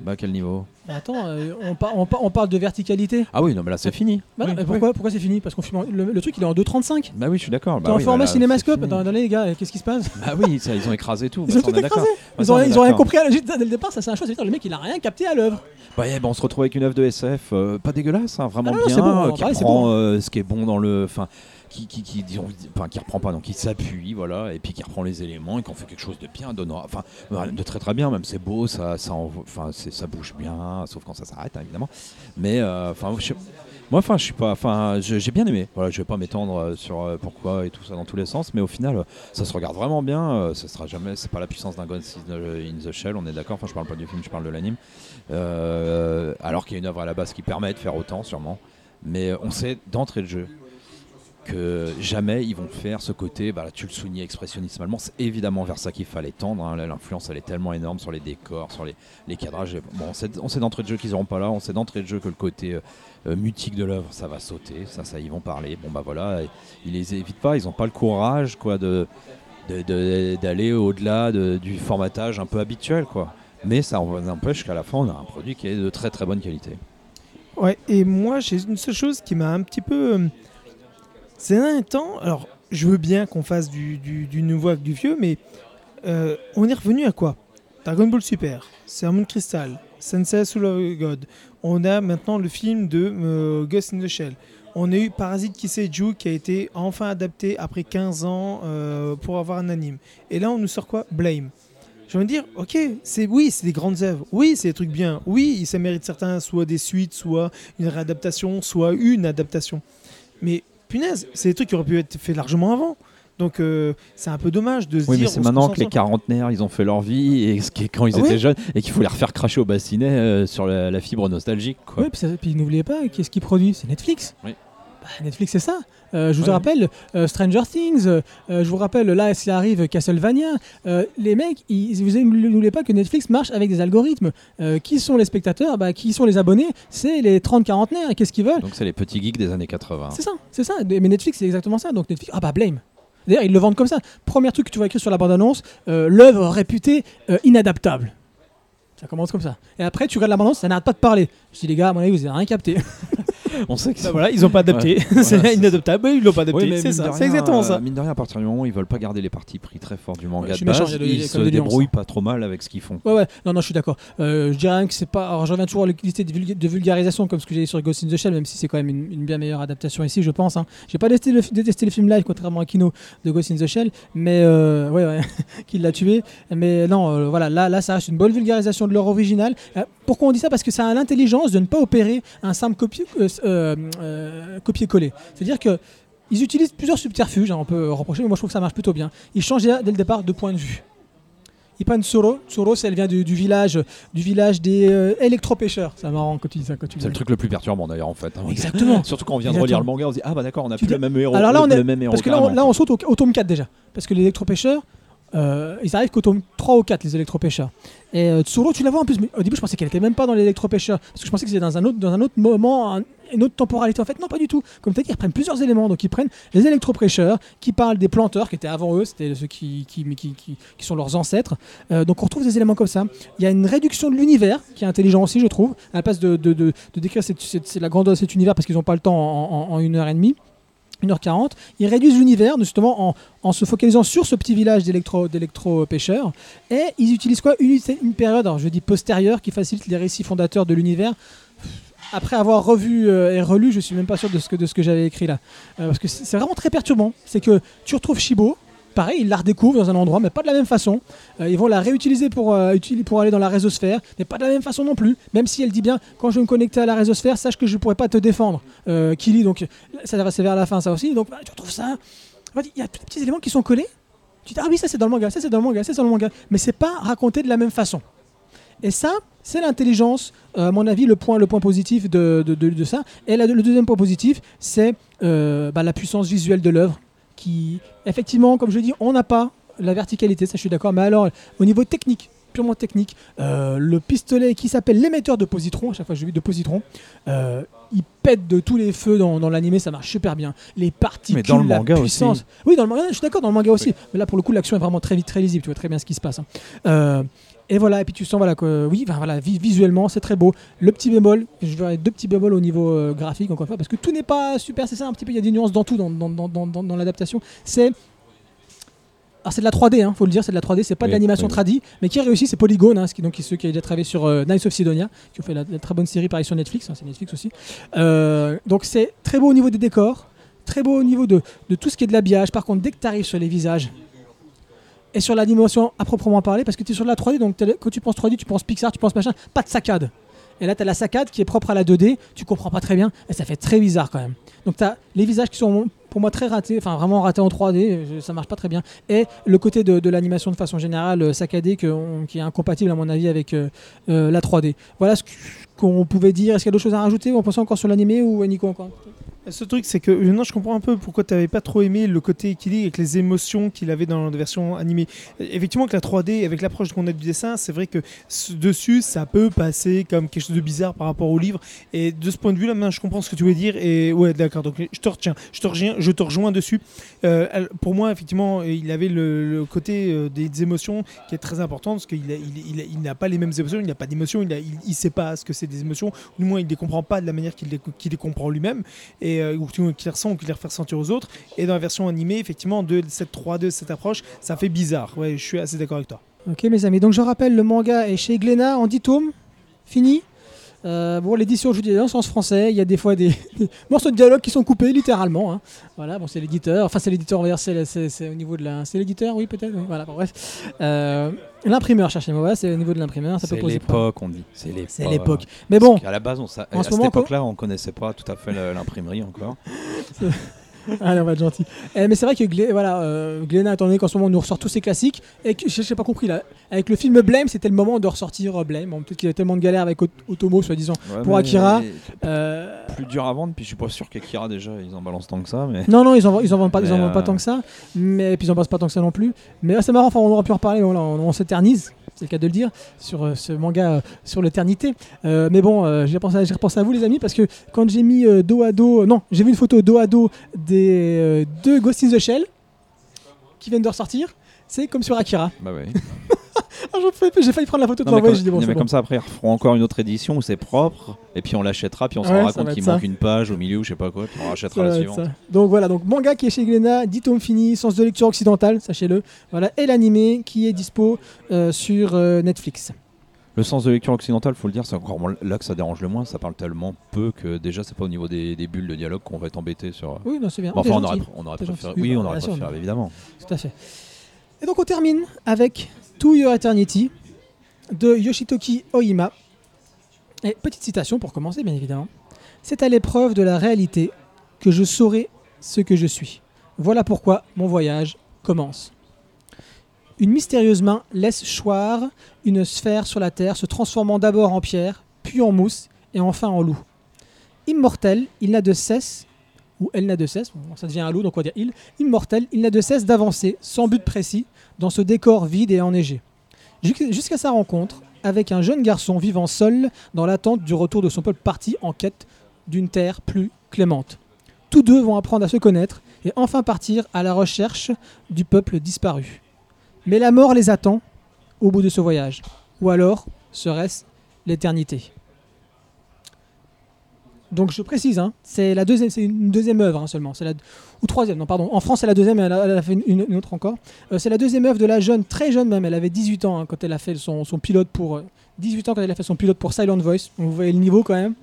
[0.00, 3.24] Bah, quel niveau Bah, attends, euh, on, par- on par- on parle de verticalité.
[3.32, 4.20] Ah oui, non, mais là, c'est fini.
[4.36, 5.40] Bah, Oui, euh, pourquoi, pourquoi c'est fini?
[5.40, 7.12] Parce qu'on le, le truc il est en 2.35.
[7.14, 7.78] Bah oui, je suis d'accord.
[7.78, 8.82] T'es Bah en oui, format cinémascope.
[8.82, 10.10] Attends, attendez les gars, qu'est-ce qui se passe?
[10.24, 11.44] Bah oui, ça, ils ont écrasé tout.
[11.48, 12.06] Ils ont tout écrasé.
[12.38, 14.26] Ils ont, ils rien compris à la- dès le départ, ça c'est un choix.
[14.26, 15.60] C'est-à-dire le mec il a rien capté à l'œuvre.
[15.96, 18.48] Bah, yeah, bah, on se retrouve avec une œuvre de SF euh, pas dégueulasse, hein,
[18.48, 19.86] vraiment Ah non, bien, c'est bon, euh, qui bon.
[19.88, 21.28] euh, ce qui est bon dans le, enfin,
[21.72, 22.38] qui, qui, qui,
[22.76, 25.62] enfin, qui reprend pas, donc qui s'appuie, voilà, et puis qui reprend les éléments et
[25.62, 26.92] qu'on fait quelque chose de bien, d'honorable,
[27.30, 31.02] enfin, de très très bien, même c'est beau, ça, ça, enfin, ça bouge bien, sauf
[31.04, 31.88] quand ça s'arrête, hein, évidemment.
[32.36, 32.92] Mais, euh,
[33.90, 35.68] moi, enfin, je suis pas, enfin, j'ai bien aimé.
[35.74, 38.24] Voilà, je vais pas m'étendre euh, sur euh, pourquoi et tout ça dans tous les
[38.26, 40.52] sens, mais au final, ça se regarde vraiment bien.
[40.54, 43.54] ça sera jamais, c'est pas la puissance d'un Ghost in the- Shell, on est d'accord.
[43.54, 44.76] Enfin, je parle pas du film, je parle de l'anime.
[45.30, 48.58] Alors qu'il y a une œuvre à la base qui permet de faire autant, sûrement.
[49.04, 50.48] Mais on sait d'entrée de jeu
[51.44, 55.64] que jamais ils vont faire ce côté, bah, tu le soulignais expressionnisme allemand, c'est évidemment
[55.64, 56.64] vers ça qu'il fallait tendre.
[56.64, 56.76] hein.
[56.76, 58.94] L'influence elle est tellement énorme sur les décors, sur les,
[59.26, 59.76] les cadrages.
[59.94, 62.06] Bon, on sait, sait d'entrée de jeu qu'ils n'auront pas là, on sait d'entrée de
[62.06, 62.80] jeu que le côté euh,
[63.26, 65.76] euh, mutique de l'œuvre ça va sauter, ça, ils vont parler.
[65.82, 66.40] Bon bah voilà,
[66.86, 69.06] ils les évitent pas, ils n'ont pas le courage quoi de
[69.68, 73.32] d'aller au-delà de- du formatage un peu habituel quoi.
[73.64, 76.26] Mais ça n'empêche qu'à la fin on a un produit qui est de très très
[76.26, 76.76] bonne qualité.
[77.56, 80.28] Ouais, et moi, j'ai une seule chose qui m'a un petit peu.
[81.42, 85.16] Euh, Ces derniers temps, alors, je veux bien qu'on fasse du nouveau avec du vieux,
[85.18, 85.38] mais
[86.06, 87.36] euh, on est revenu à quoi?
[87.84, 91.26] Dragon Ball Super, Sermon Crystal, Sensei Soul of God.
[91.62, 94.34] On a maintenant le film de euh, Ghost in the Shell.
[94.74, 99.38] On a eu Parasite Kiseiju qui a été enfin adapté après 15 ans euh, pour
[99.38, 99.98] avoir un anime.
[100.30, 101.06] Et là, on nous sort quoi?
[101.10, 101.50] Blame.
[102.08, 105.22] Je veux dire, ok, c'est oui, c'est des grandes œuvres, oui, c'est des trucs bien,
[105.24, 107.50] oui, ça mérite certains, soit des suites, soit
[107.80, 109.80] une réadaptation, soit une adaptation.
[110.42, 110.62] Mais
[110.92, 112.96] punaise, c'est des trucs qui auraient pu être faits largement avant.
[113.38, 115.24] Donc euh, c'est un peu dommage de se Oui, dire.
[115.26, 117.88] mais c'est maintenant que les quarantenaires, ils ont fait leur vie et ce qui est
[117.88, 120.66] quand ils Ah étaient jeunes et qu'il faut les refaire cracher au bassinet euh, sur
[120.66, 121.78] la, la fibre nostalgique.
[121.86, 122.04] Quoi.
[122.04, 124.34] Oui, puis, puis n'oubliez pas, qu'est-ce qui produit C'est Netflix.
[124.44, 124.54] Oui.
[125.02, 125.80] Bah, Netflix, c'est ça.
[126.14, 126.52] Euh, je vous Ouais.
[126.52, 130.46] rappelle euh, Stranger Things, euh, je vous rappelle là, s'il arrive Castlevania.
[131.18, 132.18] Les mecs, ils, vous
[132.48, 134.30] n'oubliez pas que Netflix marche avec des algorithmes.
[134.82, 135.78] Qui sont les spectateurs?
[135.78, 136.68] Bah, Qui sont les abonnés?
[136.90, 138.10] C'est les 30 quarantenaires.
[138.16, 138.60] Qu'est-ce qu'ils veulent?
[138.60, 140.10] Donc c'est les petits geeks des années 80.
[140.12, 140.74] C'est ça, c'est ça.
[140.88, 141.92] Mais Netflix, c'est exactement ça.
[141.92, 142.80] Donc Netflix, ah bah Blame.
[143.26, 143.98] D'ailleurs, ils le vendent comme ça.
[144.24, 147.04] Premier truc que tu vas écrire sur la bande-annonce, l'œuvre réputée
[147.44, 148.12] inadaptable.
[149.00, 149.56] Ça commence comme ça.
[149.80, 151.28] Et après, tu regardes la bande-annonce, ça n'arrête pas de parler.
[151.52, 152.76] Je dis, les gars, à mon avis, vous avez rien capté.
[153.68, 154.96] On sait que Bah voilà, ils ont pas adapté.
[155.14, 155.22] Ouais.
[155.22, 156.08] c'est Voilà, inadaptable.
[156.08, 156.64] Ils l'ont pas adapté.
[156.70, 157.12] Oui, c'est ça.
[157.12, 157.74] C'est exactement ça.
[157.76, 159.58] euh, Mine de rien, à partir du moment où ils veulent pas garder les parties
[159.58, 162.22] pris très forts du manga Ouais, de base, méchant, ils se même débrouillent pas trop
[162.22, 162.98] mal avec ce qu'ils font.
[163.04, 163.96] Ouais, ouais, non, non, je suis d'accord.
[164.20, 165.28] Euh, je dirais rien que c'est pas.
[165.28, 167.66] Alors, je reviens toujours à l'utilité de, vulga- de vulgarisation, comme ce que j'ai dit
[167.66, 170.02] sur Ghost in the Shell, même si c'est quand même une, une bien meilleure adaptation
[170.02, 170.56] ici, je pense.
[170.56, 170.64] Hein.
[170.88, 172.92] J'ai pas détesté le, détesté le film live, contrairement à Kino
[173.24, 175.20] de Ghost in the Shell, mais euh, ouais, ouais,
[175.66, 176.22] qui l'a tué.
[176.50, 179.54] Mais non, euh, voilà, là, là, ça reste une bonne vulgarisation de l'œuvre originale.
[180.06, 180.48] Pourquoi on dit ça?
[180.48, 182.76] Parce que ça a l'intelligence de ne pas opérer un simple
[183.20, 185.12] euh, euh, euh, copier-coller.
[185.34, 185.78] C'est-à-dire que.
[186.34, 188.72] Ils utilisent plusieurs subterfuges, hein, on peut reprocher, mais moi je trouve que ça marche
[188.72, 189.10] plutôt bien.
[189.34, 190.82] Ils changent dès le départ de point de vue.
[191.78, 192.02] Ils prennent.
[192.02, 192.38] Tsoro,
[192.74, 193.78] c'est- elle vient du, du village,
[194.14, 195.92] du village des euh, électropêcheurs.
[195.96, 196.74] C'est marrant quand tu dis ça.
[196.98, 198.32] C'est le truc le plus perturbant d'ailleurs en fait.
[198.38, 198.44] hein.
[198.50, 199.04] Exactement.
[199.04, 200.70] Surtout quand on vient de relire le manga, on se dit ah bah d'accord, on
[200.70, 201.34] a Tu plus le même héros.
[201.34, 202.12] Alors là, on est- le même héros.
[202.12, 202.56] Parce que là, on, carrément.
[202.62, 203.68] là, on saute au, au tome 4 déjà.
[203.92, 204.82] Parce que les électropêcheurs,
[205.34, 207.70] euh, ils arrivent qu'au tome 3 ou 4, les électropêcheurs.
[208.12, 209.18] Et euh, Tsuro, tu la vois en plus.
[209.18, 210.98] Mais au début, je pensais qu'elle était même pas dans l'électropêcheur.
[210.98, 213.02] Parce que je pensais que c'était dans un autre, dans un autre moment, un-
[213.32, 214.02] une autre temporalité.
[214.02, 214.62] En fait, non, pas du tout.
[214.82, 215.88] Comme tu as dit, ils prennent plusieurs éléments.
[215.88, 219.06] Donc, ils prennent les électropêcheurs qui parlent des planteurs qui étaient avant eux.
[219.06, 219.86] C'était ceux qui,
[220.78, 221.54] sont leurs ancêtres.
[221.90, 223.04] Euh, donc, on retrouve des éléments comme ça.
[223.38, 225.74] Il y a une réduction de l'univers qui est intelligent aussi, je trouve.
[225.94, 226.36] À la place de,
[226.94, 227.22] décrire
[227.80, 229.16] la grandeur de cet univers parce qu'ils n'ont pas le temps
[229.70, 230.36] en une heure et demie.
[231.02, 236.32] 1h40, ils réduisent l'univers justement en, en se focalisant sur ce petit village d'électro- d'électro-pêcheurs
[236.70, 237.54] et ils utilisent quoi?
[237.58, 241.12] Une, période, alors je dis postérieure, qui facilite les récits fondateurs de l'univers.
[242.12, 245.06] Après avoir revu euh, et relu, je suis même pas sûr de ce que, j'avais
[245.06, 245.38] écrit là.
[245.80, 247.12] Euh, parce que c'est c'est vraiment très perturbant.
[247.24, 248.58] C'est que tu retrouves Shibo,
[248.92, 251.00] pareil, ils la redécouvrent dans un endroit, mais pas de la même façon.
[251.40, 254.42] Euh, ils vont la réutiliser pour, euh, pour aller dans la résosphère, mais pas de
[254.44, 255.16] la même façon non plus.
[255.34, 257.66] Même si elle dit bien, quand je vais me connecter à la résosphère, sache que
[257.66, 258.60] je ne pourrai pas te défendre.
[258.88, 259.66] Euh, Kili, donc
[260.04, 261.14] ça va c'est vers la fin ça aussi.
[261.14, 261.96] Donc voilà, tu retrouves ça.
[262.56, 263.86] Il y a tous les petits éléments qui sont collés.
[264.44, 265.92] Tu dis, ah oui, ça c'est dans le manga, ça c'est dans le manga, ça
[265.92, 266.28] c'est dans le manga.
[266.50, 268.00] Mais c'est pas raconté de la même façon.
[268.82, 269.12] Et ça,
[269.44, 273.04] c'est l'intelligence, euh, à mon avis, le point, le point positif de, de- ça.
[273.28, 276.98] Et le deuxième point positif, c'est bah, la puissance visuelle de l'œuvre.
[277.42, 279.50] Qui, effectivement, comme je dis, on n'a pas
[279.80, 280.92] la verticalité, ça je suis d'accord.
[280.92, 281.28] Mais alors,
[281.58, 286.06] au niveau technique, purement technique, euh, le pistolet qui s'appelle l'émetteur de positron, à chaque
[286.06, 286.82] fois que je dis de positron,
[287.26, 287.62] euh,
[287.92, 290.54] il pète de tous les feux dans, dans l'animé, ça marche super bien.
[290.76, 292.38] Les particules, Mais dans le la puissance.
[292.38, 292.44] aussi.
[292.64, 293.92] Oui, dans le manga, je suis d'accord, dans le manga aussi.
[294.12, 295.62] Mais là, pour le coup, l'action est vraiment très vite, très lisible.
[295.64, 296.38] Tu vois très bien ce qui se passe.
[296.38, 296.44] hein.
[296.86, 297.22] Euh,
[297.68, 300.52] Et voilà, et puis tu sens voilà, que oui, voilà, vi- visuellement c'est très beau.
[300.80, 303.76] Le petit bémol, je verrai deux petits bémols au niveau euh, graphique encore une fois,
[303.76, 305.52] parce que tout n'est pas super, c'est ça un petit peu, il y a des
[305.52, 307.40] nuances dans tout, dans, dans, dans, dans, l'adaptation.
[307.64, 307.92] C'est.
[309.44, 311.06] Alors c'est de la 3D, hein, faut le dire, c'est de la 3D, c'est pas
[311.06, 313.56] de l'animation oui, tradie, mais qui a réussi, c'est Polygone, hein, ce qui, donc, ceux
[313.56, 315.94] qui ont déjà travaillé sur euh, Knights of Sidonia, qui ont fait la, la très
[315.94, 317.50] bonne série pareil sur Netflix, hein, c'est Netflix aussi.
[317.96, 320.28] Euh, donc c'est très beau au niveau des décors,
[320.64, 322.52] très beau au niveau de, de tout ce qui est de l'habillage.
[322.52, 323.90] Par contre, dès que tu arrives sur les visages
[325.14, 327.90] et sur l'animation à proprement parler, parce que tu es sur la 3D, donc quand
[327.90, 330.10] tu penses 3D, tu penses Pixar, tu penses machin, pas de saccade.
[330.60, 332.80] Et là, tu as la saccade qui est propre à la 2D, tu comprends pas
[332.80, 334.34] très bien, et ça fait très bizarre quand même.
[334.64, 337.48] Donc tu as les visages qui sont pour moi très ratés, enfin vraiment ratés en
[337.48, 338.82] 3D, je- ça marche pas très bien.
[339.08, 342.90] Et le côté de, l'animation de façon générale euh, saccadé que on- qui est incompatible
[342.90, 343.70] à mon avis avec euh,
[344.08, 344.74] euh, la 3D.
[344.98, 345.22] Voilà ce
[345.76, 346.54] qu'on pouvait dire.
[346.54, 348.68] Est-ce qu'il y a d'autres choses à rajouter On pense encore sur l'animé ou Nico
[348.68, 348.90] encore?
[349.48, 352.06] Ce truc, c'est que maintenant je comprends un peu pourquoi tu n'avais pas trop aimé
[352.06, 355.08] le côté équilibre avec les émotions qu'il avait dans la version animée.
[355.40, 357.98] Euh, Effectivement, que la 3D, avec l'approche qu'on a du dessin, c'est vrai que
[358.50, 361.60] dessus, ça peut passer comme quelque chose de bizarre par rapport au livre.
[361.92, 363.76] Et de ce point de vue-là, maintenant je comprends ce que tu veux dire.
[363.76, 365.60] Et ouais, d'accord, donc je te retiens, je
[366.12, 366.80] te rejoins, dessus.
[367.24, 371.92] Euh, pour moi, effectivement, il avait le, côté euh, des, émotions qui est très important
[371.92, 372.22] parce qu'il
[373.02, 375.52] n'a pas les mêmes émotions, il n'a pas d'émotions, il ne sait pas ce que
[375.52, 376.08] c'est des émotions,
[376.38, 378.84] ou du moins il ne les comprend pas de la manière qu'il les, comprend lui-même
[379.40, 381.28] euh, ou qu'il les ressent ou qu'il les fait ressentir aux autres.
[381.56, 385.12] Et dans la version animée, effectivement, de cette 3D, cette approche, ça fait bizarre.
[385.16, 386.20] Ouais, je suis assez d'accord avec toi.
[386.50, 389.30] Ok mes amis, donc je rappelle, le manga est chez Glénat en 10 tomes,
[389.86, 390.22] fini?
[390.84, 393.14] Euh, bon, l'édition, je vous dis, dans le sens français, il y a des fois
[393.14, 393.28] des,
[393.58, 395.52] des morceaux de dialogue qui sont coupés littéralement.
[395.52, 395.60] hein.
[395.96, 398.56] Voilà, bon, c'est l'éditeur, enfin c'est l'éditeur, on va dire, c'est, c'est- c'est au niveau
[398.56, 398.84] de la...
[398.84, 400.72] C'est l'éditeur, oui peut-être, oui, voilà, bon, bref.
[400.80, 401.30] Euh,
[401.64, 404.06] l'imprimeur, cherchez-moi, voilà, c'est au niveau de l'imprimeur, ça peut C'est poser problème.
[404.06, 404.42] l'époque, on dit.
[404.52, 404.84] C'est l'époque.
[404.88, 405.44] C'est l'époque.
[405.70, 407.92] Mais bon, À la base, on sa- En à ce cette moment, époque-là, on connaissait
[407.92, 409.56] pas tout à fait l'imprimerie encore.
[411.00, 411.64] Allez, on va être gentil.
[411.94, 414.30] Eh, mais c'est vrai que Glé- voilà, euh, Glénat, étant donné qu'en ce moment on
[414.30, 417.20] nous ressort tous ces classiques, et que je n'ai pas compris là, avec le film
[417.20, 418.90] Blame, c'était le moment de ressortir euh, Blame.
[418.90, 420.94] Bon, Peut-être qu'il y a tellement de galères avec Ot- Otomo, soi-disant.
[421.24, 421.80] Pour Akira,
[422.24, 425.26] Euh, Plus dur à vendre, puis je suis pas sûr qu'Akira déjà ils en balancent
[425.26, 425.66] tant que ça.
[425.70, 425.84] Mais...
[425.88, 427.42] non, non, ils en, ils en vendent pas, ils en Mais, vendent pas tant que
[427.42, 427.60] ça,
[427.94, 429.32] mais puis ils en passent pas tant que ça non plus.
[429.62, 432.28] Mais c'est marrant, enfin, on aura pu en reparler, on, on- on s'éternise, c'est le
[432.28, 434.94] cas de le dire, sur euh, ce manga euh, sur l'éternité.
[435.24, 437.88] Euh, mais bon, j'ai repensé, à- j'ai repensé à vous les amis, parce que quand
[437.90, 441.80] j'ai mis dos à dos, non, j'ai vu une photo dos à dos des deux
[441.80, 442.44] Ghost in the Shell
[443.58, 444.34] qui viennent de ressortir,
[444.68, 445.50] c'est comme sur Akira.
[445.60, 445.86] Bah ouais.
[446.92, 446.98] Ah,
[447.40, 448.74] j'ai failli prendre la photo de l'envoyer, comme, j'ai dit bon, mais bon.
[448.74, 451.62] comme ça, après, ils referont encore une autre édition où c'est propre, et puis on
[451.62, 453.84] l'achètera, puis on se Ouais, rendra ça compte qu'il manque une page au milieu ou
[453.84, 455.20] je sais pas quoi, puis on rachètera la suivante.
[455.50, 458.80] Donc voilà, donc manga qui est chez Glénat, 10 tomes finis, sens de lecture occidentale,
[458.80, 459.22] sachez-le.
[459.50, 461.18] Voilà, et l'animé qui est dispo
[461.50, 462.92] euh, sur euh, Netflix.
[463.54, 466.08] Le sens de lecture occidentale, faut le dire, c'est encore là que ça dérange le
[466.08, 466.24] moins.
[466.24, 469.20] Ça parle tellement peu que déjà, c'est pas au niveau des, des bulles de dialogue
[469.22, 470.20] qu'on va être embêté sur.
[470.24, 470.72] Oui, non, c'est bien.
[470.72, 471.92] Bon, enfin, on aurait, on aurait préféré.
[471.98, 473.12] Oui, on aurait préféré, évidemment.
[473.46, 473.70] Tout à fait.
[474.62, 475.90] Et donc on termine avec
[476.20, 477.10] To Your Eternity
[477.90, 479.32] de Yoshitoki Oima.
[480.44, 482.06] Et petite citation pour commencer, bien évidemment.
[482.62, 484.12] C'est à l'épreuve de la réalité
[484.60, 485.28] que je saurai
[485.60, 486.42] ce que je suis.
[486.78, 488.92] Voilà pourquoi mon voyage commence.
[490.20, 492.00] Une mystérieuse main laisse choir
[492.44, 496.48] une sphère sur la terre, se transformant d'abord en pierre, puis en mousse et enfin
[496.48, 496.78] en loup.
[497.66, 499.26] Immortel, il n'a de cesse,
[499.82, 502.46] ou elle n'a de cesse, ça devient un loup, donc on va dire il, immortel,
[502.52, 504.46] il n'a de cesse d'avancer, sans but précis,
[504.78, 506.20] dans ce décor vide et enneigé.
[506.84, 511.08] Jusqu'- Jusqu'à sa rencontre avec un jeune garçon vivant seul dans l'attente du retour de
[511.08, 512.26] son peuple parti en quête
[512.68, 514.18] d'une terre plus clémente.
[514.70, 517.90] Tous deux vont apprendre à se connaître et enfin partir à la recherche
[518.30, 519.42] du peuple disparu.
[520.06, 521.00] Mais la mort les attend
[521.60, 522.42] au bout de ce voyage.
[522.80, 524.04] Ou alors serait-ce
[524.46, 525.12] l'éternité
[527.52, 530.54] donc je précise, hein, c'est la deuxième, c'est une deuxième œuvre hein, seulement, c'est la
[531.02, 531.68] ou troisième, non pardon.
[531.72, 533.76] En France c'est la deuxième, elle a, elle a fait une, autre encore.
[534.12, 536.58] Euh, c'est la deuxième œuvre de la jeune, très jeune même, elle avait 18 ans
[536.58, 538.24] hein, quand elle a fait son, son pilote pour euh,
[538.58, 540.30] 18 ans quand elle a fait son pilote pour Silent Voice.
[540.38, 541.34] Donc, vous voyez le niveau quand même.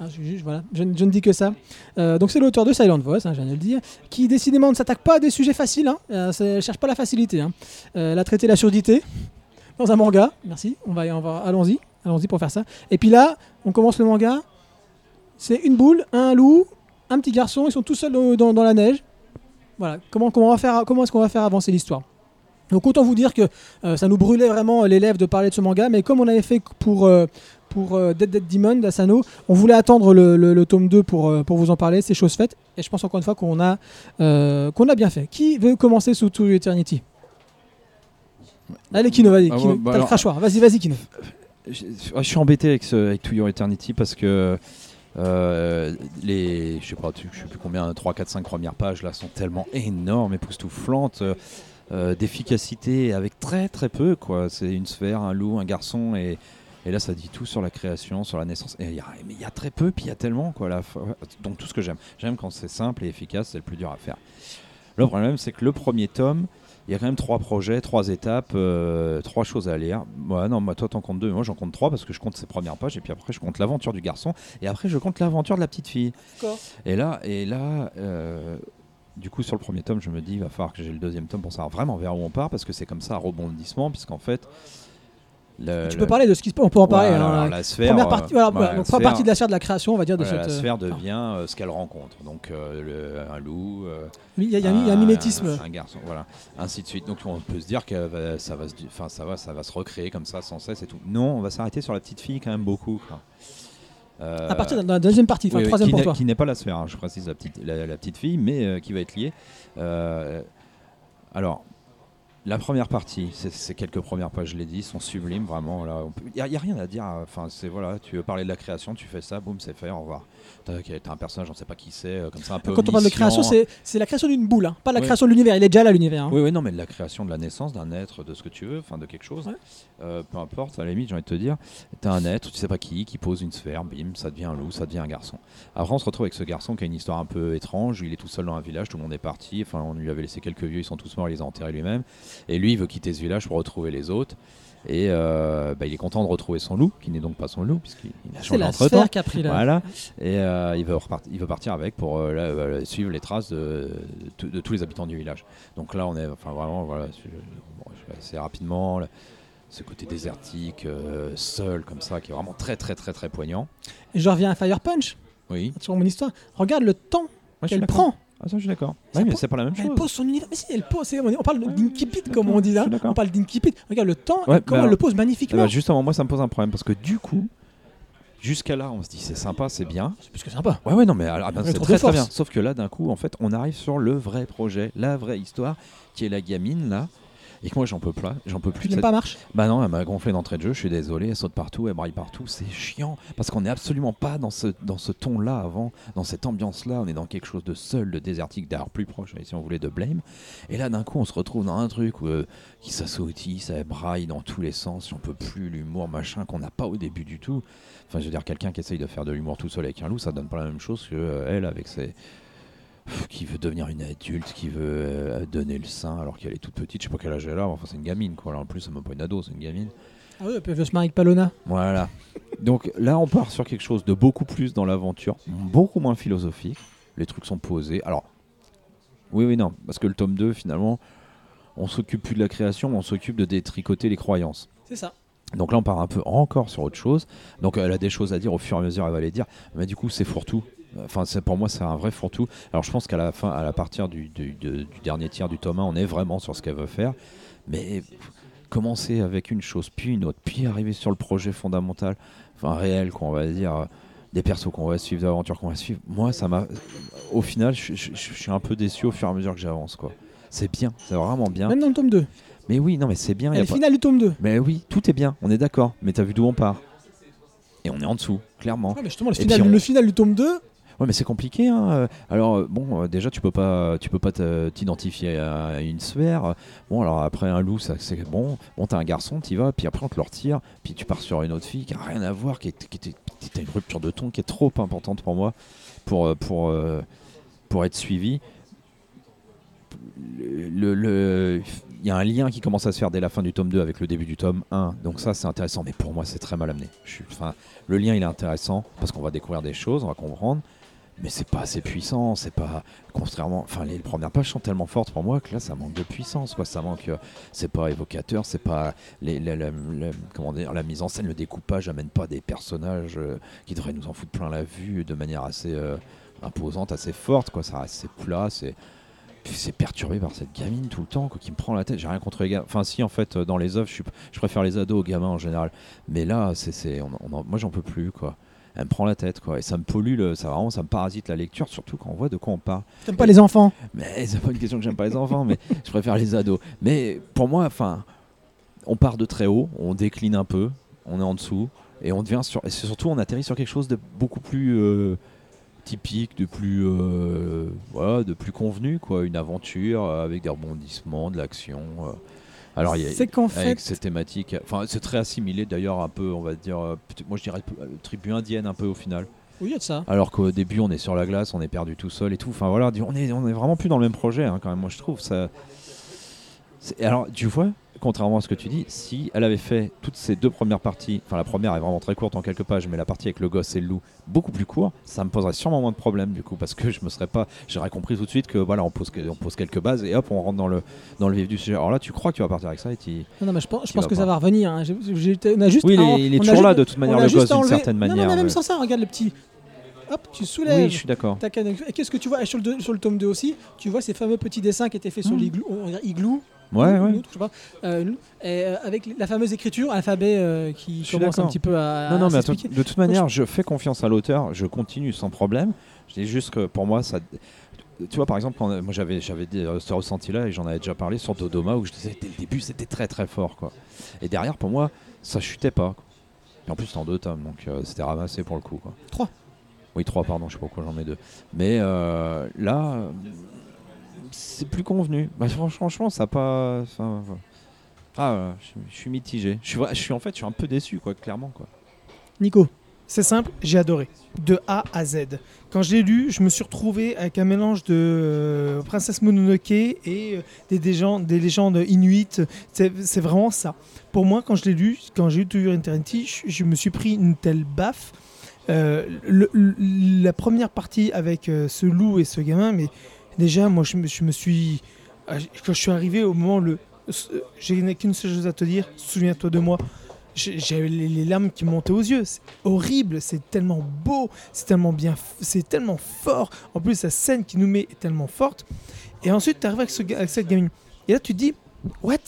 [0.00, 1.52] Je, ne- dis que ça.
[1.98, 3.80] Euh, donc c'est l'auteur de Silent Voice, hein, je viens de le dire,
[4.10, 5.88] qui décidément ne s'attaque pas à des sujets faciles.
[5.88, 7.40] Hein, euh, cherche pas la facilité.
[7.40, 7.52] Hein.
[7.96, 9.02] Euh, elle a traité la surdité
[9.76, 10.30] dans un manga.
[10.44, 10.76] Merci.
[10.86, 12.64] On va, on va, allons-y, allons-y pour faire ça.
[12.92, 14.40] Et puis là, on commence le manga.
[15.38, 16.66] C'est une boule, un loup,
[17.10, 17.64] un petit garçon.
[17.66, 19.02] Ils sont tous seuls dans, dans- dans la neige.
[19.78, 19.98] Voilà.
[20.10, 22.02] Comment, comment, on va faire, comment est-ce qu'on va faire avancer l'histoire?
[22.70, 23.42] Donc autant vous dire que
[23.84, 26.28] euh, ça nous brûlait vraiment les lèvres de parler de ce manga, mais comme on
[26.28, 27.24] avait fait pour, euh,
[27.70, 31.32] pour euh, Dead Dead Demon d'Asano, on voulait attendre le, le- le tome 2 pour,
[31.46, 33.78] pour vous en parler, c'est chose faite, et je pense encore une fois qu'on a,
[34.18, 35.28] qu'on a bien fait.
[35.30, 37.00] Qui veut commencer sous To Eternity?
[38.92, 40.94] Allez Kino, vas-y, Ah, bah t'as le crachoir, vas-y, vas-y Kino.
[41.70, 41.84] Je,
[42.16, 44.58] je suis embêté avec, ce, avec To Your Eternity parce que
[45.18, 49.12] euh, les, je sais pas, je sais plus combien, 3, 4, 5 premières pages là
[49.12, 51.34] sont tellement énormes, époustouflantes, euh,
[51.92, 54.48] euh, d'efficacité, avec très très peu, quoi.
[54.48, 56.38] C'est une sphère, un loup, un garçon, et,
[56.86, 58.76] et là, ça dit tout sur la création, sur la naissance.
[58.78, 58.94] Mais
[59.30, 60.82] il y a très peu, puis il y a tellement, quoi.
[60.82, 61.96] Fois- Donc tout ce que j'aime.
[62.18, 64.16] J'aime quand c'est simple et efficace, c'est le plus dur à faire.
[64.96, 66.46] Le problème, c'est que le premier tome,
[66.88, 70.04] il y a quand même trois projets, trois étapes, euh, trois choses à lire.
[70.30, 72.34] Ouais, non, moi, toi, t'en comptes deux, moi, j'en compte trois parce que je compte
[72.34, 74.32] ces premières pages, et puis après, je compte l'aventure du garçon,
[74.62, 76.12] et après, je compte l'aventure de la petite fille.
[76.86, 78.56] Et là, et là euh,
[79.18, 80.98] du coup, sur le premier tome, je me dis, il va falloir que j'ai le
[80.98, 83.18] deuxième tome pour savoir vraiment vers où on part, parce que c'est comme ça, un
[83.18, 84.48] rebondissement, puisqu'en fait.
[85.58, 87.08] Le- Tu le- peux parler de ce qui se passe, on peut en parler.
[87.10, 87.32] Voilà, hein.
[87.40, 89.58] alors, la sphère, première euh, partie, voilà, donc sphère- partie de la sphère de la
[89.58, 90.48] création, on va dire, de voilà, cette.
[90.50, 92.16] la euh, sphère devient euh, ce qu'elle rencontre.
[92.24, 92.82] Donc, euh,
[93.26, 93.86] le- un loup.
[93.86, 94.06] euh,
[94.38, 95.56] Il y a, il y a un- mimétisme.
[95.60, 96.26] Un, un garçon, voilà,
[96.58, 97.06] ainsi de suite.
[97.06, 99.62] Donc on peut se dire que va- ça va, se, enfin ça va, ça va
[99.64, 100.98] se recréer comme ça sans cesse et tout.
[101.06, 103.00] Non, on va s'arrêter sur la petite fille quand même beaucoup.
[103.08, 103.20] quoi.
[104.20, 106.12] Euh, À partir de la deuxième partie, enfin oui, troisième pour toi.
[106.12, 108.64] Qui n'est pas la sphère, hein, je précise la petite, la, la petite fille, mais
[108.64, 109.32] euh, qui va être liée.
[109.76, 110.42] Euh,
[111.34, 111.62] alors,
[112.48, 116.12] la première partie, ces quelques premières pages, je l'ai dit, sont sublimes, vraiment.
[116.24, 117.04] Il n'y a, a rien à dire.
[117.04, 119.90] Enfin, c'est voilà, tu veux parler de la création, tu fais ça, boum, c'est fait,
[119.90, 120.24] au revoir.
[120.68, 122.74] T'as t'as un personnage, on ne sait pas qui c'est, euh, comme ça un peu.
[122.74, 125.24] Quand on parle de création, c'est c'est la création d'une boule, hein, pas la création
[125.26, 125.56] de l'univers.
[125.56, 126.24] Il est déjà là l'univers.
[126.24, 126.30] hein.
[126.30, 128.50] Oui, oui, non, mais de la création de la naissance d'un être, de ce que
[128.50, 129.46] tu veux, enfin de quelque chose.
[129.48, 129.54] Ouais.
[130.02, 131.56] Euh, peu importe, à la limite, j'ai envie de te dire,
[132.02, 134.54] t'as un être, tu sais pas qui, qui pose une sphère, bim, ça devient un
[134.54, 135.38] loup, ça devient un garçon.
[135.74, 138.12] Après, on se retrouve avec ce garçon qui a une histoire un peu étrange, il
[138.12, 140.22] est tout seul dans un village, tout le monde est parti, enfin, on lui avait
[140.22, 142.02] laissé quelques vieux, ils sont tous morts, il les a enterrés lui-même.
[142.48, 144.36] Et lui, il veut quitter ce village pour retrouver les autres.
[144.86, 147.62] Et euh, bah, il est content de retrouver son loup, qui n'est donc pas son
[147.64, 149.02] loup, puisqu'il il a C'est changé entre temps.
[149.02, 149.50] a pris là.
[149.50, 149.82] Voilà.
[150.20, 152.32] Et euh, il, veut repart- il veut partir avec pour euh,
[152.78, 153.90] là, suivre les traces de,
[154.38, 155.44] de- de tous les habitants du village.
[155.76, 157.06] Donc là, on est enfin, vraiment, voilà,
[158.16, 159.08] assez rapidement, là,
[159.68, 160.86] ce côté désertique,
[161.34, 163.68] seul, comme ça, qui est vraiment très, très, très, très poignant.
[164.14, 165.16] Et je reviens à Fire Punch,
[165.50, 165.72] Oui.
[165.80, 166.30] sur mon histoire.
[166.54, 167.26] Regarde le temps
[167.66, 168.14] qu'elle prend.
[168.40, 168.94] Ah, ça, je suis d'accord.
[169.16, 169.96] Oui, mais c'est pas la même Elle chose.
[169.96, 170.46] pose son univers.
[170.50, 171.12] Mais si, elle pose.
[171.38, 172.86] On parle d'incipit, comme on dit là.
[173.04, 173.74] On parle d'incipit.
[173.90, 175.62] Regarde le temps, Ouais, comment elle le pose magnifiquement.
[175.62, 177.48] ben, justement, moi, ça me pose un problème parce que du coup,
[178.40, 180.14] jusqu'à là, on se dit c'est sympa, c'est bien.
[180.20, 180.78] C'est plus que sympa.
[180.86, 182.26] Ouais, ouais, non, mais alors, ben, c'est très, très bien.
[182.30, 185.38] Sauf que là, d'un coup, en fait, on arrive sur le vrai projet, la vraie
[185.40, 185.74] histoire,
[186.14, 187.08] qui est la gamine, là.
[187.62, 188.88] Et que moi, j'en peux pas, j'en peux plus.
[188.88, 189.38] Tu pas marche?
[189.54, 191.94] Bah non, elle m'a gonflé d'entrée de jeu, je suis désolé, elle saute partout, elle
[191.94, 193.16] braille partout, c'est chiant.
[193.36, 197.06] Parce qu'on n'est absolument pas dans ce, dans ce ton-là avant, dans cette ambiance-là, on
[197.06, 199.88] est dans quelque chose de seul, de désertique, d'ailleurs plus proche, si on voulait, de
[199.88, 200.20] Blame.
[200.68, 202.46] Et là, d'un coup, on se retrouve dans un truc où, euh,
[202.80, 206.70] qui s'assautille, ça braille dans tous les sens, j'en peux plus, l'humour, machin, qu'on n'a
[206.70, 207.62] pas au début du tout.
[208.08, 210.08] Enfin, je veux dire, quelqu'un qui essaye de faire de l'humour tout seul avec un
[210.08, 212.14] loup, ça donne pas la même chose que euh, elle avec ses
[213.28, 216.74] qui veut devenir une adulte, qui veut euh, donner le sein alors qu'elle est toute
[216.74, 217.02] petite.
[217.02, 218.52] Je sais pas quel âge elle a, mais enfin c'est une gamine quoi.
[218.52, 219.88] Alors, en plus, c'est même pas une ado, c'est une gamine.
[220.40, 221.50] Ah oui, elle veut se marier avec Palona.
[221.66, 222.08] Voilà.
[222.60, 226.78] Donc là, on part sur quelque chose de beaucoup plus dans l'aventure, beaucoup moins philosophique.
[227.16, 228.02] Les trucs sont posés.
[228.04, 228.24] Alors,
[229.32, 231.00] oui, oui, non, parce que le tome 2, finalement,
[231.76, 234.68] on s'occupe plus de la création, on s'occupe de détricoter les croyances.
[234.84, 235.12] C'est ça.
[235.56, 237.26] Donc là, on part un peu encore sur autre chose.
[237.62, 239.30] Donc elle a des choses à dire au fur et à mesure, elle va les
[239.30, 239.46] dire.
[239.74, 240.62] Mais du coup, c'est fourre-tout.
[241.04, 242.46] Enfin, pour moi, c'est un vrai fourre-tout.
[242.72, 245.48] Alors, je pense qu'à la fin, à la partir du, du- de- du dernier tiers
[245.48, 247.12] du tome 1, on est vraiment sur ce qu'elle veut faire.
[247.68, 248.02] Mais
[248.68, 252.16] commencer avec une chose, puis une autre, puis arriver sur le projet fondamental,
[252.56, 253.84] enfin réel, qu'on va dire, euh,
[254.32, 256.00] des persos qu'on va suivre, des aventures qu'on va suivre.
[256.06, 256.66] Moi, ça m'a.
[257.32, 259.60] Au final, je, je- je suis un peu déçu au fur et à mesure que
[259.60, 260.12] j'avance, quoi.
[260.50, 261.68] C'est bien, c'est vraiment bien.
[261.68, 262.26] Même dans le tome 2.
[262.68, 263.52] Mais oui, non, mais c'est bien.
[263.54, 264.34] Et le pas- final du tome 2.
[264.40, 265.94] mais oui, tout est bien, on est d'accord.
[266.02, 266.80] Mais t'as vu d'où on part
[267.84, 268.90] Et on est en dessous, clairement.
[268.90, 270.58] Ouais, mais justement, le final, on- le final du tome 2,
[271.00, 271.68] Ouais, mais c'est compliqué.
[271.68, 272.08] Hein.
[272.28, 276.54] Alors euh, bon, euh, déjà tu peux pas, tu peux pas t'identifier à une sphère.
[276.90, 278.58] Bon, alors après un loup, c'est bon.
[278.76, 281.20] Bon, t'as un garçon, t'y vas, puis après on te le retire, puis tu pars
[281.20, 283.14] sur une autre fille qui a rien à voir, qui est, qui
[283.60, 285.54] une rupture de ton qui est trop importante pour moi,
[286.04, 286.74] pour euh, pour
[287.68, 288.40] pour être suivi.
[290.20, 293.68] Il y a un lien qui commence à se faire dès la fin du tome
[293.68, 294.94] 2 avec le début du tome 1.
[295.04, 296.88] Donc ça c'est intéressant, mais pour moi c'est très mal amené.
[297.30, 297.54] Enfin,
[297.86, 300.60] le lien il est intéressant parce qu'on va découvrir des choses, on va comprendre,
[301.22, 305.10] mais c'est pas assez puissant, c'est pas contrairement, enfin les premières pages sont tellement fortes
[305.10, 306.64] pour moi que là ça manque de puissance, quoi.
[306.64, 307.16] Ça manque, euh,
[307.52, 309.40] c'est pas évocateur, c'est pas les,
[310.34, 313.92] comment dire, la mise en scène, le découpage amène pas des personnages euh, qui devraient
[313.92, 315.96] nous en foutre plein la vue de manière assez euh,
[316.42, 317.62] imposante, assez forte, quoi.
[317.62, 318.74] Ça reste c'est plat, c'est
[319.44, 321.98] c'est perturbé par cette gamine tout le temps quoi, qui me prend la tête.
[321.98, 322.64] J'ai rien contre les gamins.
[322.64, 324.02] Enfin, si, en fait, dans les œuvres, je,
[324.38, 325.70] préfère les ados aux gamins en général.
[326.06, 328.36] Mais là, c'est, c'est, on, on en- moi, j'en peux plus, quoi.
[328.78, 329.58] Elle me prend la tête, quoi.
[329.58, 332.14] Et ça me pollue, le, ça, vraiment, ça me parasite la lecture, surtout quand on
[332.14, 332.82] voit de quoi on parle.
[333.04, 333.72] t'aimes pas les enfants?
[333.92, 336.60] Mais c'est pas une question que j'aime pas les enfants, mais je préfère les ados.
[336.80, 338.04] Mais pour moi, enfin,
[338.86, 340.70] on part de très haut, on décline un peu,
[341.06, 341.68] on est en dessous,
[342.02, 345.16] et on devient sur, et surtout on atterrit sur quelque chose de beaucoup plus euh,
[345.84, 349.24] typique, de plus, euh, voilà, de plus convenu, quoi.
[349.24, 351.80] Une aventure euh, avec des rebondissements, de l'action.
[352.04, 352.12] euh,
[352.78, 356.00] Alors, il y a, C'est qu'en avec fait, ces thématiques, enfin, c'est très assimilé d'ailleurs
[356.00, 356.96] un peu, on va dire, euh,
[357.28, 359.26] moi je dirais euh, tribu indienne un peu au final.
[359.60, 360.04] oui, il y a de ça.
[360.06, 362.50] Alors qu'au début, on est sur la glace, on est perdu tout seul et tout.
[362.50, 364.78] Enfin voilà, on est, on est vraiment plus dans le même projet hein, quand même.
[364.80, 365.48] Moi, je trouve ça.
[366.80, 367.68] c'est- Alors, tu vois,
[368.00, 371.20] contrairement à ce que tu dis, si elle avait fait toutes ces deux premières parties,
[371.26, 373.48] enfin la première est vraiment très courte en quelques pages, mais la partie avec le
[373.48, 376.42] gosse et le loup beaucoup plus court, ça me poserait sûrement moins de problèmes du
[376.42, 378.90] coup, parce que je me serais pas, j'aurais compris tout de suite que voilà, on
[378.90, 380.82] pose, on pose quelques bases et hop, on rentre dans le
[381.18, 381.74] dans le vif du sujet.
[381.74, 383.24] Alors là, tu crois que tu vas partir avec ça et tu.
[383.40, 384.70] Non, non, mais je pense, je pense que ça va revenir.
[384.72, 384.82] hein.
[384.86, 387.48] On a juste Oui, il est, il est toujours là de toute manière, le gosse
[387.50, 388.28] d'une certaine Non, non, manière.
[388.28, 388.50] mais même ouais.
[388.50, 389.32] sans ça, regarde le petit.
[390.10, 390.90] Hop, tu Oui, soulèves.
[390.90, 391.36] je suis d'accord.
[391.86, 392.42] Et qu'est-ce que tu vois?
[392.46, 395.10] Sur le, sur le tome 2 aussi, tu vois ces fameux petits dessins qui étaient
[395.10, 395.38] faits sur Mm.
[396.02, 396.40] l'igloo,
[396.72, 397.10] Ouais, ou- ouais.
[397.12, 397.50] ou autre, je sais pas,
[397.84, 401.50] euh, et, euh, avec la fameuse écriture, alphabet euh, qui Je suis commence un d'accord.
[401.52, 402.10] petit peu à.
[402.10, 402.74] Non, non, mais attends, s'expliquer.
[402.74, 405.72] de toute manière, je fais confiance à l'auteur, je continue sans problème.
[406.08, 407.20] Je dis juste que pour moi, ça.
[408.10, 410.78] Tu vois, par exemple, quand, moi j'avais j'avais dit, euh, ce ressenti-là et j'en avais
[410.78, 413.72] déjà parlé sur Dodoma où je disais dès le début c'était très très fort quoi.
[414.22, 414.90] Et derrière, pour moi,
[415.20, 415.94] ça chutait pas.
[415.94, 416.04] quoi.
[416.68, 418.76] Et en plus, c'était en deux tomes donc euh, c'était ramassé pour le coup.
[418.76, 418.92] Quoi.
[419.10, 419.28] Trois.
[419.96, 421.16] Oui, trois, pardon, je sais pas pourquoi j'en ai deux.
[421.54, 423.08] Mais euh, là, euh,
[424.30, 425.28] c'est plus convenu.
[425.38, 426.84] Bah, fran- franchement, ça pas.
[428.16, 428.52] Ah, euh,
[428.90, 429.58] je, suis- mitigé.
[429.62, 431.66] Je suis, en fait, je suis un peu déçu, quoi, clairement, quoi.
[432.40, 432.66] Nico,
[433.06, 434.08] C'est simple, j'ai adoré.
[434.44, 435.38] De A à Z.
[435.70, 439.70] Quand je l'ai lu, je me suis retrouvé avec un mélange de euh, Princesse Mononoke
[439.70, 442.42] et euh, des, des, gens- des légendes inuites.
[442.72, 443.74] C'est vraiment ça.
[444.12, 446.90] Pour moi, quand je l'ai lu, quand j'ai lu To Your Eternity, je, me suis
[446.90, 448.12] pris une telle baffe.
[448.68, 452.88] La première partie avec ce loup et ce gamin, mais
[453.38, 454.82] déjà, moi, je me, suis.
[455.26, 458.64] ah, Quand je suis arrivé au moment, le, ce- j'ai qu'une seule chose à te
[458.64, 459.78] dire, souviens-toi de moi.
[460.34, 462.24] J'avais les, larmes qui montaient aux yeux.
[462.24, 466.50] C'est horrible, c'est tellement beau, c'est tellement bien, c'est tellement fort.
[466.74, 468.64] En plus, la scène qui nous met est tellement forte.
[469.24, 470.68] Et ensuite, tu arrives avec, ce avec cette gamine.
[471.08, 471.54] Et là, tu te dis,
[472.04, 472.18] what?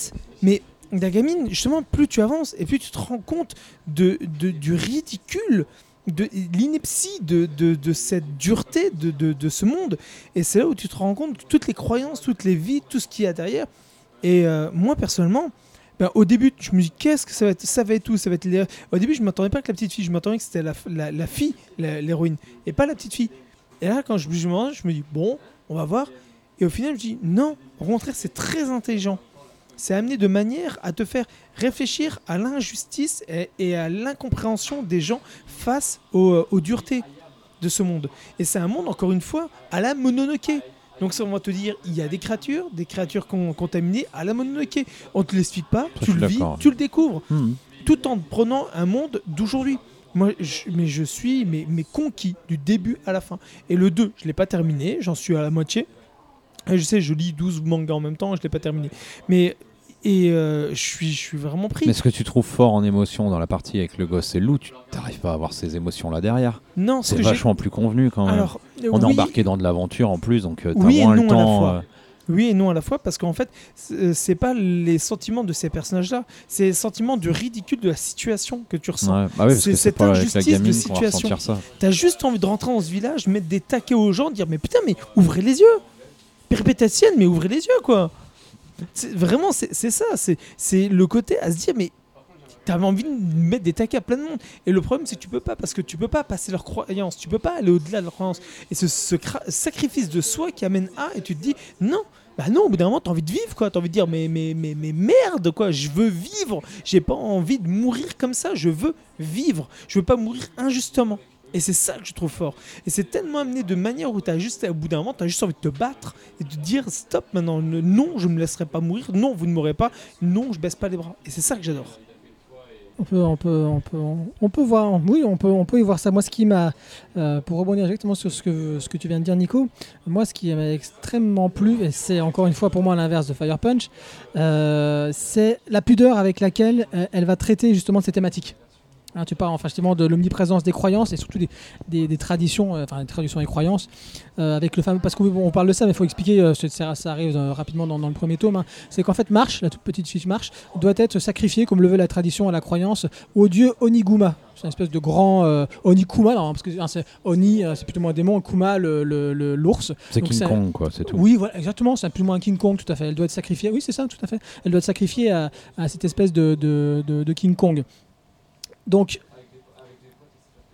[0.42, 3.54] Mais la gamine, justement, plus tu avances et plus tu te rends compte
[3.86, 4.18] de-
[4.50, 5.66] du ridicule,
[6.06, 9.98] de l'ineptie de, de- cette dureté de, de- ce monde.
[10.34, 12.82] Et c'est là où tu te rends compte de toutes les croyances, toutes les vies,
[12.88, 13.66] tout ce qu'il y a derrière.
[14.22, 15.50] Et euh, moi, personnellement,
[15.98, 17.62] ben, au début, je me dis qu'est-ce que ça va être?
[17.66, 18.16] Ça va être tout.
[18.16, 18.48] Ça va être
[18.90, 20.04] Au début, je m'attendais pas que la petite fille.
[20.04, 23.30] Je m'attendais que c'était la, la- la fille, l'héroïne, et pas la petite fille.
[23.82, 25.38] Et là, quand je, je me dis bon,
[25.68, 26.06] on va voir.
[26.58, 27.56] Et au final, je me dis non.
[27.78, 29.18] Au contraire, c'est très intelligent.
[29.80, 31.24] C'est amené de manière à te faire
[31.56, 37.02] réfléchir à l'injustice et, et à l'incompréhension des gens face aux, euh, aux duretés
[37.62, 38.10] de ce monde.
[38.38, 40.52] Et c'est un monde, encore une fois, à la Mononoke.
[41.00, 44.06] Donc ça, on va te dire, il y a des créatures, des créatures con- contaminées
[44.12, 44.84] à la Mononoke.
[45.14, 47.52] On te l'explique pas, tu le vis, tu le découvres, Hmm.
[47.86, 49.78] tout en prenant un monde d'aujourd'hui.
[50.14, 53.38] Moi, je, mais je suis mais, mais conquis du début à la fin.
[53.70, 55.86] Et le 2, je l'ai pas terminé, j'en suis à la moitié.
[56.70, 58.90] Et je sais, je lis 12 mangas en même temps, je l'ai pas terminé.
[59.28, 59.56] Mais
[60.04, 61.86] et euh, je suis je suis vraiment pris.
[61.86, 64.40] Mais ce que tu trouves fort en émotion dans la partie avec le gosse et
[64.40, 66.62] le loup, tu n'arrives pas à avoir ces émotions-là derrière.
[66.76, 68.34] non, ce C'est vachement plus convenu quand même.
[68.34, 71.14] alors On est embarqué dans de l'aventure en plus, donc euh, t'as Oui et moins
[71.14, 71.58] le non à la temps.
[71.58, 71.72] fois.
[71.74, 71.80] euh,
[72.28, 75.68] Oui et non à la fois, parce qu'en fait, c'est pas les sentiments de ces
[75.68, 79.24] personnages-là, c'est les sentiments du ridicule de la situation que tu ressens.
[79.24, 79.28] ouais.
[79.36, 81.28] Bah oui, C'est cette pas avec la injustice de situation.
[81.78, 84.58] T'as juste envie de rentrer dans ce village, mettre des taquets aux gens, dire mais
[84.58, 85.66] putain, mais ouvrez les yeux
[86.48, 88.10] Perpétatienne, mais ouvrez les yeux quoi
[89.14, 90.04] Vraiment, c'est ça,
[90.56, 91.90] c'est le côté à se dire mais
[92.64, 94.38] t'avais envie de mettre des taquets à plein de monde.
[94.66, 96.64] Et le problème, c'est que tu peux pas, parce que tu peux pas passer leurs
[96.64, 98.40] croyances, tu peux pas aller au-delà de leurs croyances.
[98.70, 99.16] Et ce, ce
[99.48, 102.02] sacrifice de soi qui amène à, et tu te dis non.
[102.38, 103.70] Bah non, au bout d'un moment, t'as envie de vivre, quoi.
[103.70, 105.72] T'as envie de dire, mais, mais, mais, mais merde, quoi.
[105.72, 106.62] Je veux vivre.
[106.84, 108.54] J'ai pas envie de mourir comme ça.
[108.54, 109.68] Je veux vivre.
[109.88, 111.18] Je veux pas mourir injustement.
[111.52, 112.54] Et c'est ça que je trouve fort.
[112.86, 115.42] Et c'est tellement amené de manière où t'as juste, au bout d'un moment, t'as juste
[115.42, 117.60] envie de te battre et de dire stop maintenant.
[117.60, 119.06] Ne- Non, je me laisserai pas mourir.
[119.12, 119.90] Non, vous ne mourrez pas.
[120.22, 121.16] Non, je baisse pas les bras.
[121.26, 121.98] Et c'est ça que j'adore.
[122.98, 123.98] On peut, on peut, on peut,
[124.42, 126.10] on peut voir, oui, on peut, on peut y voir ça.
[126.10, 126.72] Moi, ce qui m'a,
[127.16, 129.68] euh, pour rebondir exactement sur ce que, ce que tu viens de dire, Nico,
[130.06, 133.32] moi, ce qui m'a extrêmement plu, et c'est encore une fois pour moi l'inverse de
[133.32, 133.88] Fire Punch,
[134.36, 138.54] euh, c'est la pudeur avec laquelle euh, elle va traiter justement ces thématiques.
[139.16, 141.48] Hein, tu parles enfin, justement de l'omniprésence des croyances et surtout des,
[141.88, 143.88] des- des traditions, euh, enfin des traditions et croyances,
[144.38, 145.00] euh, avec le fameux.
[145.00, 147.86] Parce qu'on on parle de ça, mais il faut expliquer, euh, ça, ça arrive rapidement
[147.88, 148.56] dans, dans le premier tome.
[148.56, 151.88] hein, c'est qu'en fait, Marche, la toute petite fille Marche, doit être sacrifiée, comme le
[151.88, 154.36] veut la tradition à la croyance, au dieu Oniguma.
[154.54, 158.12] C'est une espèce de grand Onikuma, non, parce que hein, c'est Oni, c'est plutôt un
[158.12, 159.92] démon, Kuma, le- le- le- l'ours.
[160.10, 161.16] C'est King Kong, quoi, c'est tout.
[161.16, 163.08] Oui, voilà, exactement, c'est plus ou moins un King Kong, tout à fait.
[163.08, 164.38] Elle doit être sacrifiée, oui, c'est ça, tout à fait.
[164.64, 167.82] Elle doit être sacrifiée à, à cette espèce de, de- de- de King Kong.
[168.90, 169.20] Donc,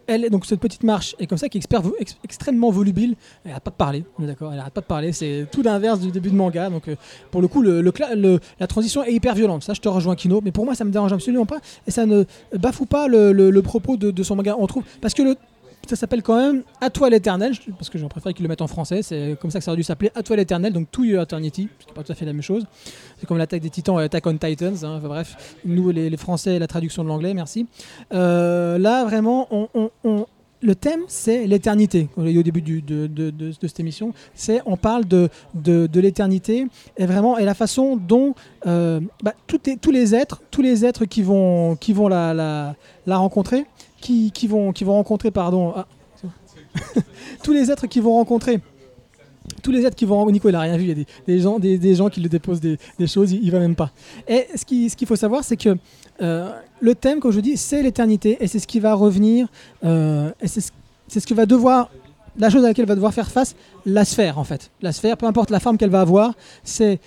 [0.08, 3.16] elle donc cette petite marche est comme ça, qui est extrêmement volubile.
[3.44, 4.04] Elle arrête pas de parler.
[4.20, 5.12] Elle arrête pas de parler.
[5.12, 6.70] C'est tout l'inverse du début de manga.
[6.70, 6.96] Donc euh,
[7.30, 9.64] pour le coup, la transition est hyper violente.
[9.64, 10.40] Ça, je te rejoins, Kino.
[10.44, 12.24] Mais pour moi, ça me dérange absolument pas et ça ne
[12.56, 14.54] bafoue pas le propos de, de son manga.
[14.58, 15.36] On trouve parce que le
[15.90, 18.66] ça s'appelle quand même À toi l'éternel, parce que j'en préfère qu'ils le mettent en
[18.66, 19.02] français.
[19.02, 21.68] C'est comme ça que ça aurait dû s'appeler À toi l'éternel, donc To Your Eternity,
[21.80, 22.64] ce n'est pas tout à fait la même chose.
[23.18, 24.76] C'est comme l'attaque des titans et Attack on Titans.
[24.84, 25.00] hein.
[25.02, 27.66] Bref, nous les, les Français, la traduction de l'anglais, merci.
[28.12, 29.48] Euh, là, vraiment,
[30.62, 32.08] le thème, c'est l'éternité.
[32.16, 34.14] Au début du- de, de- de- cette émission.
[34.34, 35.28] C'est on parle de,
[35.94, 36.66] l'éternité
[36.96, 38.34] et vraiment et la façon dont
[38.66, 41.76] euh, bah, tous les êtres, tous les êtres qui vont,
[43.06, 43.64] la rencontrer,
[44.00, 45.86] qui, vont, qui vont rencontrer, pardon, ah,
[47.42, 48.60] tous les êtres qui vont rencontrer.
[49.62, 51.58] Tous les êtres qui vont Nico il a rien vu, il y a des, gens,
[51.58, 53.90] des, des gens qui lui déposent des, des choses, il, il va même pas.
[54.28, 55.76] Et ce qui- ce qu'il faut savoir, c'est que
[56.20, 56.50] euh,
[56.80, 59.48] le thème, comme je dis, c'est l'éternité et c'est ce qui va revenir,
[59.84, 60.70] euh, et c'est ce,
[61.08, 61.90] ce que va devoir,
[62.38, 63.54] la chose à laquelle va devoir faire face
[63.86, 64.70] la sphère en fait.
[64.82, 66.34] La sphère, peu importe la forme qu'elle va avoir,
[66.64, 67.00] c'est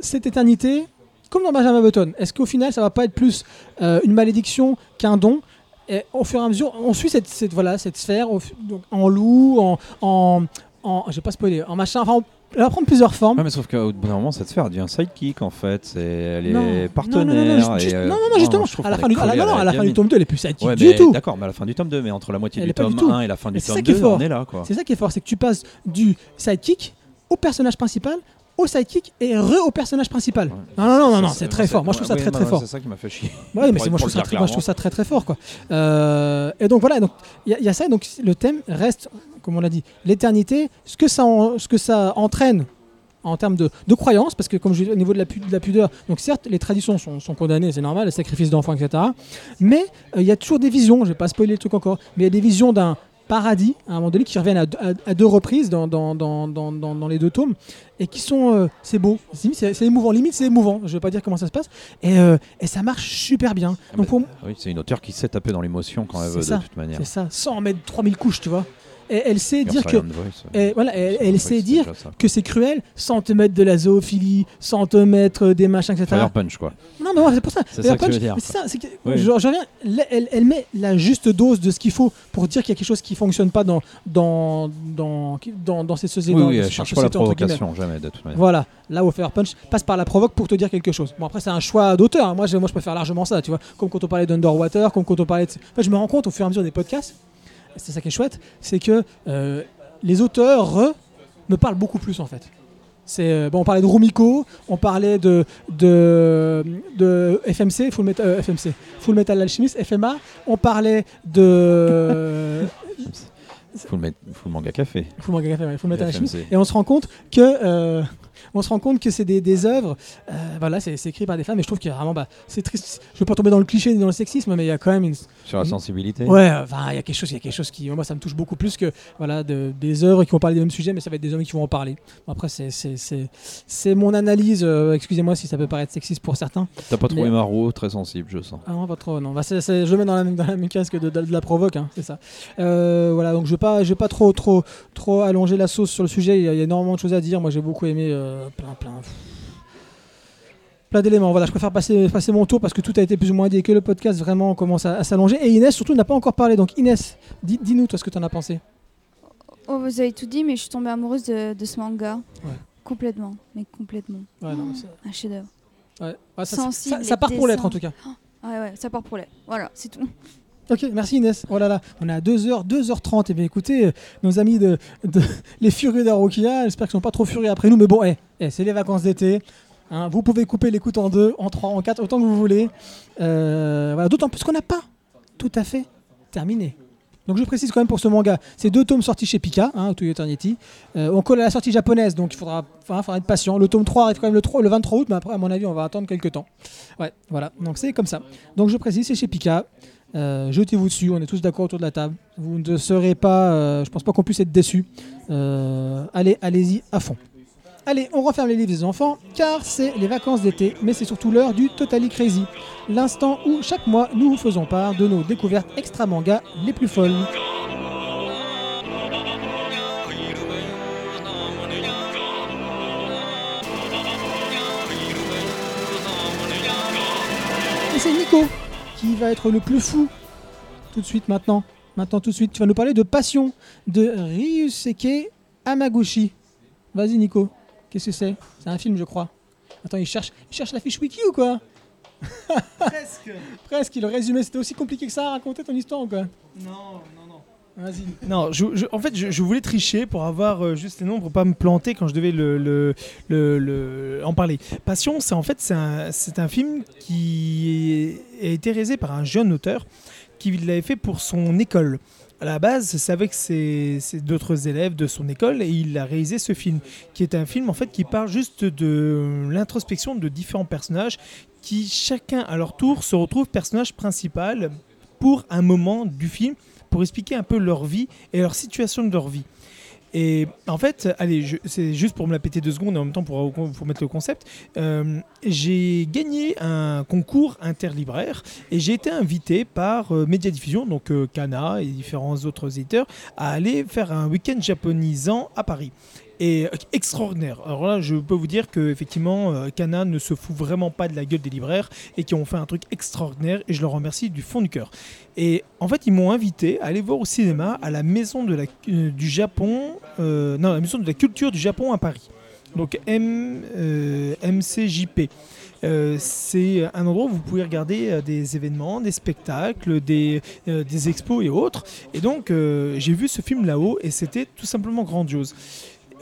[0.00, 0.84] cette éternité,
[1.30, 2.12] comme dans Benjamin Button.
[2.18, 3.44] Est-ce qu'au final, ça va pas être plus
[3.80, 5.40] euh, une malédiction qu'un don?
[5.88, 8.82] Et au fur et à mesure, on suit cette, cette- voilà, cette sphère au donc,
[8.90, 10.42] en loup, en, en,
[10.82, 12.20] en- je vais pas spoiler, en machin, enfin,
[12.56, 13.36] elle va prendre plusieurs formes.
[13.38, 15.84] Ouais, mais sauf qu'au bout d'un moment, cette sphère devient sidekick en fait.
[15.84, 17.24] C'est- Elle est Non, partenaire.
[17.26, 19.16] non, non, non, juste- euh, non, non, non, justement, je trouve à la fin du,
[19.18, 20.76] à la- non, non, à la fin du tome 2, elle est plus sidekick Ouais,
[20.76, 21.10] du tout.
[21.12, 22.90] D'accord, mais à la fin du tome 2, mais entre la moitié Elle du tome
[22.92, 23.10] du tout.
[23.10, 24.16] 1 et la fin Mais du tome ça qui est 2, fort.
[24.18, 24.62] on est là quoi.
[24.66, 26.94] C'est ça qui est fort, c'est que tu passes du sidekick
[27.28, 28.14] au personnage principal,
[28.56, 30.48] au sidekick et re au personnage principal.
[30.48, 30.54] Ouais.
[30.78, 31.84] Non, non, non, non, c'est très fort.
[31.84, 32.60] Moi, je trouve ça très, très fort.
[32.60, 33.30] C'est ça qui m'a fait chier.
[33.54, 35.04] Ouais, mais c'est- moi, je trouve ça très, dire moi, je trouve ça très très
[35.04, 35.36] fort quoi.
[35.70, 37.10] Euh, et donc voilà, donc
[37.46, 37.88] il y, a- il y a ça.
[37.88, 39.08] Donc le thème reste,
[39.42, 40.70] comme on l'a dit, l'éternité.
[40.84, 42.64] Ce que ça, en- ce que ça entraîne
[43.24, 45.40] en termes de, de croyances, parce que comme je dis au niveau de la, pu-
[45.40, 48.74] de la pudeur, donc certes les traditions sont, sont condamnées, c'est normal, les sacrifices d'enfants,
[48.74, 49.02] etc.
[49.60, 49.82] Mais
[50.16, 51.04] euh, il y a toujours des visions.
[51.04, 52.96] Je vais pas spoiler le truc encore, mais il y a des visions d'un
[53.28, 56.14] paradis à un moment donné qui reviennent à, deux- à- à deux reprises dans, dans,
[56.14, 57.54] dans, dans, dans- dans les deux tomes
[57.98, 59.18] et qui sont euh, c'est beau.
[59.32, 60.10] C'est émouvant.
[60.10, 60.80] Limite c'est émouvant.
[60.84, 61.68] Je vais pas dire comment ça se passe.
[62.02, 63.76] Et, euh, et ça marche super bien.
[63.92, 66.42] Ah, donc pour, Oui, c'est une auteure qui sait taper dans l'émotion quand elle veut,
[66.42, 66.98] ça, de toute manière.
[66.98, 68.64] c'est ça, sans en mettre 3000 couches, tu vois.
[69.10, 69.98] Et elle sait dire que,
[70.54, 71.84] et voilà, elle, elle sait dire
[72.18, 76.06] que c'est cruel sans te mettre de la zoophilie, sans te mettre des machins, etc.
[76.08, 76.72] Fire Punch quoi.
[77.02, 77.60] Non, mais ouais, c'est pour ça.
[77.70, 79.12] C'est ça que Punch, dire, c'est ça, c'est que, Oui.
[79.16, 79.64] je, je reviens,
[80.10, 82.76] elle, elle- met la juste dose de ce qu'il faut pour dire qu'il y a
[82.76, 86.38] quelque chose qui fonctionne pas dans, dans, dans, dans, dans ces sociétés.
[86.40, 88.38] Oui, oui, elle cherche pas la provocation, jamais de toute manière.
[88.38, 91.14] Voilà, là où Fire Punch passe par la provoque pour te dire quelque chose.
[91.18, 92.34] Bon après c'est un choix d'auteur, hein.
[92.34, 93.60] moi, je, moi je préfère largement ça, tu vois.
[93.78, 95.50] Comme quand on parlait d'Underwater, comme quand on parlait de...
[95.50, 97.14] En fait, je me rends compte au fur et à mesure des podcasts,
[97.76, 99.62] c'est ça qui est chouette, c'est que euh,
[100.02, 100.94] les auteurs
[101.48, 102.50] me parlent beaucoup plus en fait.
[103.06, 106.64] C'est, euh, bon, on parlait de Rumiko, on parlait de, de,
[106.96, 112.62] de FMC, Full Metal, euh, FMC, Full Metal Alchemist, FMA, on parlait de...
[113.76, 115.06] Full, full manga café.
[115.18, 116.10] Full Manga Café, ouais, Full Metal.
[116.50, 118.02] Et on se rend compte que, euh,
[118.54, 119.96] on se rend compte que c'est des, des œuvres,
[120.30, 121.58] euh, voilà, c'est écrit par des femmes.
[121.58, 123.02] Et je trouve que vraiment, bah, c'est triste.
[123.14, 124.78] Je veux pas tomber dans le cliché ni dans le sexisme, mais il y a
[124.78, 126.24] quand même une, Sur la sensibilité.
[126.24, 128.14] ouais, enfin, il y a quelque chose, il y a quelque chose qui, moi, ça
[128.14, 130.92] me touche beaucoup plus que, voilà, de- des œuvres qui vont parler des mêmes sujets,
[130.92, 131.96] mais ça va être des hommes qui vont en parler.
[132.26, 134.62] Bon, après, c'est, c'est, mon analyse.
[134.62, 136.68] euh, excusez-moi si ça peut paraître sexiste pour certains.
[136.90, 138.60] T'as pas trouvé Mais- Maro très sensible, je sens.
[138.66, 139.32] Ah non, pas trop, non.
[139.32, 141.40] Bah, je le mets dans la, même- dans la même casque de, de- de la
[141.40, 142.18] provoque, hein, c'est ça.
[142.56, 144.62] Voilà, donc je pas, je vais pas trop, trop,
[144.94, 146.38] trop allonger la sauce sur le sujet.
[146.38, 147.40] Il y, a, il y a énormément de choses à dire.
[147.40, 149.00] Moi, j'ai beaucoup aimé euh, plein, plein,
[150.90, 151.30] plein d'éléments.
[151.32, 153.48] Voilà, je préfère passer, passer mon tour parce que tout a été plus ou moins
[153.48, 155.36] dit et que le podcast vraiment commence à, à s'allonger.
[155.44, 156.56] Et Inès, surtout, n'a pas encore parlé.
[156.56, 158.60] Donc, Inès, dis- dis-nous, toi, ce que tu en as pensé.
[159.66, 162.16] Oh, vous avez tout dit, mais je suis tombée amoureuse de, de ce manga.
[162.44, 162.50] Ouais.
[162.84, 164.20] Complètement, mais complètement.
[164.42, 164.68] Ouais, non,
[165.08, 165.46] Un chef-d'œuvre.
[166.02, 166.14] ouais.
[166.44, 167.92] Ça, Sensible, ça- ça part pour l'être, en tout cas.
[168.44, 169.24] Ouais, ouais, ça part pour les.
[169.46, 170.06] Voilà, c'est tout.
[170.70, 171.44] Ok, merci Inès.
[171.50, 171.58] Oh
[172.00, 173.30] on est à 2h, 2h30.
[173.30, 174.78] Et bien écoutez, euh, nos amis de,
[175.60, 177.76] les furieux d'Arokia, j'espère qu'ils sont pas trop furieux après nous.
[177.76, 179.42] Mais bon, eh, eh, c'est les vacances d'été.
[179.90, 180.08] hein.
[180.08, 182.70] vous pouvez couper l'écoute en deux, en trois, en quatre, autant que vous voulez.
[183.20, 184.80] Euh, D'autant plus qu'on n'a pas
[185.36, 185.84] tout à fait
[186.30, 186.76] terminé.
[187.26, 189.94] Donc je précise quand même pour ce manga, c'est deux tomes sortis chez Pika, hein,
[189.94, 190.56] To Eternity.
[190.94, 192.64] Euh, on colle à la sortie japonaise, donc il faudra
[193.16, 193.56] être patient.
[193.56, 195.50] Le tome 3 arrive quand même le, 3 le 23 août, mais après, à mon
[195.50, 196.44] avis, on va attendre quelques temps.
[197.00, 198.20] Ouais, voilà, donc c'est comme ça.
[198.56, 199.64] Donc je précise, c'est chez Pika.
[200.14, 202.14] Euh, Jetez-vous dessus, on est tous d'accord autour de la table.
[202.38, 204.84] Vous ne serez pas, euh, je pense pas qu'on puisse être déçus.
[205.30, 207.16] Euh, allez, allez-y à fond.
[207.86, 211.30] Allez, on referme les livres des enfants, car c'est les vacances d'été, mais c'est surtout
[211.30, 212.44] l'heure du Totally Crazy.
[212.88, 216.88] L'instant où chaque mois nous vous faisons part de nos découvertes extra manga les plus
[216.88, 217.12] folles.
[227.94, 228.44] Et c'est Nico
[229.04, 230.08] qui va être le plus fou
[230.94, 231.62] tout de suite maintenant.
[231.94, 233.52] Maintenant, tout de suite, tu vas nous parler de Passion
[233.86, 235.30] de Ryusuke
[235.64, 236.32] Hamaguchi.
[236.94, 237.50] Vas-y, Nico.
[237.90, 238.34] Qu'est-ce que c'est?
[238.60, 239.28] C'est un film, je crois.
[239.84, 241.60] Attends, il cherche, il cherche la fiche wiki ou quoi?
[242.78, 243.30] Presque.
[243.64, 246.22] Presque, le résumé, c'était aussi compliqué que ça à raconter ton histoire ou quoi?
[246.60, 247.23] Non, non,
[248.28, 248.52] non.
[248.52, 251.44] Je- je- en fait, je, voulais tricher pour avoir euh, juste les noms pour pas
[251.44, 252.94] me planter quand je devais le, le-
[253.58, 254.58] le- en parler.
[254.84, 259.52] Passion, c'est en fait c'est un, un film qui a été réalisé par un jeune
[259.52, 259.86] auteur
[260.38, 261.98] qui l'avait fait pour son école.
[262.40, 266.04] À la base, c'est avec ses, ses d'autres élèves de son école et il a
[266.04, 266.80] réalisé ce film,
[267.14, 271.16] qui est un film en fait qui parle juste de l'introspection de différents personnages
[271.62, 274.70] qui chacun à leur tour se retrouvent personnage principal
[275.20, 276.54] pour un moment du film
[276.94, 279.42] pour expliquer un peu leur vie et leur situation de leur vie.
[280.12, 283.12] Et en fait, allez, c'est juste pour me la péter deux secondes et en même
[283.12, 284.46] temps pour, pour mettre le concept.
[284.76, 291.10] euh, j'ai gagné un concours interlibraire et j'ai été invité par euh, Média Diffusion, donc
[291.10, 295.90] euh, Kana et différents autres éditeurs, à aller faire un week-end japonisant à Paris.
[296.40, 297.60] Et euh, extraordinaire.
[297.64, 301.08] Alors là, je peux vous dire que effectivement, euh, Kana ne se fout vraiment pas
[301.08, 303.92] de la gueule des libraires et qui ont fait un truc extraordinaire et je leur
[303.92, 304.90] remercie du fond du cœur.
[305.36, 308.54] Et en fait, ils m'ont invité à aller voir au cinéma à la maison de
[308.54, 312.30] la, euh, du Japon, euh, non, la maison de la culture du Japon à Paris.
[312.76, 315.30] Donc M, euh, MCJP.
[315.84, 320.82] Euh, c'est un endroit où vous pouvez regarder euh, des événements, des spectacles, des, euh,
[320.82, 321.84] des expos et autres.
[322.14, 325.54] Et donc, euh, j'ai vu ce film là-haut et c'était tout simplement grandiose.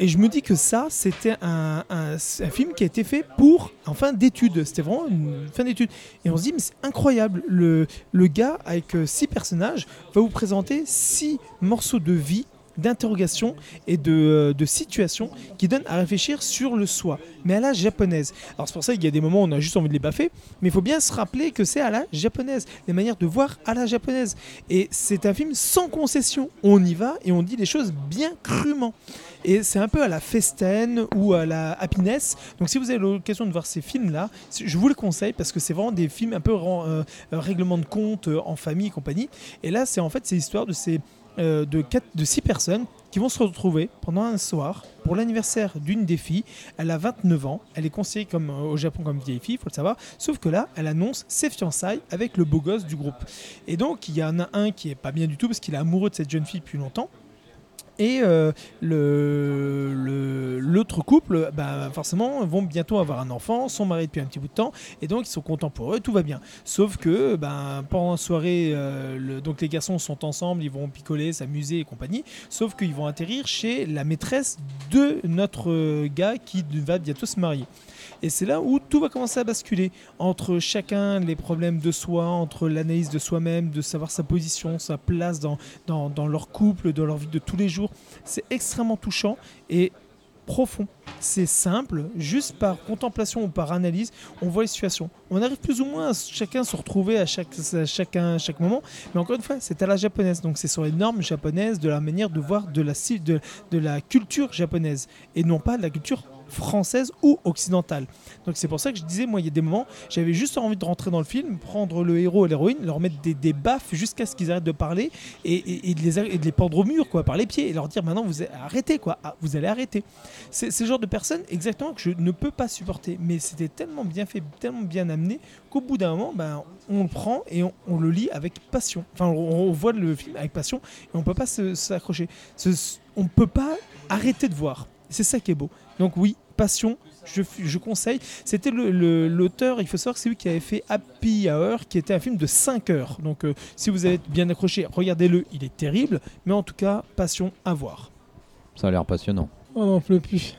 [0.03, 1.85] Et je me dis que ça, c'était un,
[2.19, 4.65] film qui a été fait pour en fin d'études.
[4.65, 5.91] C'était vraiment une fin d'études.
[6.25, 7.45] Et on se dit, mais c'est incroyable.
[7.47, 13.55] Le, le gars, avec euh, six personnages, va vous présenter six morceaux de vie, d'interrogation
[13.87, 17.73] et de, euh, de situation qui donnent à réfléchir sur le soi, mais à la
[17.73, 18.33] japonaise.
[18.57, 19.93] Alors c'est pour ça qu'il y a des moments où on a juste envie de
[19.93, 23.17] les baffer, mais il faut bien se rappeler que c'est à la japonaise, les manières
[23.17, 24.37] de voir à la japonaise.
[24.71, 26.51] Et c'est un film sans concession.
[26.63, 28.95] On y va et on dit les choses bien crûment.
[29.45, 32.37] Et c'est un peu à la Festen ou à la Happiness.
[32.59, 34.31] Donc si vous avez l'occasion de voir ces films-là,
[34.65, 37.79] je vous les conseille parce que c'est vraiment des films un peu euh, euh, règlement
[37.79, 39.29] de compte euh, en famille et compagnie.
[39.63, 41.01] Et là, c'est en fait c'est l'histoire de ces
[41.39, 46.05] de, quatre, de six personnes qui vont se retrouver pendant un soir pour l'anniversaire d'une
[46.05, 46.45] des filles.
[46.77, 49.71] Elle a 29 ans, elle est considérée comme, au Japon comme vieille fille, il faut
[49.71, 53.25] le savoir, sauf que là, elle annonce ses fiançailles avec le beau gosse du groupe.
[53.67, 55.73] Et donc, il y en a un qui est pas bien du tout parce qu'il
[55.73, 57.09] est amoureux de cette jeune fille depuis longtemps.
[57.99, 58.53] Et euh,
[60.61, 64.49] l'autre couple, bah, forcément, vont bientôt avoir un enfant, sont mariés depuis un petit bout
[64.49, 66.41] de temps, et donc ils sont contents pour eux, tout va bien.
[66.65, 71.33] Sauf que ben, pendant la soirée, euh, donc les garçons sont ensemble, ils vont picoler,
[71.33, 74.59] s'amuser et compagnie, sauf qu'ils vont atterrir chez la maîtresse
[74.91, 77.67] de notre gars qui va bientôt se marier.
[78.23, 82.25] Et c'est là où tout va commencer à basculer entre chacun les problèmes de soi,
[82.27, 87.05] entre l'analyse de soi-même, de savoir sa position, sa place dans, dans, leur couple, dans
[87.05, 87.91] leur vie de tous les jours.
[88.25, 89.37] C'est extrêmement touchant
[89.69, 89.91] et
[90.47, 90.87] profond.
[91.19, 94.11] C'est simple, juste par contemplation ou par analyse,
[94.41, 95.11] on voit les situations.
[95.31, 98.83] On arrive plus ou moins à chacun se retrouver à chaque, à chacun, chaque moment,
[99.15, 100.41] mais encore une fois, c'est à la japonaise.
[100.41, 103.79] Donc c'est sur les normes japonaises, de la manière de voir de la, de, de
[103.79, 108.07] la culture japonaise, et non pas de la culture française ou occidentale.
[108.47, 110.59] Donc c'est pour ça que je disais, moi, il y a des moments, j'avais juste
[110.59, 113.89] envie de rentrer dans le film, prendre le héros et l'héroïne, leur mettre des, baffes
[113.93, 115.11] jusqu'à ce qu'ils arrêtent de parler
[115.45, 118.43] et, de les, pendre au mur, quoi, par les pieds, et leur dire maintenant, vous
[118.43, 120.03] arrêtez, quoi, Ah, vous allez arrêter.
[120.51, 123.19] C'est le genre de personne exactement que je ne peux pas supporter.
[123.21, 125.41] Mais c'était tellement bien fait, tellement bien amené
[125.71, 129.05] qu'au bout d'un moment, ben, on le prend et on, le lit avec passion.
[129.15, 132.29] Enfin, on, voit le film avec passion et on peut pas s'accrocher.
[132.57, 133.77] Ce- On peut pas
[134.09, 134.87] arrêter de voir.
[135.11, 135.69] C'est ça qui est beau.
[135.99, 136.97] Donc oui, passion.
[137.25, 138.21] Je, je conseille.
[138.45, 142.15] C'était l'auteur, il faut savoir que c'est lui qui avait fait Happy Hour, qui était
[142.15, 143.19] un film de 5 heures.
[143.21, 146.21] Donc euh, si vous êtes bien accroché, regardez-le, il est terrible.
[146.47, 148.13] Mais en tout cas, passion à voir.
[148.77, 149.49] Ça a l'air passionnant.
[149.75, 150.57] On n'en peut plus.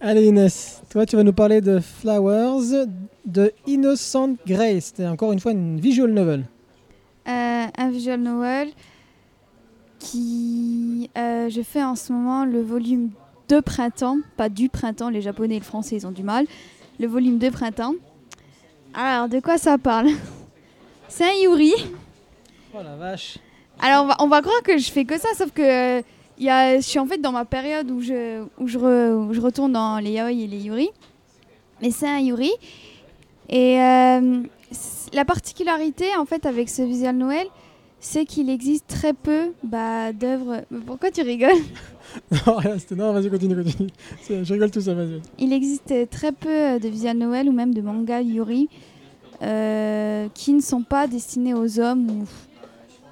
[0.00, 2.86] Allez Inès, toi tu vas nous parler de Flowers
[3.24, 4.86] de Innocent Grace.
[4.86, 6.44] C'était encore une fois une visual novel.
[7.26, 8.68] Euh, un visual novel
[9.98, 13.10] qui euh, je fais en ce moment le volume
[13.48, 16.46] de printemps, pas du printemps, les japonais et les français ils ont du mal,
[17.00, 17.94] le volume de printemps.
[18.94, 20.08] Alors de quoi ça parle
[21.08, 21.72] C'est un Yuri.
[22.74, 23.38] Oh la vache.
[23.80, 26.02] Alors on va, on va croire que je fais que ça, sauf que euh,
[26.38, 29.32] y a, je suis en fait dans ma période où je, où je, re- où
[29.32, 30.90] je retourne dans les yaoi et les yuri.
[31.80, 32.50] Mais c'est un yuri.
[33.48, 34.42] Et euh,
[35.14, 37.46] la particularité en fait avec ce visual Noël,
[38.00, 40.62] c'est qu'il existe très peu bah, d'œuvres.
[40.86, 41.50] Pourquoi tu rigoles?
[42.46, 43.90] Non, rien, c'était- non, vas-y, continue, continue.
[44.26, 45.20] Je rigole tout ça, vas-y.
[45.38, 48.70] Il existe très peu de visual Noël ou même de manga yuri
[49.42, 52.24] euh, qui ne sont pas destinés aux hommes où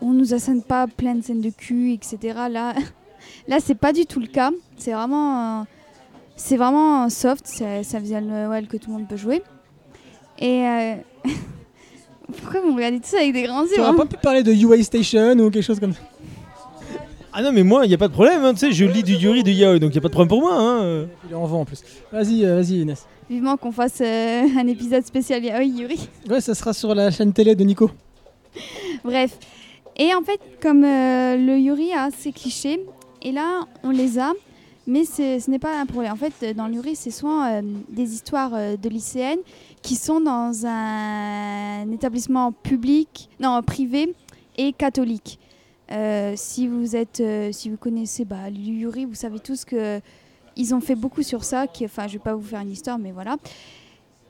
[0.00, 2.18] on nous assène pas plein de scènes de cul, etc.
[2.50, 2.74] Là,
[3.48, 4.50] là c'est pas du tout le cas.
[4.76, 5.65] C'est vraiment, euh,
[6.34, 7.47] c'est vraiment soft.
[7.47, 9.42] C'est vient le Noël que tout le monde peut jouer.
[10.39, 10.94] Et euh,
[12.40, 14.16] pourquoi vous me regardez tout ça avec des grands yeux Tu n'auras hein pas pu
[14.16, 16.00] parler de UA Station ou quelque chose comme ça
[17.32, 18.44] Ah non, mais moi, il n'y a pas de problème.
[18.44, 20.12] hein, tu sais, je lis du Yuri de Yaoi, donc il n'y a pas de
[20.14, 20.55] problème pour moi.
[20.58, 21.06] hein.
[21.26, 21.82] Il est en vent en plus.
[22.12, 23.06] Vas-y, euh, vas-y Inès.
[23.28, 26.08] Vivement qu'on fasse euh, un épisode spécial Yaoi Yuri.
[26.30, 27.90] Ouais, ça sera sur la chaîne télé de Nico.
[29.05, 29.38] Bref.
[29.96, 32.80] Et en fait, comme euh, le Yuri a ses clichés,
[33.22, 34.32] et là, on les a,
[34.86, 36.12] mais c'est- ce n'est pas un problème.
[36.12, 39.38] En fait, dans le Yuri, c'est souvent euh, des histoires euh, de lycéennes
[39.82, 44.14] qui sont dans un établissement public, non, privé
[44.56, 45.38] et catholique.
[45.92, 50.00] Euh, si vous êtes, euh, si vous connaissez bah, Yuri, vous savez tous que
[50.56, 51.66] ils ont fait beaucoup sur ça.
[51.66, 53.36] Qui, enfin, je vais pas vous faire une histoire, mais voilà.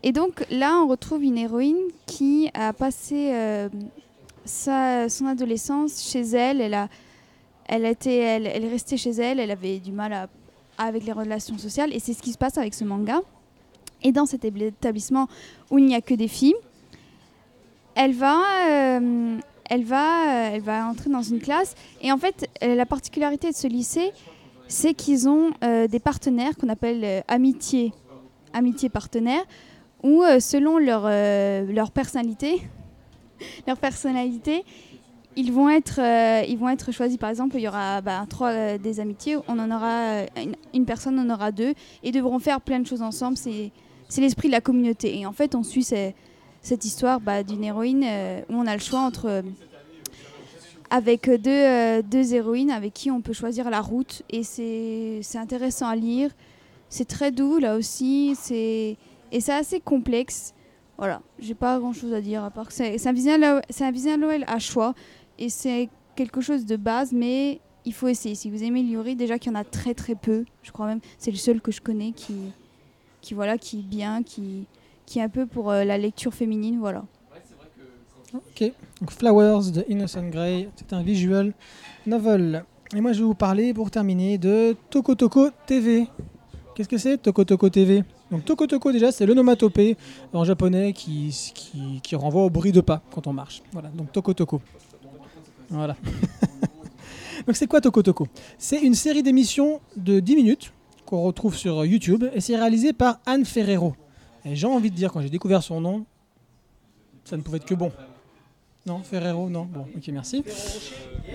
[0.02, 3.68] Et donc là, on retrouve une héroïne qui a passé euh,
[4.44, 6.60] sa, son adolescence chez elle.
[6.60, 6.88] Elle, a,
[7.66, 9.40] elle, été, elle, elle est restée chez elle.
[9.40, 10.28] Elle avait du mal à-
[10.78, 11.92] avec les relations sociales.
[11.94, 13.20] Et c'est ce qui se passe avec ce manga.
[14.06, 15.26] Et dans cet établissement
[15.72, 16.54] où il n'y a que des filles,
[17.96, 18.38] elle va,
[18.70, 21.74] euh, elle va, euh, elle va entrer dans une classe.
[22.00, 24.12] Et en fait, euh, la particularité de ce lycée,
[24.68, 27.92] c'est qu'ils ont des partenaires qu'on appelle euh, amitié,
[28.52, 29.42] amitié partenaire,
[30.02, 32.60] où selon leur, personnalité,
[35.36, 36.00] ils vont être,
[36.48, 37.16] ils vont être choisis.
[37.16, 40.22] Par exemple, il y aura bah, trois des amitiés, on en aura
[40.74, 43.36] une, personne en aura deux et devront faire plein de choses ensemble.
[44.08, 45.18] C'est l'esprit de la communauté.
[45.18, 48.80] Et en fait, on suit cette histoire bah, d'une héroïne euh, où on a le
[48.80, 49.42] choix entre euh,
[50.90, 55.88] avec deux, euh, deux héroïnes avec qui on peut choisir la route et c'est, intéressant
[55.88, 56.30] à lire.
[56.88, 60.54] C'est très doux là aussi, et c'est assez complexe.
[60.98, 64.58] Voilà, j'ai pas grand chose à dire à part que c'est, un visuel Noël à
[64.60, 64.94] choix
[65.38, 68.36] et c'est quelque chose de base, mais il faut essayer.
[68.36, 70.86] Si vous aimez le Yuri, déjà qu'il y en a très très peu, je crois
[70.86, 72.34] même, c'est le seul que je connais qui,
[73.26, 74.66] qui voilà, qui est bien, qui,
[75.04, 77.04] qui est un peu pour euh, la lecture féminine, voilà.
[78.32, 78.72] Ok.
[79.00, 81.52] Donc Flowers de Innocent Grey, c'est un visual
[82.06, 82.64] novel.
[82.94, 86.06] Et moi je vais vous parler pour terminer de Toko Toko TV.
[86.76, 89.96] Qu'est-ce que c'est Toko Toko TV Donc Toko Toko déjà c'est l'onomatopée
[90.32, 93.60] en japonais qui, qui, qui renvoie au bruit de pas quand on marche.
[93.72, 94.60] Voilà, donc Toko Toko.
[95.68, 95.96] Voilà.
[97.46, 98.28] donc c'est quoi Toko Toko?
[98.56, 100.72] C'est une série d'émissions de 10 minutes
[101.06, 103.94] qu'on retrouve sur YouTube et c'est réalisé par Anne Ferrero.
[104.44, 106.04] Et j'ai envie de dire quand j'ai découvert son nom,
[107.24, 107.90] ça ne pouvait être que bon.
[108.86, 109.64] Non, Ferrero, non.
[109.64, 110.44] Bon, ok, merci.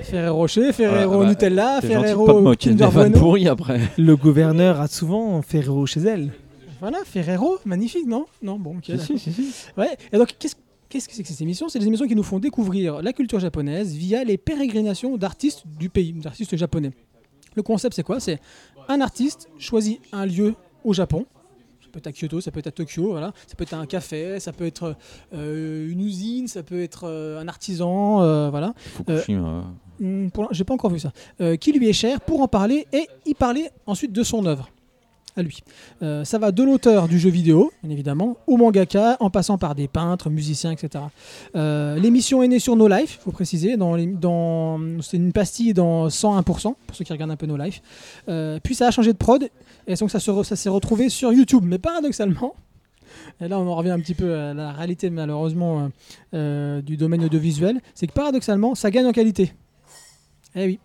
[0.04, 3.82] Ferrero Rocher, Ferrero Voilà, bah, Nutella, Ferrero Kinder pourries après.
[3.98, 6.32] Le gouverneur a souvent Ferrero chez elle.
[6.80, 8.26] Voilà, Ferrero, magnifique, non?
[8.42, 8.86] Non, bon, ok.
[8.86, 9.06] Si, d'accord.
[9.06, 9.66] si, si, si.
[9.78, 10.56] Ouais, et donc qu'est-ce
[10.88, 11.68] qu'est-ce que c'est que ces émissions?
[11.70, 15.90] C'est des émissions qui nous font découvrir la culture japonaise via les pérégrinations d'artistes du
[15.90, 16.92] pays, d'artistes japonais.
[17.56, 18.20] Le concept, c'est quoi?
[18.20, 18.40] C'est
[18.92, 21.26] un artiste choisit un lieu au Japon.
[21.82, 23.34] Ça peut être à Kyoto, ça peut être à Tokyo, voilà.
[23.48, 24.96] Ça peut être un café, ça peut être
[25.34, 28.74] euh, une usine, ça peut être euh, un artisan, euh, voilà.
[28.78, 29.66] Fukushima.
[30.00, 31.12] Hmm, J'ai pas encore vu ça.
[31.58, 34.70] Qui lui est cher pour en parler et y parler ensuite de son œuvre.
[35.38, 35.64] À lui.
[36.04, 39.76] Euh, ça va de l'auteur du jeu vidéo, bien évidemment, au mangaka, en passant par
[39.76, 41.06] des peintres, musiciens, etc.
[41.56, 43.78] Euh, L'émission est née sur No Life, faut préciser.
[43.78, 47.82] Dans, dans, c'est une pastille dans 101%, pour ceux qui regardent un peu No Life.
[48.28, 49.48] Euh, puis ça a changé de prod,
[49.88, 51.64] et donc ça se re- s'est retrouvé sur YouTube.
[51.66, 52.54] Mais paradoxalement,
[53.40, 55.90] et là on en revient un petit peu à la réalité malheureusement
[56.34, 59.54] euh, du domaine audiovisuel, c'est que paradoxalement ça gagne en qualité.
[60.56, 60.80] Eh oui.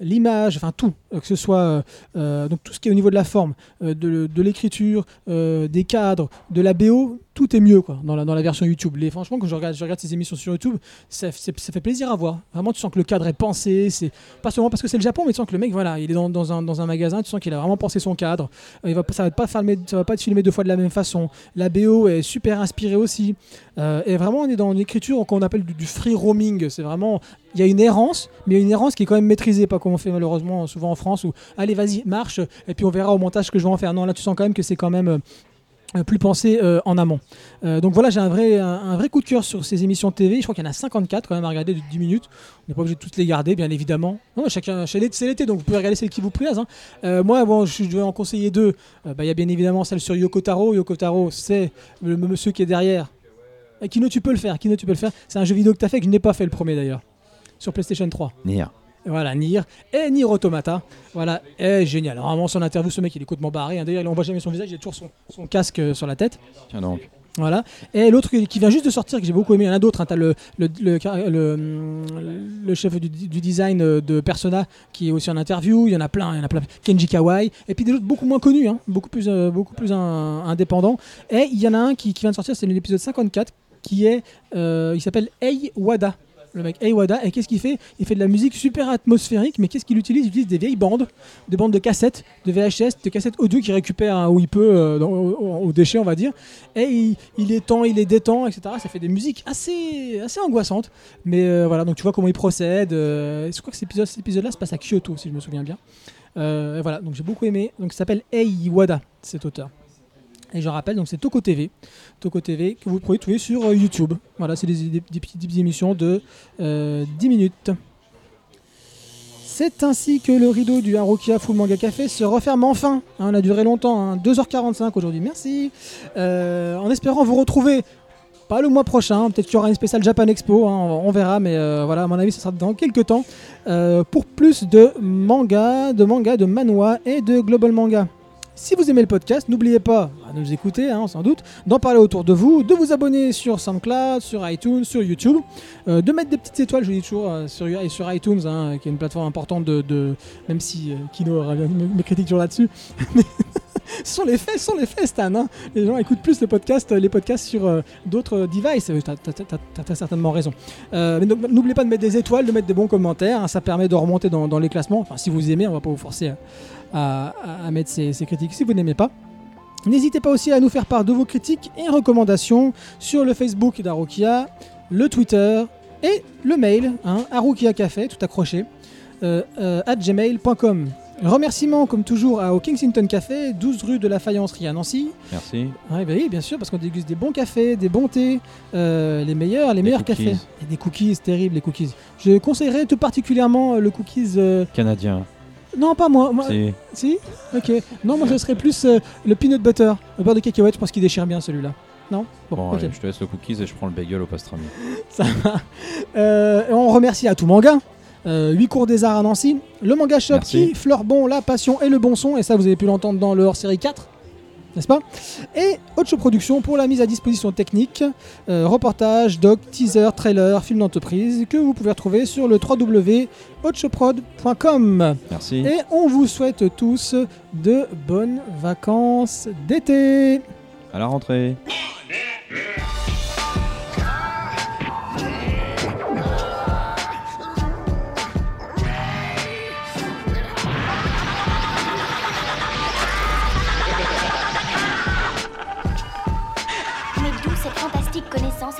[0.00, 1.82] L'image, enfin tout, euh, que ce soit euh,
[2.16, 6.28] euh, donc tout ce qui est au niveau de la forme, de, l'écriture, des cadres,
[6.50, 8.96] de la BO, tout est mieux quoi dans la, dans la version YouTube.
[8.96, 10.76] Les, franchement, quand je regarde, je regarde ces émissions sur YouTube,
[11.08, 12.38] ça, ça fait plaisir à voir.
[12.52, 13.90] Vraiment, tu sens que le cadre est pensé.
[13.90, 15.98] C'est pas seulement parce que c'est le Japon, mais tu sens que le mec, voilà,
[15.98, 18.48] il est dans, un, dans un magasin, tu sens qu'il a vraiment pensé son cadre.
[18.84, 21.28] Euh, il va, ça va va pas être filmé deux fois de la même façon.
[21.56, 23.34] La BO est super inspirée aussi.
[23.78, 26.68] Euh, et vraiment, on est dans une écriture qu'on appelle du, du free roaming.
[26.68, 27.20] C'est vraiment,
[27.54, 29.92] il y a une errance, mais une errance qui est quand même maîtrisée, pas comme
[29.92, 33.18] on fait malheureusement souvent en France où allez, vas-y, marche, et puis on verra au
[33.18, 33.92] montage ce que je vais en faire.
[33.92, 35.20] Non, là, tu sens quand même que c'est quand même.
[35.96, 37.20] Euh, plus pensé euh, en amont.
[37.64, 40.14] Euh, donc voilà, j'ai un vrai, un, vrai coup de cœur sur ces émissions de
[40.14, 40.36] TV.
[40.36, 42.24] Je crois qu'il y en a 54 quand même à regarder de 10 minutes.
[42.28, 44.18] On n'est pas obligé de toutes les garder, bien évidemment.
[44.36, 46.58] Non, chacun, c'est l'été- donc vous pouvez regarder celle qui vous plaise.
[46.58, 46.66] hein.
[47.04, 48.74] Euh, moi, je vais en conseiller deux.
[49.04, 50.74] Bah, Il y a bien évidemment celle sur Yoko Taro.
[50.74, 51.70] Yoko Taro, c'est
[52.02, 53.08] le monsieur qui est derrière.
[53.90, 54.58] Kino, tu peux le faire.
[54.58, 55.10] Kino, tu peux le faire.
[55.28, 56.74] C'est un jeu vidéo que tu as fait que je n'ai pas fait le premier
[56.74, 57.02] d'ailleurs.
[57.58, 58.32] Sur PlayStation 3.
[58.44, 58.64] Nier.
[59.06, 59.60] Voilà, Nier
[59.92, 60.82] et Nier Automata.
[61.12, 62.16] Voilà, et génial.
[62.18, 63.78] Alors, Vraiment, son interview, ce mec, il est complètement barré.
[63.78, 63.84] hein.
[63.84, 66.16] D'ailleurs, on voit jamais son visage, il a toujours son, son casque euh, sur la
[66.16, 66.38] tête.
[66.70, 67.08] Tiens donc.
[67.36, 67.64] Voilà.
[67.92, 69.80] Et l'autre qui vient juste de sortir, que j'ai beaucoup aimé, il y en a
[69.80, 70.00] d'autres.
[70.00, 70.06] hein.
[70.06, 72.14] T'as le, le, le, le-
[72.64, 75.88] le chef du, du design euh, de Persona qui est aussi en interview.
[75.88, 76.60] Il y en a plein, il y en a plein.
[76.84, 77.50] Kenji Kawai.
[77.68, 80.96] Et puis des autres beaucoup moins connus, hein, beaucoup plus, euh, beaucoup plus un- indépendants.
[81.28, 83.52] Et il y en a un qui, qui vient de sortir, c'est l'épisode 54,
[83.82, 84.22] qui est,
[84.54, 86.14] euh, il s'appelle Ei Wada.
[86.54, 87.24] Le mec Ei Wada.
[87.24, 87.78] Et qu'est-ce qu'il fait?
[87.98, 90.24] Il fait de la musique super atmosphérique, mais qu'est-ce qu'il utilise?
[90.24, 91.08] Il utilise des vieilles bandes,
[91.48, 94.60] des bandes de cassettes, de VHS, de cassettes audio qu'il récupère hein, où il peut,
[94.76, 96.32] euh, dans- au- déchet, on va dire
[96.76, 98.62] et il, il étend, il les détend, etc.
[98.78, 100.90] Ça fait des musiques assez, assez angoissantes.
[101.24, 102.92] Mais euh, voilà, donc tu vois comment il procède.
[102.92, 105.40] euh, je crois que cet épisode, cet épisode-là se passe à Kyoto, si je me
[105.40, 105.76] souviens bien.
[106.36, 107.72] Euh, voilà, donc j'ai beaucoup aimé.
[107.80, 109.70] Donc il s'appelle Ei Wada, cet auteur.
[110.54, 111.70] Et je rappelle, donc c'est Toko TV,
[112.20, 114.14] Toko TV que vous pouvez trouver sur euh, YouTube.
[114.38, 116.22] Voilà, c'est des, petites émissions de
[116.60, 117.72] euh, 10 minutes.
[119.56, 123.02] C'est ainsi que le rideau du Harukia Full Manga Café se referme enfin.
[123.20, 125.20] Hein, on a duré longtemps, hein, 2h45 aujourd'hui.
[125.20, 125.70] Merci.
[126.16, 127.82] Euh, en espérant vous retrouver
[128.48, 131.40] pas le mois prochain, peut-être qu'il y aura une spéciale Japan Expo, hein, on, verra,
[131.40, 133.24] mais euh, voilà, à mon avis, ce sera dans quelques temps,
[133.66, 138.08] euh, pour plus de manga, de manga, de manhwa et de global manga.
[138.56, 141.98] Si vous aimez le podcast, n'oubliez pas de nous écouter, hein, sans doute, d'en parler
[141.98, 145.38] autour de vous, de vous abonner sur SoundCloud, sur iTunes, sur YouTube,
[145.88, 148.78] euh, de mettre des petites étoiles, je dis toujours, euh, sur, et sur iTunes, hein,
[148.80, 150.14] qui est une plateforme importante de,
[150.48, 152.68] même si euh, Kino me, critique toujours là-dessus.
[154.04, 155.34] sont les faits, sont les faits, Stan.
[155.34, 155.48] hein.
[155.74, 158.88] Les gens écoutent plus le podcast, les podcasts sur euh, d'autres devices.
[158.90, 160.52] Euh, T'as, t'as- t'as- t'as certainement raison.
[160.92, 163.42] Euh, mais n'oubliez pas de mettre des étoiles, de mettre des bons commentaires.
[163.42, 165.00] hein, ça permet de remonter dans, les classements.
[165.00, 166.32] Enfin, si vous aimez, on va pas vous forcer
[166.94, 167.34] à-
[167.66, 169.10] à mettre ces, ces critiques si vous n'aimez pas.
[169.86, 173.82] N'hésitez pas aussi à nous faire part de vos critiques et recommandations sur le Facebook
[173.82, 174.46] d'Arukia,
[174.90, 175.64] le Twitter
[176.02, 178.64] et le mail, hein, arukiacafé, tout accroché,
[179.22, 180.86] euh, euh, at gmail.com.
[181.22, 185.10] Remerciements, comme toujours, à, au Kensington Café, 12 rue de la Faïencerie à Nancy.
[185.30, 185.66] Merci.
[185.90, 188.40] Ouais, bah oui, bien sûr, parce qu'on déguste des bons cafés, des bons thés,
[188.74, 190.24] euh, les meilleurs, les Des meilleurs cookies.
[190.24, 190.36] cafés.
[190.62, 191.90] Et des cookies, terribles les cookies.
[192.18, 194.32] Je conseillerais tout particulièrement le cookies.
[194.38, 195.24] euh, Canadien.
[195.78, 196.32] Non, pas moi.
[196.32, 197.18] moi C'est Si?
[197.56, 197.70] Ok.
[198.04, 200.74] Non, moi ce serait plus euh, le peanut butter, le beurre de cacahuète.
[200.74, 201.72] Je pense qu'il déchire bien celui-là.
[202.10, 202.26] Non?
[202.50, 202.78] Bon, ok.
[202.78, 204.64] allez, je te laisse le cookies et je prends le bagel au pastrami.
[205.08, 205.54] Ça va.
[206.16, 207.78] Euh, et on remercie à tout manga.
[208.26, 209.58] 8 cours des arts à Nancy.
[209.82, 210.68] Le manga shop Merci.
[210.68, 212.38] qui fleure bon la passion et le bon son.
[212.38, 214.08] Et ça, vous avez pu l'entendre dans le hors-série 4.
[214.76, 215.00] N'est-ce pas?
[215.56, 218.04] Et Ocho Productions pour la mise à disposition technique,
[218.48, 225.16] euh, reportage, doc, teaser, trailer, film d'entreprise que vous pouvez retrouver sur le www.ochoprod.com.
[225.30, 225.58] Merci.
[225.58, 227.14] Et on vous souhaite tous
[227.52, 230.40] de bonnes vacances d'été.
[230.92, 231.54] À la rentrée.